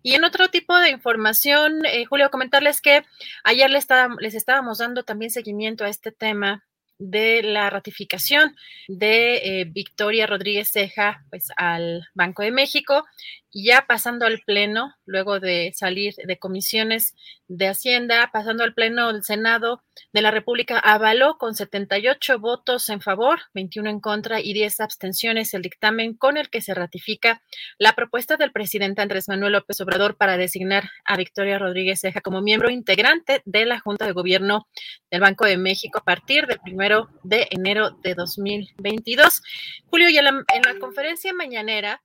Y 0.02 0.16
en 0.16 0.24
otro 0.24 0.50
tipo 0.50 0.76
de 0.76 0.90
información, 0.90 1.86
eh, 1.86 2.06
Julio, 2.06 2.32
comentarles 2.32 2.82
que 2.82 3.04
ayer 3.44 3.70
les, 3.70 3.86
les 4.20 4.34
estábamos 4.34 4.80
dando 4.80 5.04
también 5.04 5.30
seguimiento 5.30 5.86
a 5.86 5.90
este 5.90 6.12
tema 6.12 6.64
de 7.00 7.44
la 7.44 7.70
ratificación 7.70 8.56
de 8.88 9.36
eh, 9.36 9.66
Victoria 9.66 10.26
Rodríguez 10.26 10.72
Ceja 10.72 11.24
pues, 11.30 11.50
al 11.56 12.08
Banco 12.16 12.42
de 12.42 12.52
México 12.52 13.06
ya 13.54 13.86
pasando 13.88 14.26
al 14.26 14.42
Pleno, 14.46 14.94
luego 15.06 15.40
de 15.40 15.72
salir 15.76 16.14
de 16.16 16.38
comisiones 16.38 17.16
de 17.48 17.68
Hacienda, 17.68 18.30
pasando 18.32 18.64
al 18.64 18.74
Pleno 18.74 19.12
del 19.12 19.24
Senado 19.24 19.84
de 20.12 20.22
la 20.22 20.32
República, 20.32 20.80
avaló 20.80 21.38
con 21.38 21.56
78 21.56 22.40
votos 22.40 22.90
en 22.90 23.02
favor, 23.02 23.40
21 23.54 23.90
en 23.90 24.00
contra 24.00 24.42
y 24.42 24.54
10 24.54 24.82
abstenciones 24.82 25.54
el 25.54 25.62
dictamen 25.62 26.14
con 26.14 26.38
el 26.38 26.50
que 26.50 26.62
se 26.62 26.74
ratifica 26.74 27.42
la 27.78 27.94
propuesta 27.94 28.36
del 28.36 28.52
presidente 28.52 29.02
Andrés 29.02 29.28
Manuel 29.30 29.54
López 29.54 29.80
Obrador 29.82 30.18
para 30.18 30.38
designar 30.38 30.90
a 31.06 31.16
Victoria 31.18 31.58
Rodríguez 31.58 32.02
Ceja 32.02 32.22
como 32.22 32.42
miembro 32.42 32.70
integrante 32.70 33.42
de 33.46 33.66
la 33.66 33.80
Junta 33.80 34.06
de 34.06 34.12
Gobierno 34.12 34.68
del 35.10 35.22
Banco 35.22 35.46
de 35.46 35.58
México 35.58 36.00
a 36.00 36.04
partir 36.04 36.48
del 36.48 36.60
primero 36.60 37.10
de 37.24 37.48
enero 37.52 37.92
de 38.04 38.14
2022. 38.14 39.42
Julio, 39.86 40.10
y 40.10 40.18
en 40.18 40.26
la, 40.26 40.44
en 40.54 40.62
la 40.64 40.80
conferencia 40.80 41.34
mañanera, 41.34 42.02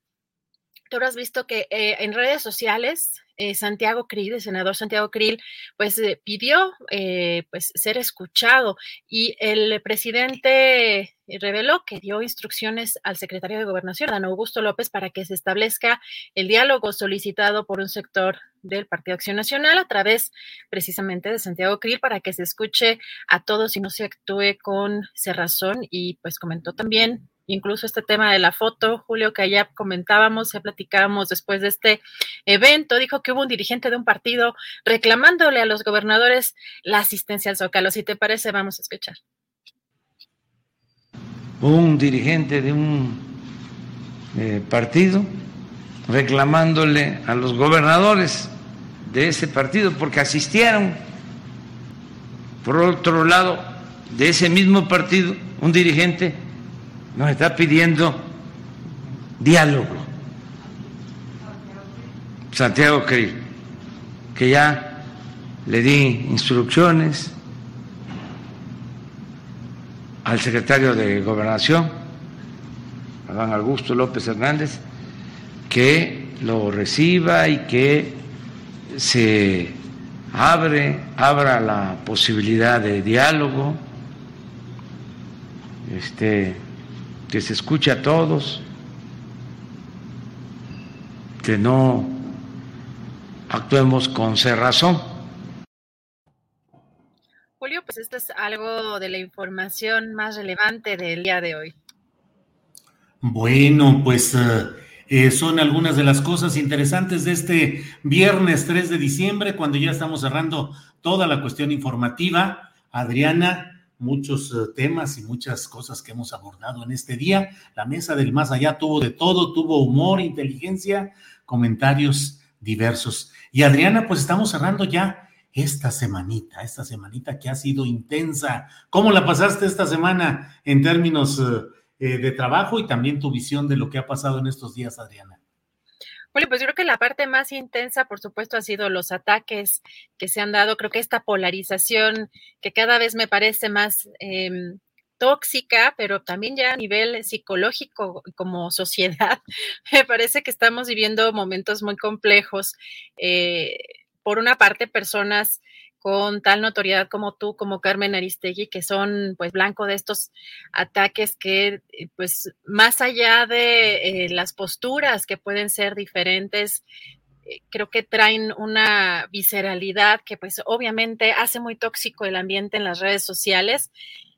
tú 0.98 1.05
has 1.05 1.16
visto 1.16 1.47
que 1.47 1.66
eh, 1.70 1.97
en 2.01 2.12
redes 2.12 2.43
sociales 2.43 3.23
eh, 3.39 3.55
Santiago 3.55 4.06
Krill, 4.06 4.35
el 4.35 4.43
senador 4.43 4.77
Santiago 4.77 5.10
Krill, 5.10 5.40
pues 5.78 5.98
eh, 5.98 6.20
pidió 6.23 6.73
pues 7.51 7.73
ser 7.74 7.97
escuchado 7.97 8.77
y 9.09 9.35
el 9.40 9.81
presidente 9.81 11.16
reveló 11.40 11.85
que 11.86 11.98
dio 11.98 12.20
instrucciones 12.20 12.98
al 13.05 13.16
secretario 13.16 13.59
de 13.59 13.64
Gobernación, 13.64 14.10
Dan 14.10 14.27
Augusto 14.27 14.60
López, 14.60 14.90
para 14.90 15.09
que 15.09 15.24
se 15.24 15.32
establezca 15.32 16.01
el 16.35 16.47
diálogo 16.47 16.93
solicitado 16.93 17.64
por 17.64 17.81
un 17.81 17.89
sector 17.89 18.39
del 18.60 18.86
Partido 18.86 19.14
Acción 19.14 19.36
Nacional 19.36 19.78
a 19.78 19.89
través 19.89 20.31
precisamente 20.69 21.31
de 21.31 21.39
Santiago 21.39 21.81
Krill 21.81 22.01
para 22.01 22.20
que 22.20 22.35
se 22.35 22.43
escuche 22.43 22.98
a 23.28 23.43
todos 23.43 23.77
y 23.77 23.81
no 23.81 23.89
se 23.89 24.05
actúe 24.05 24.59
con 24.62 25.02
cerrazón 25.14 25.78
y 25.90 26.19
pues 26.23 26.39
comentó 26.39 26.74
también 26.74 27.31
incluso 27.47 27.86
este 27.86 28.02
tema 28.02 28.32
de 28.32 28.39
la 28.39 28.52
foto, 28.52 28.98
Julio, 29.06 29.32
que 29.32 29.43
allá 29.43 29.70
comentábamos, 29.74 30.52
ya 30.52 30.60
platicábamos 30.60 31.28
después 31.28 31.60
de 31.60 31.69
este 31.69 32.01
evento, 32.47 32.98
dijo 32.98 33.23
que 33.23 33.32
hubo 33.32 33.43
un 33.43 33.48
dirigente 33.48 33.90
de 33.90 33.97
un 33.97 34.05
partido 34.05 34.55
reclamándole 34.85 35.60
a 35.60 35.66
los 35.66 35.85
gobernadores 35.85 36.55
la 36.82 36.98
asistencia 36.98 37.51
al 37.51 37.56
Zócalo. 37.56 37.90
Si 37.90 38.02
te 38.02 38.16
parece, 38.16 38.52
vamos 38.52 38.78
a 38.78 38.82
escuchar. 38.82 39.16
Un 41.60 41.98
dirigente 41.98 42.60
de 42.60 42.73
un 42.73 43.20
eh, 44.36 44.62
partido 44.69 45.24
reclamándole 46.09 47.20
a 47.27 47.35
los 47.35 47.55
gobernadores 47.55 48.48
de 49.12 49.28
ese 49.28 49.48
partido 49.48 49.93
porque 49.93 50.20
asistieron. 50.20 50.94
Por 52.64 52.77
otro 52.77 53.24
lado, 53.24 53.59
de 54.16 54.28
ese 54.28 54.48
mismo 54.48 54.89
partido, 54.89 55.35
un 55.60 55.73
dirigente 55.73 56.35
nos 57.16 57.30
está 57.30 57.55
pidiendo 57.55 58.14
diálogo. 59.39 59.97
Santiago 62.52 63.05
Krill, 63.05 63.34
que 64.34 64.51
ya 64.51 65.05
le 65.66 65.82
di 65.82 66.26
instrucciones 66.30 67.30
al 70.24 70.40
secretario 70.40 70.94
de 70.94 71.20
Gobernación, 71.22 71.90
Adán 73.28 73.52
Augusto 73.52 73.94
López 73.94 74.28
Hernández, 74.28 74.78
que 75.68 76.34
lo 76.43 76.70
reciba 76.70 77.48
y 77.48 77.59
que 77.66 78.14
se 78.97 79.70
abre, 80.32 81.01
abra 81.16 81.60
la 81.60 81.97
posibilidad 82.05 82.80
de 82.80 83.02
diálogo. 83.02 83.74
Este, 85.97 86.56
que 87.32 87.40
se 87.40 87.54
escuche 87.54 87.90
a 87.90 88.02
todos, 88.02 88.60
que 91.42 91.56
no 91.56 92.06
actuemos 93.48 94.06
con 94.06 94.36
cerrazón. 94.36 95.00
Julio, 97.56 97.82
pues 97.86 97.96
esto 97.96 98.18
es 98.18 98.30
algo 98.36 99.00
de 99.00 99.09
la 99.09 99.16
información 99.16 100.12
más 100.12 100.36
relevante 100.36 100.98
del 100.98 101.22
día 101.22 101.40
de 101.40 101.54
hoy. 101.54 101.74
Bueno, 103.22 104.02
pues 104.04 104.34
eh, 104.34 104.66
eh, 105.09 105.30
son 105.30 105.59
algunas 105.59 105.96
de 105.96 106.04
las 106.04 106.20
cosas 106.20 106.59
interesantes 106.59 107.24
de 107.24 107.32
este 107.32 107.82
viernes 108.02 108.66
3 108.66 108.90
de 108.90 108.98
diciembre, 108.98 109.56
cuando 109.56 109.78
ya 109.78 109.92
estamos 109.92 110.20
cerrando 110.20 110.76
toda 111.00 111.26
la 111.26 111.40
cuestión 111.40 111.72
informativa. 111.72 112.74
Adriana, 112.90 113.72
muchos 114.03 114.53
eh, 114.53 114.73
temas 114.74 115.16
y 115.16 115.23
muchas 115.23 115.69
cosas 115.69 116.03
que 116.03 116.12
hemos 116.12 116.33
abordado 116.33 116.83
en 116.85 116.93
este 116.93 117.16
día. 117.16 117.51
La 117.74 117.87
mesa 117.87 118.15
del 118.15 118.33
más 118.33 118.51
allá 118.51 118.77
tuvo 118.77 119.01
de 119.01 119.11
todo, 119.11 119.53
tuvo 119.53 119.82
humor, 119.82 120.21
inteligencia, 120.21 121.13
comentarios 121.47 122.40
diversos. 122.61 123.32
Y 123.51 123.63
Adriana, 123.63 124.06
pues 124.06 124.21
estamos 124.21 124.51
cerrando 124.51 124.85
ya 124.85 125.29
esta 125.53 125.90
semanita, 125.90 126.63
esta 126.63 126.85
semanita 126.85 127.39
que 127.39 127.48
ha 127.48 127.55
sido 127.55 127.85
intensa. 127.87 128.69
¿Cómo 128.90 129.13
la 129.13 129.24
pasaste 129.24 129.66
esta 129.66 129.87
semana 129.87 130.56
en 130.64 130.82
términos 130.82 131.39
eh, 131.39 131.63
eh, 131.98 132.19
de 132.19 132.32
trabajo 132.32 132.79
y 132.79 132.87
también 132.87 133.21
tu 133.21 133.31
visión 133.31 133.69
de 133.69 133.77
lo 133.77 133.90
que 133.90 133.98
ha 133.98 134.06
pasado 134.06 134.39
en 134.39 134.47
estos 134.47 134.74
días, 134.74 134.98
Adriana? 134.98 135.41
Bueno, 136.32 136.48
pues 136.48 136.61
yo 136.61 136.66
creo 136.66 136.74
que 136.74 136.85
la 136.85 136.98
parte 136.98 137.27
más 137.27 137.52
intensa, 137.52 138.06
por 138.06 138.20
supuesto, 138.20 138.56
ha 138.56 138.62
sido 138.62 138.88
los 138.88 139.12
ataques 139.12 139.82
que 140.19 140.28
se 140.28 140.40
han 140.40 140.52
dado. 140.52 140.77
Creo 140.77 140.90
que 140.90 140.98
esta 140.98 141.24
polarización 141.24 142.30
que 142.61 142.72
cada 142.72 142.98
vez 142.98 143.14
me 143.14 143.28
parece 143.28 143.69
más 143.69 144.09
em, 144.19 144.78
tóxica, 145.19 145.94
pero 145.96 146.22
también 146.22 146.56
ya 146.56 146.72
a 146.72 146.77
nivel 146.77 147.22
psicológico 147.22 148.22
como 148.35 148.70
sociedad, 148.70 149.40
me 149.93 150.04
parece 150.04 150.43
que 150.43 150.51
estamos 150.51 150.88
viviendo 150.88 151.32
momentos 151.32 151.82
muy 151.82 151.96
complejos. 151.96 152.74
Eh, 153.16 153.77
por 154.22 154.38
una 154.38 154.56
parte, 154.56 154.86
personas 154.88 155.61
con 156.03 156.43
tal 156.43 156.61
notoriedad 156.61 157.09
como 157.09 157.32
tú, 157.32 157.55
como 157.55 157.81
Carmen 157.81 158.16
Aristegui, 158.16 158.66
que 158.66 158.82
son 158.82 159.37
pues 159.39 159.53
blanco 159.53 159.87
de 159.87 159.95
estos 159.95 160.32
ataques 160.72 161.37
que 161.37 161.81
eh, 161.93 162.09
pues 162.16 162.53
más 162.64 163.01
allá 163.01 163.47
de 163.47 164.24
eh, 164.24 164.29
las 164.29 164.53
posturas 164.53 165.27
que 165.27 165.37
pueden 165.37 165.71
ser 165.71 165.95
diferentes, 165.95 166.85
eh, 167.45 167.61
creo 167.71 167.89
que 167.89 168.03
traen 168.03 168.53
una 168.59 169.29
visceralidad 169.31 170.21
que 170.27 170.37
pues 170.37 170.61
obviamente 170.66 171.31
hace 171.31 171.61
muy 171.61 171.77
tóxico 171.77 172.24
el 172.24 172.35
ambiente 172.35 172.77
en 172.77 172.85
las 172.85 172.98
redes 172.98 173.22
sociales. 173.22 173.93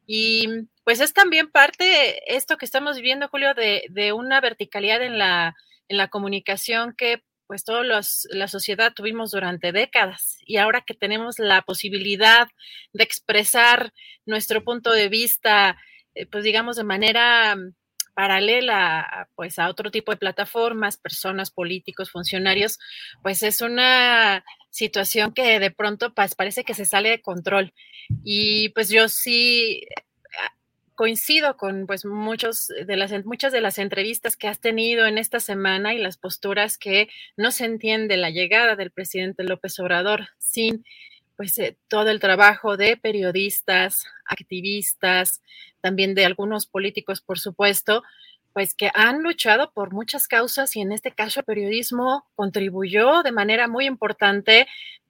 Y 0.07 0.47
pues 0.84 1.01
es 1.01 1.15
también 1.15 1.51
parte, 1.51 2.34
esto 2.36 2.59
que 2.59 2.67
estamos 2.67 2.97
viviendo, 2.97 3.28
Julio, 3.28 3.55
de, 3.55 3.86
de 3.89 4.12
una 4.12 4.43
verticalidad 4.43 5.02
en 5.02 5.17
la, 5.17 5.57
en 5.89 5.97
la 5.97 6.09
comunicación 6.09 6.94
que 6.94 7.23
pues 7.47 7.64
todos 7.64 7.86
la 8.31 8.48
sociedad 8.48 8.92
tuvimos 8.94 9.31
durante 9.31 9.73
décadas 9.73 10.39
y 10.47 10.56
ahora 10.56 10.82
que 10.82 10.94
tenemos 10.94 11.39
la 11.39 11.62
posibilidad 11.62 12.48
de 12.92 13.05
expresar 13.05 13.92
nuestro 14.26 14.64
punto 14.64 14.90
de 14.90 15.08
vista, 15.08 15.76
eh, 16.14 16.26
pues 16.26 16.44
digamos 16.44 16.76
de 16.76 16.84
manera 16.84 17.55
mm, 17.56 17.74
paralela 18.14 19.28
pues 19.34 19.58
a 19.58 19.68
otro 19.68 19.90
tipo 19.90 20.12
de 20.12 20.18
plataformas, 20.18 20.97
personas, 20.97 21.50
políticos, 21.50 22.10
funcionarios, 22.10 22.78
pues 23.23 23.42
es 23.42 23.60
una 23.60 24.44
situación 24.70 25.32
que 25.32 25.58
de 25.60 25.70
pronto 25.70 26.14
pues, 26.14 26.34
parece 26.34 26.64
que 26.64 26.74
se 26.74 26.84
sale 26.84 27.10
de 27.10 27.23
control. 27.23 27.73
Y 28.23 28.70
pues 28.70 28.89
yo 28.89 29.08
sí 29.08 29.82
coincido 30.94 31.56
con 31.56 31.86
pues 31.86 32.05
muchos 32.05 32.68
de 32.68 32.97
las 32.97 33.12
muchas 33.24 33.52
de 33.52 33.60
las 33.60 33.78
entrevistas 33.78 34.36
que 34.36 34.48
has 34.48 34.60
tenido 34.60 35.06
en 35.06 35.18
esta 35.18 35.40
semana 35.40 35.94
y 35.94 35.98
las 35.98 36.16
posturas 36.16 36.78
que 36.78 37.08
no 37.36 37.50
se 37.50 37.64
entiende 37.64 38.16
la 38.16 38.31
llegada 38.31 38.76
del 38.76 38.90
presidente 38.90 39.44
López 39.44 39.78
Obrador 39.81 40.28
sin 40.39 40.84
pues 41.36 41.58
eh, 41.58 41.76
todo 41.89 42.10
el 42.10 42.20
trabajo 42.20 42.76
de 42.76 42.97
periodistas, 42.97 44.06
activistas, 44.24 45.42
también 45.81 46.14
de 46.14 46.24
algunos 46.24 46.66
políticos, 46.66 47.20
por 47.20 47.39
supuesto, 47.39 48.02
pues 48.52 48.74
que 48.74 48.90
han 48.94 49.23
luchado 49.23 49.73
por 49.73 49.92
muchas 49.92 50.28
causas 50.28 50.76
y 50.76 50.81
en 50.81 50.92
este 50.92 51.10
caso 51.10 51.40
el 51.40 51.44
periodismo 51.47 52.24
contribuyó 52.36 53.23
de 53.23 53.32
manera 53.32 53.66
muy 53.66 53.86
importante 53.86 54.68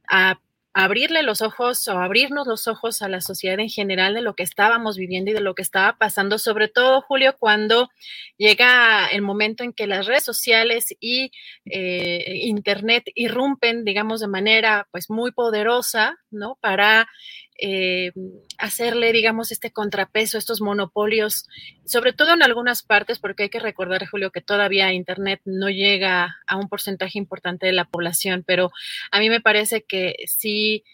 a 0.09 0.41
abrirle 0.75 1.23
los 1.23 1.41
ojos 1.41 1.87
o 1.87 1.99
abrirnos 1.99 2.49
los 2.49 2.67
ojos 2.67 3.01
a 3.01 3.09
la 3.09 3.21
sociedad 3.21 3.59
en 3.61 3.69
general 3.69 4.13
de 4.15 4.23
lo 4.23 4.35
que 4.35 4.43
estábamos 4.43 4.97
viviendo 4.97 5.31
y 5.31 5.35
de 5.35 5.41
lo 5.41 5.55
que 5.55 5.63
estaba 5.63 5.97
pasando, 5.97 6.37
sobre 6.39 6.69
todo, 6.69 7.01
Julio, 7.01 7.37
cuando 7.39 7.89
llega 8.37 9.07
el 9.07 9.23
momento 9.23 9.63
en 9.63 9.73
que 9.73 9.87
las 9.87 10.07
redes 10.07 10.25
sociales 10.25 10.95
y 10.99 11.31
eh, 11.67 12.39
Internet 12.43 13.05
irrumpen, 13.15 13.85
digamos, 13.85 14.21
de 14.21 14.29
manera 14.29 14.89
pues 14.91 15.11
muy 15.11 15.31
poderosa, 15.31 16.17
¿no? 16.31 16.59
Para 16.61 17.09
eh, 17.57 18.11
hacerle, 18.59 19.13
digamos, 19.13 19.53
este 19.53 19.71
contrapeso, 19.71 20.39
estos 20.39 20.61
monopolios, 20.61 21.47
sobre 21.85 22.13
todo 22.13 22.35
en 22.35 22.43
algunas 22.43 22.83
partes, 22.83 23.21
porque 23.21 23.45
hay 23.45 23.49
que 23.49 23.61
recordar, 23.61 24.07
Julio, 24.07 24.33
que 24.33 24.41
todavía 24.41 24.93
Internet 24.93 25.41
no 25.45 25.71
llega 25.71 26.37
a 26.47 26.57
un 26.57 26.69
porcentaje 26.69 27.19
importante 27.19 27.67
de 27.67 27.73
la 27.73 27.85
población, 27.85 28.43
pero 28.45 28.73
a 29.11 29.21
mí 29.21 29.31
me 29.31 29.41
parece 29.41 29.83
que 29.83 30.17
sí. 30.27 30.85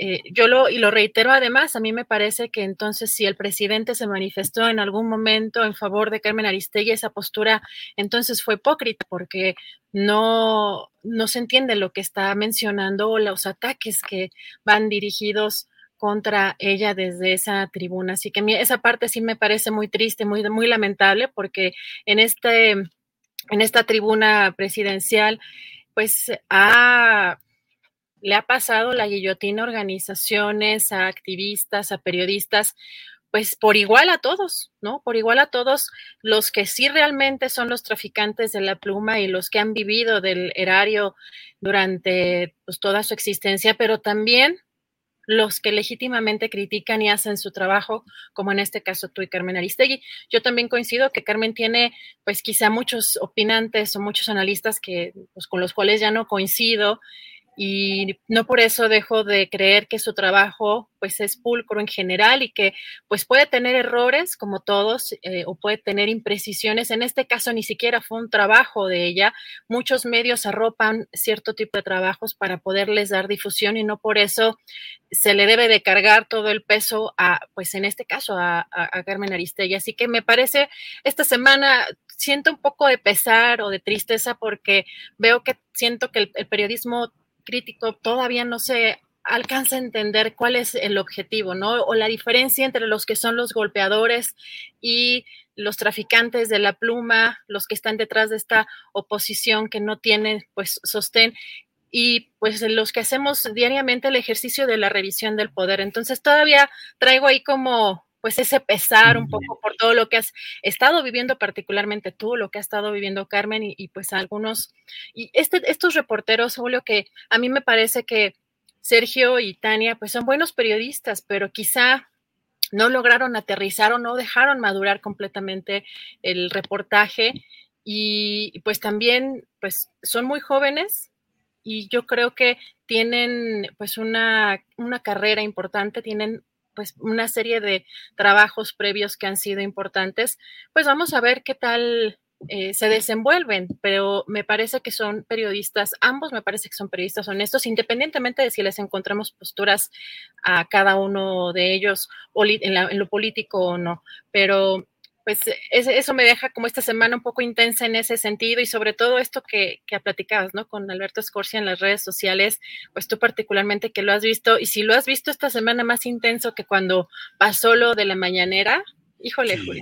Eh, 0.00 0.22
yo 0.32 0.46
lo, 0.46 0.68
y 0.68 0.78
lo 0.78 0.92
reitero 0.92 1.32
además, 1.32 1.74
a 1.74 1.80
mí 1.80 1.92
me 1.92 2.04
parece 2.04 2.50
que 2.50 2.62
entonces 2.62 3.10
si 3.12 3.26
el 3.26 3.34
presidente 3.34 3.96
se 3.96 4.06
manifestó 4.06 4.68
en 4.68 4.78
algún 4.78 5.08
momento 5.08 5.64
en 5.64 5.74
favor 5.74 6.10
de 6.10 6.20
Carmen 6.20 6.46
Aristegui, 6.46 6.92
esa 6.92 7.10
postura 7.10 7.62
entonces 7.96 8.44
fue 8.44 8.54
hipócrita 8.54 9.04
porque 9.08 9.56
no, 9.92 10.88
no 11.02 11.26
se 11.26 11.40
entiende 11.40 11.74
lo 11.74 11.92
que 11.92 12.00
está 12.00 12.32
mencionando 12.36 13.10
o 13.10 13.18
los 13.18 13.44
ataques 13.46 14.00
que 14.02 14.30
van 14.64 14.88
dirigidos 14.88 15.66
contra 15.98 16.56
ella 16.58 16.94
desde 16.94 17.34
esa 17.34 17.68
tribuna. 17.72 18.14
Así 18.14 18.30
que 18.30 18.42
esa 18.60 18.78
parte 18.78 19.08
sí 19.08 19.20
me 19.20 19.36
parece 19.36 19.70
muy 19.70 19.88
triste, 19.88 20.24
muy, 20.24 20.48
muy 20.48 20.66
lamentable, 20.66 21.28
porque 21.28 21.72
en, 22.06 22.20
este, 22.20 22.70
en 22.70 23.60
esta 23.60 23.84
tribuna 23.84 24.54
presidencial, 24.56 25.40
pues 25.92 26.30
le 28.20 28.34
ha 28.34 28.42
pasado 28.46 28.92
la 28.92 29.06
guillotina 29.06 29.62
a 29.62 29.66
organizaciones, 29.66 30.92
a 30.92 31.08
activistas, 31.08 31.92
a 31.92 31.98
periodistas, 31.98 32.74
pues 33.30 33.56
por 33.56 33.76
igual 33.76 34.08
a 34.08 34.18
todos, 34.18 34.72
¿no? 34.80 35.02
Por 35.04 35.16
igual 35.16 35.38
a 35.38 35.46
todos 35.46 35.90
los 36.22 36.50
que 36.50 36.64
sí 36.66 36.88
realmente 36.88 37.48
son 37.50 37.68
los 37.68 37.82
traficantes 37.82 38.52
de 38.52 38.60
la 38.60 38.76
pluma 38.76 39.20
y 39.20 39.28
los 39.28 39.50
que 39.50 39.58
han 39.58 39.74
vivido 39.74 40.20
del 40.20 40.52
erario 40.54 41.14
durante 41.60 42.54
pues, 42.64 42.80
toda 42.80 43.02
su 43.02 43.14
existencia, 43.14 43.74
pero 43.74 44.00
también 44.00 44.58
los 45.28 45.60
que 45.60 45.72
legítimamente 45.72 46.48
critican 46.48 47.02
y 47.02 47.10
hacen 47.10 47.36
su 47.36 47.52
trabajo, 47.52 48.02
como 48.32 48.50
en 48.50 48.60
este 48.60 48.82
caso 48.82 49.10
tú 49.10 49.20
y 49.20 49.28
Carmen 49.28 49.58
Aristegui. 49.58 50.02
Yo 50.30 50.40
también 50.40 50.68
coincido 50.68 51.10
que 51.10 51.22
Carmen 51.22 51.52
tiene, 51.52 51.92
pues 52.24 52.42
quizá 52.42 52.70
muchos 52.70 53.18
opinantes 53.20 53.94
o 53.94 54.00
muchos 54.00 54.30
analistas 54.30 54.80
que, 54.80 55.12
pues, 55.34 55.46
con 55.46 55.60
los 55.60 55.74
cuales 55.74 56.00
ya 56.00 56.10
no 56.10 56.26
coincido 56.26 57.00
y 57.60 58.20
no 58.28 58.46
por 58.46 58.60
eso 58.60 58.88
dejo 58.88 59.24
de 59.24 59.50
creer 59.50 59.88
que 59.88 59.98
su 59.98 60.14
trabajo 60.14 60.92
pues 61.00 61.18
es 61.18 61.36
pulcro 61.36 61.80
en 61.80 61.88
general 61.88 62.42
y 62.44 62.52
que 62.52 62.72
pues 63.08 63.24
puede 63.24 63.46
tener 63.46 63.74
errores 63.74 64.36
como 64.36 64.60
todos 64.60 65.12
eh, 65.22 65.42
o 65.44 65.56
puede 65.56 65.76
tener 65.76 66.08
imprecisiones. 66.08 66.92
En 66.92 67.02
este 67.02 67.26
caso 67.26 67.52
ni 67.52 67.64
siquiera 67.64 68.00
fue 68.00 68.20
un 68.20 68.30
trabajo 68.30 68.86
de 68.86 69.06
ella. 69.06 69.34
Muchos 69.68 70.06
medios 70.06 70.46
arropan 70.46 71.08
cierto 71.12 71.54
tipo 71.54 71.78
de 71.78 71.82
trabajos 71.82 72.36
para 72.36 72.58
poderles 72.58 73.08
dar 73.08 73.26
difusión 73.26 73.76
y 73.76 73.82
no 73.82 73.98
por 73.98 74.18
eso 74.18 74.56
se 75.10 75.34
le 75.34 75.46
debe 75.46 75.66
de 75.66 75.82
cargar 75.82 76.28
todo 76.28 76.50
el 76.50 76.62
peso 76.62 77.12
a 77.18 77.40
pues 77.54 77.74
en 77.74 77.84
este 77.84 78.04
caso 78.04 78.36
a, 78.38 78.68
Carmen 79.04 79.32
Aristegui. 79.32 79.74
Así 79.74 79.94
que 79.94 80.06
me 80.06 80.22
parece 80.22 80.68
esta 81.02 81.24
semana 81.24 81.88
siento 82.06 82.52
un 82.52 82.58
poco 82.58 82.86
de 82.86 82.98
pesar 82.98 83.62
o 83.62 83.68
de 83.68 83.80
tristeza 83.80 84.36
porque 84.36 84.84
veo 85.16 85.42
que 85.42 85.58
siento 85.72 86.12
que 86.12 86.30
el 86.34 86.46
periodismo 86.46 87.12
crítico 87.48 87.94
todavía 87.94 88.44
no 88.44 88.58
se 88.58 89.00
alcanza 89.24 89.76
a 89.76 89.78
entender 89.78 90.34
cuál 90.34 90.54
es 90.54 90.74
el 90.74 90.98
objetivo, 90.98 91.54
¿no? 91.54 91.82
O 91.82 91.94
la 91.94 92.06
diferencia 92.06 92.66
entre 92.66 92.86
los 92.86 93.06
que 93.06 93.16
son 93.16 93.36
los 93.36 93.52
golpeadores 93.52 94.36
y 94.82 95.24
los 95.56 95.78
traficantes 95.78 96.50
de 96.50 96.58
la 96.58 96.74
pluma, 96.74 97.38
los 97.46 97.66
que 97.66 97.74
están 97.74 97.96
detrás 97.96 98.28
de 98.28 98.36
esta 98.36 98.66
oposición 98.92 99.68
que 99.68 99.80
no 99.80 99.98
tiene 99.98 100.46
pues 100.54 100.78
sostén 100.82 101.34
y 101.90 102.32
pues 102.38 102.60
los 102.60 102.92
que 102.92 103.00
hacemos 103.00 103.48
diariamente 103.54 104.08
el 104.08 104.16
ejercicio 104.16 104.66
de 104.66 104.76
la 104.76 104.90
revisión 104.90 105.36
del 105.36 105.50
poder. 105.50 105.80
Entonces 105.80 106.20
todavía 106.20 106.70
traigo 106.98 107.26
ahí 107.26 107.42
como 107.42 108.06
pues 108.20 108.38
ese 108.38 108.60
pesar 108.60 109.16
un 109.16 109.28
poco 109.28 109.60
por 109.60 109.76
todo 109.76 109.94
lo 109.94 110.08
que 110.08 110.18
has 110.18 110.32
estado 110.62 111.02
viviendo, 111.02 111.38
particularmente 111.38 112.12
tú, 112.12 112.36
lo 112.36 112.50
que 112.50 112.58
ha 112.58 112.60
estado 112.60 112.92
viviendo 112.92 113.28
Carmen 113.28 113.62
y, 113.64 113.88
pues 113.88 114.12
algunos, 114.12 114.74
y 115.14 115.30
este, 115.32 115.70
estos 115.70 115.94
reporteros, 115.94 116.56
Julio, 116.56 116.82
que 116.82 117.06
a 117.30 117.38
mí 117.38 117.48
me 117.48 117.60
parece 117.60 118.04
que 118.04 118.34
Sergio 118.80 119.38
y 119.38 119.54
Tania 119.54 119.96
pues 119.96 120.12
son 120.12 120.24
buenos 120.24 120.52
periodistas, 120.52 121.22
pero 121.22 121.52
quizá 121.52 122.08
no 122.72 122.88
lograron 122.88 123.36
aterrizar 123.36 123.92
o 123.92 123.98
no 123.98 124.14
dejaron 124.14 124.60
madurar 124.60 125.00
completamente 125.00 125.84
el 126.22 126.50
reportaje 126.50 127.44
y 127.84 128.60
pues 128.64 128.80
también 128.80 129.46
pues 129.60 129.90
son 130.02 130.26
muy 130.26 130.40
jóvenes 130.40 131.10
y 131.62 131.88
yo 131.88 132.06
creo 132.06 132.34
que 132.34 132.58
tienen 132.86 133.68
pues 133.76 133.98
una, 133.98 134.64
una 134.76 135.00
carrera 135.00 135.42
importante, 135.42 136.00
tienen 136.00 136.42
pues 136.78 136.94
una 137.00 137.26
serie 137.26 137.60
de 137.60 137.84
trabajos 138.14 138.72
previos 138.72 139.16
que 139.16 139.26
han 139.26 139.36
sido 139.36 139.60
importantes, 139.60 140.38
pues 140.72 140.86
vamos 140.86 141.12
a 141.12 141.20
ver 141.20 141.42
qué 141.42 141.56
tal 141.56 142.20
eh, 142.46 142.72
se 142.72 142.88
desenvuelven, 142.88 143.66
pero 143.80 144.22
me 144.28 144.44
parece 144.44 144.80
que 144.80 144.92
son 144.92 145.24
periodistas, 145.24 145.90
ambos 146.00 146.30
me 146.30 146.40
parece 146.40 146.68
que 146.68 146.76
son 146.76 146.88
periodistas 146.88 147.26
honestos, 147.26 147.66
independientemente 147.66 148.42
de 148.42 148.52
si 148.52 148.62
les 148.62 148.78
encontramos 148.78 149.32
posturas 149.32 149.90
a 150.44 150.68
cada 150.68 150.94
uno 150.94 151.52
de 151.52 151.74
ellos 151.74 152.08
en, 152.36 152.76
en 152.76 152.96
lo 152.96 153.08
político 153.08 153.58
o 153.58 153.76
no, 153.76 154.04
pero 154.30 154.86
pues 155.28 155.40
eso 155.70 156.14
me 156.14 156.24
deja 156.24 156.48
como 156.48 156.66
esta 156.66 156.80
semana 156.80 157.16
un 157.16 157.22
poco 157.22 157.42
intensa 157.42 157.84
en 157.84 157.96
ese 157.96 158.16
sentido 158.16 158.62
y 158.62 158.66
sobre 158.66 158.94
todo 158.94 159.18
esto 159.18 159.42
que, 159.42 159.82
que 159.86 160.00
platicabas, 160.00 160.54
¿no? 160.54 160.66
Con 160.66 160.90
Alberto 160.90 161.20
Scorsia 161.20 161.58
en 161.58 161.66
las 161.66 161.80
redes 161.80 162.02
sociales, 162.02 162.62
pues 162.94 163.08
tú 163.08 163.18
particularmente 163.18 163.92
que 163.92 164.00
lo 164.00 164.14
has 164.14 164.22
visto 164.22 164.58
y 164.58 164.64
si 164.64 164.80
lo 164.82 164.94
has 164.94 165.04
visto 165.04 165.30
esta 165.30 165.50
semana 165.50 165.84
más 165.84 166.06
intenso 166.06 166.54
que 166.54 166.64
cuando 166.64 167.10
pasó 167.36 167.74
lo 167.74 167.94
de 167.94 168.06
la 168.06 168.14
mañanera, 168.14 168.82
híjole, 169.20 169.58
sí. 169.58 169.80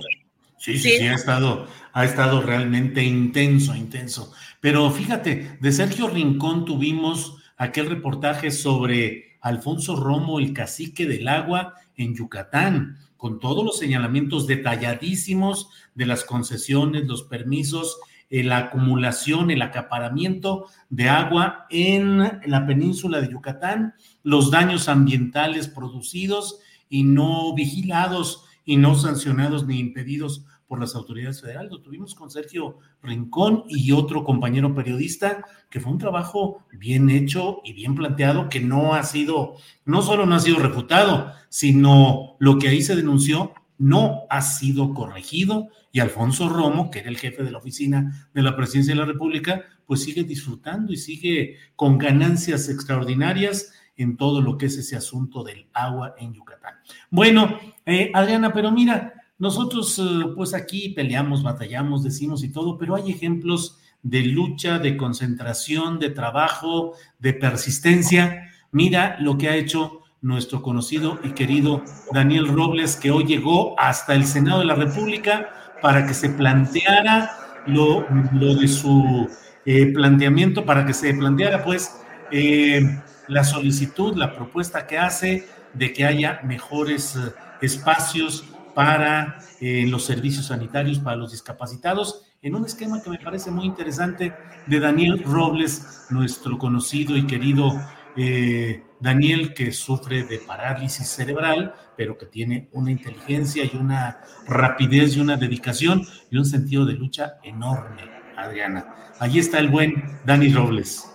Sí, 0.57 0.77
sí, 0.79 0.97
sí, 0.97 1.07
ha 1.07 1.13
estado, 1.13 1.69
ha 1.93 2.03
estado 2.03 2.41
realmente 2.41 3.01
intenso, 3.01 3.73
intenso. 3.73 4.33
Pero 4.59 4.91
fíjate, 4.91 5.57
de 5.61 5.71
Sergio 5.71 6.09
Rincón 6.09 6.65
tuvimos 6.65 7.37
aquel 7.57 7.89
reportaje 7.89 8.51
sobre 8.51 9.37
Alfonso 9.41 9.95
Romo, 9.95 10.39
el 10.39 10.53
cacique 10.53 11.05
del 11.05 11.27
agua 11.27 11.73
en 11.95 12.15
Yucatán 12.15 12.97
con 13.17 13.39
todos 13.39 13.65
los 13.65 13.79
señalamientos 13.79 14.47
detalladísimos 14.47 15.69
de 15.95 16.05
las 16.05 16.23
concesiones, 16.23 17.07
los 17.07 17.23
permisos, 17.23 17.99
eh, 18.29 18.43
la 18.43 18.57
acumulación, 18.57 19.51
el 19.51 19.61
acaparamiento 19.61 20.67
de 20.89 21.09
agua 21.09 21.65
en 21.69 22.19
la 22.45 22.65
península 22.67 23.19
de 23.19 23.29
Yucatán, 23.29 23.95
los 24.23 24.51
daños 24.51 24.87
ambientales 24.87 25.67
producidos 25.67 26.59
y 26.89 27.03
no 27.03 27.53
vigilados 27.55 28.45
y 28.65 28.77
no 28.77 28.95
sancionados 28.95 29.65
ni 29.65 29.79
impedidos 29.79 30.45
por 30.67 30.79
las 30.79 30.95
autoridades 30.95 31.41
federales. 31.41 31.71
Lo 31.71 31.81
tuvimos 31.81 32.13
con 32.13 32.29
Sergio 32.29 32.77
Rincón 33.01 33.63
y 33.67 33.91
otro 33.91 34.23
compañero 34.23 34.75
periodista, 34.75 35.45
que 35.69 35.79
fue 35.79 35.91
un 35.91 35.97
trabajo 35.97 36.65
bien 36.73 37.09
hecho 37.09 37.61
y 37.63 37.73
bien 37.73 37.95
planteado, 37.95 38.49
que 38.49 38.59
no 38.59 38.93
ha 38.93 39.03
sido, 39.03 39.55
no 39.85 40.01
solo 40.01 40.25
no 40.25 40.35
ha 40.35 40.39
sido 40.39 40.59
refutado, 40.59 41.31
sino 41.49 42.35
lo 42.39 42.59
que 42.59 42.67
ahí 42.67 42.81
se 42.81 42.95
denunció 42.95 43.53
no 43.77 44.23
ha 44.29 44.41
sido 44.41 44.93
corregido 44.93 45.69
y 45.91 45.99
Alfonso 45.99 46.49
Romo, 46.49 46.89
que 46.89 46.99
era 46.99 47.09
el 47.09 47.17
jefe 47.17 47.43
de 47.43 47.51
la 47.51 47.59
oficina 47.59 48.29
de 48.33 48.41
la 48.41 48.55
presidencia 48.55 48.93
de 48.93 48.99
la 48.99 49.05
República, 49.05 49.63
pues 49.85 50.03
sigue 50.03 50.23
disfrutando 50.23 50.91
y 50.91 50.97
sigue 50.97 51.57
con 51.75 51.97
ganancias 51.97 52.69
extraordinarias 52.69 53.73
en 53.95 54.17
todo 54.17 54.41
lo 54.41 54.57
que 54.57 54.67
es 54.67 54.77
ese 54.77 54.95
asunto 54.95 55.43
del 55.43 55.67
agua 55.73 56.15
en 56.17 56.33
Yucatán. 56.33 56.75
Bueno, 57.09 57.59
eh, 57.85 58.11
Adriana, 58.13 58.53
pero 58.53 58.71
mira, 58.71 59.13
nosotros, 59.39 59.99
eh, 59.99 60.03
pues 60.35 60.53
aquí 60.53 60.89
peleamos, 60.89 61.43
batallamos, 61.43 62.03
decimos 62.03 62.43
y 62.43 62.49
todo, 62.49 62.77
pero 62.77 62.95
hay 62.95 63.11
ejemplos 63.11 63.77
de 64.01 64.23
lucha, 64.23 64.79
de 64.79 64.97
concentración, 64.97 65.99
de 65.99 66.09
trabajo, 66.09 66.93
de 67.19 67.33
persistencia. 67.33 68.49
Mira 68.71 69.17
lo 69.19 69.37
que 69.37 69.49
ha 69.49 69.55
hecho 69.55 70.01
nuestro 70.21 70.61
conocido 70.61 71.19
y 71.23 71.31
querido 71.31 71.83
Daniel 72.11 72.47
Robles, 72.47 72.95
que 72.95 73.11
hoy 73.11 73.25
llegó 73.25 73.79
hasta 73.79 74.15
el 74.15 74.25
Senado 74.25 74.59
de 74.59 74.65
la 74.65 74.75
República 74.75 75.49
para 75.81 76.07
que 76.07 76.15
se 76.15 76.29
planteara 76.29 77.29
lo, 77.67 78.05
de 78.31 78.67
su 78.67 79.29
eh, 79.65 79.93
planteamiento, 79.93 80.65
para 80.65 80.85
que 80.85 80.93
se 80.93 81.13
planteara 81.13 81.63
pues 81.63 81.95
eh, 82.31 82.81
la 83.27 83.43
solicitud, 83.43 84.15
la 84.15 84.33
propuesta 84.33 84.87
que 84.87 84.97
hace 84.97 85.47
de 85.73 85.93
que 85.93 86.05
haya 86.05 86.39
mejores 86.43 87.17
espacios 87.61 88.45
para 88.77 89.39
eh, 89.59 89.87
los 89.87 90.05
servicios 90.05 90.45
sanitarios 90.45 90.99
para 90.99 91.15
los 91.15 91.31
discapacitados, 91.31 92.27
en 92.43 92.53
un 92.53 92.63
esquema 92.63 93.01
que 93.01 93.09
me 93.09 93.17
parece 93.17 93.49
muy 93.49 93.65
interesante 93.65 94.35
de 94.67 94.79
Daniel 94.79 95.23
Robles, 95.23 96.05
nuestro 96.11 96.59
conocido 96.59 97.17
y 97.17 97.25
querido 97.25 97.71
eh, 98.15 98.83
Daniel 98.99 99.55
que 99.55 99.71
sufre 99.71 100.25
de 100.25 100.37
parálisis 100.37 101.07
cerebral, 101.07 101.73
pero 101.97 102.19
que 102.19 102.27
tiene 102.27 102.69
una 102.71 102.91
inteligencia 102.91 103.63
y 103.65 103.75
una 103.75 104.19
rapidez 104.45 105.17
y 105.17 105.21
una 105.21 105.37
dedicación 105.37 106.05
y 106.29 106.37
un 106.37 106.45
sentido 106.45 106.85
de 106.85 106.93
lucha 106.93 107.39
enorme, 107.41 108.03
Adriana. 108.35 108.93
Allí 109.17 109.39
está 109.39 109.57
el 109.57 109.69
buen 109.69 110.19
Dani 110.23 110.53
Robles. 110.53 111.11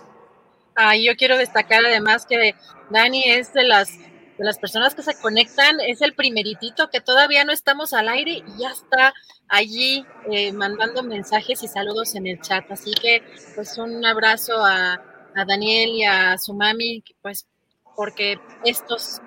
Ah, 0.75 0.97
yo 0.97 1.15
quiero 1.15 1.37
destacar 1.37 1.85
además 1.85 2.25
que 2.25 2.55
Dani 2.89 3.23
es 3.23 3.53
de 3.53 3.63
las 3.63 3.97
las 4.43 4.59
personas 4.59 4.95
que 4.95 5.01
se 5.03 5.15
conectan, 5.15 5.79
es 5.79 6.01
el 6.01 6.13
primeritito 6.13 6.89
que 6.89 7.01
todavía 7.01 7.43
no 7.45 7.51
estamos 7.51 7.93
al 7.93 8.09
aire 8.09 8.43
y 8.45 8.59
ya 8.59 8.71
está 8.71 9.13
allí 9.47 10.05
eh, 10.31 10.51
mandando 10.53 11.03
mensajes 11.03 11.63
y 11.63 11.67
saludos 11.67 12.15
en 12.15 12.27
el 12.27 12.41
chat. 12.41 12.69
Así 12.71 12.91
que 12.93 13.23
pues 13.55 13.77
un 13.77 14.05
abrazo 14.05 14.63
a, 14.65 15.01
a 15.35 15.45
Daniel 15.45 15.89
y 15.89 16.03
a 16.03 16.37
su 16.37 16.53
mami, 16.53 17.03
pues 17.21 17.47
porque 17.95 18.39
estos, 18.65 19.21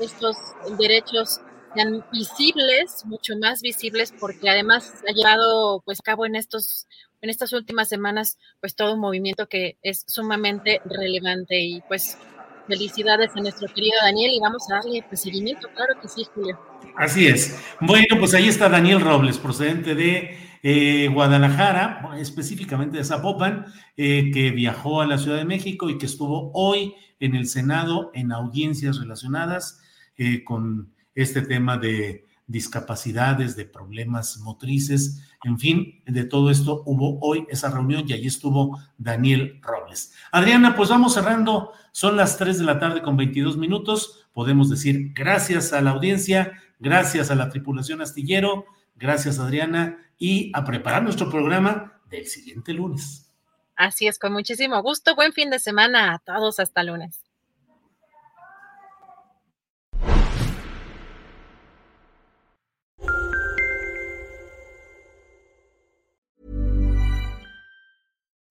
estos 0.00 0.36
derechos 0.78 1.40
sean 1.74 2.04
visibles, 2.12 3.04
mucho 3.04 3.34
más 3.40 3.60
visibles, 3.60 4.14
porque 4.18 4.48
además 4.48 4.92
ha 5.08 5.12
llevado 5.12 5.80
pues 5.84 6.00
a 6.00 6.04
cabo 6.04 6.26
en 6.26 6.36
estos 6.36 6.86
en 7.20 7.30
estas 7.30 7.54
últimas 7.54 7.88
semanas 7.88 8.38
pues 8.60 8.76
todo 8.76 8.92
un 8.92 9.00
movimiento 9.00 9.48
que 9.48 9.78
es 9.82 10.04
sumamente 10.06 10.82
relevante 10.84 11.58
y 11.58 11.80
pues 11.88 12.18
felicidades 12.66 13.30
a 13.34 13.40
nuestro 13.40 13.68
querido 13.68 13.96
Daniel 14.02 14.32
y 14.34 14.40
vamos 14.40 14.62
a 14.70 14.76
darle 14.76 15.04
pues, 15.08 15.22
seguimiento, 15.22 15.68
claro 15.74 16.00
que 16.00 16.08
sí, 16.08 16.26
Julio. 16.34 16.58
Así 16.96 17.26
es. 17.26 17.58
Bueno, 17.80 18.16
pues 18.18 18.34
ahí 18.34 18.48
está 18.48 18.68
Daniel 18.68 19.00
Robles, 19.00 19.38
procedente 19.38 19.94
de 19.94 20.36
eh, 20.62 21.08
Guadalajara, 21.12 22.16
específicamente 22.18 22.96
de 22.96 23.04
Zapopan, 23.04 23.66
eh, 23.96 24.30
que 24.32 24.50
viajó 24.50 25.00
a 25.00 25.06
la 25.06 25.18
Ciudad 25.18 25.36
de 25.36 25.44
México 25.44 25.90
y 25.90 25.98
que 25.98 26.06
estuvo 26.06 26.50
hoy 26.54 26.94
en 27.20 27.34
el 27.34 27.46
Senado 27.48 28.10
en 28.14 28.32
audiencias 28.32 28.98
relacionadas 28.98 29.82
eh, 30.16 30.44
con 30.44 30.92
este 31.14 31.42
tema 31.42 31.76
de 31.76 32.24
discapacidades, 32.46 33.56
de 33.56 33.64
problemas 33.64 34.38
motrices, 34.38 35.22
en 35.44 35.58
fin, 35.58 36.02
de 36.06 36.24
todo 36.24 36.50
esto 36.50 36.82
hubo 36.86 37.18
hoy 37.20 37.46
esa 37.48 37.70
reunión 37.70 38.04
y 38.06 38.12
allí 38.12 38.26
estuvo 38.26 38.78
Daniel 38.98 39.60
Robles. 39.62 40.12
Adriana, 40.32 40.74
pues 40.76 40.90
vamos 40.90 41.14
cerrando, 41.14 41.72
son 41.92 42.16
las 42.16 42.36
3 42.36 42.58
de 42.58 42.64
la 42.64 42.78
tarde 42.78 43.02
con 43.02 43.16
22 43.16 43.56
minutos, 43.56 44.26
podemos 44.32 44.70
decir 44.70 45.12
gracias 45.14 45.72
a 45.72 45.80
la 45.80 45.90
audiencia, 45.90 46.52
gracias 46.78 47.30
a 47.30 47.34
la 47.34 47.48
tripulación 47.48 48.02
astillero, 48.02 48.66
gracias 48.94 49.38
Adriana 49.38 49.98
y 50.18 50.50
a 50.54 50.64
preparar 50.64 51.02
nuestro 51.02 51.30
programa 51.30 52.00
del 52.10 52.26
siguiente 52.26 52.72
lunes. 52.72 53.24
Así 53.76 54.06
es, 54.06 54.18
con 54.18 54.32
muchísimo 54.32 54.80
gusto. 54.82 55.16
Buen 55.16 55.32
fin 55.32 55.50
de 55.50 55.58
semana 55.58 56.14
a 56.14 56.18
todos. 56.20 56.60
Hasta 56.60 56.84
lunes. 56.84 57.23